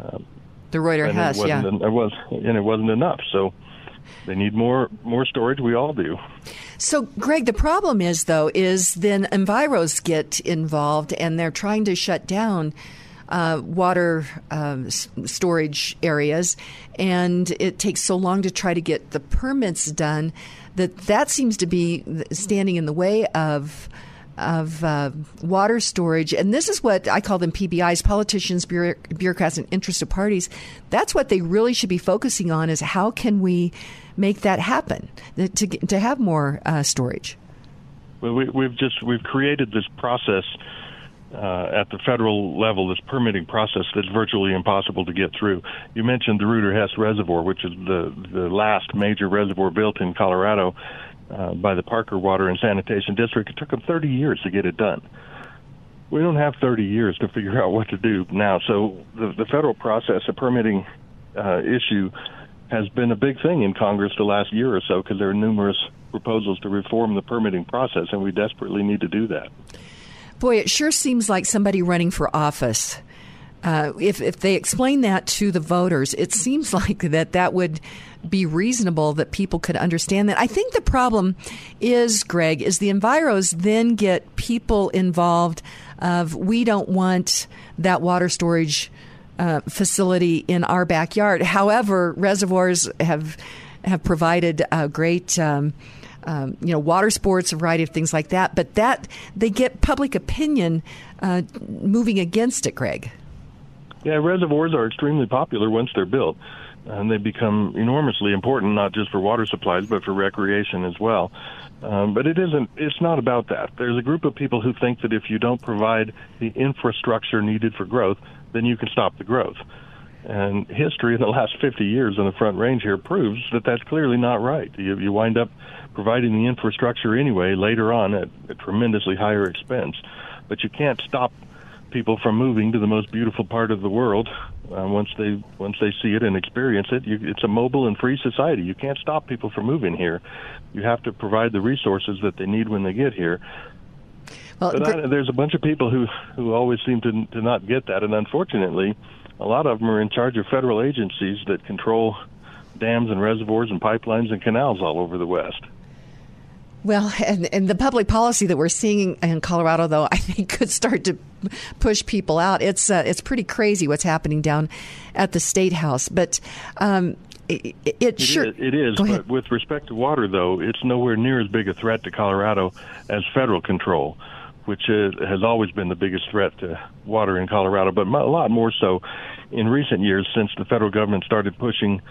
Uh, 0.00 0.18
the 0.70 0.80
Rueter 0.80 1.10
Hess, 1.10 1.42
yeah. 1.44 1.64
It 1.64 1.92
was, 1.92 2.12
and 2.30 2.56
it 2.56 2.60
wasn't 2.60 2.90
enough. 2.90 3.20
So 3.32 3.54
they 4.26 4.34
need 4.34 4.54
more 4.54 4.90
more 5.02 5.24
storage. 5.24 5.60
We 5.60 5.74
all 5.74 5.92
do. 5.92 6.18
So, 6.76 7.02
Greg, 7.18 7.46
the 7.46 7.52
problem 7.52 8.00
is 8.00 8.24
though 8.24 8.50
is 8.54 8.94
then 8.94 9.26
enviros 9.32 10.02
get 10.02 10.40
involved 10.40 11.12
and 11.14 11.38
they're 11.38 11.50
trying 11.50 11.84
to 11.86 11.94
shut 11.94 12.26
down. 12.26 12.74
Uh, 13.30 13.60
water 13.62 14.24
um, 14.50 14.88
storage 14.88 15.98
areas, 16.02 16.56
and 16.98 17.54
it 17.60 17.78
takes 17.78 18.00
so 18.00 18.16
long 18.16 18.40
to 18.40 18.50
try 18.50 18.72
to 18.72 18.80
get 18.80 19.10
the 19.10 19.20
permits 19.20 19.92
done 19.92 20.32
that 20.76 20.96
that 20.96 21.28
seems 21.28 21.58
to 21.58 21.66
be 21.66 22.02
standing 22.32 22.76
in 22.76 22.86
the 22.86 22.92
way 22.92 23.26
of 23.26 23.90
of 24.38 24.82
uh, 24.84 25.10
water 25.42 25.80
storage. 25.80 26.32
And 26.32 26.54
this 26.54 26.68
is 26.68 26.82
what 26.82 27.08
I 27.08 27.20
call 27.20 27.38
them 27.38 27.52
PBIs, 27.52 28.02
politicians, 28.04 28.64
bureaucrats, 28.64 29.58
and 29.58 29.66
interested 29.70 30.06
parties. 30.06 30.48
That's 30.90 31.14
what 31.14 31.28
they 31.28 31.40
really 31.40 31.72
should 31.72 31.88
be 31.88 31.98
focusing 31.98 32.50
on 32.50 32.70
is 32.70 32.80
how 32.80 33.10
can 33.10 33.40
we 33.40 33.72
make 34.16 34.40
that 34.42 34.58
happen 34.58 35.08
to, 35.36 35.66
to 35.66 35.98
have 35.98 36.18
more 36.18 36.60
uh, 36.64 36.82
storage? 36.82 37.36
Well, 38.20 38.34
we, 38.34 38.64
have 38.64 38.76
just 38.76 39.02
we've 39.02 39.22
created 39.22 39.70
this 39.70 39.86
process 39.96 40.44
uh, 41.32 41.70
at 41.72 41.90
the 41.90 41.98
federal 42.04 42.58
level, 42.58 42.88
this 42.88 43.00
permitting 43.06 43.46
process 43.46 43.84
that's 43.94 44.08
virtually 44.08 44.54
impossible 44.54 45.04
to 45.04 45.12
get 45.12 45.30
through. 45.38 45.62
You 45.94 46.02
mentioned 46.02 46.40
the 46.40 46.46
Rueter 46.46 46.74
Hess 46.74 46.96
Reservoir, 46.96 47.42
which 47.42 47.64
is 47.64 47.72
the 47.72 48.12
the 48.32 48.48
last 48.48 48.94
major 48.94 49.28
reservoir 49.28 49.70
built 49.70 50.00
in 50.00 50.14
Colorado 50.14 50.74
uh, 51.30 51.54
by 51.54 51.74
the 51.74 51.82
Parker 51.82 52.18
Water 52.18 52.48
and 52.48 52.58
Sanitation 52.60 53.14
District. 53.14 53.48
It 53.50 53.56
took 53.56 53.70
them 53.70 53.82
30 53.86 54.08
years 54.08 54.40
to 54.44 54.50
get 54.50 54.66
it 54.66 54.76
done. 54.76 55.06
We 56.10 56.20
don't 56.20 56.36
have 56.36 56.54
30 56.60 56.84
years 56.84 57.16
to 57.18 57.28
figure 57.28 57.62
out 57.62 57.70
what 57.70 57.88
to 57.90 57.98
do 57.98 58.26
now. 58.30 58.60
So 58.66 59.04
the, 59.14 59.34
the 59.36 59.44
federal 59.44 59.74
process, 59.74 60.22
a 60.26 60.32
permitting 60.32 60.86
uh, 61.36 61.60
issue, 61.60 62.10
has 62.70 62.88
been 62.90 63.12
a 63.12 63.16
big 63.16 63.40
thing 63.42 63.62
in 63.62 63.74
Congress 63.74 64.12
the 64.16 64.24
last 64.24 64.52
year 64.52 64.74
or 64.74 64.80
so 64.86 65.02
because 65.02 65.18
there 65.18 65.28
are 65.28 65.34
numerous 65.34 65.76
proposals 66.10 66.58
to 66.60 66.68
reform 66.68 67.14
the 67.14 67.22
permitting 67.22 67.64
process, 67.64 68.06
and 68.12 68.22
we 68.22 68.32
desperately 68.32 68.82
need 68.82 69.00
to 69.00 69.08
do 69.08 69.26
that. 69.28 69.48
Boy, 70.38 70.56
it 70.56 70.70
sure 70.70 70.90
seems 70.90 71.28
like 71.28 71.46
somebody 71.46 71.82
running 71.82 72.10
for 72.10 72.34
office 72.34 73.00
uh, 73.64 73.92
if 74.00 74.20
if 74.20 74.38
they 74.38 74.54
explain 74.54 75.00
that 75.02 75.26
to 75.26 75.50
the 75.50 75.60
voters, 75.60 76.14
it 76.14 76.32
seems 76.32 76.72
like 76.74 76.98
that 76.98 77.32
that 77.32 77.52
would 77.52 77.80
be 78.28 78.46
reasonable 78.46 79.12
that 79.14 79.30
people 79.30 79.58
could 79.58 79.76
understand 79.76 80.28
that. 80.28 80.38
I 80.38 80.46
think 80.46 80.72
the 80.72 80.80
problem 80.80 81.36
is, 81.80 82.24
Greg, 82.24 82.62
is 82.62 82.78
the 82.78 82.90
enviros 82.90 83.52
then 83.52 83.94
get 83.94 84.36
people 84.36 84.88
involved. 84.90 85.62
Of 86.00 86.34
we 86.34 86.62
don't 86.62 86.88
want 86.88 87.48
that 87.78 88.00
water 88.00 88.28
storage 88.28 88.90
uh, 89.38 89.60
facility 89.68 90.44
in 90.46 90.64
our 90.64 90.84
backyard. 90.84 91.42
However, 91.42 92.12
reservoirs 92.16 92.88
have 93.00 93.36
have 93.84 94.02
provided 94.04 94.62
a 94.70 94.88
great. 94.88 95.38
Um, 95.38 95.74
um, 96.24 96.58
you 96.60 96.72
know, 96.72 96.78
water 96.78 97.08
sports, 97.08 97.54
a 97.54 97.56
variety 97.56 97.82
of 97.82 97.88
things 97.88 98.12
like 98.12 98.28
that. 98.28 98.54
But 98.54 98.74
that 98.74 99.08
they 99.34 99.48
get 99.48 99.80
public 99.80 100.14
opinion 100.14 100.82
uh, 101.22 101.42
moving 101.66 102.18
against 102.18 102.66
it, 102.66 102.74
Greg. 102.74 103.10
Yeah, 104.08 104.14
reservoirs 104.14 104.72
are 104.72 104.86
extremely 104.86 105.26
popular 105.26 105.68
once 105.68 105.90
they're 105.94 106.06
built, 106.06 106.38
and 106.86 107.10
they 107.10 107.18
become 107.18 107.74
enormously 107.76 108.32
important 108.32 108.74
not 108.74 108.92
just 108.94 109.10
for 109.10 109.20
water 109.20 109.44
supplies 109.44 109.84
but 109.84 110.02
for 110.02 110.14
recreation 110.14 110.86
as 110.86 110.98
well. 110.98 111.30
Um, 111.82 112.14
but 112.14 112.26
it 112.26 112.38
isn't. 112.38 112.70
It's 112.78 112.98
not 113.02 113.18
about 113.18 113.48
that. 113.48 113.72
There's 113.76 113.98
a 113.98 114.02
group 114.02 114.24
of 114.24 114.34
people 114.34 114.62
who 114.62 114.72
think 114.72 115.02
that 115.02 115.12
if 115.12 115.24
you 115.28 115.38
don't 115.38 115.60
provide 115.60 116.14
the 116.40 116.48
infrastructure 116.48 117.42
needed 117.42 117.74
for 117.74 117.84
growth, 117.84 118.16
then 118.54 118.64
you 118.64 118.78
can 118.78 118.88
stop 118.88 119.18
the 119.18 119.24
growth. 119.24 119.58
And 120.24 120.66
history 120.66 121.14
in 121.14 121.20
the 121.20 121.26
last 121.38 121.60
50 121.60 121.84
years 121.84 122.18
on 122.18 122.24
the 122.24 122.32
Front 122.32 122.56
Range 122.56 122.80
here 122.82 122.96
proves 122.96 123.42
that 123.52 123.64
that's 123.66 123.82
clearly 123.82 124.16
not 124.16 124.36
right. 124.36 124.70
You, 124.78 124.98
you 124.98 125.12
wind 125.12 125.36
up 125.36 125.50
providing 125.92 126.32
the 126.32 126.48
infrastructure 126.48 127.14
anyway 127.14 127.56
later 127.56 127.92
on 127.92 128.14
at 128.14 128.28
a 128.48 128.54
tremendously 128.54 129.16
higher 129.16 129.44
expense. 129.44 129.96
But 130.48 130.62
you 130.64 130.70
can't 130.70 130.98
stop 131.06 131.30
people 131.90 132.18
from 132.22 132.36
moving 132.36 132.72
to 132.72 132.78
the 132.78 132.86
most 132.86 133.10
beautiful 133.10 133.44
part 133.44 133.70
of 133.70 133.80
the 133.80 133.88
world 133.88 134.28
uh, 134.70 134.86
once 134.86 135.08
they 135.16 135.42
once 135.58 135.76
they 135.80 135.92
see 136.02 136.14
it 136.14 136.22
and 136.22 136.36
experience 136.36 136.88
it. 136.90 137.06
You, 137.06 137.18
it's 137.22 137.42
a 137.42 137.48
mobile 137.48 137.86
and 137.86 137.96
free 137.96 138.18
society. 138.22 138.62
You 138.62 138.74
can't 138.74 138.98
stop 138.98 139.26
people 139.26 139.50
from 139.50 139.66
moving 139.66 139.96
here. 139.96 140.20
You 140.72 140.82
have 140.82 141.02
to 141.04 141.12
provide 141.12 141.52
the 141.52 141.60
resources 141.60 142.18
that 142.22 142.36
they 142.36 142.46
need 142.46 142.68
when 142.68 142.82
they 142.82 142.92
get 142.92 143.14
here. 143.14 143.40
Well, 144.60 144.72
but 144.72 145.04
I, 145.04 145.06
there's 145.06 145.28
a 145.28 145.32
bunch 145.32 145.54
of 145.54 145.62
people 145.62 145.90
who 145.90 146.06
who 146.36 146.52
always 146.52 146.80
seem 146.84 147.00
to 147.02 147.26
to 147.32 147.40
not 147.40 147.66
get 147.66 147.86
that, 147.86 148.02
and 148.02 148.14
unfortunately, 148.14 148.96
a 149.40 149.46
lot 149.46 149.66
of 149.66 149.78
them 149.78 149.90
are 149.90 150.00
in 150.00 150.10
charge 150.10 150.36
of 150.36 150.46
federal 150.46 150.82
agencies 150.82 151.38
that 151.46 151.64
control 151.64 152.16
dams 152.78 153.10
and 153.10 153.20
reservoirs 153.20 153.70
and 153.70 153.80
pipelines 153.80 154.32
and 154.32 154.42
canals 154.42 154.80
all 154.80 154.98
over 154.98 155.18
the 155.18 155.26
West. 155.26 155.62
Well, 156.88 157.12
and, 157.26 157.52
and 157.54 157.68
the 157.68 157.74
public 157.74 158.08
policy 158.08 158.46
that 158.46 158.56
we're 158.56 158.70
seeing 158.70 159.16
in 159.22 159.40
Colorado, 159.42 159.86
though, 159.86 160.08
I 160.10 160.16
think 160.16 160.48
could 160.58 160.70
start 160.70 161.04
to 161.04 161.18
push 161.78 162.04
people 162.04 162.38
out. 162.38 162.62
It's 162.62 162.90
uh, 162.90 163.04
it's 163.06 163.20
pretty 163.20 163.44
crazy 163.44 163.86
what's 163.86 164.02
happening 164.02 164.42
down 164.42 164.68
at 165.14 165.30
the 165.32 165.40
state 165.40 165.74
house, 165.74 166.08
but. 166.08 166.40
Um, 166.78 167.16
it, 167.50 167.74
it, 167.86 167.96
it, 167.98 168.20
sure. 168.20 168.44
Is, 168.44 168.56
it 168.58 168.74
is, 168.74 168.96
but 168.98 169.26
with 169.26 169.50
respect 169.50 169.86
to 169.86 169.94
water, 169.94 170.28
though, 170.28 170.60
it's 170.60 170.84
nowhere 170.84 171.16
near 171.16 171.40
as 171.40 171.48
big 171.48 171.66
a 171.66 171.72
threat 171.72 172.02
to 172.02 172.10
Colorado 172.10 172.74
as 173.08 173.22
federal 173.32 173.62
control, 173.62 174.18
which 174.66 174.90
is, 174.90 175.14
has 175.18 175.42
always 175.42 175.70
been 175.70 175.88
the 175.88 175.94
biggest 175.94 176.30
threat 176.30 176.58
to 176.58 176.78
water 177.06 177.38
in 177.38 177.48
Colorado, 177.48 177.90
but 177.90 178.06
a 178.06 178.10
lot 178.10 178.50
more 178.50 178.70
so 178.70 179.00
in 179.50 179.66
recent 179.66 180.02
years 180.02 180.28
since 180.34 180.50
the 180.58 180.66
federal 180.66 180.90
government 180.90 181.24
started 181.24 181.56
pushing 181.56 182.02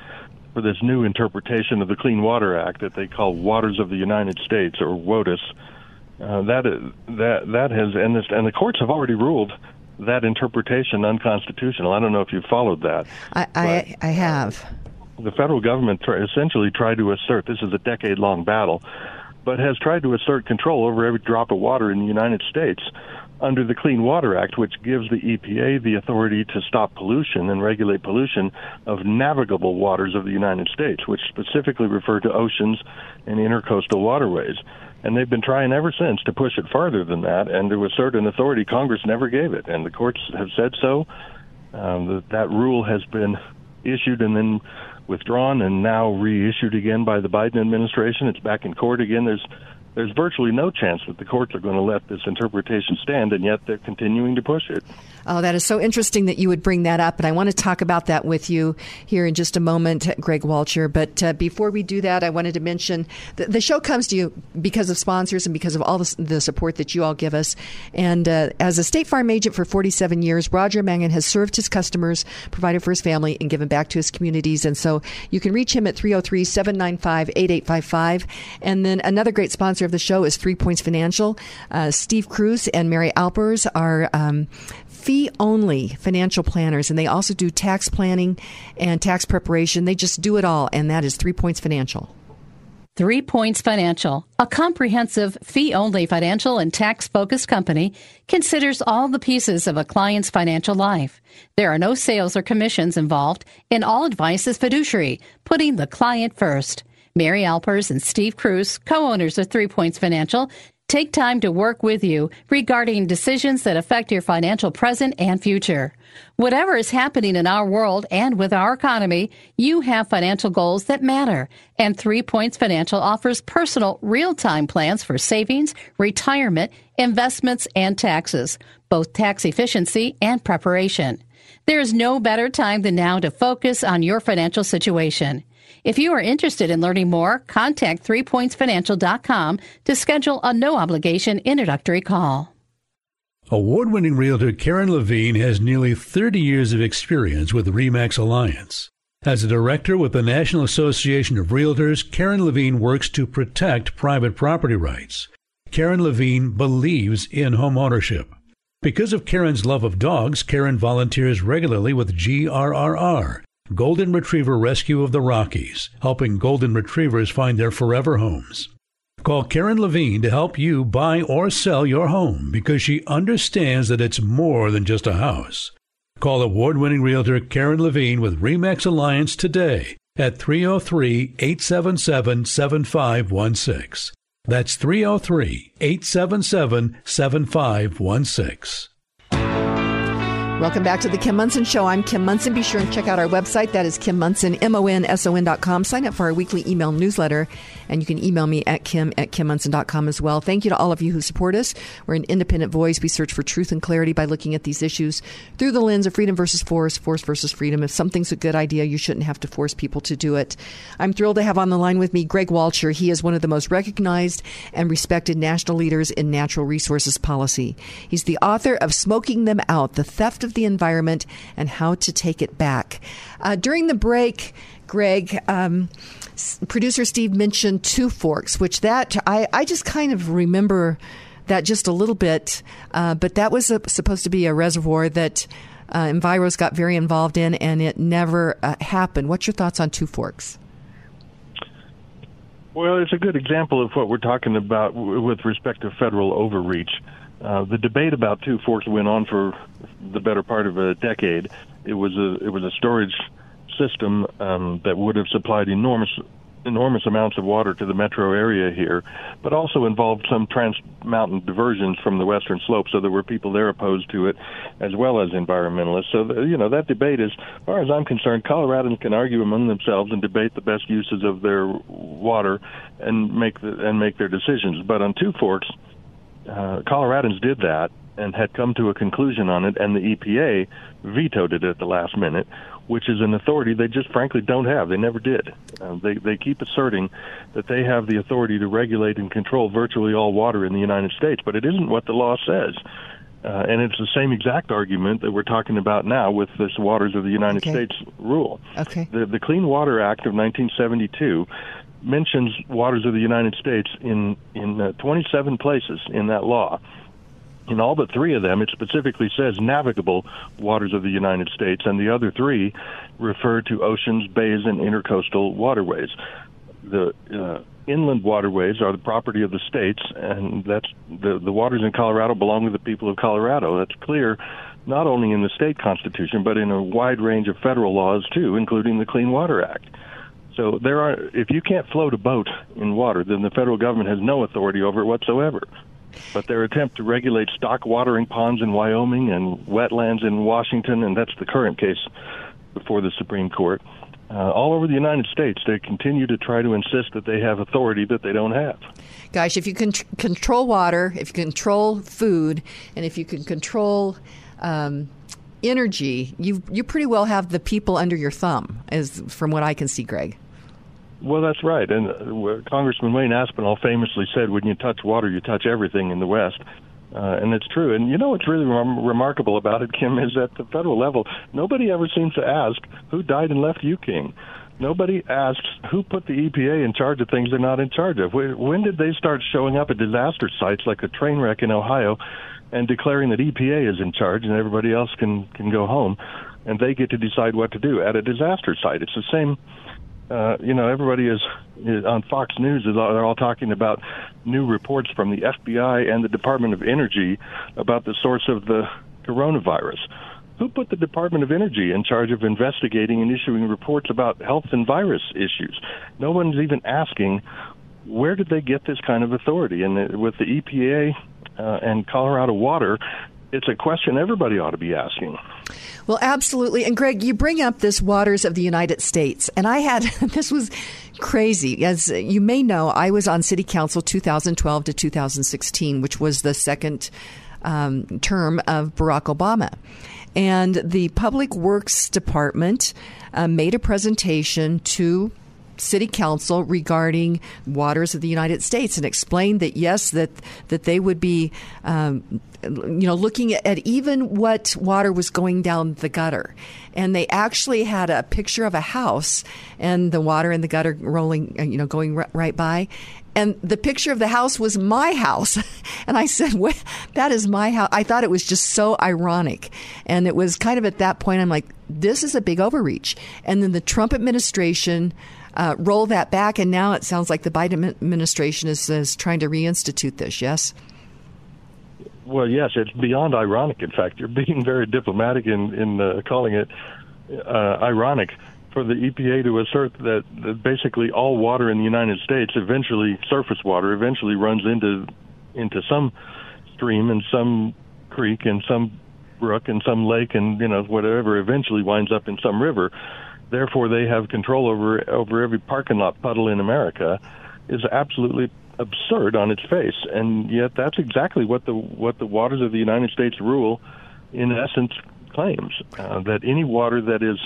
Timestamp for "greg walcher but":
60.20-61.24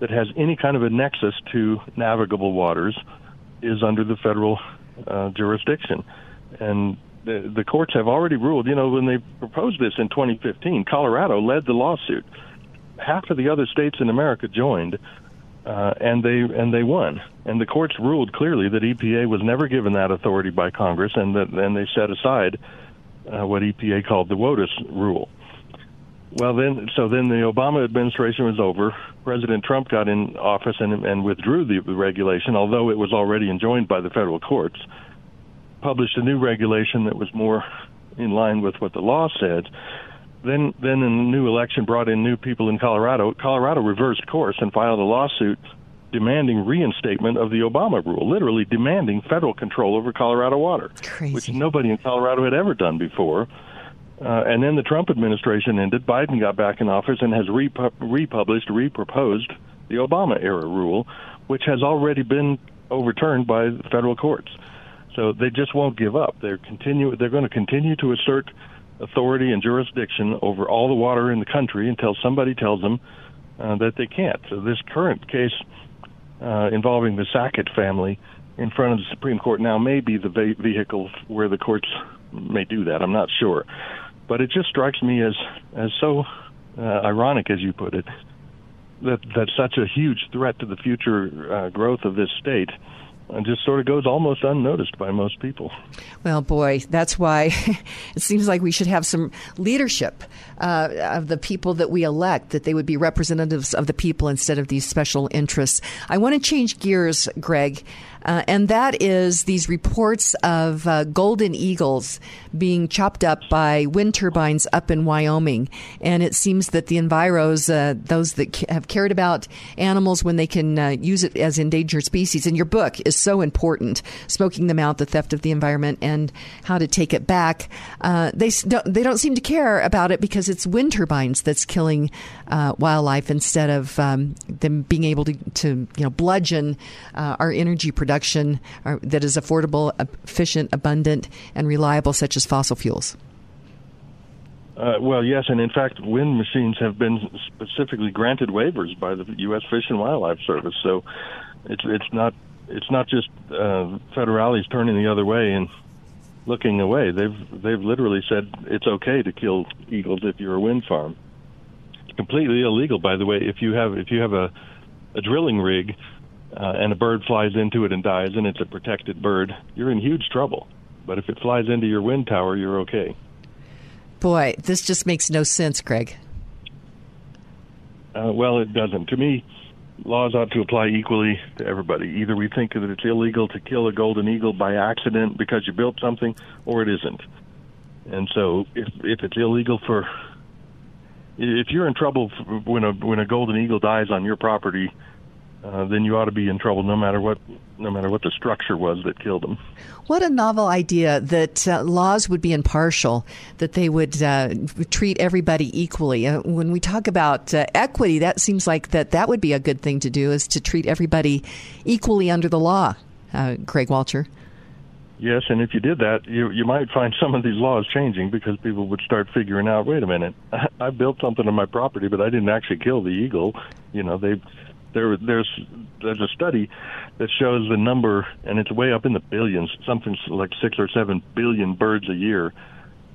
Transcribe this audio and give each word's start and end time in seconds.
that 0.00 0.10
has 0.10 0.28
any 0.36 0.56
kind 0.56 0.76
of 0.76 0.82
a 0.82 0.90
nexus 0.90 1.34
to 1.52 1.80
navigable 1.96 2.52
waters 2.52 2.98
is 3.62 3.82
under 3.82 4.04
the 4.04 4.16
federal 4.16 4.58
uh, 5.06 5.28
jurisdiction, 5.30 6.04
and 6.58 6.96
the, 7.24 7.52
the 7.54 7.64
courts 7.64 7.94
have 7.94 8.08
already 8.08 8.36
ruled. 8.36 8.66
You 8.66 8.74
know, 8.74 8.88
when 8.88 9.06
they 9.06 9.18
proposed 9.38 9.80
this 9.80 9.92
in 9.98 10.08
2015, 10.08 10.84
Colorado 10.88 11.40
led 11.40 11.66
the 11.66 11.72
lawsuit. 11.72 12.24
Half 12.98 13.30
of 13.30 13.36
the 13.36 13.48
other 13.48 13.66
states 13.66 13.98
in 14.00 14.08
America 14.08 14.48
joined, 14.48 14.98
uh, 15.66 15.94
and 16.00 16.22
they 16.22 16.40
and 16.40 16.72
they 16.72 16.82
won. 16.82 17.20
And 17.44 17.60
the 17.60 17.66
courts 17.66 17.94
ruled 17.98 18.32
clearly 18.32 18.68
that 18.68 18.82
EPA 18.82 19.28
was 19.28 19.42
never 19.42 19.68
given 19.68 19.94
that 19.94 20.10
authority 20.10 20.50
by 20.50 20.70
Congress, 20.70 21.12
and 21.14 21.36
that 21.36 21.50
then 21.50 21.74
they 21.74 21.86
set 21.94 22.10
aside 22.10 22.58
uh, 23.26 23.46
what 23.46 23.62
EPA 23.62 24.06
called 24.06 24.28
the 24.28 24.36
WOTUS 24.36 24.70
rule. 24.90 25.28
Well, 26.32 26.54
then, 26.54 26.88
so 26.94 27.08
then 27.08 27.28
the 27.28 27.42
Obama 27.52 27.84
administration 27.84 28.44
was 28.44 28.60
over. 28.60 28.94
President 29.24 29.64
Trump 29.64 29.88
got 29.88 30.08
in 30.08 30.36
office 30.36 30.76
and, 30.78 31.04
and 31.04 31.24
withdrew 31.24 31.64
the 31.64 31.80
regulation, 31.92 32.54
although 32.54 32.90
it 32.90 32.98
was 32.98 33.12
already 33.12 33.50
enjoined 33.50 33.88
by 33.88 34.00
the 34.00 34.10
federal 34.10 34.38
courts. 34.38 34.80
Published 35.80 36.16
a 36.16 36.22
new 36.22 36.38
regulation 36.38 37.04
that 37.06 37.16
was 37.16 37.32
more 37.34 37.64
in 38.16 38.30
line 38.30 38.60
with 38.60 38.76
what 38.80 38.92
the 38.92 39.00
law 39.00 39.28
said. 39.40 39.68
Then, 40.42 40.72
then, 40.80 41.02
in 41.02 41.16
the 41.18 41.30
new 41.30 41.48
election, 41.48 41.84
brought 41.84 42.08
in 42.08 42.22
new 42.22 42.36
people 42.36 42.70
in 42.70 42.78
Colorado. 42.78 43.34
Colorado 43.34 43.82
reversed 43.82 44.26
course 44.26 44.56
and 44.60 44.72
filed 44.72 44.98
a 44.98 45.02
lawsuit 45.02 45.58
demanding 46.12 46.64
reinstatement 46.64 47.36
of 47.36 47.50
the 47.50 47.58
Obama 47.58 48.04
rule, 48.04 48.28
literally 48.28 48.64
demanding 48.64 49.22
federal 49.22 49.54
control 49.54 49.96
over 49.96 50.12
Colorado 50.12 50.58
water, 50.58 50.90
Crazy. 51.02 51.34
which 51.34 51.48
nobody 51.50 51.90
in 51.90 51.98
Colorado 51.98 52.42
had 52.44 52.54
ever 52.54 52.74
done 52.74 52.98
before. 52.98 53.48
Uh, 54.20 54.42
and 54.46 54.62
then 54.62 54.76
the 54.76 54.82
Trump 54.82 55.08
administration 55.08 55.78
ended. 55.78 56.04
Biden 56.06 56.40
got 56.40 56.56
back 56.56 56.80
in 56.80 56.88
office 56.88 57.18
and 57.20 57.32
has 57.32 57.46
repu- 57.46 57.92
republished, 58.00 58.68
reproposed 58.68 59.56
the 59.88 59.96
Obama 59.96 60.42
era 60.42 60.66
rule, 60.66 61.06
which 61.46 61.62
has 61.66 61.82
already 61.82 62.22
been 62.22 62.58
overturned 62.90 63.46
by 63.46 63.64
the 63.64 63.82
federal 63.90 64.16
courts. 64.16 64.48
So 65.16 65.32
they 65.32 65.50
just 65.50 65.74
won't 65.74 65.96
give 65.98 66.16
up. 66.16 66.36
They're 66.40 66.58
continue. 66.58 67.16
They're 67.16 67.30
going 67.30 67.44
to 67.44 67.48
continue 67.48 67.96
to 67.96 68.12
assert 68.12 68.50
authority 69.00 69.52
and 69.52 69.62
jurisdiction 69.62 70.38
over 70.42 70.68
all 70.68 70.88
the 70.88 70.94
water 70.94 71.32
in 71.32 71.40
the 71.40 71.46
country 71.46 71.88
until 71.88 72.16
somebody 72.22 72.54
tells 72.54 72.80
them 72.80 73.00
uh, 73.58 73.76
that 73.76 73.92
they 73.96 74.06
can't. 74.06 74.40
So 74.48 74.60
this 74.60 74.78
current 74.92 75.30
case 75.30 75.52
uh, 76.40 76.68
involving 76.72 77.16
the 77.16 77.26
Sackett 77.32 77.68
family 77.74 78.18
in 78.58 78.70
front 78.70 78.92
of 78.92 78.98
the 78.98 79.04
Supreme 79.10 79.38
Court 79.38 79.60
now 79.60 79.78
may 79.78 80.00
be 80.00 80.18
the 80.18 80.28
ve- 80.28 80.54
vehicle 80.54 81.10
where 81.28 81.48
the 81.48 81.58
courts 81.58 81.88
may 82.32 82.64
do 82.64 82.84
that. 82.84 83.02
I'm 83.02 83.12
not 83.12 83.28
sure, 83.38 83.64
but 84.28 84.40
it 84.40 84.50
just 84.50 84.68
strikes 84.68 85.02
me 85.02 85.22
as 85.22 85.34
as 85.76 85.90
so 86.00 86.24
uh, 86.78 86.82
ironic, 86.82 87.50
as 87.50 87.60
you 87.60 87.72
put 87.72 87.94
it, 87.94 88.04
that 89.02 89.20
that 89.34 89.50
such 89.56 89.76
a 89.78 89.86
huge 89.86 90.28
threat 90.32 90.58
to 90.60 90.66
the 90.66 90.76
future 90.76 91.52
uh, 91.52 91.68
growth 91.70 92.00
of 92.04 92.14
this 92.14 92.28
state 92.40 92.70
and 93.34 93.46
just 93.46 93.64
sort 93.64 93.80
of 93.80 93.86
goes 93.86 94.06
almost 94.06 94.42
unnoticed 94.44 94.98
by 94.98 95.10
most 95.10 95.40
people. 95.40 95.70
Well, 96.24 96.42
boy, 96.42 96.82
that's 96.90 97.18
why 97.18 97.50
it 98.14 98.22
seems 98.22 98.48
like 98.48 98.62
we 98.62 98.70
should 98.70 98.86
have 98.86 99.06
some 99.06 99.30
leadership 99.58 100.24
uh, 100.58 100.88
of 101.00 101.28
the 101.28 101.36
people 101.36 101.74
that 101.74 101.90
we 101.90 102.02
elect, 102.02 102.50
that 102.50 102.64
they 102.64 102.74
would 102.74 102.86
be 102.86 102.96
representatives 102.96 103.74
of 103.74 103.86
the 103.86 103.94
people 103.94 104.28
instead 104.28 104.58
of 104.58 104.68
these 104.68 104.84
special 104.84 105.28
interests. 105.32 105.80
I 106.08 106.18
want 106.18 106.34
to 106.34 106.40
change 106.40 106.78
gears, 106.78 107.28
Greg. 107.38 107.82
Uh, 108.24 108.42
and 108.46 108.68
that 108.68 109.00
is 109.02 109.44
these 109.44 109.68
reports 109.68 110.34
of 110.42 110.86
uh, 110.86 111.04
golden 111.04 111.54
eagles 111.54 112.20
being 112.56 112.88
chopped 112.88 113.24
up 113.24 113.40
by 113.48 113.86
wind 113.86 114.14
turbines 114.14 114.66
up 114.72 114.90
in 114.90 115.04
Wyoming. 115.04 115.68
And 116.00 116.22
it 116.22 116.34
seems 116.34 116.68
that 116.68 116.86
the 116.86 116.96
enviros, 116.96 117.72
uh, 117.72 117.94
those 118.04 118.34
that 118.34 118.56
have 118.68 118.88
cared 118.88 119.12
about 119.12 119.48
animals 119.78 120.22
when 120.22 120.36
they 120.36 120.46
can 120.46 120.78
uh, 120.78 120.88
use 120.88 121.24
it 121.24 121.36
as 121.36 121.58
endangered 121.58 122.04
species, 122.04 122.46
and 122.46 122.56
your 122.56 122.66
book 122.66 122.96
is 123.04 123.16
so 123.16 123.40
important 123.40 124.02
Smoking 124.26 124.66
Them 124.66 124.78
Out, 124.78 124.98
The 124.98 125.06
Theft 125.06 125.32
of 125.32 125.42
the 125.42 125.50
Environment, 125.50 125.98
and 126.02 126.32
How 126.64 126.78
to 126.78 126.86
Take 126.86 127.12
It 127.12 127.26
Back. 127.26 127.68
Uh, 128.00 128.30
they, 128.34 128.50
don't, 128.50 128.92
they 128.92 129.02
don't 129.02 129.18
seem 129.18 129.34
to 129.34 129.40
care 129.40 129.80
about 129.80 130.12
it 130.12 130.20
because 130.20 130.48
it's 130.48 130.66
wind 130.66 130.92
turbines 130.92 131.42
that's 131.42 131.64
killing 131.64 132.10
uh, 132.50 132.74
wildlife 132.78 133.30
instead 133.30 133.70
of 133.70 133.98
um, 133.98 134.34
them 134.48 134.82
being 134.82 135.04
able 135.04 135.24
to, 135.24 135.34
to 135.54 135.68
you 135.96 136.02
know, 136.02 136.10
bludgeon 136.10 136.76
uh, 137.14 137.36
our 137.38 137.50
energy 137.50 137.90
production 137.90 138.60
uh, 138.84 138.98
that 139.02 139.24
is 139.24 139.36
affordable, 139.36 139.92
efficient, 139.98 140.68
abundant, 140.72 141.28
and 141.54 141.66
reliable, 141.66 142.12
such 142.12 142.36
as 142.36 142.44
fossil 142.44 142.76
fuels. 142.76 143.16
Uh, 144.76 144.94
well, 144.98 145.22
yes, 145.22 145.44
and 145.48 145.60
in 145.60 145.68
fact, 145.68 146.00
wind 146.00 146.38
machines 146.38 146.76
have 146.80 146.98
been 146.98 147.30
specifically 147.48 148.10
granted 148.10 148.48
waivers 148.48 148.98
by 148.98 149.14
the 149.14 149.26
U.S. 149.38 149.62
Fish 149.68 149.84
and 149.90 149.98
Wildlife 149.98 150.38
Service. 150.46 150.74
So 150.82 151.04
it's 151.66 151.82
it's 151.84 152.12
not 152.12 152.32
it's 152.68 152.90
not 152.90 153.06
just 153.06 153.28
uh, 153.50 153.98
turning 154.14 154.96
the 154.96 155.08
other 155.10 155.24
way 155.24 155.52
and 155.52 155.68
looking 156.46 156.80
away. 156.80 157.10
They've 157.10 157.62
they've 157.62 157.80
literally 157.80 158.22
said 158.26 158.48
it's 158.68 158.86
okay 158.86 159.22
to 159.22 159.32
kill 159.32 159.66
eagles 159.90 160.20
if 160.22 160.40
you're 160.40 160.54
a 160.54 160.60
wind 160.60 160.84
farm. 160.88 161.16
Completely 162.16 162.62
illegal, 162.62 162.98
by 162.98 163.16
the 163.16 163.26
way. 163.26 163.38
If 163.40 163.62
you 163.62 163.72
have 163.72 163.96
if 163.96 164.10
you 164.10 164.20
have 164.20 164.32
a 164.32 164.52
a 165.14 165.20
drilling 165.20 165.58
rig 165.58 165.96
uh, 166.56 166.72
and 166.76 166.92
a 166.92 166.96
bird 166.96 167.22
flies 167.26 167.52
into 167.54 167.84
it 167.84 167.92
and 167.92 168.02
dies, 168.02 168.30
and 168.34 168.46
it's 168.46 168.60
a 168.60 168.66
protected 168.66 169.20
bird, 169.22 169.54
you're 169.74 169.90
in 169.90 169.98
huge 169.98 170.28
trouble. 170.30 170.68
But 171.06 171.18
if 171.18 171.28
it 171.28 171.38
flies 171.40 171.66
into 171.68 171.86
your 171.86 172.02
wind 172.02 172.26
tower, 172.26 172.56
you're 172.56 172.80
okay. 172.80 173.16
Boy, 174.20 174.54
this 174.58 174.82
just 174.82 175.06
makes 175.06 175.30
no 175.30 175.42
sense, 175.42 175.80
Greg. 175.80 176.16
Uh, 178.14 178.32
well, 178.32 178.58
it 178.58 178.72
doesn't. 178.72 179.08
To 179.08 179.16
me, 179.16 179.44
laws 180.04 180.34
ought 180.34 180.50
to 180.50 180.60
apply 180.60 180.88
equally 180.88 181.40
to 181.56 181.66
everybody. 181.66 182.08
Either 182.20 182.36
we 182.36 182.48
think 182.48 182.74
that 182.74 182.82
it's 182.82 183.04
illegal 183.04 183.48
to 183.48 183.60
kill 183.60 183.86
a 183.88 183.92
golden 183.92 184.28
eagle 184.28 184.52
by 184.52 184.74
accident 184.74 185.38
because 185.38 185.66
you 185.66 185.72
built 185.72 185.98
something, 186.00 186.34
or 186.66 186.82
it 186.82 186.88
isn't. 186.88 187.20
And 188.10 188.28
so, 188.34 188.66
if 188.74 188.88
if 189.04 189.20
it's 189.22 189.36
illegal 189.36 189.80
for, 189.86 190.08
if 191.40 191.70
you're 191.70 191.88
in 191.88 191.94
trouble 191.94 192.28
when 192.64 192.84
a 192.84 192.92
when 192.92 193.18
a 193.18 193.24
golden 193.24 193.56
eagle 193.56 193.78
dies 193.78 194.10
on 194.10 194.24
your 194.24 194.36
property, 194.36 194.92
uh, 195.64 195.86
then 195.86 196.04
you 196.04 196.16
ought 196.16 196.26
to 196.26 196.32
be 196.32 196.48
in 196.48 196.58
trouble 196.58 196.82
no 196.82 196.96
matter 196.96 197.20
what 197.20 197.38
no 197.78 197.90
matter 197.90 198.10
what 198.10 198.20
the 198.22 198.30
structure 198.30 198.76
was 198.76 199.02
that 199.04 199.18
killed 199.18 199.42
them. 199.42 199.56
What 200.06 200.22
a 200.22 200.28
novel 200.28 200.66
idea 200.66 201.20
that 201.20 201.66
uh, 201.66 201.82
laws 201.82 202.28
would 202.28 202.42
be 202.42 202.52
impartial, 202.52 203.26
that 203.56 203.72
they 203.72 203.88
would 203.88 204.22
uh, 204.22 204.50
treat 204.90 205.18
everybody 205.18 205.80
equally. 205.80 206.26
Uh, 206.26 206.42
when 206.42 206.72
we 206.72 206.80
talk 206.80 207.06
about 207.06 207.54
uh, 207.54 207.64
equity, 207.74 208.18
that 208.18 208.38
seems 208.38 208.66
like 208.66 208.90
that 208.90 209.12
that 209.12 209.28
would 209.28 209.40
be 209.40 209.54
a 209.54 209.58
good 209.58 209.80
thing 209.80 210.00
to 210.00 210.10
do 210.10 210.32
is 210.32 210.46
to 210.48 210.60
treat 210.60 210.86
everybody 210.86 211.42
equally 211.86 212.30
under 212.30 212.48
the 212.48 212.58
law. 212.58 212.94
Uh, 213.32 213.54
Greg 213.64 213.88
Walcher. 213.88 214.26
Yes, 215.20 215.42
and 215.50 215.60
if 215.60 215.74
you 215.74 215.80
did 215.80 215.98
that, 215.98 216.20
you 216.26 216.50
you 216.50 216.64
might 216.64 216.88
find 216.94 217.14
some 217.20 217.34
of 217.34 217.42
these 217.42 217.56
laws 217.56 217.86
changing 217.92 218.30
because 218.30 218.56
people 218.62 218.88
would 218.88 219.02
start 219.02 219.28
figuring 219.34 219.68
out, 219.68 219.84
wait 219.84 220.02
a 220.02 220.06
minute, 220.06 220.34
I 220.80 220.88
built 220.88 221.18
something 221.20 221.46
on 221.46 221.52
my 221.52 221.66
property, 221.66 222.08
but 222.08 222.22
I 222.22 222.30
didn't 222.30 222.48
actually 222.48 222.78
kill 222.78 223.02
the 223.02 223.10
eagle. 223.10 223.52
You 223.92 224.02
know, 224.02 224.16
they 224.16 224.40
there 224.94 225.18
there's 225.18 225.60
there's 226.00 226.22
a 226.22 226.28
study 226.28 226.70
that 227.18 227.28
shows 227.38 227.68
the 227.68 227.76
number, 227.76 228.26
and 228.44 228.58
it's 228.58 228.72
way 228.72 228.94
up 228.94 229.04
in 229.04 229.12
the 229.12 229.20
billions. 229.20 229.70
Something 229.86 230.16
like 230.28 230.52
six 230.62 230.78
or 230.78 230.88
seven 230.88 231.22
billion 231.36 231.74
birds 231.74 232.08
a 232.08 232.14
year 232.14 232.54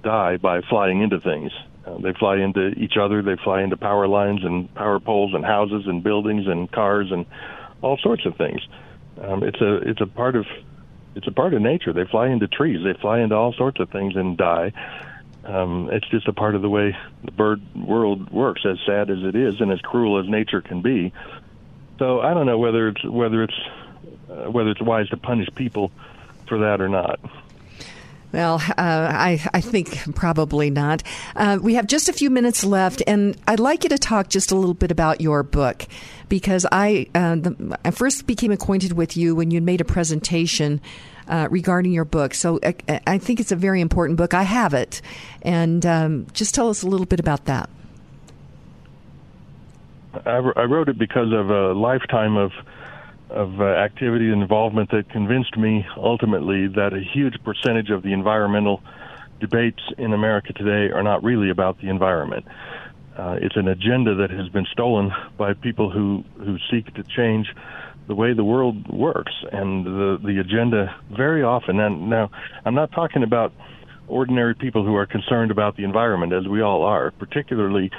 die 0.04 0.38
by 0.38 0.62
flying 0.70 1.02
into 1.02 1.20
things. 1.20 1.52
Uh, 1.88 1.98
they 1.98 2.14
fly 2.14 2.38
into 2.38 2.68
each 2.78 2.98
other. 3.02 3.24
They 3.24 3.36
fly 3.44 3.64
into 3.64 3.78
power 3.78 4.08
lines 4.08 4.42
and 4.44 4.72
power 4.76 5.00
poles 5.00 5.34
and 5.34 5.44
houses 5.44 5.86
and 5.88 6.04
buildings 6.04 6.46
and 6.46 6.72
cars 6.72 7.08
and 7.12 7.26
all 7.82 7.98
sorts 7.98 8.28
of 8.28 8.38
things. 8.38 8.62
Um, 9.20 9.42
it's 9.42 9.60
a 9.60 9.78
it's 9.78 10.02
a 10.02 10.06
part 10.06 10.36
of 10.36 10.46
it's 11.16 11.28
a 11.28 11.32
part 11.32 11.54
of 11.54 11.62
nature. 11.62 11.94
They 11.94 12.06
fly 12.06 12.28
into 12.28 12.48
trees. 12.48 12.84
They 12.84 12.94
fly 13.00 13.20
into 13.20 13.36
all 13.36 13.54
sorts 13.54 13.80
of 13.80 13.90
things 13.90 14.16
and 14.16 14.38
die. 14.38 14.74
Um, 15.46 15.90
it's 15.92 16.08
just 16.10 16.28
a 16.28 16.34
part 16.34 16.56
of 16.56 16.62
the 16.62 16.70
way 16.70 16.96
the 17.24 17.32
bird 17.32 17.62
world 17.76 18.32
works. 18.32 18.66
As 18.66 18.78
sad 18.86 19.10
as 19.10 19.20
it 19.24 19.36
is, 19.36 19.62
and 19.62 19.72
as 19.72 19.80
cruel 19.82 20.20
as 20.20 20.28
nature 20.28 20.62
can 20.62 20.82
be. 20.82 21.14
So 22.00 22.20
I 22.20 22.34
don't 22.34 22.46
know 22.46 22.58
whether 22.58 22.90
it's 22.90 23.04
whether 23.04 23.44
it's 23.44 23.60
uh, 24.30 24.52
whether 24.52 24.72
it's 24.72 24.82
wise 24.82 25.08
to 25.10 25.18
punish 25.18 25.48
people 25.56 25.92
for 26.48 26.60
that 26.60 26.82
or 26.82 26.90
not. 26.90 27.20
Well, 28.36 28.56
uh, 28.68 28.74
I, 28.78 29.42
I 29.54 29.62
think 29.62 30.14
probably 30.14 30.70
not. 30.70 31.04
Uh, 31.38 31.58
we 31.62 31.76
have 31.76 31.88
just 31.88 32.10
a 32.10 32.14
few 32.14 32.30
minutes 32.30 32.66
left, 32.66 33.02
and 33.08 33.38
I'd 33.48 33.62
like 33.62 33.84
you 33.84 33.90
to 33.92 33.98
talk 33.98 34.28
just 34.28 34.52
a 34.52 34.56
little 34.56 34.74
bit 34.74 34.92
about 34.92 35.22
your 35.22 35.42
book 35.42 35.88
because 36.28 36.66
I, 36.70 37.08
uh, 37.16 37.36
the, 37.36 37.80
I 37.86 37.92
first 37.92 38.28
became 38.28 38.52
acquainted 38.52 38.92
with 38.92 39.16
you 39.16 39.36
when 39.36 39.52
you 39.52 39.62
made 39.62 39.80
a 39.80 39.86
presentation 39.86 40.82
uh, 41.30 41.48
regarding 41.50 41.94
your 41.94 42.04
book. 42.04 42.34
So 42.34 42.60
I, 42.62 42.76
I, 43.08 43.18
think 43.20 43.40
it's 43.40 43.54
a 43.54 43.56
very 43.56 43.80
important 43.80 44.18
book. 44.18 44.34
I 44.34 44.44
have 44.44 44.74
it, 44.74 45.02
and 45.42 45.86
um, 45.86 46.28
just 46.34 46.54
tell 46.54 46.68
us 46.68 46.84
a 46.84 46.88
little 46.88 47.06
bit 47.06 47.22
about 47.22 47.46
that. 47.46 47.70
I 50.26 50.40
wrote 50.40 50.90
it 50.90 50.98
because 50.98 51.32
of 51.32 51.50
a 51.50 51.72
lifetime 51.72 52.36
of 52.36 52.52
of 53.30 53.60
uh, 53.60 53.66
activity 53.66 54.32
and 54.32 54.42
involvement 54.42 54.92
that 54.92 55.10
convinced 55.10 55.58
me 55.58 55.86
ultimately 55.98 56.68
that 56.68 56.94
a 56.94 57.00
huge 57.00 57.36
percentage 57.44 57.90
of 57.90 58.04
the 58.04 58.14
environmental 58.14 58.82
debates 59.40 59.82
in 59.98 60.14
America 60.14 60.54
today 60.54 60.94
are 60.94 61.04
not 61.04 61.24
really 61.24 61.50
about 61.50 61.80
the 61.82 61.90
environment. 61.90 62.46
Uh, 63.18 63.38
it's 63.42 63.56
an 63.56 63.68
agenda 63.68 64.16
that 64.16 64.30
has 64.30 64.50
been 64.50 64.66
stolen 64.72 65.12
by 65.38 65.54
people 65.54 65.90
who, 65.90 66.24
who 66.38 66.58
seek 66.70 66.94
to 66.94 67.04
change 67.04 67.48
the 68.08 68.16
way 68.16 68.34
the 68.34 68.44
world 68.44 68.88
works. 68.88 69.34
And 69.52 69.86
the, 69.86 70.20
the 70.24 70.40
agenda 70.40 70.96
very 71.12 71.42
often, 71.42 71.80
and 71.80 72.10
now 72.10 72.30
I'm 72.66 72.76
not 72.76 72.92
talking 72.92 73.24
about 73.24 73.54
ordinary 74.08 74.54
people 74.54 74.86
who 74.86 74.96
are 74.96 75.06
concerned 75.06 75.50
about 75.50 75.78
the 75.78 75.84
environment, 75.84 76.34
as 76.34 76.48
we 76.48 76.62
all 76.62 76.84
are, 76.84 77.12
particularly 77.12 77.90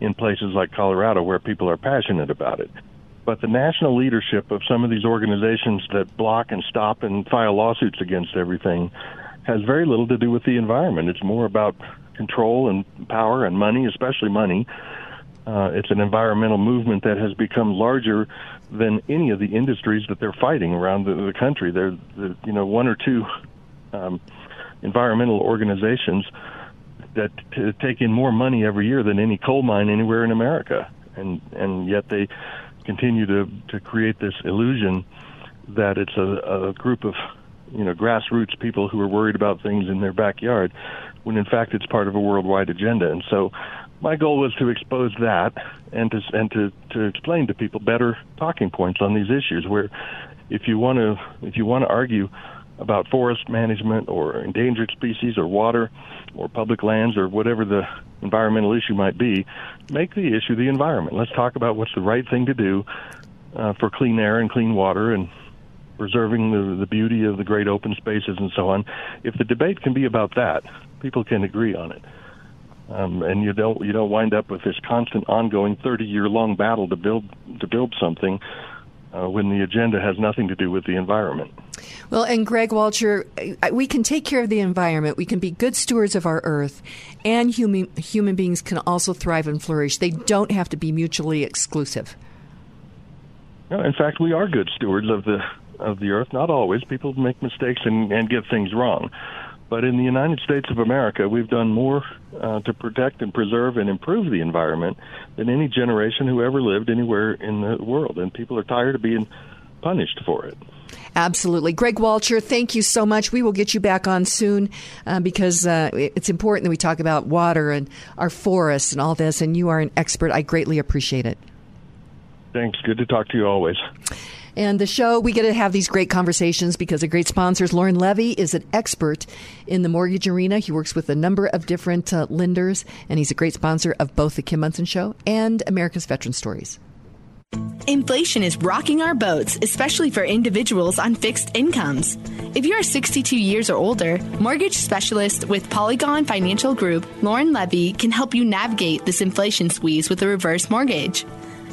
in 0.00 0.14
places 0.14 0.52
like 0.54 0.72
Colorado 0.72 1.22
where 1.22 1.38
people 1.38 1.68
are 1.70 1.76
passionate 1.76 2.30
about 2.30 2.58
it 2.58 2.70
but 3.24 3.40
the 3.40 3.46
national 3.46 3.96
leadership 3.96 4.50
of 4.50 4.62
some 4.68 4.84
of 4.84 4.90
these 4.90 5.04
organizations 5.04 5.86
that 5.92 6.16
block 6.16 6.50
and 6.50 6.62
stop 6.68 7.02
and 7.02 7.26
file 7.28 7.54
lawsuits 7.54 8.00
against 8.00 8.36
everything 8.36 8.90
has 9.44 9.60
very 9.62 9.86
little 9.86 10.08
to 10.08 10.18
do 10.18 10.30
with 10.30 10.44
the 10.44 10.56
environment. 10.56 11.08
It's 11.08 11.22
more 11.22 11.44
about 11.44 11.76
control 12.14 12.68
and 12.68 12.84
power 13.08 13.44
and 13.44 13.56
money, 13.56 13.86
especially 13.86 14.28
money. 14.28 14.66
Uh, 15.46 15.70
it's 15.74 15.90
an 15.90 16.00
environmental 16.00 16.58
movement 16.58 17.02
that 17.02 17.16
has 17.18 17.34
become 17.34 17.74
larger 17.74 18.28
than 18.70 19.02
any 19.08 19.30
of 19.30 19.38
the 19.38 19.46
industries 19.46 20.04
that 20.08 20.20
they're 20.20 20.32
fighting 20.40 20.72
around 20.72 21.04
the, 21.04 21.14
the 21.14 21.32
country. 21.32 21.72
There, 21.72 21.90
the, 22.16 22.36
you 22.44 22.52
know, 22.52 22.64
one 22.64 22.86
or 22.86 22.96
two 22.96 23.24
um, 23.92 24.20
environmental 24.82 25.40
organizations 25.40 26.24
that 27.14 27.30
t- 27.52 27.72
take 27.80 28.00
in 28.00 28.12
more 28.12 28.32
money 28.32 28.64
every 28.64 28.86
year 28.86 29.02
than 29.02 29.18
any 29.18 29.36
coal 29.36 29.62
mine 29.62 29.88
anywhere 29.90 30.24
in 30.24 30.30
America, 30.30 30.90
and 31.16 31.40
and 31.52 31.88
yet 31.88 32.08
they 32.08 32.28
continue 32.84 33.26
to 33.26 33.48
to 33.68 33.80
create 33.80 34.18
this 34.20 34.34
illusion 34.44 35.04
that 35.68 35.98
it's 35.98 36.16
a, 36.16 36.68
a 36.68 36.72
group 36.72 37.04
of 37.04 37.14
you 37.72 37.84
know 37.84 37.94
grassroots 37.94 38.58
people 38.60 38.88
who 38.88 39.00
are 39.00 39.08
worried 39.08 39.34
about 39.34 39.62
things 39.62 39.88
in 39.88 40.00
their 40.00 40.12
backyard, 40.12 40.72
when 41.24 41.36
in 41.36 41.44
fact 41.44 41.74
it's 41.74 41.86
part 41.86 42.08
of 42.08 42.14
a 42.14 42.20
worldwide 42.20 42.70
agenda. 42.70 43.10
And 43.10 43.24
so, 43.30 43.50
my 44.00 44.16
goal 44.16 44.38
was 44.38 44.54
to 44.56 44.68
expose 44.68 45.12
that 45.20 45.52
and 45.92 46.10
to 46.10 46.20
and 46.32 46.50
to 46.52 46.72
to 46.90 47.00
explain 47.02 47.46
to 47.46 47.54
people 47.54 47.80
better 47.80 48.18
talking 48.36 48.70
points 48.70 49.00
on 49.00 49.14
these 49.14 49.30
issues. 49.30 49.66
Where 49.66 49.90
if 50.50 50.62
you 50.66 50.78
want 50.78 50.98
to 50.98 51.16
if 51.46 51.56
you 51.56 51.64
want 51.64 51.82
to 51.82 51.88
argue 51.88 52.28
about 52.78 53.08
forest 53.08 53.48
management 53.48 54.08
or 54.08 54.42
endangered 54.42 54.90
species 54.92 55.38
or 55.38 55.46
water 55.46 55.90
or 56.34 56.48
public 56.48 56.82
lands 56.82 57.16
or 57.16 57.28
whatever 57.28 57.64
the 57.64 57.82
environmental 58.22 58.72
issue 58.72 58.94
might 58.94 59.18
be, 59.18 59.44
make 59.90 60.14
the 60.14 60.36
issue 60.36 60.56
the 60.56 60.68
environment. 60.68 61.16
Let's 61.16 61.32
talk 61.32 61.56
about 61.56 61.76
what's 61.76 61.94
the 61.94 62.00
right 62.00 62.28
thing 62.28 62.46
to 62.46 62.54
do 62.54 62.84
uh, 63.54 63.74
for 63.74 63.90
clean 63.90 64.18
air 64.18 64.38
and 64.38 64.50
clean 64.50 64.74
water 64.74 65.12
and 65.12 65.28
preserving 65.98 66.50
the, 66.50 66.76
the 66.80 66.86
beauty 66.86 67.24
of 67.24 67.36
the 67.36 67.44
great 67.44 67.68
open 67.68 67.94
spaces 67.96 68.36
and 68.38 68.50
so 68.56 68.70
on. 68.70 68.84
If 69.22 69.36
the 69.36 69.44
debate 69.44 69.82
can 69.82 69.92
be 69.92 70.04
about 70.04 70.34
that, 70.36 70.64
people 71.00 71.24
can 71.24 71.44
agree 71.44 71.74
on 71.74 71.92
it. 71.92 72.02
Um, 72.88 73.22
and 73.22 73.42
you 73.42 73.52
don't 73.52 73.80
you 73.80 73.92
don't 73.92 74.10
wind 74.10 74.34
up 74.34 74.50
with 74.50 74.62
this 74.64 74.74
constant, 74.86 75.24
ongoing, 75.28 75.76
30-year-long 75.76 76.56
battle 76.56 76.88
to 76.88 76.96
build 76.96 77.24
to 77.60 77.66
build 77.66 77.94
something 77.98 78.40
uh, 79.14 79.28
when 79.28 79.50
the 79.50 79.62
agenda 79.62 80.00
has 80.00 80.18
nothing 80.18 80.48
to 80.48 80.54
do 80.54 80.70
with 80.70 80.84
the 80.84 80.96
environment. 80.96 81.52
Well, 82.10 82.24
and 82.24 82.46
Greg 82.46 82.72
Walcher, 82.72 83.26
we 83.72 83.86
can 83.86 84.02
take 84.02 84.24
care 84.24 84.42
of 84.42 84.48
the 84.48 84.60
environment. 84.60 85.16
We 85.16 85.26
can 85.26 85.38
be 85.38 85.50
good 85.50 85.74
stewards 85.74 86.14
of 86.14 86.26
our 86.26 86.40
earth, 86.44 86.82
and 87.24 87.50
human 87.50 87.90
human 87.96 88.34
beings 88.34 88.60
can 88.60 88.78
also 88.78 89.12
thrive 89.12 89.48
and 89.48 89.62
flourish. 89.62 89.98
They 89.98 90.10
don't 90.10 90.50
have 90.50 90.68
to 90.70 90.76
be 90.76 90.92
mutually 90.92 91.42
exclusive. 91.42 92.16
No, 93.70 93.80
in 93.80 93.94
fact, 93.94 94.20
we 94.20 94.32
are 94.32 94.46
good 94.46 94.70
stewards 94.76 95.08
of 95.08 95.24
the 95.24 95.38
of 95.78 95.98
the 95.98 96.10
earth. 96.10 96.32
Not 96.32 96.50
always. 96.50 96.84
People 96.84 97.14
make 97.14 97.42
mistakes 97.42 97.80
and, 97.84 98.12
and 98.12 98.28
get 98.28 98.44
things 98.48 98.72
wrong. 98.72 99.10
But 99.72 99.84
in 99.84 99.96
the 99.96 100.04
United 100.04 100.38
States 100.40 100.68
of 100.70 100.76
America, 100.76 101.26
we've 101.26 101.48
done 101.48 101.68
more 101.68 102.04
uh, 102.38 102.60
to 102.60 102.74
protect 102.74 103.22
and 103.22 103.32
preserve 103.32 103.78
and 103.78 103.88
improve 103.88 104.30
the 104.30 104.42
environment 104.42 104.98
than 105.36 105.48
any 105.48 105.66
generation 105.66 106.26
who 106.26 106.42
ever 106.42 106.60
lived 106.60 106.90
anywhere 106.90 107.32
in 107.32 107.62
the 107.62 107.82
world. 107.82 108.18
And 108.18 108.30
people 108.34 108.58
are 108.58 108.64
tired 108.64 108.96
of 108.96 109.00
being 109.00 109.26
punished 109.80 110.20
for 110.26 110.44
it. 110.44 110.58
Absolutely. 111.16 111.72
Greg 111.72 111.98
Walcher, 111.98 112.38
thank 112.38 112.74
you 112.74 112.82
so 112.82 113.06
much. 113.06 113.32
We 113.32 113.40
will 113.40 113.52
get 113.52 113.72
you 113.72 113.80
back 113.80 114.06
on 114.06 114.26
soon 114.26 114.68
uh, 115.06 115.20
because 115.20 115.66
uh, 115.66 115.88
it's 115.94 116.28
important 116.28 116.64
that 116.64 116.70
we 116.70 116.76
talk 116.76 117.00
about 117.00 117.26
water 117.26 117.70
and 117.70 117.88
our 118.18 118.28
forests 118.28 118.92
and 118.92 119.00
all 119.00 119.14
this, 119.14 119.40
and 119.40 119.56
you 119.56 119.70
are 119.70 119.80
an 119.80 119.90
expert. 119.96 120.32
I 120.32 120.42
greatly 120.42 120.80
appreciate 120.80 121.24
it. 121.24 121.38
Thanks. 122.52 122.78
Good 122.82 122.98
to 122.98 123.06
talk 123.06 123.28
to 123.28 123.38
you 123.38 123.46
always. 123.46 123.76
And 124.56 124.78
the 124.78 124.86
show, 124.86 125.18
we 125.18 125.32
get 125.32 125.42
to 125.42 125.52
have 125.54 125.72
these 125.72 125.88
great 125.88 126.10
conversations 126.10 126.76
because 126.76 127.02
of 127.02 127.10
great 127.10 127.26
sponsors. 127.26 127.72
Lauren 127.72 127.94
Levy 127.94 128.32
is 128.32 128.52
an 128.52 128.64
expert 128.72 129.26
in 129.66 129.82
the 129.82 129.88
mortgage 129.88 130.28
arena. 130.28 130.58
He 130.58 130.72
works 130.72 130.94
with 130.94 131.08
a 131.08 131.14
number 131.14 131.46
of 131.46 131.64
different 131.64 132.12
uh, 132.12 132.26
lenders, 132.28 132.84
and 133.08 133.18
he's 133.18 133.30
a 133.30 133.34
great 133.34 133.54
sponsor 133.54 133.94
of 133.98 134.14
both 134.14 134.36
The 134.36 134.42
Kim 134.42 134.60
Monson 134.60 134.84
Show 134.84 135.14
and 135.26 135.62
America's 135.66 136.04
Veteran 136.04 136.34
Stories. 136.34 136.78
Inflation 137.86 138.42
is 138.42 138.56
rocking 138.58 139.02
our 139.02 139.14
boats, 139.14 139.58
especially 139.60 140.10
for 140.10 140.22
individuals 140.22 140.98
on 140.98 141.14
fixed 141.14 141.50
incomes. 141.54 142.16
If 142.54 142.64
you 142.64 142.74
are 142.74 142.82
62 142.82 143.36
years 143.36 143.68
or 143.68 143.76
older, 143.76 144.18
mortgage 144.38 144.76
specialist 144.76 145.48
with 145.48 145.68
Polygon 145.68 146.24
Financial 146.24 146.74
Group, 146.74 147.06
Lauren 147.22 147.52
Levy, 147.52 147.92
can 147.92 148.12
help 148.12 148.34
you 148.34 148.44
navigate 148.44 149.04
this 149.04 149.20
inflation 149.20 149.68
squeeze 149.68 150.08
with 150.08 150.22
a 150.22 150.28
reverse 150.28 150.70
mortgage. 150.70 151.24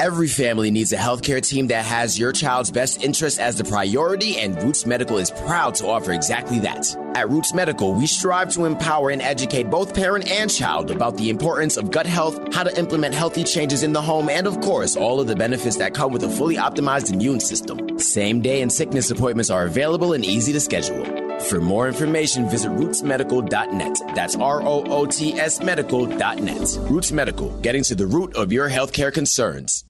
Every 0.00 0.28
family 0.28 0.70
needs 0.70 0.94
a 0.94 0.96
healthcare 0.96 1.46
team 1.46 1.66
that 1.66 1.84
has 1.84 2.18
your 2.18 2.32
child's 2.32 2.70
best 2.70 3.04
interest 3.04 3.38
as 3.38 3.56
the 3.56 3.64
priority, 3.64 4.38
and 4.38 4.56
Roots 4.62 4.86
Medical 4.86 5.18
is 5.18 5.30
proud 5.30 5.74
to 5.74 5.88
offer 5.88 6.14
exactly 6.14 6.58
that. 6.60 6.96
At 7.14 7.28
Roots 7.28 7.52
Medical, 7.52 7.92
we 7.92 8.06
strive 8.06 8.50
to 8.54 8.64
empower 8.64 9.10
and 9.10 9.20
educate 9.20 9.64
both 9.64 9.94
parent 9.94 10.26
and 10.30 10.50
child 10.50 10.90
about 10.90 11.18
the 11.18 11.28
importance 11.28 11.76
of 11.76 11.90
gut 11.90 12.06
health, 12.06 12.40
how 12.54 12.62
to 12.62 12.78
implement 12.78 13.14
healthy 13.14 13.44
changes 13.44 13.82
in 13.82 13.92
the 13.92 14.00
home, 14.00 14.30
and 14.30 14.46
of 14.46 14.58
course, 14.62 14.96
all 14.96 15.20
of 15.20 15.26
the 15.26 15.36
benefits 15.36 15.76
that 15.76 15.92
come 15.92 16.12
with 16.14 16.22
a 16.22 16.30
fully 16.30 16.56
optimized 16.56 17.12
immune 17.12 17.38
system. 17.38 17.98
Same 17.98 18.40
day 18.40 18.62
and 18.62 18.72
sickness 18.72 19.10
appointments 19.10 19.50
are 19.50 19.66
available 19.66 20.14
and 20.14 20.24
easy 20.24 20.54
to 20.54 20.60
schedule. 20.60 21.04
For 21.50 21.60
more 21.60 21.86
information, 21.86 22.48
visit 22.48 22.70
rootsmedical.net. 22.70 24.14
That's 24.14 24.34
R 24.36 24.62
O 24.62 24.82
O 24.86 25.04
T 25.04 25.34
S 25.34 25.60
medical.net. 25.60 26.78
Roots 26.88 27.12
Medical, 27.12 27.50
getting 27.60 27.82
to 27.82 27.94
the 27.94 28.06
root 28.06 28.34
of 28.34 28.50
your 28.50 28.70
healthcare 28.70 29.12
concerns. 29.12 29.84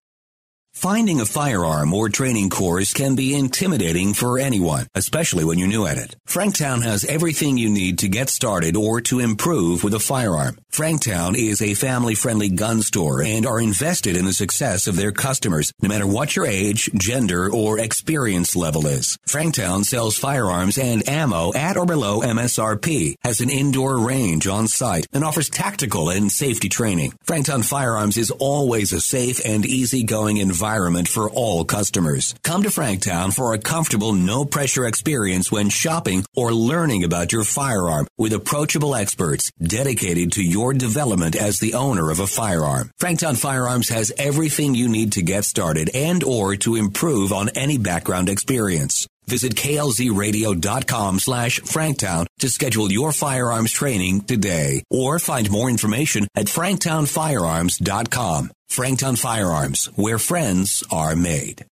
Finding 0.81 1.21
a 1.21 1.27
firearm 1.27 1.93
or 1.93 2.09
training 2.09 2.49
course 2.49 2.95
can 2.95 3.15
be 3.15 3.35
intimidating 3.35 4.15
for 4.15 4.39
anyone, 4.39 4.87
especially 4.95 5.45
when 5.45 5.59
you're 5.59 5.69
new 5.69 5.85
at 5.85 5.99
it. 5.99 6.17
Franktown 6.27 6.83
has 6.83 7.05
everything 7.05 7.59
you 7.59 7.69
need 7.69 7.99
to 7.99 8.09
get 8.09 8.31
started 8.31 8.77
or 8.77 9.03
to 9.03 9.19
improve 9.19 9.85
with 9.85 9.93
a 9.93 9.99
firearm. 9.99 10.59
Franktown 10.73 11.37
is 11.37 11.61
a 11.61 11.75
family 11.75 12.15
friendly 12.15 12.49
gun 12.49 12.81
store 12.81 13.21
and 13.23 13.45
are 13.45 13.61
invested 13.61 14.17
in 14.17 14.25
the 14.25 14.33
success 14.33 14.87
of 14.87 14.97
their 14.97 15.13
customers, 15.13 15.71
no 15.83 15.91
matter 15.91 16.07
what 16.07 16.35
your 16.35 16.47
age, 16.47 16.89
gender, 16.95 17.53
or 17.53 17.79
experience 17.79 18.57
level 18.57 18.87
is. 18.87 19.19
Franktown 19.29 19.85
sells 19.85 20.17
firearms 20.17 20.79
and 20.79 21.07
ammo 21.07 21.53
at 21.53 21.77
or 21.77 21.85
below 21.85 22.23
MSRP, 22.23 23.17
has 23.23 23.43
an 23.43 23.51
indoor 23.51 23.99
range 23.99 24.47
on 24.47 24.67
site, 24.67 25.07
and 25.13 25.25
offers 25.25 25.51
tactical 25.51 26.09
and 26.09 26.33
safety 26.33 26.71
training. 26.71 27.13
Franktown 27.27 27.63
Firearms 27.63 28.17
is 28.17 28.31
always 28.31 28.95
a 28.95 29.01
safe 29.03 29.45
and 29.45 29.67
easygoing 29.67 30.39
environment 30.39 30.70
environment 30.71 31.09
for 31.09 31.29
all 31.29 31.65
customers. 31.65 32.33
Come 32.45 32.63
to 32.63 32.69
Franktown 32.69 33.35
for 33.35 33.55
a 33.55 33.59
comfortable, 33.59 34.13
no 34.13 34.45
pressure 34.45 34.87
experience 34.87 35.51
when 35.51 35.69
shopping 35.69 36.25
or 36.37 36.53
learning 36.53 37.03
about 37.03 37.33
your 37.33 37.43
firearm 37.43 38.07
with 38.17 38.33
approachable 38.33 38.95
experts 38.95 39.51
dedicated 39.61 40.33
to 40.33 40.45
your 40.45 40.73
development 40.73 41.35
as 41.35 41.59
the 41.59 41.75
owner 41.75 42.13
of 42.13 42.21
a 42.21 42.27
firearm. 42.29 42.93
Franktown 43.01 43.37
Firearms 43.37 43.89
has 43.89 44.13
everything 44.17 44.77
you 44.77 44.89
need 44.89 45.13
to 45.13 45.23
get 45.23 45.45
started 45.45 45.91
and 45.93 46.23
or 46.23 46.55
to 46.57 46.77
improve 46.77 47.33
on 47.33 47.49
any 47.57 47.77
background 47.77 48.29
experience. 48.29 49.09
Visit 49.31 49.55
klzradio.com 49.55 51.21
slash 51.21 51.61
franktown 51.61 52.27
to 52.41 52.49
schedule 52.49 52.91
your 52.91 53.13
firearms 53.13 53.73
training 53.73 54.23
today 54.23 54.83
or 54.91 55.19
find 55.19 55.51
more 55.51 55.71
information 55.71 56.27
at 56.35 56.47
franktownfirearms.com. 56.47 58.51
Franktown 58.71 59.19
Firearms, 59.19 59.87
where 59.97 60.19
friends 60.19 60.85
are 60.93 61.17
made. 61.17 61.67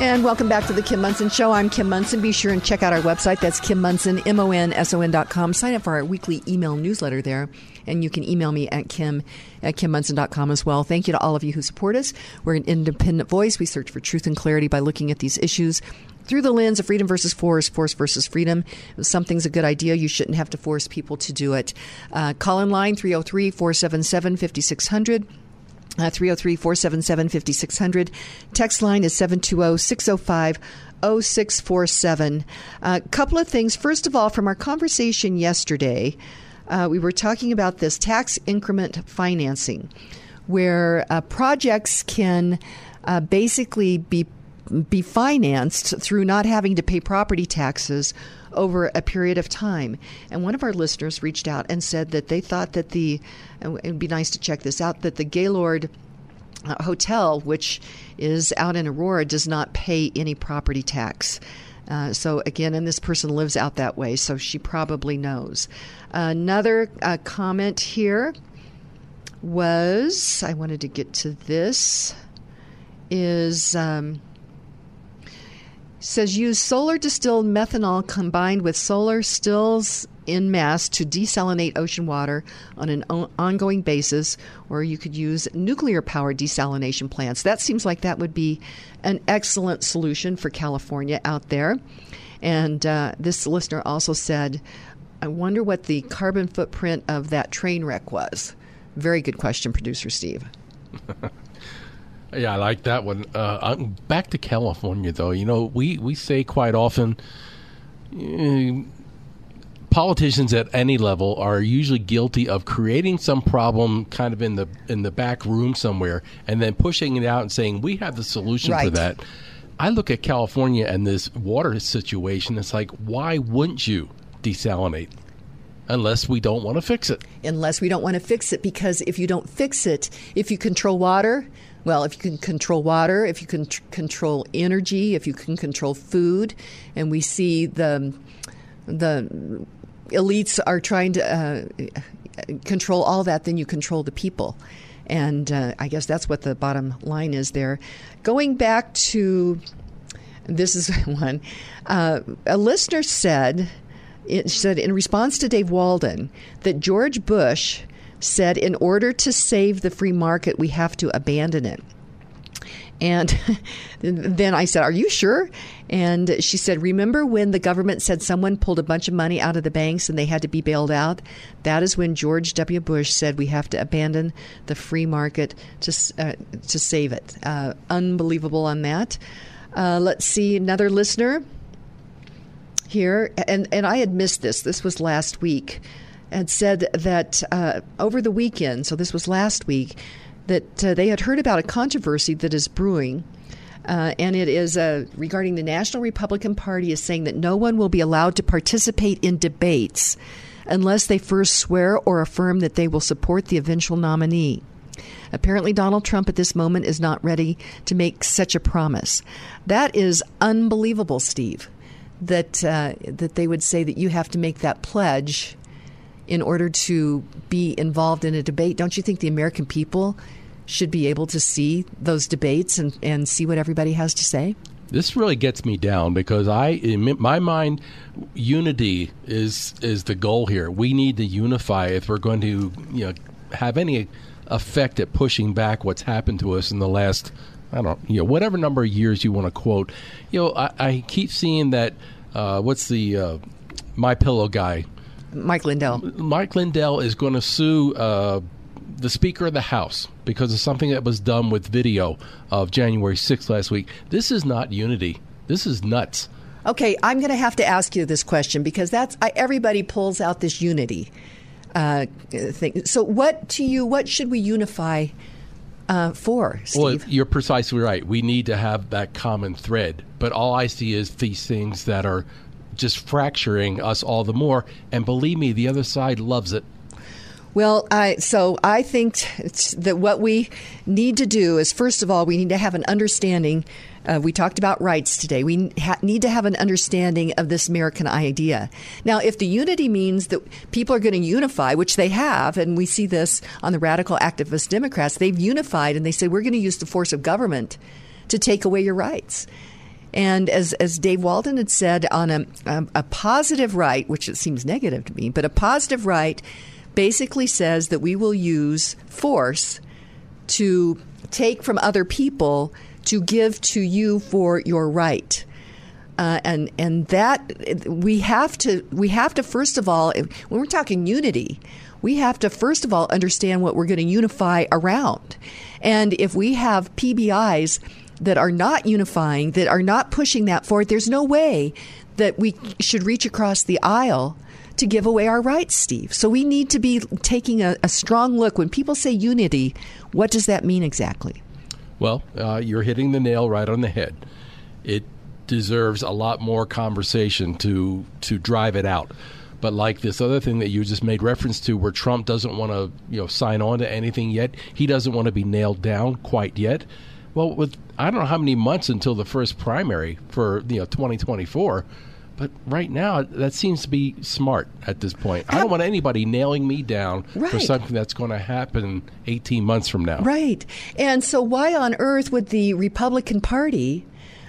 And 0.00 0.24
welcome 0.24 0.48
back 0.48 0.66
to 0.66 0.72
the 0.72 0.82
Kim 0.82 1.00
Monson 1.00 1.28
Show. 1.28 1.52
I'm 1.52 1.70
Kim 1.70 1.88
Monson. 1.88 2.20
Be 2.20 2.32
sure 2.32 2.52
and 2.52 2.64
check 2.64 2.82
out 2.82 2.92
our 2.92 3.02
website. 3.02 3.38
That's 3.38 3.60
Kim 3.60 3.80
Monson, 3.80 4.20
M-O-N-S-O-N 4.26 5.12
dot 5.12 5.30
com. 5.30 5.52
Sign 5.52 5.74
up 5.74 5.82
for 5.82 5.92
our 5.92 6.04
weekly 6.04 6.42
email 6.48 6.74
newsletter 6.74 7.22
there. 7.22 7.48
And 7.86 8.02
you 8.02 8.10
can 8.10 8.24
email 8.24 8.52
me 8.52 8.68
at 8.68 8.88
kim 8.88 9.22
at 9.62 9.76
kimmonson.com 9.76 10.50
as 10.50 10.66
well. 10.66 10.84
Thank 10.84 11.06
you 11.06 11.12
to 11.12 11.20
all 11.20 11.36
of 11.36 11.44
you 11.44 11.52
who 11.52 11.62
support 11.62 11.96
us. 11.96 12.12
We're 12.44 12.56
an 12.56 12.64
independent 12.64 13.28
voice. 13.28 13.58
We 13.58 13.66
search 13.66 13.90
for 13.90 14.00
truth 14.00 14.26
and 14.26 14.36
clarity 14.36 14.68
by 14.68 14.80
looking 14.80 15.10
at 15.10 15.18
these 15.18 15.38
issues 15.38 15.82
through 16.24 16.42
the 16.42 16.52
lens 16.52 16.78
of 16.80 16.86
freedom 16.86 17.06
versus 17.06 17.32
force, 17.32 17.68
force 17.68 17.94
versus 17.94 18.26
freedom. 18.26 18.64
If 18.96 19.06
something's 19.06 19.46
a 19.46 19.50
good 19.50 19.64
idea, 19.64 19.94
you 19.94 20.08
shouldn't 20.08 20.36
have 20.36 20.50
to 20.50 20.56
force 20.56 20.88
people 20.88 21.16
to 21.18 21.32
do 21.32 21.54
it. 21.54 21.74
Uh, 22.12 22.34
call 22.34 22.60
in 22.60 22.70
line 22.70 22.96
303 22.96 23.50
477 23.50 24.36
5600. 24.36 25.26
Uh, 25.98 26.08
303 26.08 26.56
477 26.56 27.28
5600. 27.28 28.10
Text 28.54 28.80
line 28.80 29.04
is 29.04 29.14
720 29.14 29.76
605 29.76 30.58
0647. 31.02 32.44
A 32.80 33.00
couple 33.10 33.38
of 33.38 33.48
things. 33.48 33.76
First 33.76 34.06
of 34.06 34.16
all, 34.16 34.30
from 34.30 34.46
our 34.46 34.54
conversation 34.54 35.36
yesterday, 35.36 36.16
uh, 36.72 36.88
we 36.88 36.98
were 36.98 37.12
talking 37.12 37.52
about 37.52 37.78
this 37.78 37.98
tax 37.98 38.38
increment 38.46 39.06
financing, 39.08 39.90
where 40.46 41.04
uh, 41.10 41.20
projects 41.20 42.02
can 42.02 42.58
uh, 43.04 43.20
basically 43.20 43.98
be 43.98 44.26
be 44.88 45.02
financed 45.02 46.00
through 46.00 46.24
not 46.24 46.46
having 46.46 46.76
to 46.76 46.82
pay 46.82 47.00
property 47.00 47.44
taxes 47.44 48.14
over 48.52 48.90
a 48.94 49.02
period 49.02 49.36
of 49.36 49.48
time. 49.48 49.98
And 50.30 50.42
one 50.42 50.54
of 50.54 50.62
our 50.62 50.72
listeners 50.72 51.22
reached 51.22 51.46
out 51.48 51.66
and 51.68 51.82
said 51.82 52.12
that 52.12 52.28
they 52.28 52.40
thought 52.40 52.72
that 52.72 52.90
the, 52.90 53.20
it 53.60 53.68
would 53.68 53.98
be 53.98 54.08
nice 54.08 54.30
to 54.30 54.38
check 54.38 54.62
this 54.62 54.80
out, 54.80 55.02
that 55.02 55.16
the 55.16 55.24
Gaylord 55.24 55.90
uh, 56.64 56.82
hotel, 56.82 57.40
which 57.40 57.80
is 58.16 58.54
out 58.56 58.76
in 58.76 58.86
Aurora, 58.86 59.24
does 59.24 59.48
not 59.48 59.74
pay 59.74 60.12
any 60.14 60.34
property 60.34 60.82
tax. 60.82 61.40
Uh, 61.88 62.12
so 62.12 62.42
again, 62.46 62.74
and 62.74 62.86
this 62.86 62.98
person 62.98 63.30
lives 63.30 63.56
out 63.56 63.76
that 63.76 63.96
way, 63.96 64.16
so 64.16 64.36
she 64.36 64.58
probably 64.58 65.16
knows. 65.16 65.68
Another 66.12 66.90
uh, 67.02 67.18
comment 67.24 67.80
here 67.80 68.34
was 69.42 70.42
I 70.42 70.54
wanted 70.54 70.80
to 70.82 70.88
get 70.88 71.12
to 71.14 71.30
this 71.30 72.14
is. 73.10 73.74
Um, 73.74 74.20
says 76.04 76.36
use 76.36 76.58
solar 76.58 76.98
distilled 76.98 77.46
methanol 77.46 78.06
combined 78.06 78.62
with 78.62 78.76
solar 78.76 79.22
stills 79.22 80.06
in 80.26 80.50
mass 80.50 80.88
to 80.90 81.04
desalinate 81.04 81.76
ocean 81.76 82.06
water 82.06 82.44
on 82.76 82.88
an 82.88 83.04
o- 83.10 83.30
ongoing 83.38 83.82
basis, 83.82 84.36
or 84.68 84.82
you 84.82 84.98
could 84.98 85.16
use 85.16 85.48
nuclear 85.54 86.02
powered 86.02 86.38
desalination 86.38 87.10
plants. 87.10 87.42
That 87.42 87.60
seems 87.60 87.84
like 87.84 88.02
that 88.02 88.18
would 88.18 88.34
be 88.34 88.60
an 89.02 89.20
excellent 89.28 89.84
solution 89.84 90.36
for 90.36 90.50
California 90.50 91.20
out 91.24 91.48
there. 91.48 91.78
And 92.40 92.84
uh, 92.84 93.14
this 93.18 93.46
listener 93.46 93.82
also 93.84 94.12
said, 94.12 94.60
I 95.20 95.28
wonder 95.28 95.62
what 95.62 95.84
the 95.84 96.02
carbon 96.02 96.48
footprint 96.48 97.04
of 97.08 97.30
that 97.30 97.52
train 97.52 97.84
wreck 97.84 98.10
was. 98.10 98.56
Very 98.96 99.22
good 99.22 99.38
question, 99.38 99.72
producer 99.72 100.10
Steve. 100.10 100.44
Yeah, 102.34 102.54
I 102.54 102.56
like 102.56 102.84
that 102.84 103.04
one. 103.04 103.26
Uh, 103.34 103.74
back 104.08 104.28
to 104.28 104.38
California, 104.38 105.12
though. 105.12 105.32
You 105.32 105.44
know, 105.44 105.64
we, 105.64 105.98
we 105.98 106.14
say 106.14 106.44
quite 106.44 106.74
often 106.74 107.18
uh, 108.14 108.88
politicians 109.92 110.52
at 110.54 110.68
any 110.74 110.96
level 110.98 111.36
are 111.36 111.60
usually 111.60 111.98
guilty 111.98 112.48
of 112.48 112.64
creating 112.64 113.18
some 113.18 113.42
problem 113.42 114.06
kind 114.06 114.32
of 114.34 114.40
in 114.42 114.56
the 114.56 114.66
in 114.88 115.02
the 115.02 115.10
back 115.10 115.44
room 115.44 115.74
somewhere 115.74 116.22
and 116.48 116.60
then 116.62 116.74
pushing 116.74 117.16
it 117.16 117.24
out 117.24 117.42
and 117.42 117.52
saying 117.52 117.80
we 117.82 117.96
have 117.96 118.16
the 118.16 118.24
solution 118.24 118.72
Right. 118.72 118.84
for 118.86 118.90
that. 118.90 119.22
I 119.78 119.90
look 119.90 120.10
at 120.10 120.22
California 120.22 120.86
and 120.86 121.06
this 121.06 121.32
water 121.34 121.78
situation. 121.80 122.56
It's 122.56 122.72
like, 122.72 122.90
why 122.92 123.38
wouldn't 123.38 123.86
you 123.86 124.08
desalinate? 124.42 125.08
Unless 125.88 126.28
we 126.28 126.40
don't 126.40 126.62
want 126.62 126.76
to 126.76 126.82
fix 126.82 127.10
it. 127.10 127.22
unless 127.44 127.80
we 127.80 127.88
don't 127.88 128.02
want 128.02 128.14
to 128.14 128.20
fix 128.20 128.52
it 128.52 128.62
because 128.62 129.02
if 129.02 129.18
you 129.18 129.26
don't 129.26 129.50
fix 129.50 129.86
it 129.86 130.08
if 130.36 130.50
you 130.50 130.56
control 130.56 130.96
water 130.98 131.46
well 131.84 132.04
if 132.04 132.14
you 132.14 132.20
can 132.20 132.38
control 132.38 132.82
water 132.84 133.26
if 133.26 133.40
you 133.42 133.48
can 133.48 133.66
tr- 133.66 133.82
control 133.90 134.46
energy 134.54 135.16
if 135.16 135.26
you 135.26 135.34
can 135.34 135.56
control 135.56 135.92
food 135.92 136.54
and 136.94 137.10
we 137.10 137.20
see 137.20 137.66
the 137.66 138.14
the 138.86 139.28
elites 140.12 140.58
are 140.66 140.80
trying 140.80 141.12
to 141.12 141.34
uh, 141.34 141.64
control 142.64 143.02
all 143.02 143.24
that 143.24 143.44
then 143.44 143.56
you 143.56 143.66
control 143.66 144.02
the 144.02 144.12
people 144.12 144.56
and 145.06 145.52
uh, 145.52 145.74
i 145.78 145.88
guess 145.88 146.06
that's 146.06 146.28
what 146.28 146.42
the 146.42 146.54
bottom 146.54 146.94
line 147.02 147.34
is 147.34 147.50
there 147.50 147.78
going 148.22 148.54
back 148.54 148.92
to 148.94 149.60
this 150.46 150.74
is 150.74 150.88
one. 151.06 151.40
Uh, 151.86 152.20
a 152.46 152.56
listener 152.56 153.02
said, 153.02 153.68
it 154.26 154.50
said 154.50 154.78
in 154.78 154.92
response 154.92 155.38
to 155.38 155.48
Dave 155.48 155.70
Walden 155.70 156.30
that 156.60 156.80
George 156.80 157.24
Bush 157.24 157.82
said, 158.20 158.56
in 158.56 158.74
order 158.76 159.12
to 159.12 159.32
save 159.32 159.80
the 159.80 159.90
free 159.90 160.12
market, 160.12 160.58
we 160.58 160.68
have 160.68 160.96
to 160.98 161.14
abandon 161.14 161.66
it. 161.66 161.82
And 163.02 163.36
then 164.00 164.54
I 164.54 164.64
said, 164.64 164.84
Are 164.84 164.92
you 164.92 165.10
sure? 165.10 165.50
And 165.90 166.42
she 166.42 166.56
said, 166.56 166.80
Remember 166.80 167.26
when 167.26 167.50
the 167.50 167.58
government 167.58 168.00
said 168.00 168.22
someone 168.22 168.56
pulled 168.56 168.78
a 168.78 168.84
bunch 168.84 169.08
of 169.08 169.14
money 169.14 169.40
out 169.40 169.56
of 169.56 169.64
the 169.64 169.72
banks 169.72 170.08
and 170.08 170.16
they 170.16 170.24
had 170.24 170.42
to 170.42 170.48
be 170.48 170.60
bailed 170.60 170.92
out? 170.92 171.20
That 171.64 171.82
is 171.82 171.96
when 171.96 172.14
George 172.14 172.54
W. 172.54 172.78
Bush 172.78 173.10
said 173.10 173.36
we 173.36 173.46
have 173.46 173.68
to 173.70 173.80
abandon 173.80 174.32
the 174.66 174.76
free 174.76 175.04
market 175.04 175.56
to, 175.80 175.90
uh, 176.16 176.34
to 176.68 176.78
save 176.78 177.12
it. 177.12 177.36
Uh, 177.42 177.74
unbelievable 177.90 178.64
on 178.64 178.82
that. 178.82 179.18
Uh, 179.76 179.98
let's 180.00 180.24
see, 180.24 180.56
another 180.56 180.88
listener 180.88 181.42
here, 182.86 183.32
and, 183.48 183.66
and 183.72 183.84
I 183.84 183.96
had 183.96 184.12
missed 184.12 184.42
this. 184.42 184.62
This 184.62 184.84
was 184.84 185.00
last 185.00 185.40
week, 185.40 185.80
and 186.30 186.48
said 186.48 186.88
that 186.92 187.42
uh, 187.50 187.80
over 187.98 188.20
the 188.22 188.30
weekend, 188.30 188.86
so 188.86 188.94
this 188.94 189.12
was 189.12 189.26
last 189.26 189.66
week, 189.66 189.96
that 190.46 190.84
uh, 190.84 190.94
they 190.94 191.08
had 191.08 191.20
heard 191.20 191.38
about 191.38 191.58
a 191.58 191.62
controversy 191.62 192.34
that 192.34 192.54
is 192.54 192.68
brewing. 192.68 193.24
Uh, 193.84 194.14
and 194.18 194.36
it 194.36 194.48
is 194.48 194.76
uh, 194.76 195.04
regarding 195.16 195.56
the 195.56 195.62
National 195.62 196.02
Republican 196.02 196.54
Party 196.54 196.92
is 196.92 197.02
saying 197.02 197.24
that 197.24 197.34
no 197.34 197.56
one 197.56 197.76
will 197.76 197.88
be 197.88 198.00
allowed 198.00 198.36
to 198.36 198.42
participate 198.42 199.18
in 199.22 199.38
debates 199.38 200.16
unless 200.66 201.06
they 201.06 201.18
first 201.18 201.56
swear 201.56 201.98
or 201.98 202.20
affirm 202.20 202.60
that 202.60 202.76
they 202.76 202.86
will 202.86 203.00
support 203.00 203.46
the 203.46 203.56
eventual 203.56 203.96
nominee. 203.96 204.62
Apparently, 205.32 205.72
Donald 205.72 206.04
Trump 206.04 206.28
at 206.28 206.36
this 206.36 206.54
moment 206.54 206.84
is 206.84 207.00
not 207.00 207.24
ready 207.24 207.56
to 207.86 207.94
make 207.94 208.22
such 208.22 208.54
a 208.54 208.60
promise. 208.60 209.22
That 209.66 209.96
is 209.96 210.22
unbelievable, 210.40 211.20
Steve. 211.20 211.68
That 212.20 212.62
uh, 212.62 212.94
that 213.04 213.34
they 213.34 213.48
would 213.48 213.62
say 213.62 213.82
that 213.82 213.98
you 213.98 214.10
have 214.10 214.28
to 214.30 214.38
make 214.38 214.58
that 214.58 214.82
pledge 214.82 215.56
in 216.32 216.40
order 216.40 216.70
to 216.70 217.22
be 217.50 217.74
involved 217.76 218.24
in 218.24 218.34
a 218.34 218.42
debate. 218.42 218.78
Don't 218.78 218.96
you 218.96 219.02
think 219.02 219.20
the 219.20 219.28
American 219.28 219.66
people 219.66 220.16
should 220.64 220.90
be 220.90 221.06
able 221.06 221.26
to 221.26 221.38
see 221.38 221.84
those 222.00 222.26
debates 222.26 222.78
and, 222.78 222.98
and 223.02 223.28
see 223.28 223.44
what 223.44 223.58
everybody 223.58 223.92
has 223.92 224.14
to 224.14 224.24
say? 224.24 224.56
This 224.88 225.14
really 225.14 225.36
gets 225.36 225.66
me 225.66 225.76
down 225.76 226.14
because 226.14 226.48
I, 226.48 226.68
in 226.68 227.20
my 227.20 227.38
mind, 227.38 227.82
unity 228.32 229.10
is 229.26 229.74
is 229.82 230.04
the 230.04 230.14
goal 230.14 230.46
here. 230.46 230.70
We 230.70 230.94
need 230.94 231.18
to 231.18 231.24
unify 231.24 231.88
if 231.88 232.08
we're 232.08 232.16
going 232.16 232.40
to, 232.40 232.72
you 232.90 233.06
know, 233.06 233.12
have 233.52 233.76
any 233.76 234.08
effect 234.46 235.00
at 235.00 235.12
pushing 235.12 235.52
back 235.52 235.84
what's 235.84 236.00
happened 236.00 236.40
to 236.40 236.52
us 236.52 236.70
in 236.70 236.78
the 236.78 236.88
last, 236.88 237.30
I 237.72 237.82
don't, 237.82 237.98
you 238.08 238.16
know, 238.16 238.24
whatever 238.24 238.56
number 238.56 238.84
of 238.84 238.88
years 238.88 239.22
you 239.22 239.32
want 239.32 239.48
to 239.48 239.50
quote. 239.50 239.92
You 240.30 240.40
know, 240.40 240.54
I, 240.54 240.70
I 240.78 241.04
keep 241.06 241.30
seeing 241.30 241.70
that. 241.70 241.92
Uh, 242.34 242.62
what's 242.62 242.88
the 242.88 243.18
uh, 243.18 243.38
my 243.96 244.14
pillow 244.14 244.48
guy? 244.48 244.86
Mike 245.32 245.64
Lindell. 245.64 245.98
Mike 246.16 246.54
Lindell 246.54 247.00
is 247.00 247.14
going 247.14 247.34
to 247.34 247.40
sue 247.40 247.94
uh, 247.94 248.40
the 248.96 249.10
Speaker 249.10 249.46
of 249.46 249.52
the 249.52 249.60
House 249.60 250.08
because 250.24 250.52
of 250.52 250.60
something 250.60 250.90
that 250.90 251.04
was 251.04 251.20
done 251.20 251.50
with 251.50 251.68
video 251.68 252.18
of 252.50 252.70
January 252.70 253.16
6th 253.16 253.48
last 253.48 253.70
week. 253.70 253.88
This 254.10 254.30
is 254.30 254.44
not 254.44 254.72
unity. 254.72 255.20
This 255.46 255.66
is 255.66 255.82
nuts. 255.82 256.28
Okay, 256.64 256.96
I'm 257.02 257.18
going 257.18 257.30
to 257.30 257.36
have 257.36 257.56
to 257.56 257.66
ask 257.66 257.96
you 257.96 258.06
this 258.06 258.22
question 258.22 258.62
because 258.62 258.90
that's 258.90 259.16
I, 259.20 259.32
everybody 259.34 259.82
pulls 259.82 260.20
out 260.20 260.40
this 260.40 260.62
unity 260.62 261.10
uh, 261.74 262.06
thing. 262.30 262.84
So, 262.84 263.02
what 263.02 263.48
to 263.50 263.64
you? 263.64 263.84
What 263.84 264.08
should 264.08 264.30
we 264.30 264.38
unify 264.38 265.08
uh, 265.88 266.12
for, 266.12 266.60
Steve? 266.64 266.82
Well, 266.82 266.98
you're 267.08 267.24
precisely 267.24 267.80
right. 267.80 268.06
We 268.06 268.22
need 268.22 268.46
to 268.46 268.56
have 268.56 268.90
that 268.90 269.12
common 269.12 269.54
thread. 269.54 270.04
But 270.20 270.30
all 270.30 270.54
I 270.54 270.68
see 270.68 270.94
is 270.94 271.16
these 271.16 271.44
things 271.44 271.84
that 271.86 272.06
are 272.06 272.24
just 272.74 273.06
fracturing 273.08 273.80
us 273.80 274.02
all 274.02 274.24
the 274.24 274.32
more. 274.32 274.64
And 274.90 275.04
believe 275.04 275.38
me, 275.38 275.52
the 275.52 275.68
other 275.68 275.84
side 275.84 276.20
loves 276.20 276.52
it. 276.52 276.64
Well, 277.54 277.86
I 277.90 278.16
so 278.16 278.56
I 278.64 278.82
think 278.82 279.26
that 279.76 279.98
what 279.98 280.20
we 280.20 280.48
need 280.86 281.18
to 281.18 281.26
do 281.26 281.58
is 281.58 281.70
first 281.70 282.02
of 282.02 282.10
all 282.10 282.24
we 282.24 282.38
need 282.38 282.48
to 282.48 282.56
have 282.56 282.74
an 282.74 282.84
understanding. 282.88 283.66
Uh, 284.06 284.18
we 284.22 284.32
talked 284.32 284.58
about 284.58 284.80
rights 284.80 285.18
today. 285.18 285.44
We 285.44 285.70
ha- 285.78 285.98
need 286.00 286.22
to 286.22 286.30
have 286.30 286.46
an 286.46 286.56
understanding 286.56 287.32
of 287.34 287.50
this 287.50 287.68
American 287.68 288.06
idea. 288.06 288.68
Now, 289.04 289.18
if 289.18 289.38
the 289.38 289.46
unity 289.46 289.88
means 289.88 290.28
that 290.28 290.42
people 290.72 290.96
are 290.96 290.98
going 290.98 291.12
to 291.12 291.18
unify, 291.18 291.74
which 291.74 291.94
they 291.94 292.08
have, 292.08 292.56
and 292.56 292.76
we 292.76 292.84
see 292.84 293.06
this 293.06 293.42
on 293.62 293.72
the 293.72 293.78
radical 293.78 294.16
activist 294.16 294.70
Democrats, 294.70 295.18
they've 295.18 295.38
unified 295.38 295.94
and 295.94 296.04
they 296.04 296.10
said 296.10 296.32
we're 296.32 296.42
going 296.42 296.52
to 296.54 296.58
use 296.58 296.78
the 296.78 296.86
force 296.86 297.12
of 297.12 297.22
government 297.22 297.78
to 298.28 298.38
take 298.38 298.64
away 298.64 298.80
your 298.80 298.94
rights. 298.94 299.46
And 300.14 300.50
as, 300.50 300.72
as 300.74 300.98
Dave 300.98 301.22
Walden 301.22 301.56
had 301.56 301.70
said, 301.70 302.06
on 302.10 302.30
a, 302.30 302.46
a, 302.66 302.86
a 302.96 303.02
positive 303.04 303.76
right, 303.76 304.08
which 304.08 304.28
it 304.28 304.36
seems 304.36 304.64
negative 304.64 305.04
to 305.06 305.14
me, 305.14 305.30
but 305.30 305.44
a 305.44 305.48
positive 305.48 306.06
right 306.06 306.42
basically 306.94 307.46
says 307.46 307.88
that 307.88 308.00
we 308.00 308.14
will 308.14 308.34
use 308.34 308.94
force 309.06 309.80
to 310.48 311.00
take 311.30 311.62
from 311.62 311.78
other 311.78 312.04
people 312.04 312.74
to 313.06 313.20
give 313.20 313.60
to 313.60 313.80
you 313.80 314.20
for 314.20 314.60
your 314.60 314.88
right. 314.88 315.44
Uh, 316.18 316.40
and 316.44 316.70
and 316.78 317.06
that 317.08 317.40
we 317.86 318.20
have 318.20 318.58
to 318.58 318.86
we 318.92 319.08
have 319.08 319.32
to 319.32 319.42
first 319.42 319.78
of 319.78 319.88
all 319.88 320.12
when 320.50 320.60
we're 320.60 320.66
talking 320.66 321.06
unity 321.06 321.58
we 322.02 322.16
have 322.16 322.38
to 322.38 322.50
first 322.50 322.84
of 322.84 322.92
all 322.92 323.06
understand 323.08 323.62
what 323.62 323.74
we're 323.74 323.86
going 323.86 323.96
to 323.96 324.04
unify 324.04 324.66
around 324.70 325.38
and 325.80 326.12
if 326.20 326.34
we 326.34 326.52
have 326.52 326.94
PBIs 326.96 327.80
that 328.22 328.38
are 328.38 328.50
not 328.50 328.86
unifying 328.86 329.52
that 329.52 329.68
are 329.68 329.82
not 329.82 330.10
pushing 330.10 330.44
that 330.46 330.64
forward 330.64 330.88
there's 330.88 331.08
no 331.08 331.22
way 331.22 331.72
that 332.16 332.38
we 332.38 332.54
should 332.80 333.02
reach 333.04 333.24
across 333.26 333.62
the 333.62 333.78
aisle 333.82 334.36
to 334.76 334.86
give 334.86 335.06
away 335.06 335.28
our 335.28 335.42
rights 335.42 335.74
Steve 335.74 336.12
so 336.12 336.28
we 336.28 336.44
need 336.44 336.70
to 336.70 336.78
be 336.78 337.00
taking 337.22 337.62
a, 337.62 337.76
a 337.82 337.88
strong 337.88 338.38
look 338.38 338.58
when 338.58 338.68
people 338.68 338.94
say 338.94 339.10
unity 339.10 339.74
what 340.12 340.30
does 340.30 340.46
that 340.46 340.64
mean 340.64 340.82
exactly 340.82 341.42
Well, 341.98 342.22
uh, 342.36 342.60
you're 342.64 342.82
hitting 342.82 343.12
the 343.12 343.20
nail 343.20 343.48
right 343.48 343.68
on 343.68 343.80
the 343.80 343.88
head. 343.88 344.14
It 344.82 345.04
deserves 345.46 346.02
a 346.02 346.10
lot 346.10 346.40
more 346.40 346.66
conversation 346.66 347.54
to 347.58 348.04
to 348.22 348.38
drive 348.38 348.74
it 348.74 348.86
out. 348.86 349.12
But 349.60 349.72
like 349.72 350.00
this 350.00 350.20
other 350.20 350.40
thing 350.40 350.58
that 350.58 350.70
you 350.70 350.84
just 350.84 351.04
made 351.04 351.22
reference 351.22 351.60
to, 351.60 351.76
where 351.76 351.92
Trump 351.92 352.26
doesn't 352.26 352.56
want 352.56 352.72
to, 352.72 352.90
you 353.08 353.20
know, 353.20 353.28
sign 353.28 353.62
on 353.62 353.78
to 353.78 353.88
anything 353.88 354.30
yet. 354.30 354.56
He 354.74 354.86
doesn't 354.86 355.12
want 355.12 355.26
to 355.26 355.32
be 355.32 355.44
nailed 355.44 355.80
down 355.80 356.16
quite 356.16 356.58
yet. 356.58 356.84
Well, 357.34 357.54
with 357.54 357.76
I 357.98 358.10
don't 358.10 358.20
know 358.20 358.26
how 358.26 358.38
many 358.38 358.54
months 358.54 358.88
until 358.88 359.14
the 359.14 359.24
first 359.24 359.58
primary 359.58 360.18
for 360.28 360.62
you 360.68 360.78
know 360.80 360.84
2024. 360.86 361.84
But 362.34 362.50
right 362.66 362.90
now, 362.90 363.22
that 363.22 363.52
seems 363.52 363.82
to 363.82 363.88
be 363.88 364.16
smart 364.22 364.66
at 364.86 365.00
this 365.00 365.12
point. 365.12 365.44
I 365.50 365.58
don't 365.58 365.70
want 365.70 365.82
anybody 365.82 366.24
nailing 366.24 366.66
me 366.66 366.82
down 366.82 367.24
for 367.24 367.60
something 367.60 367.92
that's 367.94 368.14
going 368.14 368.30
to 368.30 368.38
happen 368.38 369.02
18 369.26 369.62
months 369.64 369.86
from 369.86 370.04
now. 370.04 370.18
Right. 370.22 370.64
And 370.96 371.22
so, 371.22 371.42
why 371.42 371.74
on 371.74 371.94
earth 371.98 372.32
would 372.32 372.48
the 372.48 372.72
Republican 372.74 373.42
Party 373.42 374.06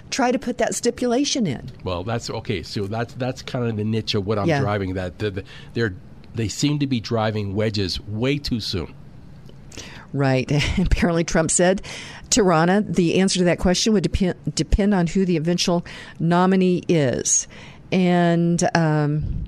try 0.10 0.32
to 0.32 0.40
put 0.40 0.58
that 0.60 0.74
stipulation 0.76 1.46
in? 1.46 1.72
Well, 1.84 2.04
that's 2.04 2.30
okay. 2.30 2.64
So 2.64 2.88
that's 2.88 3.14
that's 3.16 3.42
kind 3.42 3.68
of 3.68 3.76
the 3.76 3.84
niche 3.84 4.16
of 4.16 4.26
what 4.26 4.40
I'm 4.40 4.48
Yeah. 4.48 4.62
driving. 4.62 4.94
That 4.94 5.20
the- 5.20 5.32
the- 5.32 5.44
they're 5.74 5.94
they 6.34 6.48
seem 6.48 6.80
to 6.80 6.88
be 6.88 7.00
driving 7.00 7.54
wedges 7.54 8.00
way 8.02 8.38
too 8.40 8.60
soon. 8.62 8.94
Right. 10.14 10.50
Apparently, 10.80 11.24
Trump 11.24 11.52
said, 11.52 11.82
Tirana, 12.34 12.82
the 12.82 13.20
answer 13.20 13.38
to 13.40 13.46
that 13.46 13.60
question 13.60 13.94
would 13.94 14.04
depend, 14.04 14.36
depend 14.56 14.94
on 14.94 15.06
who 15.06 15.24
the 15.24 15.38
eventual 15.38 15.86
nominee 16.20 16.84
is. 16.88 17.48
And 17.92 18.68
um, 18.74 19.46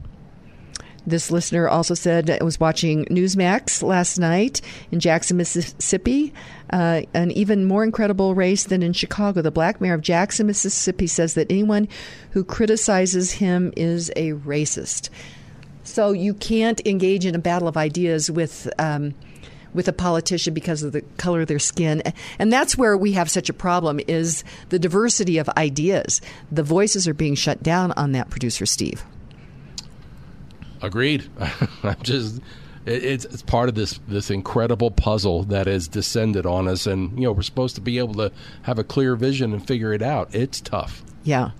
this 1.07 1.31
listener 1.31 1.67
also 1.67 1.95
said 1.95 2.29
it 2.29 2.43
was 2.43 2.59
watching 2.59 3.05
Newsmax 3.05 3.81
last 3.81 4.19
night 4.19 4.61
in 4.91 4.99
Jackson, 4.99 5.37
Mississippi. 5.37 6.31
Uh, 6.69 7.01
an 7.15 7.31
even 7.31 7.65
more 7.65 7.83
incredible 7.83 8.35
race 8.35 8.65
than 8.65 8.83
in 8.83 8.93
Chicago. 8.93 9.41
The 9.41 9.49
black 9.49 9.81
mayor 9.81 9.95
of 9.95 10.01
Jackson, 10.01 10.45
Mississippi 10.45 11.07
says 11.07 11.33
that 11.33 11.49
anyone 11.49 11.87
who 12.31 12.43
criticizes 12.43 13.31
him 13.31 13.73
is 13.75 14.11
a 14.15 14.33
racist. 14.33 15.09
So 15.83 16.11
you 16.11 16.35
can't 16.35 16.85
engage 16.85 17.25
in 17.25 17.33
a 17.33 17.39
battle 17.39 17.67
of 17.67 17.77
ideas 17.77 18.29
with. 18.29 18.71
Um, 18.77 19.15
with 19.75 19.87
a 19.87 19.93
politician 19.93 20.53
because 20.53 20.81
of 20.81 20.91
the 20.91 21.01
color 21.17 21.41
of 21.41 21.47
their 21.47 21.59
skin 21.59 22.01
and 22.39 22.51
that's 22.51 22.77
where 22.77 22.97
we 22.97 23.11
have 23.11 23.29
such 23.29 23.49
a 23.49 23.53
problem 23.53 23.99
is 24.07 24.43
the 24.69 24.79
diversity 24.79 25.37
of 25.37 25.49
ideas 25.49 26.21
the 26.51 26.63
voices 26.63 27.07
are 27.07 27.13
being 27.13 27.35
shut 27.35 27.61
down 27.61 27.91
on 27.93 28.13
that 28.13 28.29
producer 28.29 28.65
steve 28.65 29.03
Agreed. 30.85 31.27
I'm 31.83 31.95
just 32.03 32.41
it's 32.85 33.25
it's 33.25 33.41
part 33.41 33.69
of 33.69 33.75
this 33.75 33.99
this 34.07 34.29
incredible 34.29 34.91
puzzle 34.91 35.43
that 35.45 35.67
has 35.67 35.87
descended 35.87 36.45
on 36.45 36.67
us, 36.67 36.85
and 36.85 37.17
you 37.17 37.25
know 37.25 37.31
we're 37.31 37.41
supposed 37.41 37.75
to 37.75 37.81
be 37.81 37.97
able 37.97 38.13
to 38.15 38.31
have 38.63 38.77
a 38.77 38.83
clear 38.83 39.15
vision 39.15 39.53
and 39.53 39.65
figure 39.65 39.93
it 39.93 40.01
out. 40.01 40.33
It's 40.33 40.61
tough. 40.61 41.03
Yeah. 41.23 41.51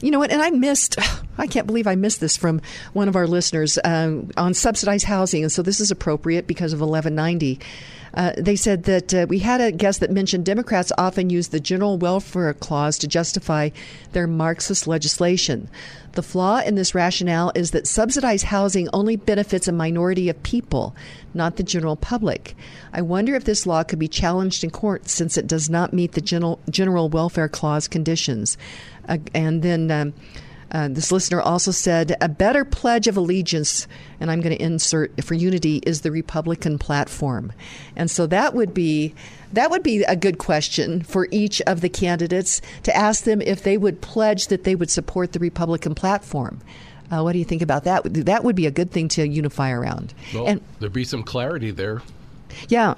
You 0.00 0.10
know 0.10 0.18
what? 0.18 0.30
And 0.30 0.42
I 0.42 0.50
missed, 0.50 0.96
I 1.38 1.46
can't 1.46 1.66
believe 1.66 1.86
I 1.86 1.94
missed 1.94 2.20
this 2.20 2.36
from 2.36 2.60
one 2.92 3.08
of 3.08 3.16
our 3.16 3.26
listeners 3.26 3.78
um, 3.84 4.30
on 4.36 4.54
subsidized 4.54 5.04
housing. 5.06 5.42
And 5.42 5.52
so 5.52 5.62
this 5.62 5.80
is 5.80 5.90
appropriate 5.90 6.46
because 6.46 6.72
of 6.72 6.80
1190. 6.80 7.60
Uh, 8.14 8.32
they 8.38 8.54
said 8.54 8.84
that 8.84 9.12
uh, 9.12 9.26
we 9.28 9.40
had 9.40 9.60
a 9.60 9.72
guest 9.72 10.00
that 10.00 10.10
mentioned 10.10 10.44
Democrats 10.44 10.92
often 10.96 11.30
use 11.30 11.48
the 11.48 11.58
general 11.58 11.98
welfare 11.98 12.54
clause 12.54 12.96
to 12.98 13.08
justify 13.08 13.70
their 14.12 14.26
Marxist 14.28 14.86
legislation. 14.86 15.68
The 16.14 16.22
flaw 16.22 16.60
in 16.60 16.76
this 16.76 16.94
rationale 16.94 17.50
is 17.56 17.72
that 17.72 17.88
subsidized 17.88 18.44
housing 18.44 18.88
only 18.92 19.16
benefits 19.16 19.66
a 19.66 19.72
minority 19.72 20.28
of 20.28 20.40
people, 20.44 20.94
not 21.34 21.56
the 21.56 21.64
general 21.64 21.96
public. 21.96 22.56
I 22.92 23.02
wonder 23.02 23.34
if 23.34 23.44
this 23.44 23.66
law 23.66 23.82
could 23.82 23.98
be 23.98 24.06
challenged 24.06 24.62
in 24.62 24.70
court 24.70 25.08
since 25.08 25.36
it 25.36 25.48
does 25.48 25.68
not 25.68 25.92
meet 25.92 26.12
the 26.12 26.20
general, 26.20 26.60
general 26.70 27.08
welfare 27.08 27.48
clause 27.48 27.88
conditions. 27.88 28.56
Uh, 29.08 29.18
and 29.34 29.62
then 29.62 29.90
um, 29.90 30.14
uh, 30.74 30.88
this 30.88 31.12
listener 31.12 31.40
also 31.40 31.70
said 31.70 32.16
a 32.20 32.28
better 32.28 32.64
pledge 32.64 33.06
of 33.06 33.16
allegiance, 33.16 33.86
and 34.18 34.28
I'm 34.28 34.40
going 34.40 34.56
to 34.56 34.60
insert 34.62 35.22
for 35.22 35.34
unity, 35.34 35.76
is 35.86 36.00
the 36.00 36.10
Republican 36.10 36.78
platform. 36.80 37.52
And 37.94 38.10
so 38.10 38.26
that 38.26 38.54
would 38.54 38.74
be 38.74 39.14
that 39.52 39.70
would 39.70 39.84
be 39.84 40.02
a 40.02 40.16
good 40.16 40.38
question 40.38 41.04
for 41.04 41.28
each 41.30 41.62
of 41.62 41.80
the 41.80 41.88
candidates 41.88 42.60
to 42.82 42.96
ask 42.96 43.22
them 43.22 43.40
if 43.40 43.62
they 43.62 43.78
would 43.78 44.00
pledge 44.00 44.48
that 44.48 44.64
they 44.64 44.74
would 44.74 44.90
support 44.90 45.32
the 45.32 45.38
Republican 45.38 45.94
platform. 45.94 46.60
Uh, 47.08 47.22
what 47.22 47.34
do 47.34 47.38
you 47.38 47.44
think 47.44 47.62
about 47.62 47.84
that? 47.84 48.02
That 48.04 48.42
would 48.42 48.56
be 48.56 48.66
a 48.66 48.72
good 48.72 48.90
thing 48.90 49.06
to 49.10 49.28
unify 49.28 49.70
around. 49.70 50.12
Well, 50.34 50.48
and 50.48 50.60
there'd 50.80 50.92
be 50.92 51.04
some 51.04 51.22
clarity 51.22 51.70
there. 51.70 52.02
yeah, 52.68 52.94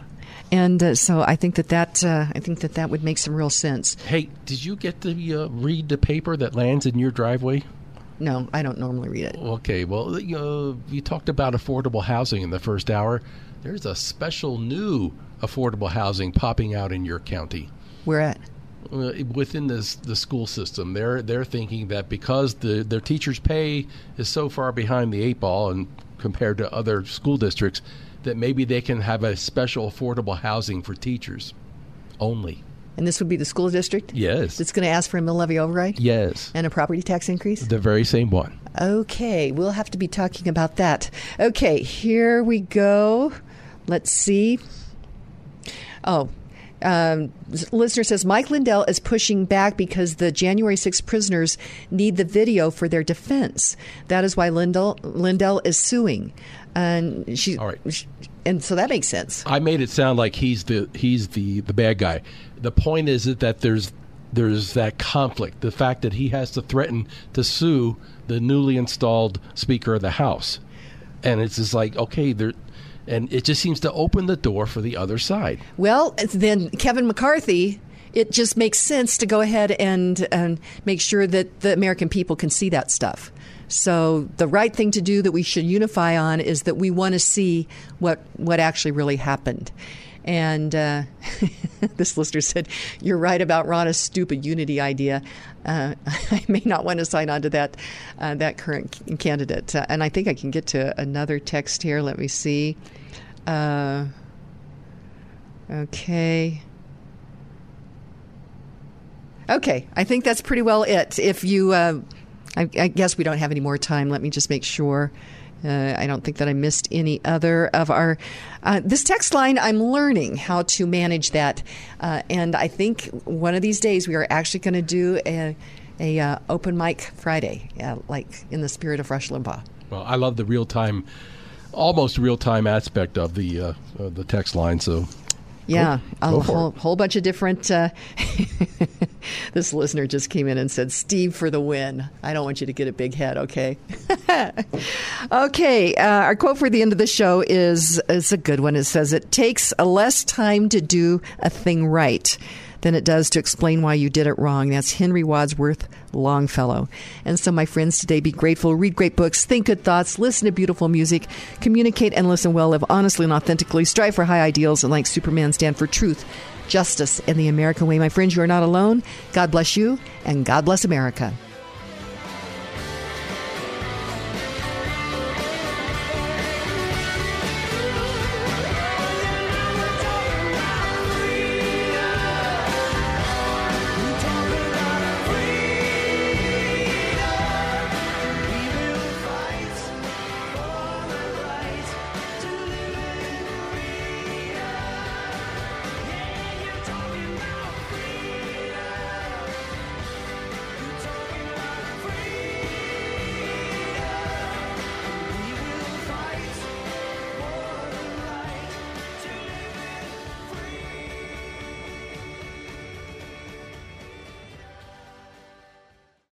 and 0.53 0.83
uh, 0.83 0.95
so 0.95 1.21
I 1.21 1.37
think 1.37 1.57
that 1.57 1.69
that 1.69 2.05
uh, 2.05 2.27
I 2.35 2.41
think 2.41 2.61
that 2.61 2.75
that 2.75 2.91
would 2.91 3.03
make 3.03 3.19
some 3.19 3.35
real 3.35 3.51
sense. 3.51 3.95
Hey, 4.05 4.29
did 4.45 4.65
you 4.65 4.77
get 4.77 5.01
to 5.03 5.11
uh, 5.11 5.49
read 5.49 5.89
the 5.89 5.99
paper 5.99 6.37
that 6.37 6.55
lands 6.55 6.87
in 6.87 6.99
your 6.99 7.11
driveway? 7.11 7.65
No, 8.19 8.49
I 8.53 8.63
don't 8.63 8.79
normally 8.79 9.09
read 9.09 9.27
it. 9.27 9.37
Okay, 9.37 9.85
well, 9.85 10.19
you, 10.19 10.37
know, 10.37 10.79
you 10.89 11.03
talked 11.03 11.29
about 11.29 11.53
affordable 11.53 12.03
housing 12.03 12.43
in 12.43 12.51
the 12.51 12.59
first 12.59 12.91
hour. 12.91 13.21
There's 13.63 13.85
a 13.85 13.95
special 13.95 14.59
new 14.59 15.13
affordable 15.43 15.91
housing 15.91 16.33
popping 16.33 16.75
out 16.75 16.93
in 16.93 17.05
your 17.05 17.19
county. 17.19 17.69
Where 18.05 18.21
at? 18.21 18.39
Uh, 18.91 19.13
within 19.35 19.67
this, 19.67 19.97
the 19.97 20.15
school 20.15 20.47
system, 20.47 20.93
they're 20.95 21.21
they're 21.21 21.45
thinking 21.45 21.89
that 21.89 22.09
because 22.09 22.55
the 22.55 22.85
their 22.85 23.01
teachers' 23.01 23.41
pay 23.41 23.87
is 24.17 24.29
so 24.29 24.49
far 24.49 24.71
behind 24.71 25.13
the 25.13 25.23
eight 25.23 25.41
ball 25.41 25.71
and 25.71 25.89
compared 26.19 26.59
to 26.59 26.73
other 26.73 27.05
school 27.05 27.37
districts, 27.37 27.83
that 28.27 28.37
maybe 28.37 28.65
they 28.65 28.81
can 28.81 29.01
have 29.01 29.25
a 29.25 29.35
special 29.37 29.91
affordable 29.91 30.39
housing 30.39 30.83
for 30.83 30.95
teachers 30.95 31.55
only. 32.21 32.63
And 32.99 33.07
this 33.07 33.21
would 33.21 33.29
be 33.29 33.37
the 33.37 33.45
school 33.45 33.69
district 33.69 34.15
Yes. 34.15 34.57
that's 34.57 34.73
going 34.73 34.85
to 34.85 34.89
ask 34.91 35.11
for 35.11 35.19
a 35.19 35.23
mill 35.23 35.35
levy 35.35 35.59
override 35.59 35.99
Yes. 35.99 36.51
and 36.55 36.67
a 36.67 36.71
property 36.71 37.03
tax 37.03 37.29
increase. 37.29 37.61
The 37.67 37.79
very 37.79 38.05
same 38.05 38.31
one. 38.31 38.59
Okay, 38.81 39.53
we'll 39.53 39.71
have 39.73 39.91
to 39.91 39.99
be 39.99 40.09
talking 40.09 40.49
about 40.49 40.77
that. 40.77 41.11
Okay, 41.41 41.83
here 41.83 42.43
we 42.43 42.61
go. 42.61 43.33
Let's 43.87 44.11
see. 44.11 44.59
Oh, 46.05 46.29
um, 46.83 47.33
listener 47.73 48.05
says 48.05 48.25
Mike 48.25 48.51
Lindell 48.51 48.85
is 48.85 49.01
pushing 49.01 49.45
back 49.45 49.77
because 49.77 50.17
the 50.17 50.31
January 50.31 50.77
6 50.77 51.01
prisoners 51.03 51.57
need 51.91 52.17
the 52.17 52.25
video 52.25 52.71
for 52.71 52.89
their 52.89 53.03
defense. 53.03 53.77
That 54.09 54.25
is 54.25 54.37
why 54.37 54.51
Lindell 54.51 54.99
Lindell 55.03 55.61
is 55.65 55.77
suing, 55.79 56.33
and 56.77 57.39
she. 57.39 57.57
All 57.57 57.67
right. 57.67 57.81
she- 57.89 58.07
and 58.45 58.63
so 58.63 58.77
that 58.77 58.89
makes 58.91 59.09
sense. 59.09 59.43
I 59.45 59.59
made 59.59 59.81
it 59.81 59.91
sound 59.91 60.19
like 60.19 60.37
he's 60.37 60.65
the 60.65 60.89
he's 60.95 61.29
the 61.29 61.61
the 61.61 61.73
bad 61.73 61.99
guy. 61.99 62.23
The 62.61 62.71
point 62.71 63.09
is 63.09 63.25
that, 63.25 63.41
that 63.41 63.61
there's 63.61 63.93
there's 64.33 64.75
that 64.75 64.99
conflict. 64.99 65.63
The 65.63 65.73
fact 65.73 66.03
that 66.03 66.13
he 66.13 66.29
has 66.29 66.53
to 66.53 66.63
threaten 66.63 67.09
to 67.33 67.43
sue 67.43 67.97
the 68.29 68.39
newly 68.39 68.77
installed 68.77 69.41
Speaker 69.55 69.95
of 69.95 70.03
the 70.03 70.11
House, 70.11 70.61
and 71.25 71.41
it's 71.41 71.57
just 71.57 71.75
like 71.75 71.97
okay, 71.97 72.33
there, 72.33 72.53
and 73.09 73.33
it 73.33 73.45
just 73.45 73.61
seems 73.61 73.81
to 73.81 73.93
open 73.93 74.27
the 74.27 74.37
door 74.37 74.67
for 74.67 74.81
the 74.81 74.97
other 74.97 75.19
side. 75.19 75.59
Well, 75.77 76.15
then 76.33 76.71
Kevin 76.71 77.07
McCarthy, 77.07 77.81
it 78.13 78.31
just 78.31 78.57
makes 78.57 78.79
sense 78.79 79.19
to 79.19 79.27
go 79.27 79.41
ahead 79.41 79.73
and, 79.73 80.27
and 80.33 80.61
make 80.85 81.01
sure 81.01 81.27
that 81.27 81.61
the 81.61 81.73
American 81.73 82.09
people 82.09 82.37
can 82.37 82.51
see 82.51 82.69
that 82.71 82.91
stuff. 82.91 83.31
So 83.69 84.29
the 84.37 84.47
right 84.47 84.75
thing 84.75 84.91
to 84.93 85.03
do 85.03 85.23
that 85.23 85.33
we 85.33 85.43
should 85.43 85.65
unify 85.65 86.17
on 86.17 86.41
is 86.41 86.63
that 86.63 86.77
we 86.77 86.91
want 86.91 87.15
to 87.15 87.19
see 87.19 87.67
what 87.99 88.21
what 88.37 88.61
actually 88.61 88.93
really 88.93 89.17
happened. 89.17 89.73
And 90.25 90.75
uh, 90.75 91.03
this 91.97 92.17
listener 92.17 92.41
said, 92.41 92.69
"You're 93.01 93.19
right 93.19 93.41
about 93.41 93.67
Ronna's 93.67 93.97
stupid 93.97 94.45
unity 94.45 94.81
idea. 94.81 95.23
Uh, 95.65 95.95
I 96.07 96.45
may 96.49 96.63
not 96.65 96.85
want 96.85 96.99
to 96.99 97.05
sign 97.05 97.31
on 97.31 97.43
to 97.43 97.51
that 97.51 97.77
uh, 98.19 98.35
that 98.37 98.59
current 98.59 99.19
candidate." 99.19 99.75
Uh, 99.75 99.87
and 99.89 100.03
I 100.03 100.09
think 100.09 100.29
I 100.29 100.35
can 100.35 100.51
get 100.51 100.67
to 100.69 101.01
another 101.01 101.39
text 101.39 101.83
here. 101.83 102.03
Let 102.03 102.19
me 102.19 102.29
see. 102.29 102.77
Uh, 103.47 104.07
okay. 105.71 106.63
Okay, 109.49 109.87
I 109.95 110.03
think 110.03 110.25
that's 110.25 110.43
pretty 110.43 110.63
well 110.63 110.83
it. 110.83 111.21
If 111.21 111.45
you, 111.45 111.73
uh, 111.73 112.01
I, 112.57 112.69
I 112.79 112.89
guess 112.89 113.19
we 113.19 113.25
don't 113.25 113.39
have 113.39 113.51
any 113.51 113.61
more 113.61 113.79
time. 113.79 114.09
Let 114.09 114.23
me 114.23 114.31
just 114.31 114.51
make 114.51 114.65
sure. 114.65 115.13
Uh, 115.65 115.95
I 115.97 116.07
don't 116.07 116.23
think 116.23 116.37
that 116.37 116.49
I 116.49 116.53
missed 116.53 116.89
any 116.93 117.21
other 117.25 117.69
of 117.69 117.91
our. 117.91 118.19
Uh, 118.63 118.81
this 118.85 119.03
text 119.03 119.35
line, 119.35 119.59
I'm 119.59 119.83
learning 119.83 120.37
how 120.37 120.63
to 120.63 120.87
manage 120.87 121.31
that, 121.31 121.63
uh, 122.01 122.23
and 122.29 122.55
I 122.55 122.69
think 122.69 123.07
one 123.25 123.55
of 123.55 123.63
these 123.63 123.81
days 123.81 124.07
we 124.07 124.15
are 124.15 124.27
actually 124.29 124.61
going 124.61 124.75
to 124.75 124.83
do 124.83 125.19
a, 125.25 125.57
a 125.99 126.21
uh, 126.21 126.39
open 126.51 126.77
mic 126.77 127.01
Friday, 127.01 127.71
uh, 127.83 127.97
like 128.07 128.45
in 128.51 128.61
the 128.61 128.69
spirit 128.69 129.01
of 129.01 129.11
Rush 129.11 129.31
Limbaugh. 129.31 129.65
Well, 129.89 130.03
I 130.03 130.17
love 130.17 130.37
the 130.37 130.45
real 130.45 130.67
time, 130.67 131.07
almost 131.73 132.19
real 132.19 132.37
time 132.37 132.67
aspect 132.67 133.17
of 133.17 133.35
the 133.35 133.61
uh, 133.61 133.73
the 133.99 134.25
text 134.25 134.55
line. 134.55 134.79
So 134.79 135.07
Yeah, 135.67 135.99
Go- 136.21 136.29
a 136.29 136.31
go 136.31 136.41
for 136.41 136.53
whole, 136.53 136.71
whole 136.73 136.97
bunch 136.97 137.17
of 137.17 137.23
different. 137.23 137.71
Uh, 137.71 137.89
this 139.53 139.73
listener 139.73 140.07
just 140.07 140.31
came 140.31 140.49
in 140.49 140.59
and 140.59 140.71
said, 140.71 140.93
"Steve 140.93 141.35
for 141.35 141.51
the 141.51 141.61
win." 141.61 142.09
I 142.23 142.33
don't 142.33 142.45
want 142.45 142.61
you 142.61 142.67
to 142.67 142.73
get 142.73 142.89
a 142.89 142.93
big 142.93 143.15
head, 143.15 143.37
okay? 143.37 143.77
okay, 145.33 145.95
uh, 145.95 146.07
our 146.07 146.37
quote 146.37 146.59
for 146.59 146.71
the 146.71 146.83
end 146.83 146.93
of 146.93 146.99
the 146.99 147.07
show 147.07 147.43
is 147.47 148.01
is 148.09 148.33
a 148.33 148.37
good 148.37 148.61
one. 148.61 148.77
It 148.77 148.85
says, 148.85 149.13
"It 149.13 149.33
takes 149.33 149.73
less 149.79 150.25
time 150.25 150.69
to 150.71 150.81
do 150.81 151.21
a 151.41 151.51
thing 151.51 151.87
right 151.87 152.37
than 152.87 152.95
it 152.95 153.03
does 153.03 153.31
to 153.31 153.41
explain 153.41 153.83
why 153.83 153.95
you 153.95 154.09
did 154.09 154.29
it 154.29 154.39
wrong. 154.39 154.69
That's 154.69 154.93
Henry 154.93 155.25
Wadsworth 155.25 155.89
Longfellow. 156.13 156.89
And 157.25 157.37
so, 157.37 157.51
my 157.51 157.67
friends, 157.67 157.99
today 157.99 158.21
be 158.21 158.31
grateful, 158.31 158.77
read 158.77 158.95
great 158.95 159.17
books, 159.17 159.45
think 159.45 159.67
good 159.67 159.83
thoughts, 159.83 160.21
listen 160.21 160.47
to 160.47 160.53
beautiful 160.53 160.87
music, 160.89 161.27
communicate 161.61 162.15
and 162.15 162.29
listen 162.29 162.53
well, 162.53 162.69
live 162.69 162.85
honestly 162.89 163.25
and 163.25 163.33
authentically, 163.33 163.85
strive 163.85 164.15
for 164.15 164.25
high 164.25 164.41
ideals, 164.41 164.85
and 164.85 164.93
like 164.93 165.09
Superman, 165.09 165.53
stand 165.53 165.77
for 165.77 165.89
truth, 165.89 166.25
justice, 166.69 167.21
and 167.27 167.37
the 167.37 167.49
American 167.49 167.89
way. 167.89 167.99
My 167.99 168.09
friends, 168.09 168.37
you 168.37 168.43
are 168.43 168.47
not 168.47 168.63
alone. 168.63 169.03
God 169.33 169.51
bless 169.51 169.77
you, 169.77 169.99
and 170.25 170.45
God 170.45 170.65
bless 170.65 170.85
America. 170.85 171.35